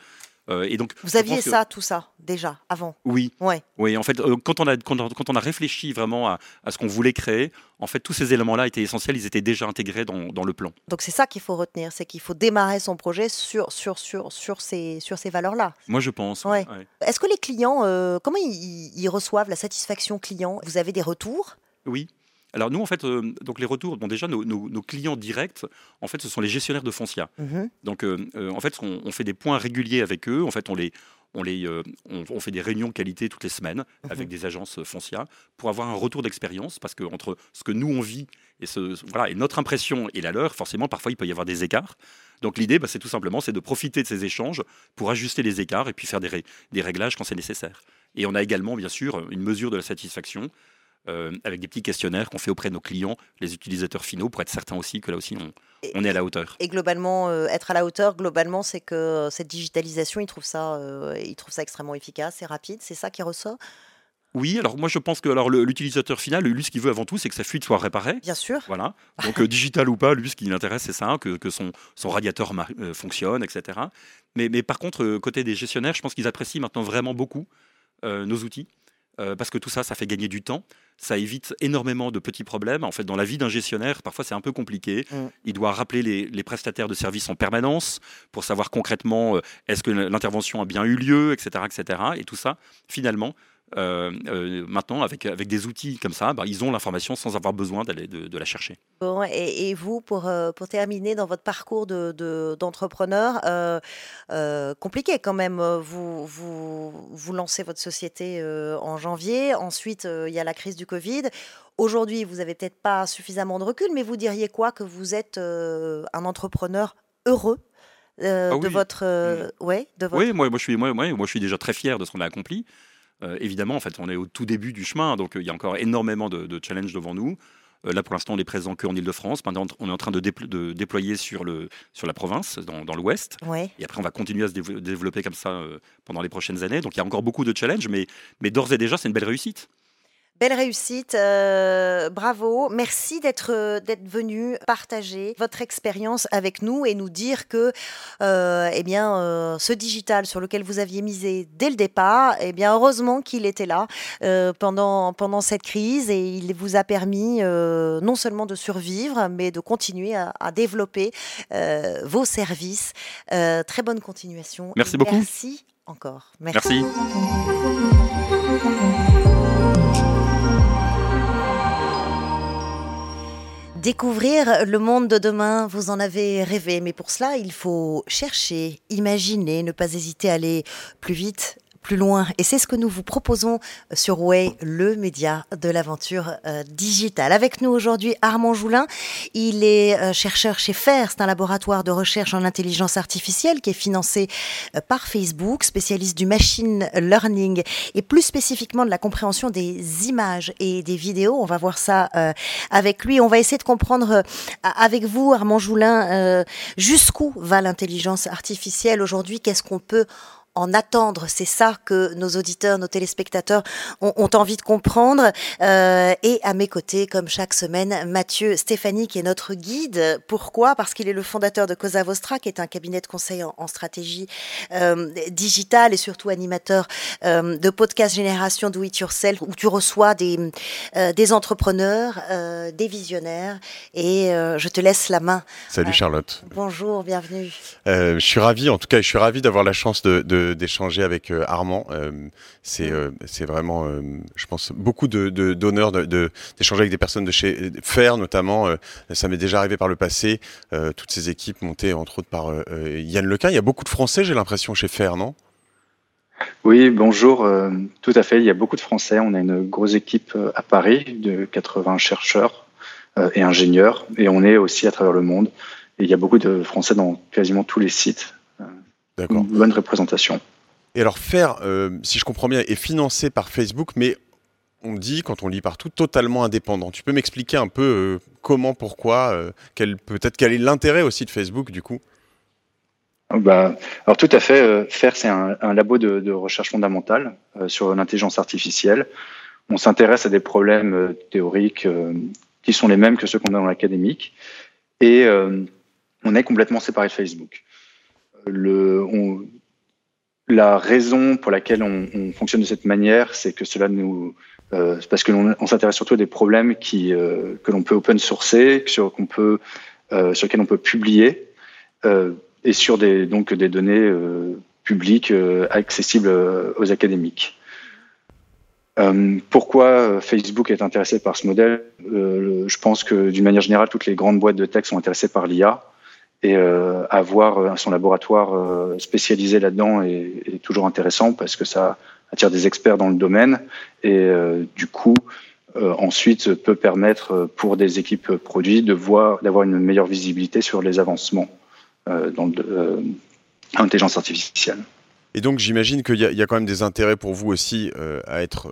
Euh, 0.50 0.66
et 0.68 0.76
donc, 0.76 0.92
Vous 1.02 1.16
aviez 1.16 1.40
ça, 1.40 1.64
tout 1.64 1.80
ça, 1.80 2.10
déjà, 2.18 2.58
avant 2.68 2.94
Oui. 3.06 3.32
Ouais. 3.40 3.62
Oui, 3.78 3.96
en 3.96 4.02
fait, 4.02 4.20
euh, 4.20 4.36
quand, 4.36 4.60
on 4.60 4.66
a, 4.66 4.76
quand, 4.76 5.30
on 5.30 5.36
a 5.36 5.40
réfléchi 5.40 5.94
vraiment 5.94 6.28
à, 6.28 6.38
ce 6.68 6.76
qu'on 6.76 6.86
voulait 6.86 7.14
créer, 7.14 7.50
en 7.78 7.86
fait, 7.86 8.00
tous 8.00 8.12
ces 8.12 8.34
éléments-là 8.34 8.66
étaient 8.66 8.82
essentiels, 8.82 9.16
ils 9.16 9.24
étaient 9.24 9.40
déjà 9.40 9.66
intégrés 9.66 10.04
dans, 10.04 10.26
dans 10.26 10.44
le 10.44 10.52
plan. 10.52 10.70
Donc, 10.88 11.00
c'est 11.00 11.10
ça 11.10 11.26
qu'il 11.26 11.40
faut 11.40 11.56
retenir, 11.56 11.92
c'est 11.92 12.04
qu'il 12.04 12.20
faut 12.20 12.34
démarrer 12.34 12.78
son 12.78 12.96
projet 12.96 13.30
sur, 13.30 13.72
sur, 13.72 13.98
sur, 13.98 14.32
sur 14.32 14.60
ces, 14.60 15.00
sur 15.00 15.16
ces 15.16 15.30
valeurs-là. 15.30 15.72
Moi, 15.88 16.00
je 16.00 16.10
pense. 16.10 16.44
Ouais. 16.44 16.66
Est-ce 17.00 17.18
que 17.20 17.26
les 17.26 17.38
clients, 17.38 17.80
euh, 17.84 18.18
comment 18.22 18.38
ils 18.38 19.08
reçoivent 19.08 19.48
la 19.48 19.56
satisfaction 19.56 20.18
client? 20.18 20.60
Vous 20.64 20.76
avez 20.76 20.92
des 20.92 21.02
retours? 21.02 21.56
Oui. 21.86 22.08
Alors 22.54 22.70
nous, 22.70 22.80
en 22.80 22.86
fait, 22.86 23.04
euh, 23.04 23.34
donc 23.42 23.58
les 23.58 23.66
retours, 23.66 23.96
bon 23.96 24.06
déjà 24.06 24.28
nos, 24.28 24.82
clients 24.82 25.16
directs, 25.16 25.66
en 26.00 26.06
fait, 26.06 26.22
ce 26.22 26.28
sont 26.28 26.40
les 26.40 26.48
gestionnaires 26.48 26.84
de 26.84 26.90
foncia. 26.90 27.28
Mhm. 27.38 27.68
Donc 27.82 28.04
euh, 28.04 28.28
euh, 28.36 28.50
en 28.52 28.60
fait, 28.60 28.78
on, 28.80 29.10
fait 29.10 29.24
des 29.24 29.34
points 29.34 29.58
réguliers 29.58 30.02
avec 30.02 30.28
eux. 30.28 30.42
En 30.44 30.50
fait, 30.50 30.70
on 30.70 30.74
les 30.74 30.92
on, 31.36 31.42
les, 31.42 31.68
on, 32.08 32.38
fait 32.38 32.52
des 32.52 32.60
réunions 32.60 32.92
qualité 32.92 33.28
toutes 33.28 33.42
les 33.42 33.50
semaines 33.50 33.78
mhm. 34.04 34.10
avec 34.12 34.28
des 34.28 34.46
agences 34.46 34.84
foncia 34.84 35.26
pour 35.56 35.68
avoir 35.68 35.88
un 35.88 35.94
retour 35.94 36.22
d'expérience 36.22 36.78
parce 36.78 36.94
que 36.94 37.02
entre 37.02 37.36
ce 37.52 37.64
que 37.64 37.72
nous 37.72 37.88
on 37.88 38.00
vit 38.00 38.28
et, 38.60 38.66
ce, 38.66 39.04
voilà, 39.08 39.28
et 39.28 39.34
notre 39.34 39.58
impression 39.58 40.08
et 40.14 40.20
la 40.20 40.30
leur, 40.30 40.54
forcément 40.54 40.86
parfois 40.86 41.10
il 41.10 41.16
peut 41.16 41.26
y 41.26 41.32
avoir 41.32 41.44
des 41.44 41.64
écarts. 41.64 41.96
Donc 42.40 42.56
l'idée, 42.56 42.78
bah, 42.78 42.86
c'est 42.86 43.00
tout 43.00 43.08
simplement 43.08 43.40
c'est 43.40 43.50
de 43.50 43.58
profiter 43.58 44.00
de 44.00 44.06
ces 44.06 44.24
échanges 44.24 44.62
pour 44.94 45.10
ajuster 45.10 45.42
les 45.42 45.60
écarts 45.60 45.88
et 45.88 45.92
puis 45.92 46.06
faire 46.06 46.20
des, 46.20 46.44
des 46.70 46.82
réglages 46.82 47.16
quand 47.16 47.24
c'est 47.24 47.34
nécessaire. 47.34 47.82
Et 48.14 48.26
on 48.26 48.36
a 48.36 48.42
également 48.42 48.76
bien 48.76 48.88
sûr 48.88 49.26
une 49.32 49.42
mesure 49.42 49.72
de 49.72 49.76
la 49.76 49.82
satisfaction 49.82 50.50
euh, 51.06 51.32
avec 51.44 51.60
des 51.60 51.68
petits 51.68 51.82
questionnaires 51.82 52.30
qu'on 52.30 52.38
fait 52.38 52.50
auprès 52.50 52.70
de 52.70 52.74
nos 52.74 52.80
clients, 52.80 53.18
les 53.40 53.52
utilisateurs 53.52 54.06
finaux, 54.06 54.30
pour 54.30 54.40
être 54.40 54.48
certain 54.48 54.74
aussi 54.76 55.02
que 55.02 55.10
là 55.10 55.18
aussi 55.18 55.36
on, 55.38 55.52
on 55.94 56.02
est 56.02 56.08
à 56.08 56.14
la 56.14 56.24
hauteur. 56.24 56.56
Et 56.60 56.68
globalement, 56.68 57.28
euh, 57.28 57.46
être 57.48 57.70
à 57.70 57.74
la 57.74 57.84
hauteur, 57.84 58.16
globalement, 58.16 58.62
c'est 58.62 58.80
que 58.80 58.94
euh, 58.94 59.30
cette 59.30 59.48
digitalisation, 59.48 60.22
ils 60.22 60.26
trouvent 60.26 60.46
ça, 60.46 60.80
ils 61.22 61.36
trouvent 61.36 61.52
ça 61.52 61.60
extrêmement 61.60 61.94
efficace 61.94 62.40
et 62.40 62.46
rapide. 62.46 62.78
C'est 62.80 62.94
ça 62.94 63.10
qui 63.10 63.22
ressort? 63.22 63.58
Oui, 64.32 64.58
alors 64.58 64.78
moi 64.78 64.88
je 64.88 64.98
pense 64.98 65.20
que 65.20 65.28
alors 65.28 65.50
l'utilisateur 65.50 66.20
final, 66.20 66.42
lui, 66.42 66.64
ce 66.64 66.70
qu'il 66.70 66.80
veut 66.80 66.90
avant 66.90 67.04
tout, 67.04 67.18
c'est 67.18 67.28
que 67.28 67.34
sa 67.34 67.44
fuite 67.44 67.64
soit 67.64 67.78
réparée. 67.78 68.14
Bien 68.22 68.34
sûr. 68.34 68.60
Voilà. 68.66 68.94
Donc 69.22 69.42
digital 69.42 69.88
ou 69.90 69.96
pas, 69.98 70.14
lui, 70.14 70.30
ce 70.30 70.36
qui 70.36 70.46
l'intéresse, 70.46 70.82
c'est 70.84 70.94
ça, 70.94 71.18
que, 71.20 71.36
que 71.36 71.50
son, 71.50 71.70
son 71.94 72.08
radiateur 72.08 72.52
fonctionne, 72.94 73.44
etc. 73.44 73.78
Mais, 74.34 74.48
mais 74.48 74.62
par 74.62 74.78
contre, 74.78 75.18
côté 75.18 75.44
des 75.44 75.54
gestionnaires, 75.54 75.94
je 75.94 76.02
pense 76.02 76.14
qu'ils 76.14 76.26
apprécient 76.26 76.62
maintenant 76.62 76.82
vraiment 76.82 77.14
beaucoup 77.14 77.46
nos 78.02 78.38
outils. 78.38 78.66
Euh, 79.20 79.36
parce 79.36 79.50
que 79.50 79.58
tout 79.58 79.70
ça, 79.70 79.82
ça 79.82 79.94
fait 79.94 80.06
gagner 80.06 80.28
du 80.28 80.42
temps. 80.42 80.64
Ça 80.96 81.18
évite 81.18 81.54
énormément 81.60 82.10
de 82.10 82.18
petits 82.18 82.44
problèmes. 82.44 82.84
En 82.84 82.92
fait, 82.92 83.04
dans 83.04 83.16
la 83.16 83.24
vie 83.24 83.38
d'un 83.38 83.48
gestionnaire, 83.48 84.02
parfois 84.02 84.24
c'est 84.24 84.34
un 84.34 84.40
peu 84.40 84.52
compliqué. 84.52 85.06
Mm. 85.10 85.16
Il 85.44 85.52
doit 85.52 85.72
rappeler 85.72 86.02
les, 86.02 86.42
prestataires 86.44 86.88
de 86.88 86.94
services 86.94 87.28
en 87.28 87.34
permanence 87.34 88.00
pour 88.32 88.44
savoir 88.44 88.70
concrètement 88.70 89.36
euh, 89.36 89.40
est-ce 89.66 89.82
que 89.82 89.90
l'intervention 89.90 90.60
a 90.60 90.64
bien 90.64 90.84
eu 90.84 90.96
lieu, 90.96 91.32
etc., 91.32 91.64
etc. 91.64 91.98
Et 92.16 92.24
tout 92.24 92.36
ça, 92.36 92.58
finalement, 92.88 93.34
euh, 93.76 94.12
euh, 94.28 94.64
maintenant, 94.68 95.02
avec, 95.02 95.26
avec 95.26 95.48
des 95.48 95.66
outils 95.66 95.98
comme 95.98 96.12
ça, 96.12 96.32
bah, 96.32 96.44
ils 96.46 96.62
ont 96.62 96.70
l'information 96.70 97.16
sans 97.16 97.34
avoir 97.34 97.52
besoin 97.52 97.82
d'aller 97.82 98.06
de, 98.06 98.38
la 98.38 98.44
chercher. 98.44 98.78
Bon, 99.00 99.22
et, 99.22 99.74
vous, 99.74 100.00
pour, 100.00 100.28
euh, 100.28 100.52
pour 100.52 100.68
terminer 100.68 101.14
dans 101.14 101.26
votre 101.26 101.42
parcours 101.42 101.86
d'entrepreneur, 101.86 103.40
de, 103.42 104.74
compliqué 104.74 105.18
quand 105.18 105.32
même, 105.32 105.60
vous, 105.80 106.26
vous, 106.26 106.90
vous 107.10 107.32
lancez 107.32 107.62
votre 107.62 107.80
société 107.80 108.42
en 108.80 108.96
janvier, 108.96 109.54
ensuite 109.54 110.04
il 110.04 110.32
y 110.32 110.38
a 110.38 110.44
la 110.44 110.54
crise 110.54 110.76
du 110.76 110.86
Covid. 110.86 111.22
Aujourd'hui, 111.76 112.22
vous 112.22 112.36
n'avez 112.36 112.54
peut-être 112.54 112.80
pas 112.80 113.06
suffisamment 113.06 113.58
de 113.58 113.64
recul, 113.64 113.88
mais 113.92 114.02
vous 114.02 114.16
diriez 114.16 114.48
quoi 114.48 114.70
que 114.70 114.84
vous 114.84 115.14
êtes 115.14 115.38
un 115.38 116.24
entrepreneur 116.24 116.94
heureux 117.26 117.58
ah 118.20 118.56
de, 118.56 118.68
votre, 118.68 119.04
mmh. 119.04 119.64
ouais, 119.64 119.88
de 119.98 120.06
votre... 120.06 120.24
Oui, 120.24 120.32
moi, 120.32 120.48
moi, 120.48 120.58
je 120.58 120.62
suis, 120.62 120.76
moi, 120.76 120.94
moi, 120.94 121.06
je 121.18 121.26
suis 121.26 121.40
déjà 121.40 121.58
très 121.58 121.72
fier 121.72 121.98
de 121.98 122.04
ce 122.04 122.12
qu'on 122.12 122.20
a 122.20 122.26
accompli. 122.26 122.64
Évidemment, 123.40 123.76
en 123.76 123.80
fait, 123.80 123.98
on 123.98 124.08
est 124.08 124.16
au 124.16 124.26
tout 124.26 124.44
début 124.44 124.72
du 124.72 124.84
chemin, 124.84 125.16
donc 125.16 125.32
il 125.36 125.42
y 125.42 125.50
a 125.50 125.54
encore 125.54 125.76
énormément 125.76 126.28
de, 126.28 126.46
de 126.46 126.60
challenges 126.62 126.92
devant 126.92 127.14
nous. 127.14 127.38
Euh, 127.86 127.92
là, 127.92 128.02
pour 128.02 128.14
l'instant, 128.14 128.34
on 128.34 128.38
est 128.38 128.44
présent 128.44 128.74
qu'en 128.74 128.94
Ile-de-France. 128.94 129.44
Maintenant, 129.44 129.66
on 129.78 129.88
est 129.88 129.92
en 129.92 129.96
train 129.96 130.10
de, 130.10 130.20
déployer 130.20 131.16
sur, 131.16 131.44
le, 131.44 131.68
sur 131.92 132.06
la 132.06 132.14
province, 132.14 132.58
dans, 132.58 132.94
l'Ouest. 132.94 133.36
Et 133.78 133.84
après, 133.84 133.98
on 133.98 134.02
va 134.02 134.10
continuer 134.10 134.44
à 134.44 134.48
se 134.48 134.52
développer 134.52 135.22
comme 135.22 135.34
ça 135.34 135.50
euh, 135.50 135.78
pendant 136.04 136.22
les 136.22 136.28
prochaines 136.28 136.62
années. 136.62 136.80
Donc, 136.80 136.94
il 136.94 136.98
y 136.98 137.00
a 137.00 137.04
encore 137.04 137.22
beaucoup 137.22 137.44
de 137.44 137.56
challenges, 137.56 137.88
mais, 137.88 138.06
mais 138.40 138.50
d'ores 138.50 138.72
et 138.72 138.78
déjà, 138.78 138.96
c'est 138.96 139.08
une 139.08 139.14
belle 139.14 139.24
réussite. 139.24 139.68
Belle 140.40 140.52
réussite, 140.52 141.14
euh, 141.14 142.10
bravo. 142.10 142.68
Merci 142.68 143.20
d'être 143.20 143.52
euh, 143.52 143.78
d'être 143.78 144.08
venu 144.08 144.56
partager 144.66 145.36
votre 145.38 145.62
expérience 145.62 146.26
avec 146.32 146.60
nous 146.60 146.84
et 146.84 146.96
nous 146.96 147.08
dire 147.08 147.46
que 147.46 147.72
euh, 148.20 148.68
eh 148.74 148.82
bien 148.82 149.56
ce 149.60 149.72
digital 149.72 150.26
sur 150.26 150.40
lequel 150.40 150.64
vous 150.64 150.80
aviez 150.80 151.02
misé 151.02 151.46
dès 151.56 151.70
le 151.70 151.76
départ, 151.76 152.34
eh 152.40 152.52
bien 152.52 152.74
heureusement 152.74 153.22
qu'il 153.22 153.46
était 153.46 153.66
là 153.66 153.86
pendant 154.58 155.12
pendant 155.12 155.40
cette 155.40 155.62
crise 155.62 156.10
et 156.10 156.36
il 156.36 156.52
vous 156.54 156.74
a 156.74 156.82
permis 156.82 157.40
non 157.40 158.16
seulement 158.16 158.46
de 158.46 158.56
survivre 158.56 159.28
mais 159.28 159.52
de 159.52 159.60
continuer 159.60 160.16
à, 160.16 160.32
développer 160.52 161.12
vos 162.02 162.24
services. 162.24 162.92
très 163.28 163.82
bonne 163.84 164.00
continuation. 164.00 164.72
Merci 164.76 164.96
beaucoup. 164.96 165.14
Merci 165.14 165.64
encore. 165.86 166.32
merci. 166.40 166.82
Découvrir 173.84 174.64
le 174.64 174.78
monde 174.78 175.08
de 175.08 175.18
demain, 175.18 175.66
vous 175.66 175.90
en 175.90 176.00
avez 176.00 176.42
rêvé, 176.42 176.80
mais 176.80 176.94
pour 176.94 177.10
cela, 177.10 177.36
il 177.36 177.52
faut 177.52 178.02
chercher, 178.06 178.80
imaginer, 178.88 179.62
ne 179.62 179.72
pas 179.72 179.92
hésiter 179.92 180.30
à 180.30 180.34
aller 180.34 180.64
plus 181.02 181.12
vite 181.12 181.58
plus 181.84 181.96
loin. 181.96 182.26
Et 182.38 182.42
c'est 182.42 182.58
ce 182.58 182.66
que 182.66 182.74
nous 182.74 182.88
vous 182.88 183.02
proposons 183.02 183.60
sur 183.92 184.20
Way, 184.22 184.56
le 184.62 184.96
média 184.96 185.44
de 185.56 185.68
l'aventure 185.68 186.32
euh, 186.46 186.64
digitale. 186.64 187.30
Avec 187.30 187.60
nous 187.60 187.70
aujourd'hui, 187.70 188.16
Armand 188.22 188.54
Joulin. 188.54 188.86
Il 189.34 189.62
est 189.62 189.96
euh, 190.00 190.14
chercheur 190.14 190.58
chez 190.58 190.72
FAIR. 190.72 191.10
C'est 191.10 191.20
un 191.20 191.26
laboratoire 191.26 191.84
de 191.84 191.90
recherche 191.90 192.32
en 192.32 192.42
intelligence 192.42 192.96
artificielle 192.96 193.60
qui 193.60 193.70
est 193.70 193.74
financé 193.74 194.28
euh, 194.74 194.80
par 194.88 195.06
Facebook, 195.06 195.62
spécialiste 195.62 196.16
du 196.16 196.24
machine 196.24 196.88
learning 196.94 197.62
et 197.94 198.00
plus 198.00 198.22
spécifiquement 198.22 198.86
de 198.86 198.90
la 198.90 198.98
compréhension 198.98 199.50
des 199.50 200.08
images 200.08 200.54
et 200.60 200.82
des 200.82 200.96
vidéos. 200.96 201.36
On 201.38 201.44
va 201.44 201.58
voir 201.58 201.76
ça 201.76 202.08
avec 202.70 203.04
lui. 203.04 203.20
On 203.20 203.26
va 203.26 203.38
essayer 203.38 203.58
de 203.58 203.62
comprendre 203.62 204.22
avec 204.62 205.04
vous, 205.04 205.34
Armand 205.34 205.58
Joulin, 205.58 206.44
jusqu'où 206.78 207.32
va 207.36 207.60
l'intelligence 207.60 208.26
artificielle 208.26 209.02
aujourd'hui? 209.02 209.40
Qu'est-ce 209.40 209.62
qu'on 209.62 209.78
peut 209.78 210.06
en 210.54 210.72
attendre. 210.72 211.26
C'est 211.28 211.44
ça 211.44 211.76
que 211.84 212.14
nos 212.14 212.30
auditeurs, 212.30 212.78
nos 212.78 212.86
téléspectateurs 212.86 213.62
ont, 214.00 214.30
envie 214.34 214.56
de 214.56 214.62
comprendre. 214.62 215.32
Euh, 215.60 216.14
et 216.22 216.40
à 216.42 216.54
mes 216.54 216.68
côtés, 216.68 217.06
comme 217.06 217.28
chaque 217.28 217.54
semaine, 217.54 218.08
Mathieu 218.08 218.56
Stéphanie, 218.56 219.08
qui 219.08 219.18
est 219.18 219.22
notre 219.22 219.54
guide. 219.54 220.20
Pourquoi? 220.28 220.74
Parce 220.74 220.94
qu'il 220.94 221.08
est 221.08 221.12
le 221.12 221.22
fondateur 221.22 221.66
de 221.66 221.74
Cosa 221.74 222.02
Vostra, 222.02 222.38
qui 222.38 222.48
est 222.48 222.60
un 222.60 222.66
cabinet 222.66 223.00
de 223.00 223.06
conseil 223.06 223.42
en, 223.42 223.66
stratégie 223.66 224.28
euh, 224.72 225.10
digitale 225.30 225.94
et 225.94 225.96
surtout 225.96 226.28
animateur 226.28 226.86
euh, 227.24 227.56
de 227.56 227.70
podcast 227.70 228.14
Génération 228.14 228.70
Do 228.70 228.82
It 228.84 228.98
Yourself, 228.98 229.42
où 229.42 229.54
tu 229.56 229.66
reçois 229.66 230.14
des, 230.14 230.38
des 231.16 231.32
entrepreneurs, 231.32 232.20
des 232.72 232.88
visionnaires. 232.88 233.58
Et 233.94 234.26
je 234.28 234.68
te 234.68 234.80
laisse 234.80 235.08
la 235.08 235.20
main. 235.20 235.42
Salut 235.68 235.92
Charlotte. 235.92 236.44
Bonjour, 236.54 237.02
bienvenue. 237.02 237.52
je 237.86 238.18
suis 238.20 238.40
ravi, 238.40 238.68
en 238.68 238.78
tout 238.78 238.86
cas, 238.86 238.98
je 238.98 239.08
suis 239.08 239.18
ravi 239.18 239.42
d'avoir 239.42 239.64
la 239.64 239.72
chance 239.72 240.02
de 240.02 240.43
d'échanger 240.52 241.02
avec 241.02 241.30
euh, 241.30 241.44
Armand. 241.48 241.86
Euh, 241.90 242.28
c'est 242.62 242.90
euh, 242.90 243.10
c'est 243.24 243.46
vraiment, 243.46 243.86
je 244.36 244.46
pense, 244.46 244.72
beaucoup 244.72 245.08
d'honneur 245.08 245.92
de, 245.92 246.30
d'échanger 246.58 246.80
avec 246.80 246.90
des 246.90 246.98
personnes 246.98 247.24
de 247.24 247.30
chez 247.30 247.72
Fer, 247.82 248.18
notamment. 248.18 248.68
ça 249.10 249.28
m'est 249.28 249.38
déjà 249.38 249.60
arrivé 249.60 249.76
par 249.76 249.88
le 249.88 249.96
passé. 249.96 250.40
toutes 250.70 251.10
ces 251.10 251.30
équipes 251.30 251.62
montées, 251.62 251.92
entre 251.92 252.18
autres, 252.18 252.28
par 252.28 252.52
Yann 252.86 253.24
Lequin. 253.24 253.50
Il 253.50 253.54
y 253.54 253.58
a 253.58 253.62
beaucoup 253.62 253.84
de 253.84 253.88
Français, 253.88 254.24
j'ai 254.24 254.34
l'impression, 254.34 254.74
chez 254.74 254.88
Fer, 254.88 255.16
non? 255.16 255.34
Oui, 256.64 256.90
bonjour. 256.90 257.48
tout 258.02 258.12
à 258.14 258.22
fait. 258.22 258.38
Il 258.38 258.44
y 258.44 258.50
a 258.50 258.54
beaucoup 258.54 258.76
de 258.76 258.80
Français. 258.80 259.18
On 259.20 259.34
a 259.34 259.40
une 259.40 259.68
grosse 259.68 259.94
équipe 259.94 260.36
à 260.54 260.62
Paris 260.62 261.16
de 261.18 261.44
80 261.44 261.98
chercheurs 261.98 262.66
et 263.34 263.42
ingénieurs. 263.42 264.06
Et 264.18 264.28
on 264.28 264.42
est 264.42 264.56
aussi 264.56 264.86
à 264.86 264.92
travers 264.92 265.12
le 265.12 265.22
monde. 265.22 265.50
Et 265.98 266.04
il 266.04 266.10
y 266.10 266.14
a 266.14 266.18
beaucoup 266.18 266.38
de 266.38 266.62
Français 266.62 266.94
dans 266.94 267.20
quasiment 267.30 267.64
tous 267.64 267.80
les 267.80 267.88
sites 267.88 268.34
une 269.18 269.42
bonne 269.42 269.72
représentation. 269.72 270.40
Et 270.94 271.00
alors 271.00 271.18
faire, 271.18 271.56
euh, 271.62 271.90
si 272.02 272.18
je 272.18 272.24
comprends 272.24 272.48
bien, 272.48 272.60
est 272.60 272.74
financé 272.74 273.30
par 273.30 273.48
Facebook, 273.48 273.90
mais 273.96 274.16
on 274.82 274.94
dit, 274.94 275.22
quand 275.22 275.42
on 275.42 275.48
lit 275.48 275.60
partout, 275.60 275.88
totalement 275.88 276.44
indépendant. 276.44 276.90
Tu 276.90 277.02
peux 277.02 277.12
m'expliquer 277.12 277.56
un 277.56 277.68
peu 277.68 277.82
euh, 277.82 278.30
comment, 278.42 278.74
pourquoi, 278.74 279.32
euh, 279.32 279.50
peut-être 280.06 280.36
quel 280.36 280.52
est 280.52 280.58
l'intérêt 280.58 281.02
aussi 281.02 281.24
de 281.24 281.30
Facebook 281.30 281.70
du 281.70 281.82
coup? 281.82 282.00
Bah, 283.34 283.76
alors 284.06 284.16
tout 284.16 284.28
à 284.30 284.38
fait, 284.38 284.86
FAIR 284.90 285.16
c'est 285.16 285.28
un, 285.28 285.74
labo 285.74 285.98
de, 285.98 286.30
recherche 286.30 286.70
fondamentale 286.70 287.34
sur 287.66 287.94
l'intelligence 287.94 288.38
artificielle. 288.38 289.06
On 289.70 289.78
s'intéresse 289.78 290.26
à 290.26 290.28
des 290.28 290.40
problèmes 290.40 291.16
théoriques 291.32 291.88
qui 292.62 292.72
sont 292.72 292.86
les 292.86 292.98
mêmes 292.98 293.16
que 293.16 293.26
ceux 293.26 293.38
qu'on 293.38 293.54
a 293.54 293.58
dans 293.58 293.64
l'académique 293.64 294.34
et 295.00 295.26
on 296.22 296.34
est 296.36 296.44
complètement 296.44 296.80
séparé 296.80 297.08
de 297.08 297.12
Facebook 297.12 297.63
la 300.48 300.78
raison 300.78 301.36
pour 301.36 301.50
laquelle 301.50 301.82
on, 301.82 302.32
fonctionne 302.32 302.60
de 302.60 302.66
cette 302.66 302.84
manière, 302.84 303.34
c'est 303.34 303.52
que 303.52 303.64
cela 303.64 303.88
nous, 303.88 304.34
euh, 304.72 305.00
parce 305.08 305.22
que 305.22 305.32
l'on 305.32 305.54
on 305.58 305.66
s'intéresse 305.66 305.96
surtout 305.96 306.14
à 306.14 306.16
des 306.16 306.26
problèmes 306.26 306.74
euh, 306.94 307.54
que 307.62 307.72
l'on 307.72 307.82
peut 307.82 307.94
open 307.94 308.18
sourcer, 308.18 308.84
sur 308.86 309.12
euh, 309.38 309.58
lesquels 310.12 310.60
on 310.60 310.66
peut 310.66 310.78
publier, 310.78 311.48
et 312.64 312.72
sur 312.74 312.98
des 312.98 313.26
des 313.26 313.68
données 313.68 314.12
publiques 314.82 315.32
accessibles 315.70 316.28
aux 316.76 316.92
académiques. 316.92 317.58
pourquoi 319.48 320.20
Facebook 320.20 320.70
est 320.70 320.82
intéressé 320.82 321.18
par 321.22 321.34
ce 321.34 321.46
modèle? 321.46 321.82
Je 322.06 322.78
pense 322.78 323.04
que 323.04 323.30
d'une 323.30 323.44
manière 323.44 323.62
générale, 323.62 323.88
toutes 323.88 324.04
les 324.04 324.14
grandes 324.14 324.38
boîtes 324.38 324.56
de 324.56 324.66
tech 324.66 324.84
sont 324.84 324.98
intéressées 324.98 325.28
par 325.28 325.46
l'IA 325.46 325.82
et 326.44 326.56
euh, 326.56 327.06
avoir 327.08 327.58
euh, 327.58 327.76
son 327.76 327.90
laboratoire 327.90 328.54
euh, 328.54 328.98
spécialisé 328.98 329.58
là-dedans 329.58 330.02
est, 330.02 330.60
toujours 330.62 330.86
intéressant 330.86 331.32
parce 331.32 331.56
que 331.56 331.64
ça 331.64 331.98
attire 332.32 332.50
des 332.50 332.66
experts 332.66 332.98
dans 332.98 333.08
le 333.08 333.16
domaine 333.16 333.60
et 334.02 334.28
du 334.74 334.86
coup 334.86 335.14
ensuite 335.76 336.54
peut 336.54 336.74
permettre 336.74 337.48
pour 337.56 337.76
des 337.76 337.98
équipes 337.98 338.36
produits 338.36 338.82
de 338.82 338.94
voir 338.94 339.40
d'avoir 339.42 339.64
une 339.64 339.78
meilleure 339.78 340.06
visibilité 340.06 340.62
sur 340.62 340.80
les 340.80 340.98
avancements 340.98 341.48
dans 342.06 342.50
l'intelligence 343.78 344.16
artificielle. 344.16 344.78
Et 345.34 345.42
donc 345.42 345.58
j'imagine 345.58 346.02
qu'il 346.02 346.16
y, 346.16 346.42
a 346.42 346.46
quand 346.46 346.56
même 346.56 346.64
des 346.64 346.82
intérêts 346.82 347.16
pour 347.16 347.34
vous 347.34 347.50
aussi 347.50 347.92
à 348.26 348.42
être 348.42 348.68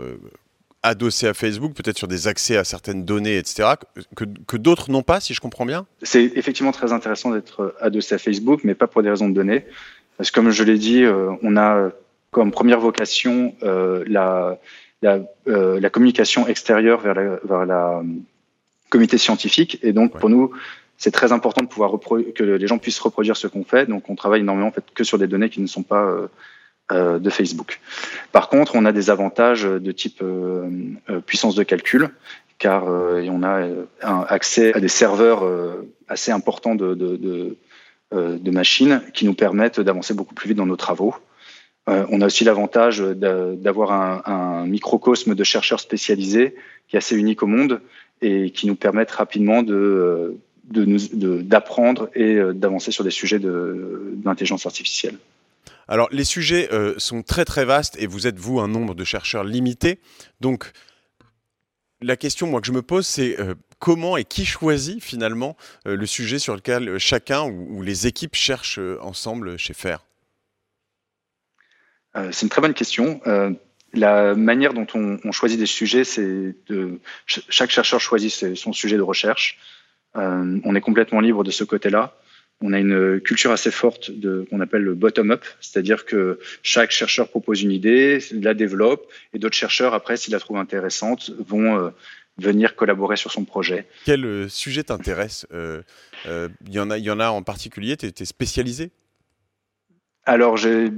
adossé 0.82 1.28
à 1.28 1.34
Facebook, 1.34 1.74
peut-être 1.74 1.98
sur 1.98 2.08
des 2.08 2.28
accès 2.28 2.56
à 2.56 2.64
certaines 2.64 3.04
données, 3.04 3.38
etc., 3.38 3.70
que, 4.16 4.24
que 4.46 4.56
d'autres 4.56 4.90
n'ont 4.90 5.02
pas, 5.02 5.20
si 5.20 5.34
je 5.34 5.40
comprends 5.40 5.66
bien? 5.66 5.86
C'est 6.02 6.32
effectivement 6.34 6.72
très 6.72 6.92
intéressant 6.92 7.30
d'être 7.30 7.74
adossé 7.80 8.14
à 8.14 8.18
Facebook, 8.18 8.60
mais 8.64 8.74
pas 8.74 8.86
pour 8.86 9.02
des 9.02 9.10
raisons 9.10 9.28
de 9.28 9.34
données. 9.34 9.64
Parce 10.16 10.30
que 10.30 10.34
comme 10.34 10.50
je 10.50 10.64
l'ai 10.64 10.78
dit, 10.78 11.04
euh, 11.04 11.30
on 11.42 11.56
a 11.56 11.90
comme 12.30 12.50
première 12.50 12.80
vocation 12.80 13.54
euh, 13.62 14.04
la, 14.06 14.58
la, 15.02 15.20
euh, 15.48 15.78
la, 15.80 15.90
communication 15.90 16.46
extérieure 16.46 17.00
vers 17.00 17.14
la, 17.14 17.38
vers 17.44 17.66
la 17.66 18.02
comité 18.88 19.18
scientifique. 19.18 19.78
Et 19.82 19.92
donc, 19.92 20.18
pour 20.18 20.30
nous, 20.30 20.52
c'est 20.96 21.10
très 21.10 21.32
important 21.32 21.62
de 21.62 21.68
pouvoir 21.68 21.92
que 22.34 22.42
les 22.42 22.66
gens 22.66 22.78
puissent 22.78 23.00
reproduire 23.00 23.36
ce 23.36 23.46
qu'on 23.46 23.64
fait. 23.64 23.86
Donc, 23.86 24.08
on 24.08 24.14
travaille 24.14 24.40
énormément 24.40 24.68
en 24.68 24.72
fait, 24.72 24.84
que 24.94 25.04
sur 25.04 25.18
des 25.18 25.26
données 25.26 25.50
qui 25.50 25.60
ne 25.60 25.66
sont 25.66 25.82
pas 25.82 26.08
de 26.92 27.30
Facebook. 27.30 27.80
Par 28.32 28.48
contre, 28.48 28.74
on 28.74 28.84
a 28.84 28.92
des 28.92 29.10
avantages 29.10 29.64
de 29.64 29.92
type 29.92 30.20
euh, 30.22 30.68
euh, 31.10 31.20
puissance 31.20 31.54
de 31.54 31.62
calcul, 31.62 32.10
car 32.58 32.84
on 32.86 33.42
a 33.42 33.66
accès 34.28 34.72
à 34.72 34.78
des 34.78 34.86
serveurs 34.86 35.42
assez 36.06 36.30
importants 36.30 36.76
de, 36.76 37.56
machines 38.46 39.02
qui 39.14 39.24
nous 39.24 39.34
permettent 39.34 39.80
d'avancer 39.80 40.14
beaucoup 40.14 40.34
plus 40.34 40.46
vite 40.46 40.58
dans 40.58 40.66
nos 40.66 40.76
travaux. 40.76 41.12
on 41.88 42.20
a 42.20 42.26
aussi 42.26 42.44
l'avantage 42.44 43.00
d'avoir 43.00 43.90
un, 44.28 44.64
microcosme 44.66 45.34
de 45.34 45.42
chercheurs 45.42 45.80
spécialisés 45.80 46.54
qui 46.86 46.94
est 46.94 46.98
assez 46.98 47.16
unique 47.16 47.42
au 47.42 47.48
monde 47.48 47.80
et 48.20 48.52
qui 48.52 48.68
nous 48.68 48.76
permettent 48.76 49.10
rapidement 49.10 49.64
de, 49.64 50.36
d'apprendre 50.62 52.10
et 52.14 52.38
d'avancer 52.54 52.92
sur 52.92 53.02
des 53.02 53.10
sujets 53.10 53.40
d'intelligence 53.40 54.66
artificielle. 54.66 55.16
Alors, 55.92 56.08
les 56.10 56.24
sujets 56.24 56.72
euh, 56.72 56.94
sont 56.96 57.22
très 57.22 57.44
très 57.44 57.66
vastes 57.66 58.00
et 58.00 58.06
vous 58.06 58.26
êtes, 58.26 58.38
vous, 58.38 58.60
un 58.60 58.66
nombre 58.66 58.94
de 58.94 59.04
chercheurs 59.04 59.44
limité. 59.44 59.98
Donc, 60.40 60.72
la 62.00 62.16
question, 62.16 62.46
moi, 62.46 62.62
que 62.62 62.66
je 62.66 62.72
me 62.72 62.80
pose, 62.80 63.06
c'est 63.06 63.38
euh, 63.38 63.54
comment 63.78 64.16
et 64.16 64.24
qui 64.24 64.46
choisit 64.46 65.04
finalement 65.04 65.54
euh, 65.86 65.94
le 65.94 66.06
sujet 66.06 66.38
sur 66.38 66.54
lequel 66.54 66.96
chacun 66.96 67.42
ou, 67.42 67.82
les 67.82 68.06
équipes 68.06 68.34
cherchent 68.34 68.80
ensemble 69.02 69.58
chez 69.58 69.74
FAIR? 69.74 70.02
C'est 72.14 72.42
une 72.42 72.48
très 72.48 72.62
bonne 72.62 72.72
question. 72.72 73.20
la 73.92 74.34
manière 74.34 74.72
dont 74.72 74.86
on, 74.94 75.32
choisit 75.32 75.58
des 75.58 75.66
sujets, 75.66 76.04
c'est 76.04 76.54
de 76.68 77.00
chaque 77.26 77.70
chercheur 77.70 78.00
choisit 78.00 78.54
son 78.54 78.72
sujet 78.72 78.96
de 78.96 79.02
recherche. 79.02 79.58
On 80.14 80.74
est 80.74 80.80
complètement 80.80 81.20
libre 81.20 81.44
de 81.44 81.50
ce 81.50 81.64
côté-là. 81.64 82.14
On 82.62 82.72
a 82.72 82.78
une 82.78 83.20
culture 83.20 83.52
assez 83.52 83.70
forte 83.70 84.10
de 84.10 84.46
qu'on 84.48 84.60
appelle 84.60 84.82
le 84.82 84.94
bottom-up, 84.94 85.44
c'est-à-dire 85.60 86.04
que 86.04 86.38
chaque 86.62 86.90
chercheur 86.90 87.28
propose 87.28 87.62
une 87.62 87.72
idée, 87.72 88.18
la 88.32 88.54
développe, 88.54 89.10
et 89.34 89.38
d'autres 89.38 89.56
chercheurs 89.56 89.94
après, 89.94 90.16
s'ils 90.16 90.32
la 90.32 90.40
trouvent 90.40 90.58
intéressante, 90.58 91.30
vont 91.38 91.78
euh, 91.78 91.90
venir 92.38 92.76
collaborer 92.76 93.16
sur 93.16 93.32
son 93.32 93.44
projet. 93.44 93.86
Quel 94.04 94.24
euh, 94.24 94.48
sujet 94.48 94.84
t'intéresse 94.84 95.46
Il 95.52 96.74
y 96.74 96.78
en 96.78 96.90
a, 96.90 96.98
y 96.98 97.10
en 97.10 97.20
a 97.20 97.28
en 97.28 97.42
particulier. 97.42 97.96
Tu 97.96 98.06
es, 98.06 98.24
spécialisé? 98.24 98.90
Alors 100.24 100.56
j'ai 100.56 100.90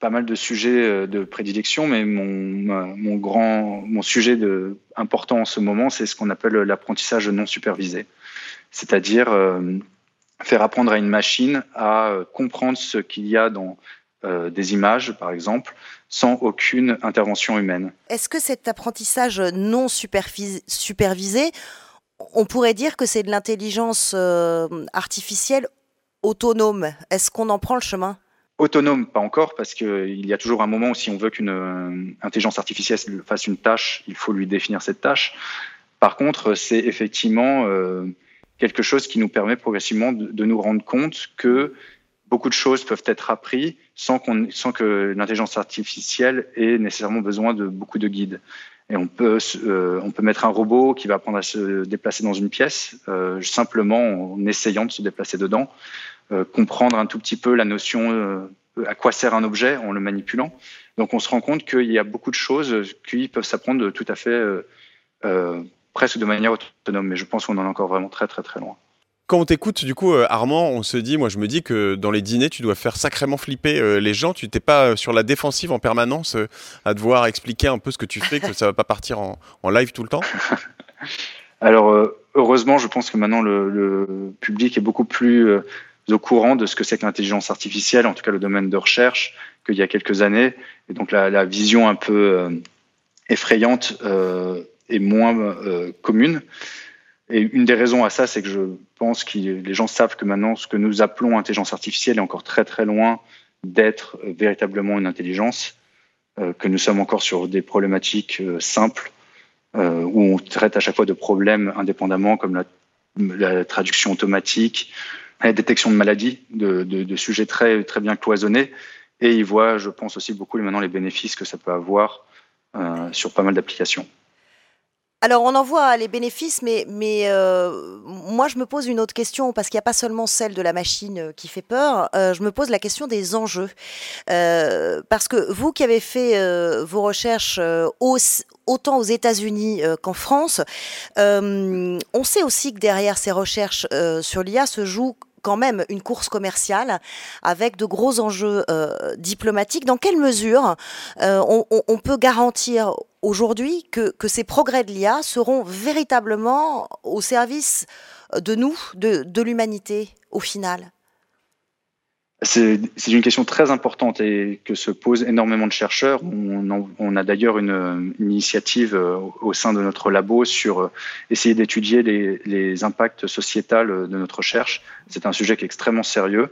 pas 0.00 0.10
mal 0.10 0.24
de 0.24 0.34
sujets 0.34 0.82
euh, 0.82 1.06
de 1.06 1.24
prédilection, 1.24 1.86
mais 1.86 2.04
mon, 2.04 2.96
mon 2.96 3.16
grand, 3.16 3.82
mon 3.86 4.02
sujet 4.02 4.36
de, 4.36 4.78
important 4.96 5.40
en 5.40 5.44
ce 5.44 5.60
moment, 5.60 5.90
c'est 5.90 6.06
ce 6.06 6.16
qu'on 6.16 6.30
appelle 6.30 6.54
l'apprentissage 6.54 7.28
non 7.28 7.46
supervisé. 7.46 8.06
C'est-à-dire 8.70 9.30
euh, 9.30 9.78
faire 10.42 10.62
apprendre 10.62 10.92
à 10.92 10.98
une 10.98 11.08
machine 11.08 11.62
à 11.74 12.08
euh, 12.08 12.24
comprendre 12.24 12.78
ce 12.78 12.98
qu'il 12.98 13.26
y 13.26 13.36
a 13.36 13.50
dans 13.50 13.76
des 14.22 14.74
images, 14.74 15.16
par 15.18 15.30
exemple, 15.30 15.74
sans 16.10 16.34
aucune 16.42 16.98
intervention 17.00 17.58
humaine. 17.58 17.90
Est-ce 18.10 18.28
que 18.28 18.38
cet 18.38 18.68
apprentissage 18.68 19.40
non 19.40 19.88
supervisé, 19.88 21.52
on 22.34 22.44
pourrait 22.44 22.74
dire 22.74 22.98
que 22.98 23.06
c'est 23.06 23.22
de 23.22 23.30
l'intelligence 23.30 24.14
artificielle 24.92 25.68
autonome? 26.22 26.92
Est-ce 27.08 27.30
qu'on 27.30 27.48
en 27.48 27.58
prend 27.58 27.76
le 27.76 27.80
chemin? 27.80 28.18
Autonome, 28.60 29.06
pas 29.06 29.20
encore, 29.20 29.54
parce 29.54 29.72
qu'il 29.72 30.26
y 30.26 30.34
a 30.34 30.36
toujours 30.36 30.62
un 30.62 30.66
moment 30.66 30.90
où 30.90 30.94
si 30.94 31.08
on 31.08 31.16
veut 31.16 31.30
qu'une 31.30 31.48
euh, 31.48 32.14
intelligence 32.20 32.58
artificielle 32.58 32.98
fasse 33.24 33.46
une 33.46 33.56
tâche, 33.56 34.04
il 34.06 34.14
faut 34.14 34.34
lui 34.34 34.46
définir 34.46 34.82
cette 34.82 35.00
tâche. 35.00 35.34
Par 35.98 36.14
contre, 36.14 36.52
c'est 36.54 36.78
effectivement 36.78 37.64
euh, 37.64 38.04
quelque 38.60 38.82
chose 38.82 39.08
qui 39.08 39.18
nous 39.18 39.28
permet 39.28 39.56
progressivement 39.56 40.12
de, 40.12 40.44
nous 40.44 40.60
rendre 40.60 40.84
compte 40.84 41.30
que 41.36 41.74
beaucoup 42.28 42.48
de 42.48 42.54
choses 42.54 42.84
peuvent 42.84 43.02
être 43.06 43.30
apprises 43.30 43.74
sans, 43.96 44.20
sans 44.50 44.72
que 44.72 45.14
l'intelligence 45.16 45.58
artificielle 45.58 46.46
ait 46.54 46.78
nécessairement 46.78 47.20
besoin 47.20 47.54
de 47.54 47.66
beaucoup 47.66 47.98
de 47.98 48.06
guides. 48.06 48.40
Et 48.88 48.96
on 48.96 49.06
peut, 49.06 49.38
euh, 49.64 50.00
on 50.02 50.10
peut 50.10 50.22
mettre 50.22 50.44
un 50.44 50.48
robot 50.48 50.94
qui 50.94 51.08
va 51.08 51.14
apprendre 51.14 51.38
à 51.38 51.42
se 51.42 51.84
déplacer 51.84 52.22
dans 52.22 52.32
une 52.32 52.50
pièce 52.50 52.96
simplement 53.40 54.34
en 54.34 54.46
essayant 54.46 54.84
de 54.84 54.92
se 54.92 55.02
déplacer 55.02 55.38
dedans. 55.38 55.68
Euh, 56.32 56.44
comprendre 56.44 56.96
un 56.96 57.06
tout 57.06 57.18
petit 57.18 57.36
peu 57.36 57.56
la 57.56 57.64
notion 57.64 58.12
euh, 58.12 58.84
à 58.86 58.94
quoi 58.94 59.10
sert 59.10 59.34
un 59.34 59.42
objet 59.42 59.76
en 59.76 59.90
le 59.90 59.98
manipulant. 59.98 60.54
Donc 60.96 61.12
on 61.12 61.18
se 61.18 61.28
rend 61.28 61.40
compte 61.40 61.64
qu'il 61.64 61.90
y 61.90 61.98
a 61.98 62.04
beaucoup 62.04 62.30
de 62.30 62.36
choses 62.36 62.94
qui 63.08 63.26
peuvent 63.26 63.44
s'apprendre 63.44 63.90
tout 63.90 64.04
à 64.06 64.14
fait 64.14 64.40
euh, 65.24 65.62
presque 65.94 66.18
de 66.18 66.24
manière 66.24 66.52
autonome, 66.52 67.08
mais 67.08 67.16
je 67.16 67.24
pense 67.24 67.46
qu'on 67.46 67.58
en 67.58 67.64
est 67.64 67.68
encore 67.68 67.88
vraiment 67.88 68.08
très 68.08 68.26
très 68.26 68.42
très 68.42 68.60
loin. 68.60 68.76
Quand 69.26 69.38
on 69.38 69.44
t'écoute, 69.44 69.84
du 69.84 69.94
coup, 69.94 70.12
Armand, 70.28 70.70
on 70.70 70.82
se 70.82 70.96
dit, 70.96 71.16
moi 71.16 71.28
je 71.28 71.38
me 71.38 71.46
dis 71.46 71.62
que 71.62 71.94
dans 71.94 72.10
les 72.10 72.20
dîners, 72.20 72.50
tu 72.50 72.62
dois 72.62 72.74
faire 72.74 72.96
sacrément 72.96 73.36
flipper 73.36 74.00
les 74.00 74.12
gens. 74.12 74.34
Tu 74.34 74.48
n'es 74.52 74.60
pas 74.60 74.96
sur 74.96 75.12
la 75.12 75.22
défensive 75.22 75.70
en 75.70 75.78
permanence 75.78 76.36
à 76.84 76.94
devoir 76.94 77.26
expliquer 77.26 77.68
un 77.68 77.78
peu 77.78 77.92
ce 77.92 77.98
que 77.98 78.06
tu 78.06 78.18
fais, 78.18 78.40
que 78.40 78.52
ça 78.52 78.66
va 78.66 78.72
pas 78.72 78.82
partir 78.82 79.20
en, 79.20 79.38
live 79.70 79.92
tout 79.92 80.02
le 80.02 80.08
temps 80.08 80.22
Alors, 81.60 82.08
heureusement, 82.34 82.78
je 82.78 82.88
pense 82.88 83.08
que 83.08 83.18
maintenant 83.18 83.40
le, 83.40 83.70
le 83.70 84.32
public 84.40 84.76
est 84.76 84.80
beaucoup 84.80 85.04
plus 85.04 85.60
au 86.12 86.18
courant 86.18 86.56
de 86.56 86.66
ce 86.66 86.76
que 86.76 86.84
c'est 86.84 86.98
que 86.98 87.06
l'intelligence 87.06 87.50
artificielle, 87.50 88.06
en 88.06 88.14
tout 88.14 88.22
cas 88.22 88.30
le 88.30 88.38
domaine 88.38 88.70
de 88.70 88.76
recherche, 88.76 89.34
qu'il 89.66 89.76
y 89.76 89.82
a 89.82 89.86
quelques 89.86 90.22
années. 90.22 90.54
Et 90.88 90.94
donc 90.94 91.12
la, 91.12 91.44
vision 91.44 91.88
un 91.88 91.94
peu 91.94 92.12
euh, 92.12 92.50
effrayante 93.28 93.98
euh, 94.04 94.62
est 94.90 94.98
moins 94.98 95.38
euh, 95.38 95.92
commune. 96.02 96.42
Et 97.30 97.40
une 97.40 97.64
des 97.64 97.74
raisons 97.74 98.04
à 98.04 98.10
ça, 98.10 98.26
c'est 98.26 98.42
que 98.42 98.48
je 98.48 98.60
pense 98.98 99.24
que 99.24 99.38
les 99.38 99.74
gens 99.74 99.86
savent 99.86 100.16
que 100.16 100.24
maintenant, 100.24 100.56
ce 100.56 100.66
que 100.66 100.76
nous 100.76 101.00
appelons 101.00 101.38
intelligence 101.38 101.72
artificielle 101.72 102.18
est 102.18 102.20
encore 102.20 102.42
très 102.42 102.64
très 102.64 102.84
loin 102.84 103.20
d'être 103.64 104.18
véritablement 104.24 104.98
une 104.98 105.06
intelligence, 105.06 105.76
que 106.58 106.66
nous 106.66 106.78
sommes 106.78 106.98
encore 106.98 107.22
sur 107.22 107.46
des 107.46 107.62
problématiques 107.62 108.42
simples, 108.58 109.12
où 109.74 110.22
on 110.22 110.38
traite 110.38 110.76
à 110.76 110.80
chaque 110.80 110.96
fois 110.96 111.04
de 111.04 111.12
problèmes 111.12 111.72
indépendamment, 111.76 112.36
comme 112.36 112.64
la, 113.16 113.64
traduction 113.64 114.12
automatique, 114.12 114.92
la 115.42 115.52
détection 115.52 115.90
de 115.90 115.96
maladies, 115.96 116.40
de, 116.50 116.82
de, 116.82 117.16
sujets 117.16 117.46
très, 117.46 117.84
très 117.84 118.00
bien 118.00 118.16
cloisonnés. 118.16 118.72
Et 119.20 119.34
il 119.34 119.44
voit, 119.44 119.78
je 119.78 119.90
pense 119.90 120.16
aussi 120.16 120.32
beaucoup 120.32 120.58
maintenant 120.58 120.80
les 120.80 120.88
bénéfices 120.88 121.36
que 121.36 121.44
ça 121.44 121.58
peut 121.58 121.72
avoir 121.72 122.24
euh, 122.76 123.08
sur 123.12 123.32
pas 123.32 123.42
mal 123.42 123.54
d'applications. 123.54 124.06
Alors 125.22 125.42
on 125.42 125.54
en 125.54 125.62
voit 125.62 125.98
les 125.98 126.08
bénéfices, 126.08 126.62
mais, 126.62 126.86
mais 126.88 127.24
euh, 127.28 127.98
moi 128.04 128.48
je 128.48 128.56
me 128.56 128.64
pose 128.64 128.86
une 128.86 128.98
autre 129.00 129.12
question, 129.12 129.52
parce 129.52 129.68
qu'il 129.68 129.76
n'y 129.76 129.80
a 129.80 129.82
pas 129.82 129.92
seulement 129.92 130.26
celle 130.26 130.54
de 130.54 130.62
la 130.62 130.72
machine 130.72 131.18
euh, 131.18 131.32
qui 131.32 131.46
fait 131.46 131.60
peur, 131.60 132.08
je 132.14 132.42
me 132.42 132.50
pose 132.50 132.70
la 132.70 132.78
question 132.78 133.06
des 133.06 133.34
enjeux. 133.34 133.68
parce 134.26 135.28
que 135.28 135.52
vous 135.52 135.72
qui 135.72 135.84
avez 135.84 136.00
fait 136.00 136.34
vos 136.84 137.02
recherches 137.02 137.60
autant 138.66 138.98
aux 138.98 139.02
États-Unis 139.02 139.82
qu'en 140.02 140.14
France, 140.14 140.62
on 141.16 142.24
sait 142.24 142.42
aussi 142.42 142.72
que 142.72 142.78
derrière 142.78 143.18
ces 143.18 143.30
recherches 143.30 143.86
sur 144.22 144.42
l'IA 144.42 144.66
se 144.66 144.84
joue 144.84 145.16
quand 145.42 145.56
même 145.56 145.84
une 145.88 146.02
course 146.02 146.28
commerciale 146.28 147.00
avec 147.42 147.76
de 147.76 147.84
gros 147.84 148.20
enjeux 148.20 148.64
euh, 148.70 149.14
diplomatiques. 149.16 149.84
Dans 149.84 149.96
quelle 149.96 150.16
mesure 150.16 150.76
euh, 151.20 151.42
on, 151.88 151.98
peut 151.98 152.16
garantir 152.16 152.94
aujourd'hui 153.22 153.84
que, 153.90 154.14
ces 154.26 154.44
progrès 154.44 154.84
de 154.84 154.92
l'IA 154.92 155.22
seront 155.22 155.62
véritablement 155.62 156.88
au 157.02 157.20
service 157.20 157.86
de 158.34 158.54
nous, 158.54 158.76
de 158.94 159.42
l'humanité 159.42 160.14
au 160.30 160.40
final? 160.40 160.92
C'est 162.42 162.80
une 163.08 163.20
question 163.20 163.44
très 163.44 163.70
importante 163.70 164.20
et 164.20 164.60
que 164.64 164.74
se 164.74 164.90
posent 164.90 165.24
énormément 165.24 165.66
de 165.66 165.72
chercheurs. 165.72 166.20
On, 166.22 167.16
a 167.16 167.22
d'ailleurs 167.22 167.58
une, 167.58 168.14
initiative 168.18 168.94
euh, 168.94 169.18
au 169.42 169.52
sein 169.52 169.74
de 169.74 169.82
notre 169.82 170.10
labo 170.10 170.46
sur 170.46 170.80
euh, 170.80 170.90
essayer 171.28 171.54
d'étudier 171.54 172.02
les, 172.02 172.84
impacts 172.84 173.26
sociétals 173.26 174.08
de 174.08 174.16
notre 174.16 174.38
recherche. 174.38 174.80
C'est 175.08 175.26
un 175.26 175.32
sujet 175.32 175.56
qui 175.56 175.64
est 175.64 175.66
extrêmement 175.66 176.02
sérieux 176.02 176.48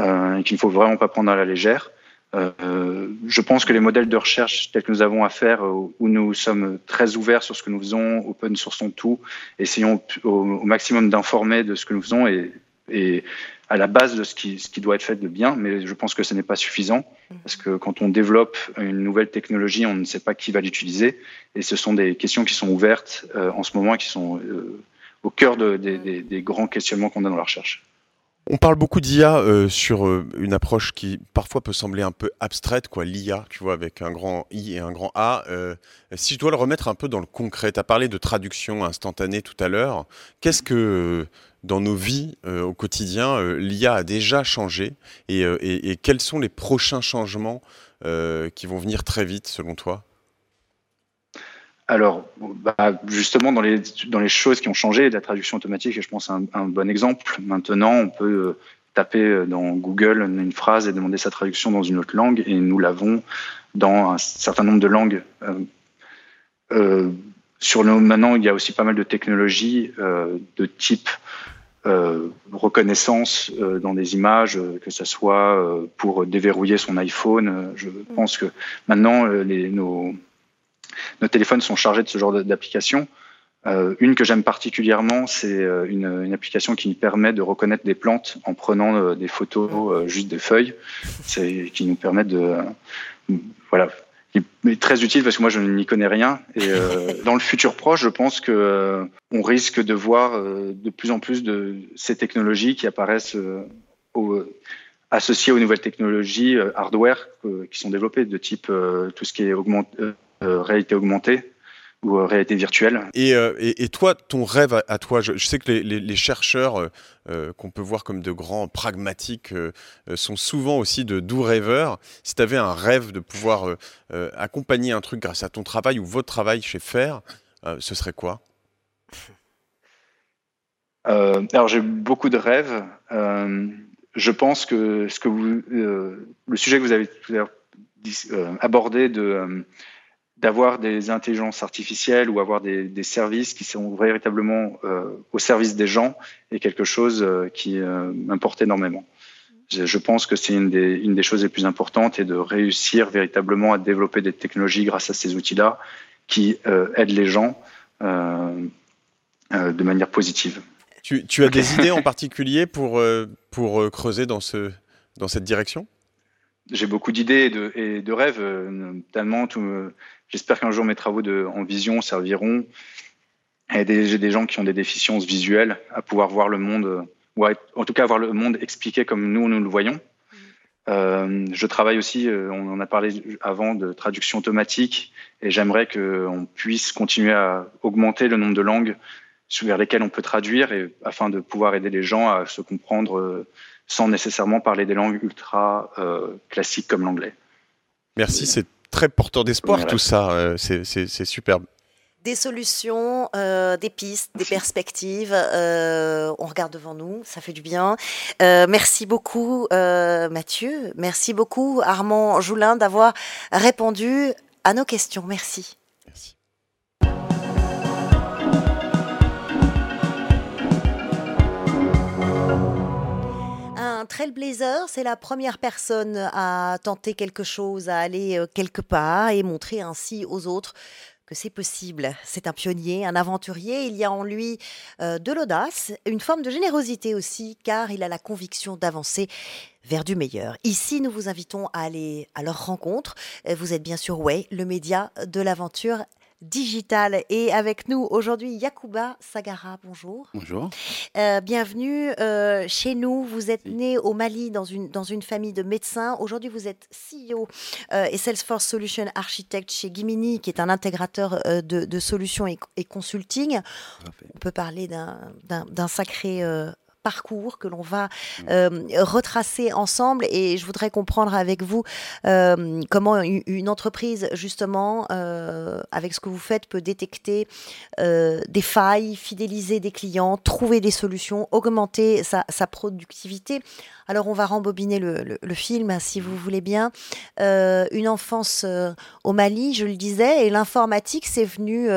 euh, 0.00 0.38
et 0.38 0.44
qu'il 0.44 0.54
ne 0.54 0.60
faut 0.60 0.70
vraiment 0.70 0.96
pas 0.96 1.08
prendre 1.08 1.30
à 1.30 1.36
la 1.36 1.44
légère. 1.44 1.90
je 2.32 3.40
pense 3.42 3.66
que 3.66 3.74
les 3.74 3.80
modèles 3.80 4.08
de 4.08 4.16
recherche 4.16 4.72
tels 4.72 4.82
que 4.82 4.92
nous 4.92 5.02
avons 5.02 5.24
à 5.24 5.28
faire, 5.28 5.60
où 5.62 6.08
nous 6.08 6.32
sommes 6.32 6.78
très 6.86 7.16
ouverts 7.16 7.42
sur 7.42 7.54
ce 7.54 7.62
que 7.62 7.70
nous 7.70 7.80
faisons, 7.80 8.26
open 8.26 8.56
source 8.56 8.82
tout, 8.96 9.18
essayons 9.58 10.00
au, 10.24 10.44
maximum 10.64 11.10
d'informer 11.10 11.64
de 11.64 11.74
ce 11.74 11.84
que 11.84 11.92
nous 11.92 12.02
faisons 12.02 12.26
et, 12.26 12.50
et 12.90 13.24
à 13.68 13.76
la 13.76 13.86
base 13.86 14.16
de 14.16 14.24
ce 14.24 14.34
qui, 14.34 14.58
ce 14.58 14.68
qui 14.68 14.80
doit 14.80 14.94
être 14.94 15.02
fait 15.02 15.16
de 15.16 15.28
bien, 15.28 15.54
mais 15.54 15.86
je 15.86 15.94
pense 15.94 16.14
que 16.14 16.22
ce 16.22 16.34
n'est 16.34 16.42
pas 16.42 16.56
suffisant, 16.56 17.04
mmh. 17.30 17.34
parce 17.42 17.56
que 17.56 17.76
quand 17.76 18.00
on 18.00 18.08
développe 18.08 18.56
une 18.78 19.02
nouvelle 19.04 19.30
technologie, 19.30 19.84
on 19.84 19.94
ne 19.94 20.04
sait 20.04 20.20
pas 20.20 20.34
qui 20.34 20.52
va 20.52 20.60
l'utiliser, 20.60 21.18
et 21.54 21.62
ce 21.62 21.76
sont 21.76 21.92
des 21.92 22.14
questions 22.16 22.44
qui 22.44 22.54
sont 22.54 22.68
ouvertes 22.68 23.26
euh, 23.34 23.50
en 23.52 23.62
ce 23.62 23.76
moment 23.76 23.94
et 23.94 23.98
qui 23.98 24.08
sont 24.08 24.38
euh, 24.38 24.82
au 25.22 25.30
cœur 25.30 25.56
de, 25.56 25.76
des, 25.76 25.98
des, 25.98 26.42
grands 26.42 26.66
questionnements 26.66 27.10
qu'on 27.10 27.24
a 27.24 27.28
dans 27.28 27.36
la 27.36 27.42
recherche. 27.42 27.84
On 28.50 28.56
parle 28.56 28.76
beaucoup 28.76 29.02
d'IA 29.02 29.40
euh, 29.40 29.68
sur 29.68 30.06
une 30.38 30.54
approche 30.54 30.92
qui 30.92 31.20
parfois 31.34 31.60
peut 31.60 31.74
sembler 31.74 32.00
un 32.02 32.12
peu 32.12 32.30
abstraite, 32.40 32.88
quoi, 32.88 33.04
l'IA, 33.04 33.44
tu 33.50 33.62
vois, 33.62 33.74
avec 33.74 34.00
un 34.00 34.10
grand 34.10 34.46
I 34.50 34.76
et 34.76 34.78
un 34.78 34.92
grand 34.92 35.10
A. 35.14 35.44
si 36.14 36.34
je 36.34 36.38
dois 36.38 36.50
le 36.50 36.56
remettre 36.56 36.88
un 36.88 36.94
peu 36.94 37.10
dans 37.10 37.20
le 37.20 37.26
concret, 37.26 37.72
tu 37.72 37.80
as 37.80 37.84
parlé 37.84 38.08
de 38.08 38.16
traduction 38.16 38.86
instantanée 38.86 39.42
tout 39.42 39.62
à 39.62 39.68
l'heure. 39.68 40.06
Qu'est-ce 40.40 40.62
que 40.62 41.26
dans 41.64 41.80
nos 41.80 41.94
vies 41.94 42.36
euh, 42.46 42.62
au 42.62 42.74
quotidien, 42.74 43.36
euh, 43.36 43.58
l'IA 43.58 43.94
a 43.94 44.02
déjà 44.04 44.44
changé 44.44 44.92
euh, 45.30 45.58
et, 45.60 45.96
quels 45.96 46.20
sont 46.20 46.38
les 46.38 46.48
prochains 46.48 47.00
changements 47.00 47.62
qui 48.54 48.66
vont 48.66 48.78
venir 48.78 49.02
très 49.02 49.24
vite 49.24 49.48
selon 49.48 49.74
toi? 49.74 50.04
Alors, 51.88 52.28
bah, 52.38 53.00
justement, 53.08 53.50
dans 53.50 53.60
les, 53.60 54.28
choses 54.28 54.60
qui 54.60 54.68
ont 54.68 54.74
changé, 54.74 55.10
la 55.10 55.20
traduction 55.20 55.56
automatique 55.56 55.98
est, 55.98 56.02
je 56.02 56.08
pense, 56.08 56.30
un 56.30 56.68
bon 56.68 56.88
exemple. 56.88 57.24
Maintenant, 57.42 57.94
on 57.94 58.08
peut 58.08 58.56
taper 58.94 59.46
dans 59.48 59.72
Google 59.72 60.22
une 60.22 60.52
phrase 60.52 60.86
et 60.86 60.92
demander 60.92 61.18
sa 61.18 61.30
traduction 61.30 61.72
dans 61.72 61.82
une 61.82 61.98
autre 61.98 62.14
langue, 62.14 62.44
et 62.46 62.54
nous 62.54 62.78
l'avons 62.78 63.20
dans 63.74 64.12
un 64.12 64.18
certain 64.18 64.62
nombre 64.62 64.78
de 64.78 64.86
langues. 64.86 65.22
Sur 67.58 67.82
le, 67.82 67.98
maintenant, 67.98 68.36
il 68.36 68.44
y 68.44 68.48
a 68.48 68.54
aussi 68.54 68.72
pas 68.72 68.84
mal 68.84 68.94
de 68.94 69.02
technologies 69.02 69.92
de 69.96 70.66
type 70.66 71.08
euh, 71.86 72.28
reconnaissance 72.52 73.52
euh, 73.60 73.78
dans 73.78 73.94
des 73.94 74.14
images, 74.14 74.58
euh, 74.58 74.80
que 74.84 74.90
ce 74.90 75.04
soit 75.04 75.86
pour 75.96 76.26
déverrouiller 76.26 76.76
son 76.76 76.96
iPhone. 76.96 77.72
Je 77.76 77.88
pense 78.16 78.36
que 78.36 78.46
maintenant, 78.88 79.26
nos, 79.28 80.14
téléphones 81.30 81.60
sont 81.60 81.76
chargés 81.76 82.02
de 82.02 82.08
ce 82.08 82.18
genre 82.18 82.32
d'applications. 82.44 83.06
une 84.00 84.14
que 84.16 84.24
j'aime 84.24 84.42
particulièrement, 84.42 85.26
c'est 85.26 85.62
une, 85.88 86.32
application 86.34 86.74
qui 86.74 86.92
permet 86.94 87.32
de 87.32 87.42
reconnaître 87.42 87.84
des 87.84 87.94
plantes 87.94 88.38
en 88.44 88.54
prenant 88.54 89.14
des 89.14 89.28
photos 89.28 90.06
juste 90.08 90.28
des 90.28 90.38
feuilles, 90.38 90.74
qui 91.26 91.86
nous 91.86 91.94
permet 91.94 92.24
de 92.24 92.56
voilà 93.70 93.88
qui 94.32 94.42
est 94.66 94.80
très 94.80 95.02
utile 95.02 95.22
parce 95.22 95.36
que 95.36 95.42
moi 95.42 95.50
je 95.50 95.60
n'y 95.60 95.86
connais 95.86 96.06
rien. 96.06 96.40
Et 96.54 96.68
dans 97.24 97.34
le 97.34 97.40
futur 97.40 97.74
proche, 97.74 98.02
je 98.02 98.08
pense 98.08 98.40
que 98.40 99.08
on 99.30 99.42
risque 99.42 99.82
de 99.82 99.94
voir 99.94 100.42
de 100.42 100.90
plus 100.90 101.10
en 101.10 101.20
plus 101.20 101.42
de 101.42 101.76
ces 101.96 102.16
technologies 102.16 102.76
qui 102.76 102.86
apparaissent 102.86 103.36
au, 104.14 104.44
associées 105.10 105.52
aux 105.52 105.58
nouvelles 105.58 105.80
technologies 105.80 106.56
hardware 106.74 107.28
qui 107.70 107.78
sont 107.78 107.90
développées 107.90 108.24
de 108.24 108.36
type 108.38 108.66
tout 108.66 109.24
ce 109.24 109.32
qui 109.32 109.44
est 109.44 109.54
réalité 110.40 110.94
augmentée 110.94 111.52
ou 112.04 112.18
euh, 112.18 112.26
réalité 112.26 112.54
virtuelle. 112.54 113.08
Et, 113.14 113.34
euh, 113.34 113.54
et, 113.58 113.82
et, 113.82 113.88
toi, 113.88 114.14
ton 114.14 114.44
rêve 114.44 114.80
à, 114.86 114.98
toi, 114.98 115.20
je, 115.20 115.36
sais 115.36 115.58
que 115.58 115.72
les, 115.72 115.82
les, 115.82 116.00
les 116.00 116.16
chercheurs 116.16 116.90
euh, 117.28 117.52
qu'on 117.54 117.70
peut 117.70 117.82
voir 117.82 118.04
comme 118.04 118.20
de 118.20 118.32
grands 118.32 118.68
pragmatiques 118.68 119.52
sont 120.14 120.36
souvent 120.36 120.78
aussi 120.78 121.04
de 121.04 121.20
doux 121.20 121.42
rêveurs. 121.42 121.98
Si 122.22 122.34
tu 122.34 122.42
avais 122.42 122.56
un 122.56 122.74
rêve 122.74 123.12
de 123.12 123.20
pouvoir 123.20 123.76
accompagner 124.36 124.92
un 124.92 125.00
truc 125.00 125.20
grâce 125.20 125.42
à 125.42 125.48
ton 125.48 125.62
travail 125.62 125.98
ou 125.98 126.04
votre 126.04 126.28
travail 126.28 126.62
chez 126.62 126.78
Faire, 126.78 127.20
ce 127.78 127.94
serait 127.94 128.12
quoi? 128.12 128.40
Alors 131.04 131.68
j'ai 131.68 131.80
beaucoup 131.80 132.28
de 132.28 132.38
rêves. 132.38 132.84
je 133.10 134.30
pense 134.30 134.66
que 134.66 135.08
ce 135.08 135.20
que 135.20 135.28
vous, 135.28 135.62
le 135.68 136.56
sujet 136.56 136.78
que 136.78 136.82
vous 136.82 136.92
avez 136.92 137.08
abordé 138.60 139.08
de 139.08 139.64
d'avoir 140.40 140.78
des 140.78 141.10
intelligences 141.10 141.62
artificielles 141.62 142.30
ou 142.30 142.38
avoir 142.40 142.60
des, 142.60 142.84
des 142.84 143.02
services 143.02 143.54
qui 143.54 143.64
sont 143.64 143.94
véritablement 143.96 144.78
euh, 144.84 145.10
au 145.32 145.38
service 145.38 145.74
des 145.74 145.86
gens 145.86 146.16
est 146.52 146.60
quelque 146.60 146.84
chose 146.84 147.22
euh, 147.22 147.48
qui 147.48 147.78
euh, 147.78 148.12
m'importe 148.14 148.62
énormément. 148.62 149.04
Je, 149.68 149.84
je, 149.84 149.98
pense 149.98 150.26
que 150.26 150.36
c'est 150.36 150.54
une 150.54 150.70
des, 150.70 150.94
une 150.94 151.14
des 151.14 151.24
choses 151.24 151.42
les 151.42 151.48
plus 151.48 151.66
importantes 151.66 152.20
et 152.20 152.24
de 152.24 152.36
réussir 152.36 153.10
véritablement 153.10 153.72
à 153.72 153.78
développer 153.78 154.22
des 154.22 154.32
technologies 154.32 154.84
grâce 154.84 155.10
à 155.10 155.14
ces 155.14 155.34
outils-là 155.34 155.78
qui 156.26 156.58
aident 156.96 157.10
les 157.10 157.26
gens 157.26 157.58
de 158.00 158.68
manière 159.82 160.08
positive. 160.08 160.60
Tu, 161.02 161.26
tu 161.26 161.42
as 161.44 161.48
des 161.48 161.74
idées 161.74 161.90
en 161.90 162.02
particulier 162.12 162.66
pour, 162.66 163.02
pour 163.50 163.90
creuser 163.90 164.26
dans, 164.26 164.40
ce, 164.40 164.70
dans 165.16 165.28
cette 165.28 165.44
direction? 165.44 165.86
J'ai 166.70 166.86
beaucoup 166.86 167.12
d'idées 167.12 167.44
et 167.46 167.50
de, 167.50 167.72
et 167.74 168.02
de 168.02 168.12
rêves, 168.12 168.42
notamment 168.42 169.46
tout, 169.46 169.90
J'espère 170.28 170.60
qu'un 170.60 170.70
jour 170.70 170.84
mes 170.84 170.94
travaux 170.94 171.22
de, 171.22 171.46
en 171.54 171.64
vision 171.64 172.00
serviront 172.00 172.66
à 173.68 173.80
aider 173.80 174.18
des 174.18 174.30
gens 174.30 174.46
qui 174.46 174.58
ont 174.60 174.64
des 174.64 174.72
déficiences 174.72 175.26
visuelles 175.26 175.78
à 175.92 176.02
pouvoir 176.02 176.28
voir 176.28 176.48
le 176.48 176.58
monde, 176.58 177.06
ou 177.36 177.46
en 177.46 177.84
tout 177.84 177.92
cas 177.92 178.06
voir 178.06 178.18
le 178.18 178.32
monde 178.32 178.58
expliqué 178.60 179.04
comme 179.04 179.32
nous, 179.32 179.48
nous 179.48 179.60
le 179.60 179.68
voyons. 179.68 180.00
Euh, 180.88 181.46
je 181.52 181.66
travaille 181.66 181.98
aussi, 181.98 182.28
euh, 182.28 182.50
on 182.50 182.72
en 182.72 182.80
a 182.80 182.86
parlé 182.86 183.22
avant, 183.42 183.74
de 183.74 183.92
traduction 183.92 184.38
automatique, 184.38 185.12
et 185.42 185.50
j'aimerais 185.50 185.86
qu'on 185.86 186.46
puisse 186.54 186.92
continuer 186.92 187.32
à 187.32 187.66
augmenter 187.82 188.28
le 188.28 188.38
nombre 188.38 188.54
de 188.54 188.62
langues 188.62 188.96
vers 189.62 189.76
lesquelles 189.76 190.02
on 190.02 190.08
peut 190.08 190.22
traduire, 190.22 190.72
et, 190.72 190.94
afin 191.04 191.28
de 191.28 191.40
pouvoir 191.40 191.74
aider 191.74 191.90
les 191.90 192.02
gens 192.02 192.30
à 192.30 192.46
se 192.46 192.62
comprendre 192.62 193.18
euh, 193.18 193.46
sans 193.86 194.08
nécessairement 194.08 194.60
parler 194.60 194.86
des 194.86 194.94
langues 194.94 195.18
ultra 195.22 195.92
euh, 195.98 196.36
classiques 196.48 196.88
comme 196.88 197.04
l'anglais. 197.04 197.34
Merci, 198.16 198.46
c'est 198.46 198.66
très 198.90 199.08
porteur 199.08 199.44
d'espoir 199.44 199.86
tout 199.86 199.98
ça. 199.98 200.30
Euh, 200.30 200.56
c'est 200.56 201.24
superbe 201.24 201.64
des 202.24 202.34
solutions, 202.34 203.30
euh, 203.34 203.78
des 203.78 203.88
pistes, 203.88 204.32
des 204.34 204.44
perspectives. 204.44 205.32
Euh, 205.32 206.34
on 206.38 206.44
regarde 206.44 206.72
devant 206.72 206.94
nous, 206.94 207.22
ça 207.24 207.40
fait 207.40 207.54
du 207.54 207.62
bien. 207.62 207.96
Euh, 208.42 208.66
merci 208.68 209.06
beaucoup 209.06 209.66
Mathieu, 209.70 210.92
merci 210.96 211.32
beaucoup 211.32 211.80
Armand 211.82 212.40
Joulin 212.42 212.76
d'avoir 212.76 213.14
répondu 213.50 214.32
à 214.64 214.74
nos 214.74 214.84
questions. 214.84 215.24
Merci. 215.26 215.77
Trailblazer, 224.08 224.88
c'est 224.88 225.04
la 225.04 225.16
première 225.16 225.58
personne 225.58 226.16
à 226.32 226.78
tenter 226.82 227.14
quelque 227.14 227.44
chose, 227.44 227.88
à 227.88 227.98
aller 227.98 228.38
euh, 228.38 228.46
quelque 228.52 228.80
part 228.80 229.30
et 229.30 229.42
montrer 229.42 229.80
ainsi 229.80 230.24
aux 230.24 230.46
autres 230.46 230.74
que 231.26 231.34
c'est 231.34 231.50
possible. 231.50 232.16
C'est 232.24 232.46
un 232.46 232.54
pionnier, 232.54 233.04
un 233.04 233.14
aventurier. 233.14 233.86
Il 233.86 233.94
y 233.94 234.04
a 234.04 234.10
en 234.10 234.24
lui 234.24 234.58
euh, 235.02 235.18
de 235.18 235.30
l'audace, 235.32 235.92
une 236.06 236.20
forme 236.20 236.40
de 236.40 236.50
générosité 236.50 237.14
aussi, 237.14 237.58
car 237.62 237.90
il 237.90 238.02
a 238.02 238.08
la 238.08 238.18
conviction 238.18 238.76
d'avancer 238.76 239.28
vers 239.84 240.04
du 240.04 240.16
meilleur. 240.16 240.56
Ici, 240.64 241.02
nous 241.02 241.10
vous 241.10 241.28
invitons 241.28 241.66
à 241.74 241.82
aller 241.82 242.28
à 242.34 242.42
leur 242.42 242.66
rencontre. 242.66 243.14
Vous 243.56 243.72
êtes 243.72 243.82
bien 243.82 243.96
sûr 243.96 244.20
Way, 244.20 244.46
le 244.50 244.64
média 244.64 245.12
de 245.26 245.40
l'aventure 245.40 246.04
digital. 246.40 247.22
Et 247.28 247.52
avec 247.52 247.88
nous 247.88 248.06
aujourd'hui, 248.10 248.50
Yakuba 248.50 249.16
Sagara, 249.20 249.78
bonjour. 249.82 250.28
Bonjour. 250.34 250.70
Euh, 251.16 251.40
bienvenue 251.40 252.10
euh, 252.20 252.66
chez 252.68 252.94
nous. 252.94 253.24
Vous 253.24 253.50
êtes 253.50 253.66
né 253.66 253.98
au 253.98 254.14
Mali 254.14 254.50
dans 254.50 254.64
une, 254.64 254.88
dans 254.88 255.02
une 255.02 255.22
famille 255.22 255.52
de 255.52 255.62
médecins. 255.62 256.16
Aujourd'hui, 256.20 256.48
vous 256.48 256.68
êtes 256.68 256.88
CEO 256.92 257.48
euh, 257.92 258.06
et 258.10 258.18
Salesforce 258.18 258.66
Solution 258.66 259.06
Architect 259.14 259.70
chez 259.70 259.90
Gimini, 259.92 260.40
qui 260.40 260.50
est 260.50 260.60
un 260.60 260.68
intégrateur 260.68 261.42
de, 261.44 261.84
de, 261.84 261.98
solutions 261.98 262.46
et, 262.46 262.58
et 262.76 262.84
consulting. 262.84 263.60
On 264.34 264.38
peut 264.38 264.52
parler 264.52 264.88
d'un 264.88 265.88
sacré 265.88 266.42
parcours 267.02 267.58
que 267.58 267.68
l'on 267.68 267.80
va 267.80 268.08
euh, 268.48 268.86
retracer 268.98 269.72
ensemble. 269.72 270.26
Et 270.30 270.56
je 270.58 270.66
voudrais 270.66 270.90
comprendre 270.90 271.34
avec 271.34 271.62
vous 271.62 271.82
euh, 272.26 272.82
comment 272.90 273.20
une 273.20 273.68
entreprise, 273.68 274.28
justement, 274.32 275.06
euh, 275.10 275.80
avec 275.92 276.14
ce 276.14 276.20
que 276.20 276.28
vous 276.28 276.38
faites, 276.38 276.66
peut 276.66 276.80
détecter 276.80 277.46
des 277.98 278.62
failles, 278.62 279.16
fidéliser 279.16 279.80
des 279.80 279.90
clients, 279.90 280.36
trouver 280.36 280.80
des 280.80 280.90
solutions, 280.90 281.48
augmenter 281.50 282.22
sa, 282.22 282.44
sa 282.48 282.66
productivité. 282.66 283.60
Alors 284.06 284.28
on 284.28 284.32
va 284.32 284.46
rembobiner 284.46 284.98
le, 284.98 285.22
le, 285.22 285.38
le, 285.42 285.54
film, 285.54 285.98
si 286.00 286.20
vous 286.20 286.36
voulez 286.36 286.60
bien. 286.60 286.92
Une 287.38 288.08
enfance 288.08 288.64
au 289.24 289.32
Mali, 289.32 289.74
je 289.74 289.84
le 289.84 289.96
disais, 289.96 290.46
et 290.46 290.50
l'informatique, 290.50 291.26
c'est 291.26 291.44
venu, 291.44 291.90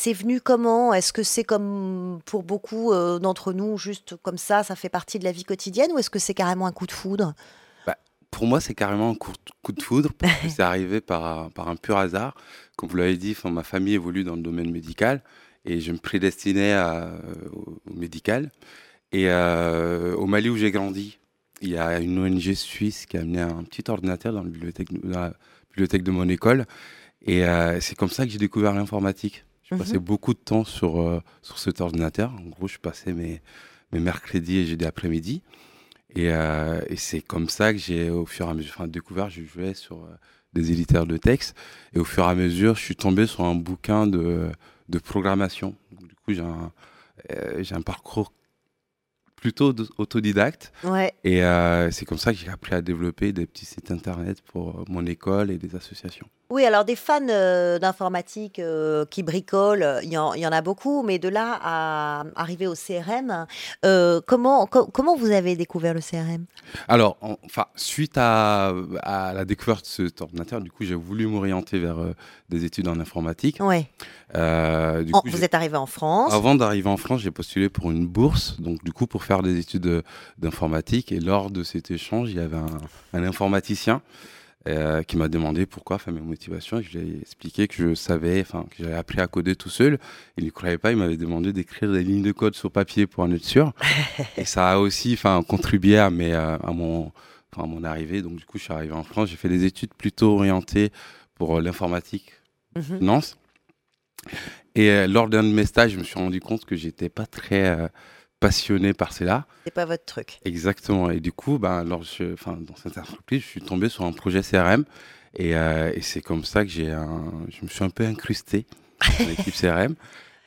c'est 0.00 0.14
venu 0.14 0.40
comment? 0.40 0.94
Est-ce 0.94 1.12
que 1.12 1.22
c'est 1.22 1.44
comme 1.44 2.20
pour 2.24 2.42
beaucoup 2.42 2.90
euh, 2.90 3.18
d'entre 3.18 3.52
nous, 3.52 3.76
juste 3.76 4.16
comme 4.16 4.38
ça, 4.38 4.62
ça 4.62 4.74
fait 4.74 4.88
partie 4.88 5.18
de 5.18 5.24
la 5.24 5.32
vie 5.32 5.44
quotidienne, 5.44 5.92
ou 5.92 5.98
est-ce 5.98 6.08
que 6.08 6.18
c'est 6.18 6.32
carrément 6.32 6.66
un 6.66 6.72
coup 6.72 6.86
de 6.86 6.92
foudre? 6.92 7.34
Bah, 7.86 7.98
Pour 8.30 8.46
moi, 8.46 8.62
c'est 8.62 8.72
carrément 8.74 9.10
un 9.10 9.14
coup, 9.14 9.32
de 9.70 9.82
foudre. 9.82 10.08
c'est 10.48 10.62
arrivé 10.62 11.02
par, 11.02 11.50
par 11.50 11.68
un 11.68 11.76
pur 11.76 11.98
hasard. 11.98 12.34
Comme 12.76 12.88
vous 12.88 12.96
l'avez 12.96 13.18
dit, 13.18 13.36
ma 13.44 13.62
famille 13.62 13.92
évolue 13.92 14.24
dans 14.24 14.36
le 14.36 14.40
domaine 14.40 14.70
médical, 14.70 15.22
et 15.66 15.80
je 15.80 15.92
me 15.92 15.98
prédestinais 15.98 16.72
à, 16.72 17.12
au, 17.52 17.76
médical. 17.94 18.50
Et 19.12 19.28
euh, 19.28 20.16
au 20.16 20.24
Mali 20.24 20.48
où 20.48 20.56
j'ai 20.56 20.70
grandi, 20.70 21.18
il 21.60 21.68
y 21.68 21.76
a 21.76 22.00
une 22.00 22.18
ONG 22.18 22.54
suisse 22.54 23.04
qui 23.04 23.18
a 23.18 23.20
amené 23.20 23.42
un 23.42 23.64
petit 23.64 23.84
ordinateur 23.90 24.32
dans 24.32 24.42
la 24.42 24.48
bibliothèque, 24.48 26.02
de 26.02 26.10
mon 26.10 26.26
école. 26.30 26.64
Et 27.26 27.44
euh, 27.44 27.80
c'est 27.82 27.96
comme 27.96 28.08
ça 28.08 28.24
que 28.24 28.32
j'ai 28.32 28.38
découvert 28.38 28.72
l'informatique. 28.72 29.44
Je 29.70 29.76
passais 29.76 29.98
mmh. 29.98 30.04
beaucoup 30.04 30.34
de 30.34 30.38
temps 30.38 30.64
sur, 30.64 31.00
euh, 31.00 31.22
sur 31.42 31.58
cet 31.58 31.80
ordinateur. 31.80 32.32
En 32.32 32.48
gros, 32.48 32.66
je 32.66 32.78
passais 32.78 33.12
mes, 33.12 33.40
mes 33.92 34.00
mercredis 34.00 34.58
et 34.58 34.66
jeudi 34.66 34.84
après-midi. 34.84 35.42
Et, 36.16 36.32
euh, 36.32 36.80
et 36.88 36.96
c'est 36.96 37.20
comme 37.20 37.48
ça 37.48 37.72
que 37.72 37.78
j'ai, 37.78 38.10
au 38.10 38.26
fur 38.26 38.46
et 38.46 38.50
à 38.50 38.54
mesure, 38.54 38.74
enfin, 38.76 38.88
découvert, 38.88 39.30
je 39.30 39.42
jouais 39.42 39.74
sur 39.74 39.98
euh, 39.98 40.16
des 40.54 40.72
éditeurs 40.72 41.06
de 41.06 41.16
texte. 41.16 41.56
Et 41.92 42.00
au 42.00 42.04
fur 42.04 42.24
et 42.24 42.28
à 42.28 42.34
mesure, 42.34 42.74
je 42.74 42.80
suis 42.80 42.96
tombé 42.96 43.26
sur 43.26 43.44
un 43.44 43.54
bouquin 43.54 44.08
de, 44.08 44.50
de 44.88 44.98
programmation. 44.98 45.76
Donc, 45.92 46.08
du 46.08 46.14
coup, 46.16 46.32
j'ai 46.32 46.40
un, 46.40 46.72
j'ai 47.60 47.74
un 47.76 47.82
parcours 47.82 48.32
plutôt 49.36 49.72
autodidacte. 49.98 50.72
Ouais. 50.82 51.12
Et 51.22 51.42
c'est 51.92 52.04
comme 52.04 52.18
ça 52.18 52.32
que 52.32 52.38
j'ai 52.38 52.48
appris 52.48 52.74
à 52.74 52.82
développer 52.82 53.32
des 53.32 53.46
petits 53.46 53.66
sites 53.66 53.92
internet 53.92 54.42
pour 54.42 54.84
mon 54.88 55.06
école 55.06 55.50
et 55.52 55.58
des 55.58 55.76
associations. 55.76 56.28
Oui, 56.50 56.64
alors 56.64 56.84
des 56.84 56.96
fans 56.96 57.20
euh, 57.28 57.78
d'informatique 57.78 58.58
euh, 58.58 59.04
qui 59.08 59.22
bricolent, 59.22 60.00
il 60.02 60.08
y, 60.08 60.14
y, 60.14 60.18
en 60.18 60.52
a 60.52 60.60
beaucoup, 60.62 61.04
mais 61.04 61.20
de 61.20 61.28
là 61.28 61.56
à 61.62 62.24
arriver 62.34 62.66
au 62.66 62.74
CRM, 62.74 63.46
euh, 63.84 64.20
comment, 64.26 64.66
co 64.66 64.86
comment 64.86 65.14
vous 65.14 65.30
avez 65.30 65.54
découvert 65.54 65.94
le 65.94 66.00
CRM 66.00 66.46
Alors, 66.88 67.18
en, 67.20 67.36
enfin, 67.44 67.66
suite 67.76 68.14
à, 68.16 68.74
à, 69.02 69.32
la 69.32 69.44
découverte 69.44 69.84
de 69.84 70.08
cet 70.08 70.22
ordinateur, 70.22 70.60
du 70.60 70.72
coup, 70.72 70.84
j'ai 70.84 70.96
voulu 70.96 71.28
m'orienter 71.28 71.78
vers 71.78 71.98
des 72.48 72.64
études 72.64 72.88
en 72.88 72.98
informatique. 72.98 73.58
Ouais. 73.60 73.88
du 74.34 75.12
en, 75.12 75.20
coup, 75.20 75.30
vous 75.30 75.44
êtes 75.44 75.54
arrivé 75.54 75.76
en 75.76 75.86
France 75.86 76.34
Avant 76.34 76.56
d'arriver 76.56 76.88
en 76.88 76.96
France, 76.96 77.20
j'ai 77.20 77.30
postulé 77.30 77.68
pour 77.68 77.92
une 77.92 78.08
bourse, 78.08 78.60
donc 78.60 78.82
du 78.82 78.92
coup, 78.92 79.06
pour 79.06 79.22
faire 79.22 79.42
des 79.42 79.56
études 79.56 80.02
d'informatique. 80.38 81.12
Et 81.12 81.20
lors 81.20 81.52
de 81.52 81.62
cet 81.62 81.92
échange, 81.92 82.30
il 82.30 82.38
y 82.38 82.40
avait 82.40 82.56
un, 82.56 82.66
un 83.12 83.22
informaticien 83.22 84.02
euh, 84.68 85.02
qui 85.02 85.16
m'a 85.16 85.28
demandé 85.28 85.64
pourquoi, 85.66 85.96
enfin 85.96 86.12
mes 86.12 86.20
motivations. 86.20 86.80
Je 86.82 86.98
lui 86.98 87.10
ai 87.12 87.20
expliqué 87.20 87.66
que 87.66 87.74
je 87.74 87.94
savais, 87.94 88.40
enfin 88.42 88.66
que 88.70 88.82
j'avais 88.84 88.94
appris 88.96 89.20
à 89.20 89.26
coder 89.26 89.56
tout 89.56 89.70
seul. 89.70 89.98
Il 90.36 90.44
ne 90.44 90.50
croyait 90.50 90.78
pas. 90.78 90.90
Il 90.90 90.98
m'avait 90.98 91.16
demandé 91.16 91.52
d'écrire 91.52 91.90
des 91.92 92.02
lignes 92.04 92.22
de 92.22 92.32
code 92.32 92.54
sur 92.54 92.70
papier 92.70 93.06
pour 93.06 93.24
en 93.24 93.32
être 93.32 93.44
sûr. 93.44 93.72
et 94.36 94.44
ça 94.44 94.72
a 94.72 94.78
aussi, 94.78 95.14
enfin, 95.14 95.42
contribué 95.42 95.96
à 95.98 96.10
mes, 96.10 96.34
à 96.34 96.58
mon, 96.72 97.10
enfin, 97.52 97.64
à 97.64 97.66
mon 97.66 97.84
arrivée. 97.84 98.20
Donc 98.22 98.36
du 98.36 98.44
coup, 98.44 98.58
je 98.58 98.64
suis 98.64 98.72
arrivé 98.72 98.92
en 98.92 99.02
France. 99.04 99.30
J'ai 99.30 99.36
fait 99.36 99.48
des 99.48 99.64
études 99.64 99.94
plutôt 99.94 100.34
orientées 100.34 100.90
pour 101.34 101.60
l'informatique, 101.60 102.32
Mhm. 102.76 102.98
finance. 102.98 103.36
Et 104.74 104.90
euh, 104.90 105.06
lors 105.06 105.28
d'un 105.28 105.42
de 105.42 105.48
mes 105.48 105.64
stages, 105.66 105.92
je 105.92 105.98
me 105.98 106.04
suis 106.04 106.18
rendu 106.18 106.40
compte 106.40 106.64
que 106.64 106.76
j'étais 106.76 107.08
pas 107.08 107.26
très 107.26 107.64
euh, 107.70 107.88
passionné 108.40 108.94
par 108.94 109.12
cela. 109.12 109.46
C'est 109.64 109.74
pas 109.74 109.84
votre 109.84 110.04
truc. 110.04 110.40
Exactement. 110.44 111.10
Et 111.10 111.20
du 111.20 111.30
coup, 111.30 111.58
ben, 111.58 111.84
lors, 111.84 112.02
je, 112.02 112.32
enfin, 112.32 112.58
dans 112.60 112.76
cette 112.76 112.98
entreprise, 112.98 113.42
je 113.42 113.46
suis 113.46 113.60
tombé 113.60 113.88
sur 113.88 114.04
un 114.04 114.12
projet 114.12 114.40
CRM. 114.42 114.84
Et, 115.36 115.54
euh, 115.54 115.92
et 115.94 116.00
c'est 116.00 116.22
comme 116.22 116.44
ça 116.44 116.64
que 116.64 116.70
j'ai 116.70 116.90
un, 116.90 117.30
je 117.48 117.62
me 117.62 117.68
suis 117.68 117.84
un 117.84 117.90
peu 117.90 118.04
incrusté 118.04 118.66
dans 119.20 119.26
l'équipe 119.26 119.54
CRM. 119.60 119.94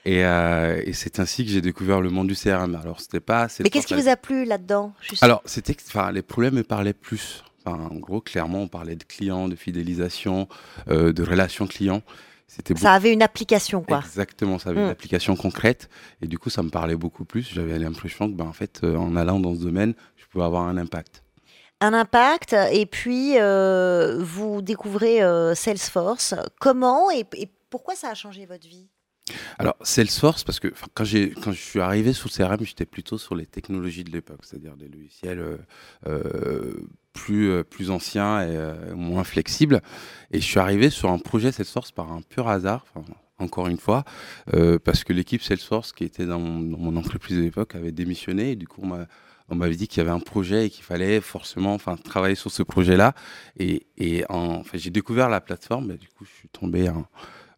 Et, 0.06 0.26
euh, 0.26 0.82
et 0.84 0.92
c'est 0.92 1.20
ainsi 1.20 1.46
que 1.46 1.52
j'ai 1.52 1.62
découvert 1.62 2.02
le 2.02 2.10
monde 2.10 2.28
du 2.28 2.36
CRM. 2.36 2.76
Alors, 2.76 3.00
c'était 3.00 3.22
pas. 3.22 3.48
Mais 3.62 3.70
qu'est-ce 3.70 3.88
qui 3.88 3.94
vous 3.94 4.10
a 4.10 4.18
plu 4.18 4.44
là-dedans 4.44 4.94
Alors, 5.22 5.42
c'était, 5.46 5.78
les 6.12 6.22
problèmes 6.22 6.56
me 6.56 6.64
parlaient 6.64 6.94
plus. 6.94 7.44
Enfin, 7.66 7.88
en 7.90 7.96
gros, 7.96 8.20
clairement, 8.20 8.64
on 8.64 8.68
parlait 8.68 8.98
de 8.98 9.06
clients, 9.06 9.48
de 9.48 9.56
fidélisation, 9.56 10.50
euh, 10.90 11.14
de 11.14 11.24
relations 11.24 11.68
clients. 11.68 12.02
C'était 12.48 12.76
Ça 12.76 12.94
avait 12.94 13.12
une 13.14 13.24
application, 13.24 13.82
quoi. 13.82 14.00
Exactement, 14.06 14.60
ça 14.60 14.70
avait 14.70 14.82
Mm. 14.82 14.86
une 14.86 14.90
application 14.90 15.36
concrète. 15.36 15.90
Et 16.22 16.28
du 16.28 16.38
coup, 16.38 16.50
ça 16.50 16.62
me 16.64 16.70
parlait 16.70 16.96
beaucoup 16.96 17.26
plus. 17.26 17.50
J'avais 17.52 17.80
l'impression 17.80 18.30
que, 18.32 18.36
ben, 18.36 18.46
en 18.46 18.54
fait, 18.54 18.82
euh, 18.84 18.96
en 18.96 19.16
allant 19.16 19.40
dans 19.40 19.56
ce 19.56 19.62
domaine, 19.62 19.94
je 20.18 20.26
pouvais 20.28 20.44
avoir 20.46 20.64
un 20.64 20.78
impact. 20.78 21.24
un 21.82 21.94
impact 21.94 22.56
et 22.72 22.86
puis 22.86 23.34
euh, 23.40 24.18
vous 24.24 24.62
découvrez 24.62 25.22
euh, 25.22 25.54
Salesforce. 25.54 26.34
Comment 26.62 27.12
et, 27.12 27.26
et 27.36 27.50
pourquoi 27.70 27.96
ça 27.96 28.10
a 28.10 28.14
changé 28.14 28.46
votre 28.46 28.68
vie? 28.68 28.88
Alors, 29.58 29.76
Salesforce, 29.82 30.44
parce 30.46 30.60
que 30.62 30.68
quand, 30.94 31.04
je 31.06 31.30
suis 31.54 31.82
arrivé 31.82 32.14
sur 32.14 32.30
le 32.30 32.34
CRM, 32.34 32.66
j'étais 32.66 32.86
plutôt 32.86 33.18
sur 33.18 33.36
les 33.36 33.46
technologies 33.46 34.04
de 34.04 34.12
l'époque, 34.12 34.42
c'est-à-dire 34.44 34.76
des 34.78 34.88
logiciels 34.88 35.60
euh, 36.08 36.74
plus, 37.14 37.50
euh, 37.52 37.64
plus 37.64 37.90
anciens 37.92 38.42
et 38.42 38.56
euh, 38.56 38.96
moins 38.96 39.24
flexibles. 39.24 39.82
Et 40.32 40.40
je 40.42 40.46
suis 40.46 40.60
arrivé 40.60 40.90
sur 40.90 41.10
un 41.10 41.20
projet 41.20 41.52
Salesforce 41.52 41.92
par 41.92 42.12
un 42.12 42.22
pur 42.22 42.48
hasard, 42.48 42.86
encore 43.40 43.68
une 43.68 43.78
fois, 43.78 44.04
euh, 44.54 44.80
parce 44.80 45.04
que 45.04 45.14
l'équipe 45.14 45.42
Salesforce 45.42 45.92
qui 45.94 46.04
était 46.04 46.26
dans 46.26 46.40
mon, 46.40 46.60
dans 46.60 46.78
mon 46.78 46.96
entreprise 46.98 47.38
de 47.38 47.42
l'époque 47.44 47.76
avait 47.76 47.92
démissionné. 47.92 48.52
Et 48.52 48.56
du 48.56 48.68
coup, 48.68 48.82
on 48.84 48.88
m'a- 48.88 49.08
on 49.50 49.56
m'avait 49.56 49.76
dit 49.76 49.88
qu'il 49.88 49.98
y 49.98 50.02
avait 50.02 50.12
un 50.16 50.20
projet 50.22 50.68
et 50.68 50.70
qu'il 50.70 50.84
fallait 50.86 51.20
forcément 51.22 51.74
enfin, 51.74 51.98
travailler 51.98 52.36
sur 52.36 52.50
ce 52.50 52.64
projet-là. 52.64 53.14
Et, 53.60 53.86
et 53.98 54.24
en, 54.30 54.56
enfin, 54.62 54.78
j'ai 54.78 54.90
découvert 54.90 55.30
la 55.30 55.42
plateforme, 55.42 55.92
et 55.92 55.98
du 55.98 56.08
coup, 56.08 56.26
je 56.26 56.32
suis 56.32 56.50
tombé 56.50 56.90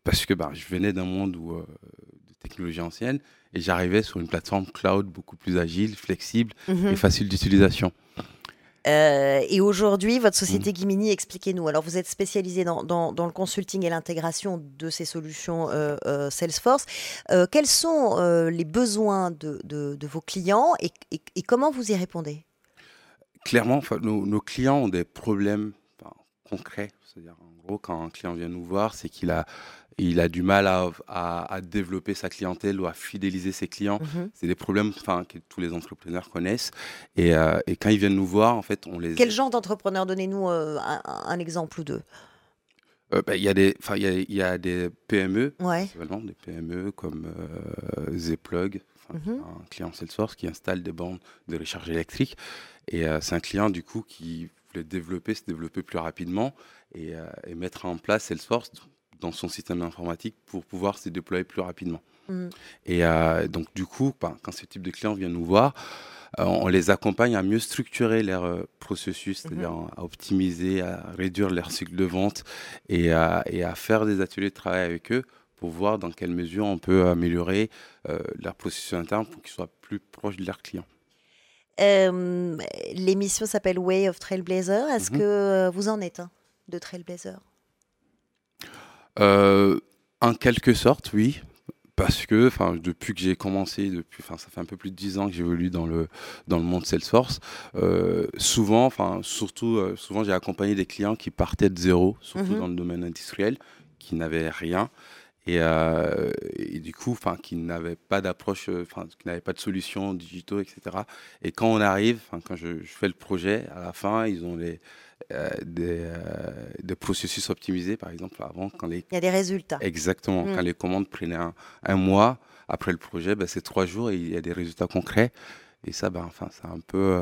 parce 0.03 0.26
que 0.26 0.34
bah, 0.34 0.49
je 0.53 0.65
venais 0.65 0.94
d'un 0.94 1.06
monde 1.06 1.36
où, 1.36 1.53
euh, 1.53 1.65
de 2.27 2.34
technologie 2.40 2.82
ancienne 2.82 3.19
et 3.53 3.61
j'arrivais 3.61 4.02
sur 4.03 4.19
une 4.19 4.27
plateforme 4.27 4.65
cloud 4.68 5.06
beaucoup 5.07 5.36
plus 5.38 5.57
agile, 5.57 5.95
flexible 5.95 6.53
Mhm. 6.68 6.88
et 6.88 6.95
facile 6.95 7.30
d'utilisation. 7.30 7.91
Euh, 8.88 9.41
et 9.49 9.62
aujourd'hui, 9.62 10.20
votre 10.20 10.38
société 10.38 10.72
Mm. 10.72 10.76
Gimini, 10.76 11.12
expliquez-nous. 11.12 11.68
Alors, 11.68 11.82
vous 11.84 11.98
êtes 11.98 12.07
spécialisé 12.07 12.64
dans, 12.64 12.84
dans- 12.84 13.12
dans 13.12 13.26
le 13.26 13.32
consulting 13.32 13.84
et 13.86 13.90
l'intégration 13.90 14.62
de 14.78 14.90
ces 14.90 15.06
solutions 15.06 15.70
euh, 15.70 15.95
euh, 16.06 16.30
Salesforce. 16.30 16.86
Quels 17.52 17.66
sont 17.68 18.18
les 18.52 18.66
besoins 18.66 19.32
de, 19.32 19.60
de- 19.64 19.95
de 19.95 20.07
vos 20.07 20.22
clients 20.22 20.74
et, 20.80 20.91
et- 21.12 21.22
et 21.36 21.41
comment 21.41 21.72
vous 21.72 21.91
y 21.91 21.95
répondez? 21.95 22.45
Clairement, 23.44 23.78
enfin, 23.78 23.98
nos, 24.02 24.26
nos 24.26 24.41
clients 24.41 24.78
ont 24.78 24.88
des 24.90 25.03
problèmes 25.03 25.74
enfin, 26.02 26.14
concrets. 26.49 26.91
C'est-à-dire, 27.06 27.36
en 27.40 27.68
gros, 27.68 27.78
quand 27.78 28.03
un 28.03 28.10
client 28.10 28.34
vient 28.34 28.49
nous 28.49 28.64
voir, 28.64 28.94
c'est 28.95 29.10
qu'il 29.10 29.30
a, 29.32 29.45
il 29.98 30.20
a 30.20 30.28
du 30.28 30.42
mal 30.42 30.68
à, 30.68 30.90
à- 31.08 31.54
à 31.54 31.62
développer 31.62 32.14
sa 32.14 32.30
clientèle 32.30 32.80
ou 32.82 32.86
à 32.86 32.94
fidéliser 32.94 33.52
ses 33.52 33.68
clients. 33.68 34.00
Mhm. 34.02 34.30
C'est 34.34 34.48
des 34.48 34.56
problèmes 34.56 34.92
que 34.94 35.38
tous 35.50 35.62
les 35.62 35.72
entrepreneurs 35.72 36.30
connaissent. 36.30 36.72
Et, 37.16 37.34
euh, 37.36 37.60
et 37.68 37.76
quand 37.78 37.90
ils 37.90 37.98
viennent 38.00 38.16
nous 38.16 38.26
voir, 38.26 38.56
en 38.56 38.62
fait, 38.62 38.88
on 38.88 39.00
les 39.00 39.16
Quel 39.16 39.32
genre 39.32 39.50
d'entrepreneur 39.50 40.06
Donnez-nous 40.06 40.50
euh, 40.50 40.78
un, 40.80 41.02
un 41.06 41.40
exemple 41.40 41.80
ou 41.80 41.84
deux. 41.86 42.02
Euh, 43.14 43.22
bah, 43.26 43.36
Il 43.38 43.44
y, 43.44 43.48
a 43.50 43.54
des- 43.54 43.76
y, 43.96 44.06
a, 44.06 44.12
il 44.12 44.34
y 44.34 44.42
a 44.42 44.58
des 44.58 44.90
PME, 45.08 45.56
Ouais. 45.62 45.88
des 46.24 46.34
PME 46.34 46.92
comme 46.92 47.32
Zplug, 48.18 48.82
enfin, 49.10 49.20
Mhm. 49.26 49.40
un 49.40 49.66
client 49.70 49.94
Salesforce 49.94 50.36
qui 50.36 50.48
installe 50.48 50.84
des 50.84 50.92
bornes 50.92 51.20
de 51.48 51.58
recharge 51.58 51.90
électrique. 51.90 52.36
Et 52.88 53.06
c'est 53.22 53.36
un 53.36 53.40
client 53.40 53.70
du 53.70 53.84
coup 53.84 54.02
qui 54.02 54.50
voulait 54.70 54.84
développer, 54.84 55.34
se 55.36 55.44
développer 55.48 55.84
plus 55.84 56.00
rapidement 56.00 56.54
et, 56.94 57.14
et 57.48 57.56
mettre 57.56 57.86
en 57.86 57.98
place 57.98 58.26
Salesforce 58.26 58.72
dans 59.20 59.32
son 59.32 59.48
système 59.50 59.82
informatique 59.82 60.36
pour 60.46 60.66
pouvoir 60.66 60.98
se 60.98 61.10
déployer 61.10 61.44
plus 61.44 61.62
rapidement. 61.62 62.02
Mhm. 62.30 62.50
Et 62.86 63.06
euh, 63.06 63.48
donc 63.48 63.68
du 63.76 63.86
coup, 63.86 64.14
bah, 64.20 64.36
quand 64.42 64.52
ce 64.52 64.66
type 64.66 64.82
de 64.82 64.92
client 64.92 65.14
vient 65.14 65.30
nous 65.30 65.46
voir, 65.46 65.74
euh, 66.40 66.44
on 66.44 66.68
les 66.68 66.90
accompagne 66.90 67.36
à 67.36 67.44
mieux 67.44 67.60
structurer 67.60 68.24
leur 68.24 68.44
euh, 68.44 68.64
processus, 68.80 69.40
c'est-à-dire 69.40 69.72
à 69.96 70.04
optimiser, 70.04 70.82
à 70.82 71.06
réduire 71.18 71.50
leur 71.50 71.72
cycle 71.72 71.96
de 71.96 72.04
vente 72.06 72.44
et 72.90 73.12
à, 73.14 73.44
et 73.46 73.64
à 73.64 73.76
faire 73.76 74.06
des 74.06 74.22
ateliers 74.22 74.50
de 74.50 74.56
travail 74.56 74.82
avec 74.82 75.12
eux 75.12 75.24
pour 75.56 75.70
voir 75.70 75.98
dans 76.00 76.12
quelle 76.12 76.32
mesure 76.32 76.66
on 76.66 76.78
peut 76.78 77.08
améliorer 77.08 77.70
leur 78.40 78.56
processus 78.56 78.94
interne 78.94 79.26
pour 79.26 79.42
qu'ils 79.42 79.52
soient 79.54 79.70
plus 79.82 80.00
proches 80.00 80.36
de 80.36 80.46
leurs 80.46 80.62
clients. 80.62 80.86
L'émission 82.94 83.46
s'appelle 83.46 83.80
Way 83.80 84.10
of 84.10 84.20
Trailblazer. 84.20 84.90
Est-ce 84.90 85.12
Mhm. 85.12 85.18
que 85.18 85.70
vous 85.74 85.88
en 85.88 86.02
êtes 86.02 86.20
un 86.20 86.30
de 86.68 86.78
Trailblazer? 86.80 87.40
En 89.20 90.34
quelque 90.40 90.74
sorte, 90.74 91.12
oui. 91.14 91.42
Parce 91.96 92.26
que 92.26 92.48
enfin, 92.48 92.76
depuis 92.76 93.14
que 93.14 93.22
j'ai 93.22 93.38
commencé, 93.38 93.90
depuis, 93.90 94.22
enfin, 94.22 94.38
ça 94.38 94.50
fait 94.50 94.60
un 94.60 94.66
peu 94.66 94.76
plus 94.76 94.92
de 94.92 94.96
10 94.98 95.18
ans 95.18 95.30
que 95.30 95.34
j'évolue 95.34 95.70
dans 95.70 95.86
le, 95.86 96.10
dans 96.46 96.58
le 96.58 96.64
monde 96.64 96.86
Salesforce, 96.86 97.40
euh, 97.76 98.28
souvent, 98.38 98.86
enfin, 98.86 99.22
surtout, 99.24 99.78
euh, 99.78 99.96
souvent 99.96 100.26
j'ai 100.26 100.34
accompagné 100.34 100.76
des 100.76 100.86
clients 100.86 101.16
qui 101.16 101.32
partaient 101.32 101.70
de 101.70 101.80
zéro, 101.80 102.18
surtout 102.20 102.52
Mhm. 102.52 102.60
dans 102.60 102.68
le 102.68 102.76
domaine 102.76 103.04
industriel, 103.06 103.58
qui 103.98 104.16
n'avaient 104.16 104.50
rien. 104.50 104.90
Et, 105.48 105.60
euh, 105.60 106.32
et 106.58 106.80
du 106.80 106.92
coup, 106.92 107.12
enfin, 107.12 107.38
qui 107.38 107.56
n'avaient 107.56 107.96
pas 107.96 108.20
d'approche, 108.22 108.68
euh, 108.70 108.82
enfin, 108.82 109.08
qui 109.08 109.28
n'avaient 109.28 109.42
pas 109.42 109.54
de 109.54 109.60
solutions 109.60 110.14
digitaux, 110.16 110.60
etc. 110.60 110.98
Et 111.44 111.52
quand 111.52 111.68
on 111.68 111.80
arrive, 111.82 112.20
quand 112.46 112.56
je, 112.56 112.82
je 112.82 112.94
fais 112.94 113.08
le 113.08 113.14
projet, 113.14 113.66
à 113.76 113.80
la 113.80 113.94
fin, 113.94 114.26
ils 114.26 114.44
ont 114.44 114.56
les, 114.56 114.80
euh, 115.32 115.50
des, 115.64 116.00
euh, 116.00 116.16
des 116.82 116.96
processus 116.96 117.50
optimisés, 117.52 117.96
par 117.96 118.10
exemple, 118.10 118.42
avant, 118.42 118.70
quand 118.70 118.88
les 118.88 119.06
Il 119.12 119.14
y 119.14 119.18
a 119.18 119.22
des 119.22 119.30
résultats. 119.30 119.78
Exactement. 119.82 120.46
Mm. 120.46 120.56
Quand 120.56 120.62
les 120.62 120.74
commandes 120.74 121.10
prenaient 121.10 121.36
un, 121.36 121.54
un 121.84 121.96
mois, 121.96 122.40
après 122.68 122.92
le 122.92 122.98
projet, 122.98 123.36
ben, 123.36 123.48
c'est 123.48 123.62
trois 123.62 123.86
jours 123.86 124.10
et 124.10 124.16
il 124.16 124.30
y 124.30 124.38
a 124.38 124.42
des 124.42 124.54
résultats 124.54 124.88
concrets. 124.88 125.32
Et 125.86 125.92
ça, 125.92 126.10
ben, 126.10 126.24
enfin, 126.26 126.50
c'est 126.52 126.66
un 126.66 126.80
peu, 126.80 127.22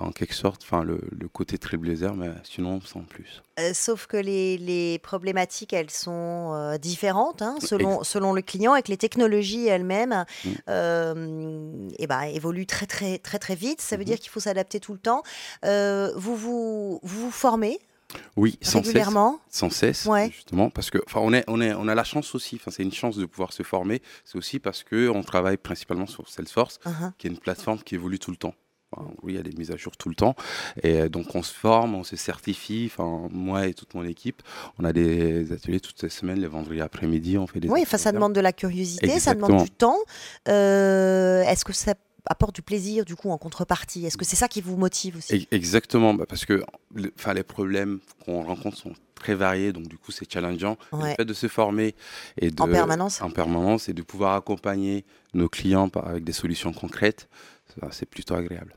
en 0.00 0.10
quelque 0.12 0.34
sorte, 0.34 0.62
enfin, 0.64 0.82
le, 0.84 1.00
le 1.10 1.28
côté 1.28 1.58
Trailblazer, 1.58 2.14
mais 2.14 2.30
sinon, 2.42 2.80
sans 2.80 3.02
plus. 3.02 3.42
Euh, 3.60 3.72
sauf 3.74 4.06
que 4.06 4.16
les, 4.16 4.58
les 4.58 4.98
problématiques, 4.98 5.72
elles 5.72 5.90
sont 5.90 6.52
euh, 6.54 6.78
différentes 6.78 7.42
hein, 7.42 7.56
selon, 7.60 8.02
selon 8.04 8.32
le 8.32 8.42
client 8.42 8.74
et 8.74 8.82
que 8.82 8.88
les 8.88 8.96
technologies 8.96 9.66
elles-mêmes 9.68 10.24
Mm. 10.44 10.50
euh, 10.68 11.88
eh 11.98 12.06
ben, 12.06 12.22
évoluent 12.22 12.66
très, 12.66 12.86
très, 12.86 13.18
très, 13.18 13.38
très 13.38 13.54
vite. 13.54 13.80
Ça 13.80 13.96
veut 13.96 14.00
Mhm. 14.02 14.06
dire 14.08 14.18
qu'il 14.18 14.30
faut 14.30 14.40
s'adapter 14.40 14.80
tout 14.80 14.92
le 14.92 14.98
temps. 14.98 15.22
Euh, 15.64 16.12
vous, 16.16 16.36
vous, 16.36 17.00
vous 17.02 17.20
vous 17.26 17.30
formez 17.30 17.78
Oui, 18.36 18.58
sans 18.62 18.82
cesse. 18.84 19.08
Sans 19.50 19.70
cesse, 19.70 20.04
Ouais. 20.06 20.30
justement, 20.30 20.70
parce 20.70 20.90
que, 20.90 20.98
enfin, 21.06 21.20
on, 21.22 21.32
est, 21.32 21.44
on, 21.48 21.60
est, 21.60 21.72
on 21.74 21.88
a 21.88 21.94
la 21.94 22.04
chance 22.04 22.34
aussi, 22.34 22.56
enfin, 22.56 22.70
c'est 22.70 22.82
une 22.82 22.92
chance 22.92 23.16
de 23.16 23.26
pouvoir 23.26 23.52
se 23.52 23.62
former. 23.62 24.02
C'est 24.24 24.36
aussi 24.38 24.58
parce 24.60 24.84
qu'on 24.84 25.22
travaille 25.22 25.56
principalement 25.56 26.06
sur 26.06 26.28
Salesforce, 26.28 26.78
Uh-huh. 26.86 27.12
qui 27.18 27.26
est 27.26 27.30
une 27.30 27.38
plateforme 27.38 27.80
qui 27.82 27.94
évolue 27.94 28.18
tout 28.18 28.30
le 28.30 28.36
temps. 28.36 28.54
Oui, 29.22 29.32
il 29.32 29.36
y 29.36 29.38
a 29.38 29.42
des 29.42 29.52
mises 29.56 29.70
à 29.70 29.76
jour 29.76 29.96
tout 29.96 30.08
le 30.08 30.14
temps. 30.14 30.34
Et 30.82 31.00
euh, 31.00 31.08
donc, 31.08 31.34
on 31.34 31.42
se 31.42 31.52
forme, 31.54 31.94
on 31.94 32.04
se 32.04 32.16
certifie. 32.16 32.90
Enfin, 32.92 33.28
moi 33.30 33.66
et 33.66 33.74
toute 33.74 33.94
mon 33.94 34.04
équipe, 34.04 34.42
on 34.78 34.84
a 34.84 34.92
des 34.92 35.52
ateliers 35.52 35.80
toutes 35.80 36.02
les 36.02 36.08
semaines, 36.08 36.40
les 36.40 36.46
vendredis 36.46 36.80
après-midi, 36.80 37.38
on 37.38 37.46
fait 37.46 37.60
des 37.60 37.68
Oui, 37.68 37.80
enfin, 37.82 37.98
ça 37.98 38.12
demande 38.12 38.32
de 38.34 38.40
la 38.40 38.52
curiosité, 38.52 39.18
ça 39.20 39.34
demande 39.34 39.62
du 39.62 39.70
temps. 39.70 39.98
Euh, 40.48 41.42
Est-ce 41.42 41.64
que 41.64 41.72
ça 41.72 41.94
apporte 42.26 42.54
du 42.54 42.62
plaisir 42.62 43.04
du 43.04 43.16
coup 43.16 43.30
en 43.30 43.38
contrepartie? 43.38 44.06
Est-ce 44.06 44.16
que 44.16 44.24
c'est 44.24 44.36
ça 44.36 44.48
qui 44.48 44.60
vous 44.60 44.76
motive 44.76 45.16
aussi? 45.18 45.46
Exactement, 45.50 46.14
bah, 46.14 46.24
parce 46.28 46.44
que 46.46 46.64
enfin, 47.18 47.34
les 47.34 47.42
problèmes 47.42 48.00
qu'on 48.24 48.42
rencontre 48.42 48.76
sont 48.78 48.92
très 49.14 49.34
variés, 49.34 49.72
donc 49.72 49.88
du 49.88 49.98
coup 49.98 50.10
c'est 50.12 50.30
challengeant. 50.30 50.76
Ouais. 50.92 51.10
Le 51.10 51.14
fait 51.16 51.24
de 51.24 51.34
se 51.34 51.48
former 51.48 51.94
et 52.40 52.50
de, 52.50 52.62
En 52.62 52.68
permanence. 52.68 53.20
en 53.22 53.30
permanence 53.30 53.88
et 53.88 53.92
de 53.92 54.02
pouvoir 54.02 54.34
accompagner 54.34 55.04
nos 55.34 55.48
clients 55.48 55.88
par- 55.88 56.06
avec 56.08 56.24
des 56.24 56.32
solutions 56.32 56.72
concrètes, 56.72 57.28
c'est 57.90 58.06
plutôt 58.08 58.34
agréable. 58.34 58.76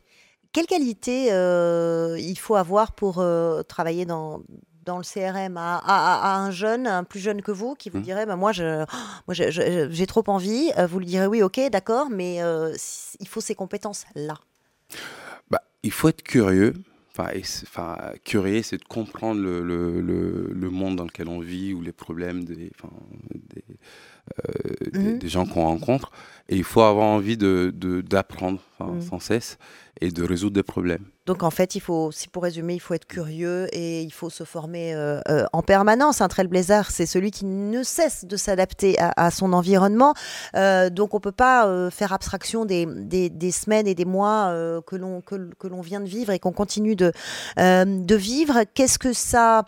Quelle 0.58 0.66
qualité 0.66 1.28
euh, 1.34 2.18
il 2.20 2.36
faut 2.36 2.56
avoir 2.56 2.94
pour 2.94 3.20
euh, 3.20 3.62
travailler 3.62 4.06
dans, 4.08 4.42
dans 4.86 4.98
le 4.98 5.04
CRM 5.04 5.56
à, 5.56 5.78
à- 5.78 6.34
à 6.34 6.38
un 6.40 6.50
jeune, 6.50 6.88
un 6.88 7.04
plus 7.04 7.20
jeune 7.20 7.44
que 7.44 7.52
vous, 7.52 7.76
qui 7.76 7.92
vous 7.92 8.00
Mhm. 8.00 8.04
dirait 8.04 8.26
bah, 8.26 8.38
Moi, 8.38 8.54
je- 8.54 8.84
j'ai 9.92 10.08
trop 10.08 10.24
envie. 10.26 10.72
Euh, 10.80 10.88
Vous 10.88 10.98
lui 10.98 11.06
direz 11.06 11.28
Oui, 11.28 11.44
ok, 11.44 11.60
d'accord, 11.72 12.10
mais 12.10 12.42
euh, 12.42 12.74
il 13.20 13.28
faut 13.28 13.40
ces 13.40 13.54
compétences-là. 13.54 14.34
Bah, 15.52 15.62
il 15.84 15.92
faut 15.92 16.08
être 16.10 16.24
curieux. 16.24 16.74
Enfin, 17.12 17.30
et 17.34 17.44
c'est- 17.44 17.68
enfin, 17.68 17.96
curieux, 18.26 18.64
c'est 18.64 18.78
de 18.80 18.84
comprendre 18.84 19.40
le, 19.40 19.62
le, 19.62 20.02
le- 20.02 20.50
le 20.52 20.70
monde 20.72 20.96
dans 20.96 21.06
lequel 21.06 21.30
on 21.30 21.40
vit 21.40 21.76
ou 21.76 21.82
les 21.82 21.92
problèmes 21.92 22.44
des, 22.46 22.72
enfin, 22.80 22.90
des, 23.34 23.64
des, 24.92 25.14
des, 25.18 25.28
gens 25.30 25.46
qu'on 25.46 25.64
rencontre. 25.66 26.12
Et 26.50 26.56
il 26.58 26.64
faut 26.64 26.82
avoir 26.82 27.06
envie 27.08 27.38
d'apprendre 27.38 28.60
de, 28.77 28.77
mmh. 28.86 29.02
sans 29.02 29.20
cesse 29.20 29.58
et 30.02 30.12
de 30.12 30.24
résoudre 30.24 30.56
des 30.56 30.64
problèmes. 30.64 31.06
Donc 31.26 31.44
en 31.44 31.52
fait, 31.52 31.76
il 31.76 31.82
faut, 31.82 32.10
si 32.12 32.30
pour 32.30 32.44
résumer, 32.44 32.74
il 32.74 32.80
faut 32.80 32.94
être 32.94 33.06
curieux 33.06 33.68
et 33.74 34.02
il 34.02 34.14
faut 34.14 34.30
se 34.30 34.46
former 34.46 34.96
euh, 34.96 35.20
euh, 35.28 35.46
en 35.52 35.62
permanence. 35.62 36.22
Un 36.22 36.30
trailblazer, 36.30 36.90
c'est 36.90 37.06
celui 37.06 37.32
qui 37.32 37.44
ne 37.44 37.84
cesse 37.84 38.24
de 38.24 38.38
s'adapter 38.38 38.96
à, 39.00 39.30
son 39.30 39.52
environnement. 39.52 40.14
Euh, 40.56 40.90
donc 40.90 41.14
on 41.14 41.20
peut 41.20 41.34
pas 41.34 41.90
faire 41.92 42.14
abstraction 42.14 42.64
des, 42.64 42.86
des, 42.86 43.52
semaines 43.52 43.88
et 43.88 43.96
des 43.96 44.06
mois 44.06 44.54
que 44.88 44.96
l'on 44.96 45.22
que, 45.22 45.50
que 45.60 45.68
l'on 45.68 45.82
vient 45.82 46.00
de 46.00 46.08
vivre 46.08 46.32
et 46.32 46.40
qu'on 46.40 46.54
continue 46.54 46.96
de 46.96 47.12
de 47.58 48.16
vivre. 48.16 48.64
Qu'est-ce 48.74 49.00
que 49.00 49.12
ça 49.12 49.66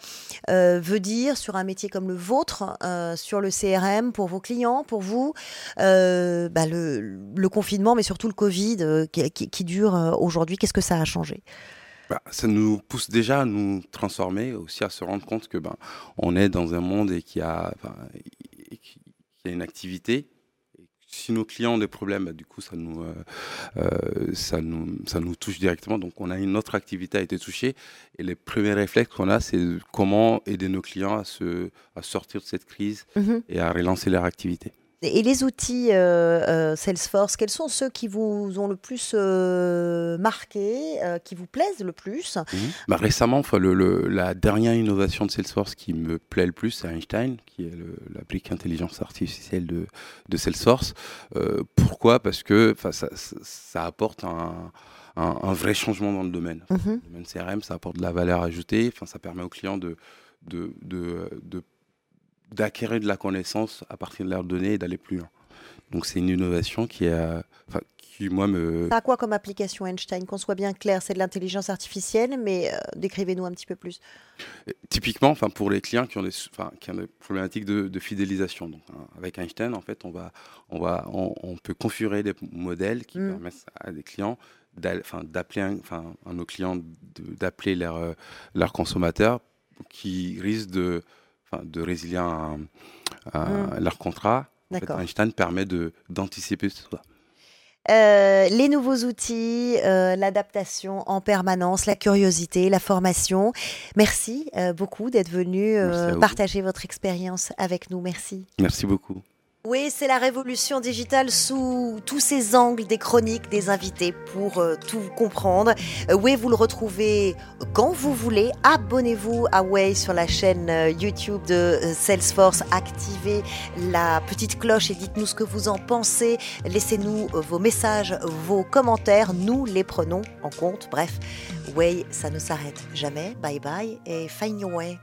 veut 0.47 0.99
dire 0.99 1.35
sur 1.35 1.57
un 1.57 1.65
métier 1.65 1.89
comme 1.89 2.07
le 2.07 2.15
vôtre, 2.15 2.77
sur 3.15 3.41
le 3.41 3.49
CRM 3.49 4.13
pour 4.13 4.27
vos 4.27 4.39
clients, 4.39 4.85
pour 4.87 5.01
vous, 5.01 5.33
bah, 5.77 5.85
le, 6.65 7.17
le, 7.35 7.49
confinement, 7.49 7.95
mais 7.95 8.03
surtout 8.03 8.27
le 8.27 8.33
Covid 8.33 8.98
qui, 9.07 9.29
qui, 9.31 9.49
qui 9.49 9.63
dure 9.63 9.93
aujourd'hui. 10.19 10.57
Qu'est-ce 10.57 10.73
que 10.73 10.81
ça 10.81 10.99
a 10.99 11.05
changé? 11.05 11.43
Bah, 12.09 12.21
ça 12.31 12.47
nous 12.47 12.79
pousse 12.79 13.09
déjà 13.09 13.41
à 13.41 13.45
nous 13.45 13.83
transformer, 13.91 14.53
aussi 14.53 14.83
à 14.83 14.89
se 14.89 15.03
rendre 15.03 15.25
compte 15.25 15.47
que 15.47 15.59
ben, 15.59 15.75
on 16.17 16.35
est 16.35 16.49
dans 16.49 16.73
un 16.73 16.79
monde 16.79 17.11
et 17.11 17.21
qu'il 17.21 17.41
y, 17.41 17.43
a, 17.43 17.71
a 17.83 19.49
une 19.49 19.61
activité. 19.61 20.27
Si 21.11 21.31
nos 21.31 21.45
clients 21.45 21.73
ont 21.73 21.77
des 21.77 21.87
problèmes, 21.87 22.25
bah, 22.25 22.33
du 22.33 22.45
coup, 22.45 22.61
ça 22.61 22.75
nous, 22.75 23.03
euh, 23.03 23.13
euh, 23.77 24.33
ça, 24.33 24.59
nous, 24.61 24.97
ça 25.05 25.19
nous 25.19 25.35
touche 25.35 25.59
directement. 25.59 25.99
Donc, 25.99 26.13
on 26.17 26.31
a 26.31 26.39
une 26.39 26.57
autre 26.57 26.73
activité 26.73 27.19
a 27.19 27.21
été 27.21 27.37
touchée. 27.37 27.75
Et 28.17 28.23
les 28.23 28.35
premiers 28.35 28.73
réflexes 28.73 29.13
qu'on 29.15 29.29
a, 29.29 29.39
c'est 29.39 29.59
comment 29.91 30.41
aider 30.47 30.67
nos 30.67 30.81
clients 30.81 31.17
à, 31.17 31.23
se, 31.23 31.69
à 31.95 32.01
sortir 32.01 32.41
de 32.41 32.45
cette 32.45 32.65
crise 32.65 33.05
mmh 33.15 33.37
et 33.49 33.59
à 33.59 33.71
relancer 33.71 34.09
leur 34.09 34.23
activité. 34.23 34.71
Et 35.01 35.21
les 35.21 35.43
outils 35.43 35.89
euh, 35.91 36.41
euh, 36.47 36.75
Salesforce, 36.75 37.37
quels 37.37 37.49
sont 37.49 37.69
ceux 37.69 37.89
qui 37.89 38.09
vous 38.09 38.59
ont 38.59 38.67
le 38.67 38.75
plus 38.75 39.13
euh, 39.13 40.17
marqué, 40.17 40.99
qui 41.23 41.35
vous 41.35 41.47
plaisent 41.47 41.79
le 41.79 41.93
plus? 41.93 42.35
Mmh. 42.37 42.57
bah, 42.89 42.97
Récemment, 42.97 43.37
enfin, 43.37 43.59
le, 43.59 44.07
la 44.07 44.33
dernière 44.33 44.73
innovation 44.73 45.25
de 45.25 45.31
Salesforce 45.31 45.75
qui 45.75 45.93
me 45.93 46.19
plaît 46.19 46.45
le 46.45 46.51
plus, 46.51 46.71
c'est 46.71 46.89
Einstein, 46.89 47.37
qui 47.45 47.65
est 47.65 47.73
la 48.13 48.21
brique 48.27 48.51
intelligence 48.51 49.01
artificielle 49.01 49.65
de, 49.65 49.87
de 50.27 50.37
Salesforce. 50.37 50.93
pourquoi? 51.75 52.19
Parce 52.19 52.43
que 52.43 52.75
ça, 52.91 53.07
ça, 53.15 53.85
apporte 53.85 54.25
un, 54.25 54.71
un, 55.15 55.53
vrai 55.53 55.73
changement 55.73 56.11
dans 56.11 56.23
le 56.23 56.31
domaine. 56.31 56.65
Mmh 56.69 56.75
le 56.85 57.09
domaine 57.09 57.25
CRM, 57.25 57.61
ça 57.61 57.75
apporte 57.75 57.95
de 57.95 58.01
la 58.01 58.11
valeur 58.11 58.43
ajoutée, 58.43 58.91
enfin, 58.93 59.05
ça 59.05 59.19
permet 59.19 59.43
aux 59.43 59.49
clients 59.49 59.77
de, 59.77 59.95
de, 60.45 60.73
de, 60.81 61.29
de 61.41 61.63
d'acquérir 62.51 62.99
de 62.99 63.07
la 63.07 63.17
connaissance 63.17 63.83
à 63.89 63.97
partir 63.97 64.25
de 64.25 64.31
leurs 64.31 64.43
données 64.43 64.73
et 64.73 64.77
d'aller 64.77 64.97
plus 64.97 65.17
loin. 65.17 65.29
Donc 65.91 66.05
c'est 66.05 66.19
une 66.19 66.29
innovation 66.29 66.87
qui, 66.87 67.07
a, 67.07 67.43
qui 67.97 68.29
moi 68.29 68.47
me... 68.47 68.87
Ça 68.89 68.97
a 68.97 69.01
quoi 69.01 69.17
comme 69.17 69.33
application 69.33 69.85
Einstein? 69.85 70.25
Qu'on 70.25 70.37
soit 70.37 70.55
bien 70.55 70.73
clair, 70.73 71.01
c'est 71.01 71.13
de 71.13 71.19
l'intelligence 71.19 71.69
artificielle, 71.69 72.37
mais 72.37 72.71
euh, 72.71 72.77
décrivez-nous 72.95 73.45
un 73.45 73.51
petit 73.51 73.65
peu 73.65 73.75
plus. 73.75 73.99
Euh, 74.67 74.73
typiquement, 74.89 75.29
enfin, 75.29 75.49
pour 75.49 75.71
les 75.71 75.81
clients 75.81 76.05
qui 76.05 76.17
ont 76.17 76.23
des, 76.23 76.35
enfin, 76.51 76.71
qui 76.79 76.91
ont 76.91 76.95
des 76.95 77.07
problématiques 77.07 77.65
de, 77.65 77.99
fidélisation, 77.99 78.69
donc, 78.69 78.81
hein, 78.91 79.07
avec 79.17 79.37
Einstein, 79.37 79.73
en 79.73 79.81
fait, 79.81 80.05
on, 80.05 80.11
va, 80.11 80.31
on, 80.69 80.79
va, 80.79 81.05
on, 81.11 81.55
peut 81.57 81.73
configurer 81.73 82.23
des 82.23 82.33
modèles 82.51 83.05
qui 83.05 83.19
mm. 83.19 83.31
permettent 83.31 83.65
à 83.79 83.91
des 83.91 84.03
clients 84.03 84.37
d'appeler 84.77 85.63
enfin, 85.79 86.13
à 86.25 86.33
nos 86.33 86.45
clients 86.45 86.77
d'appeler 87.17 87.75
leurs 87.75 87.97
euh, 87.97 88.13
leur 88.53 88.71
consommateurs 88.71 89.41
qui 89.89 90.39
risquent 90.39 90.71
de 90.71 91.03
de 91.63 91.81
résilier 91.81 92.17
un, 92.17 92.59
mmh. 93.33 93.79
leur 93.79 93.97
contrat. 93.97 94.47
Einstein 94.71 95.31
permet 95.31 95.65
d'anticiper 96.09 96.69
tout 96.69 96.89
ça. 96.91 97.01
Euh, 97.89 98.49
les 98.49 98.69
nouveaux 98.69 98.97
outils, 99.05 99.77
euh, 99.83 100.15
l'adaptation 100.15 101.09
en 101.09 101.21
permanence, 101.21 101.85
la 101.85 101.95
curiosité, 101.95 102.69
la 102.69 102.79
formation. 102.79 103.51
Merci 103.95 104.49
euh, 104.55 104.73
beaucoup 104.73 105.09
d'être 105.09 105.29
venu 105.29 105.77
partager 106.19 106.61
votre 106.61 106.85
expérience 106.85 107.51
avec 107.57 107.89
nous. 107.89 108.01
Merci. 108.01 108.45
Merci 108.59 108.85
beaucoup. 108.85 109.21
Oui, 109.67 109.89
c'est 109.93 110.07
la 110.07 110.19
révolution 110.19 110.79
digitale 110.79 111.29
sous 111.29 111.99
tous 112.05 112.21
ses 112.21 112.55
angles, 112.55 112.85
des 112.85 112.97
chroniques, 112.97 113.49
des 113.49 113.69
invités 113.69 114.13
pour 114.31 114.59
euh, 114.59 114.75
tout 114.87 115.01
comprendre. 115.17 115.73
Euh, 116.09 116.13
oui, 116.13 116.37
vous 116.37 116.47
le 116.47 116.55
retrouvez 116.55 117.35
quand 117.73 117.91
vous 117.91 118.13
voulez. 118.13 118.51
Abonnez-vous 118.63 119.47
à 119.51 119.61
Way 119.61 119.95
sur 119.95 120.13
la 120.13 120.27
chaîne 120.27 120.69
euh, 120.69 120.91
YouTube 120.91 121.41
de 121.45 121.77
Salesforce. 121.93 122.63
Activez 122.71 123.43
la 123.91 124.21
petite 124.21 124.57
cloche 124.59 124.91
et 124.91 124.95
dites-nous 124.95 125.25
ce 125.25 125.35
que 125.35 125.43
vous 125.43 125.67
en 125.67 125.77
pensez. 125.77 126.37
Laissez-nous 126.63 127.27
vos 127.33 127.59
messages, 127.59 128.17
vos 128.23 128.63
commentaires. 128.63 129.33
Nous 129.33 129.65
les 129.65 129.83
prenons 129.83 130.21
en 130.41 130.51
compte. 130.51 130.87
Bref, 130.89 131.19
Way, 131.75 132.05
ça 132.11 132.29
ne 132.29 132.39
s'arrête 132.39 132.79
jamais. 132.93 133.35
Bye 133.41 133.59
bye 133.59 133.99
et 134.05 134.29
find 134.29 134.61
your 134.61 134.73
way. 134.73 134.97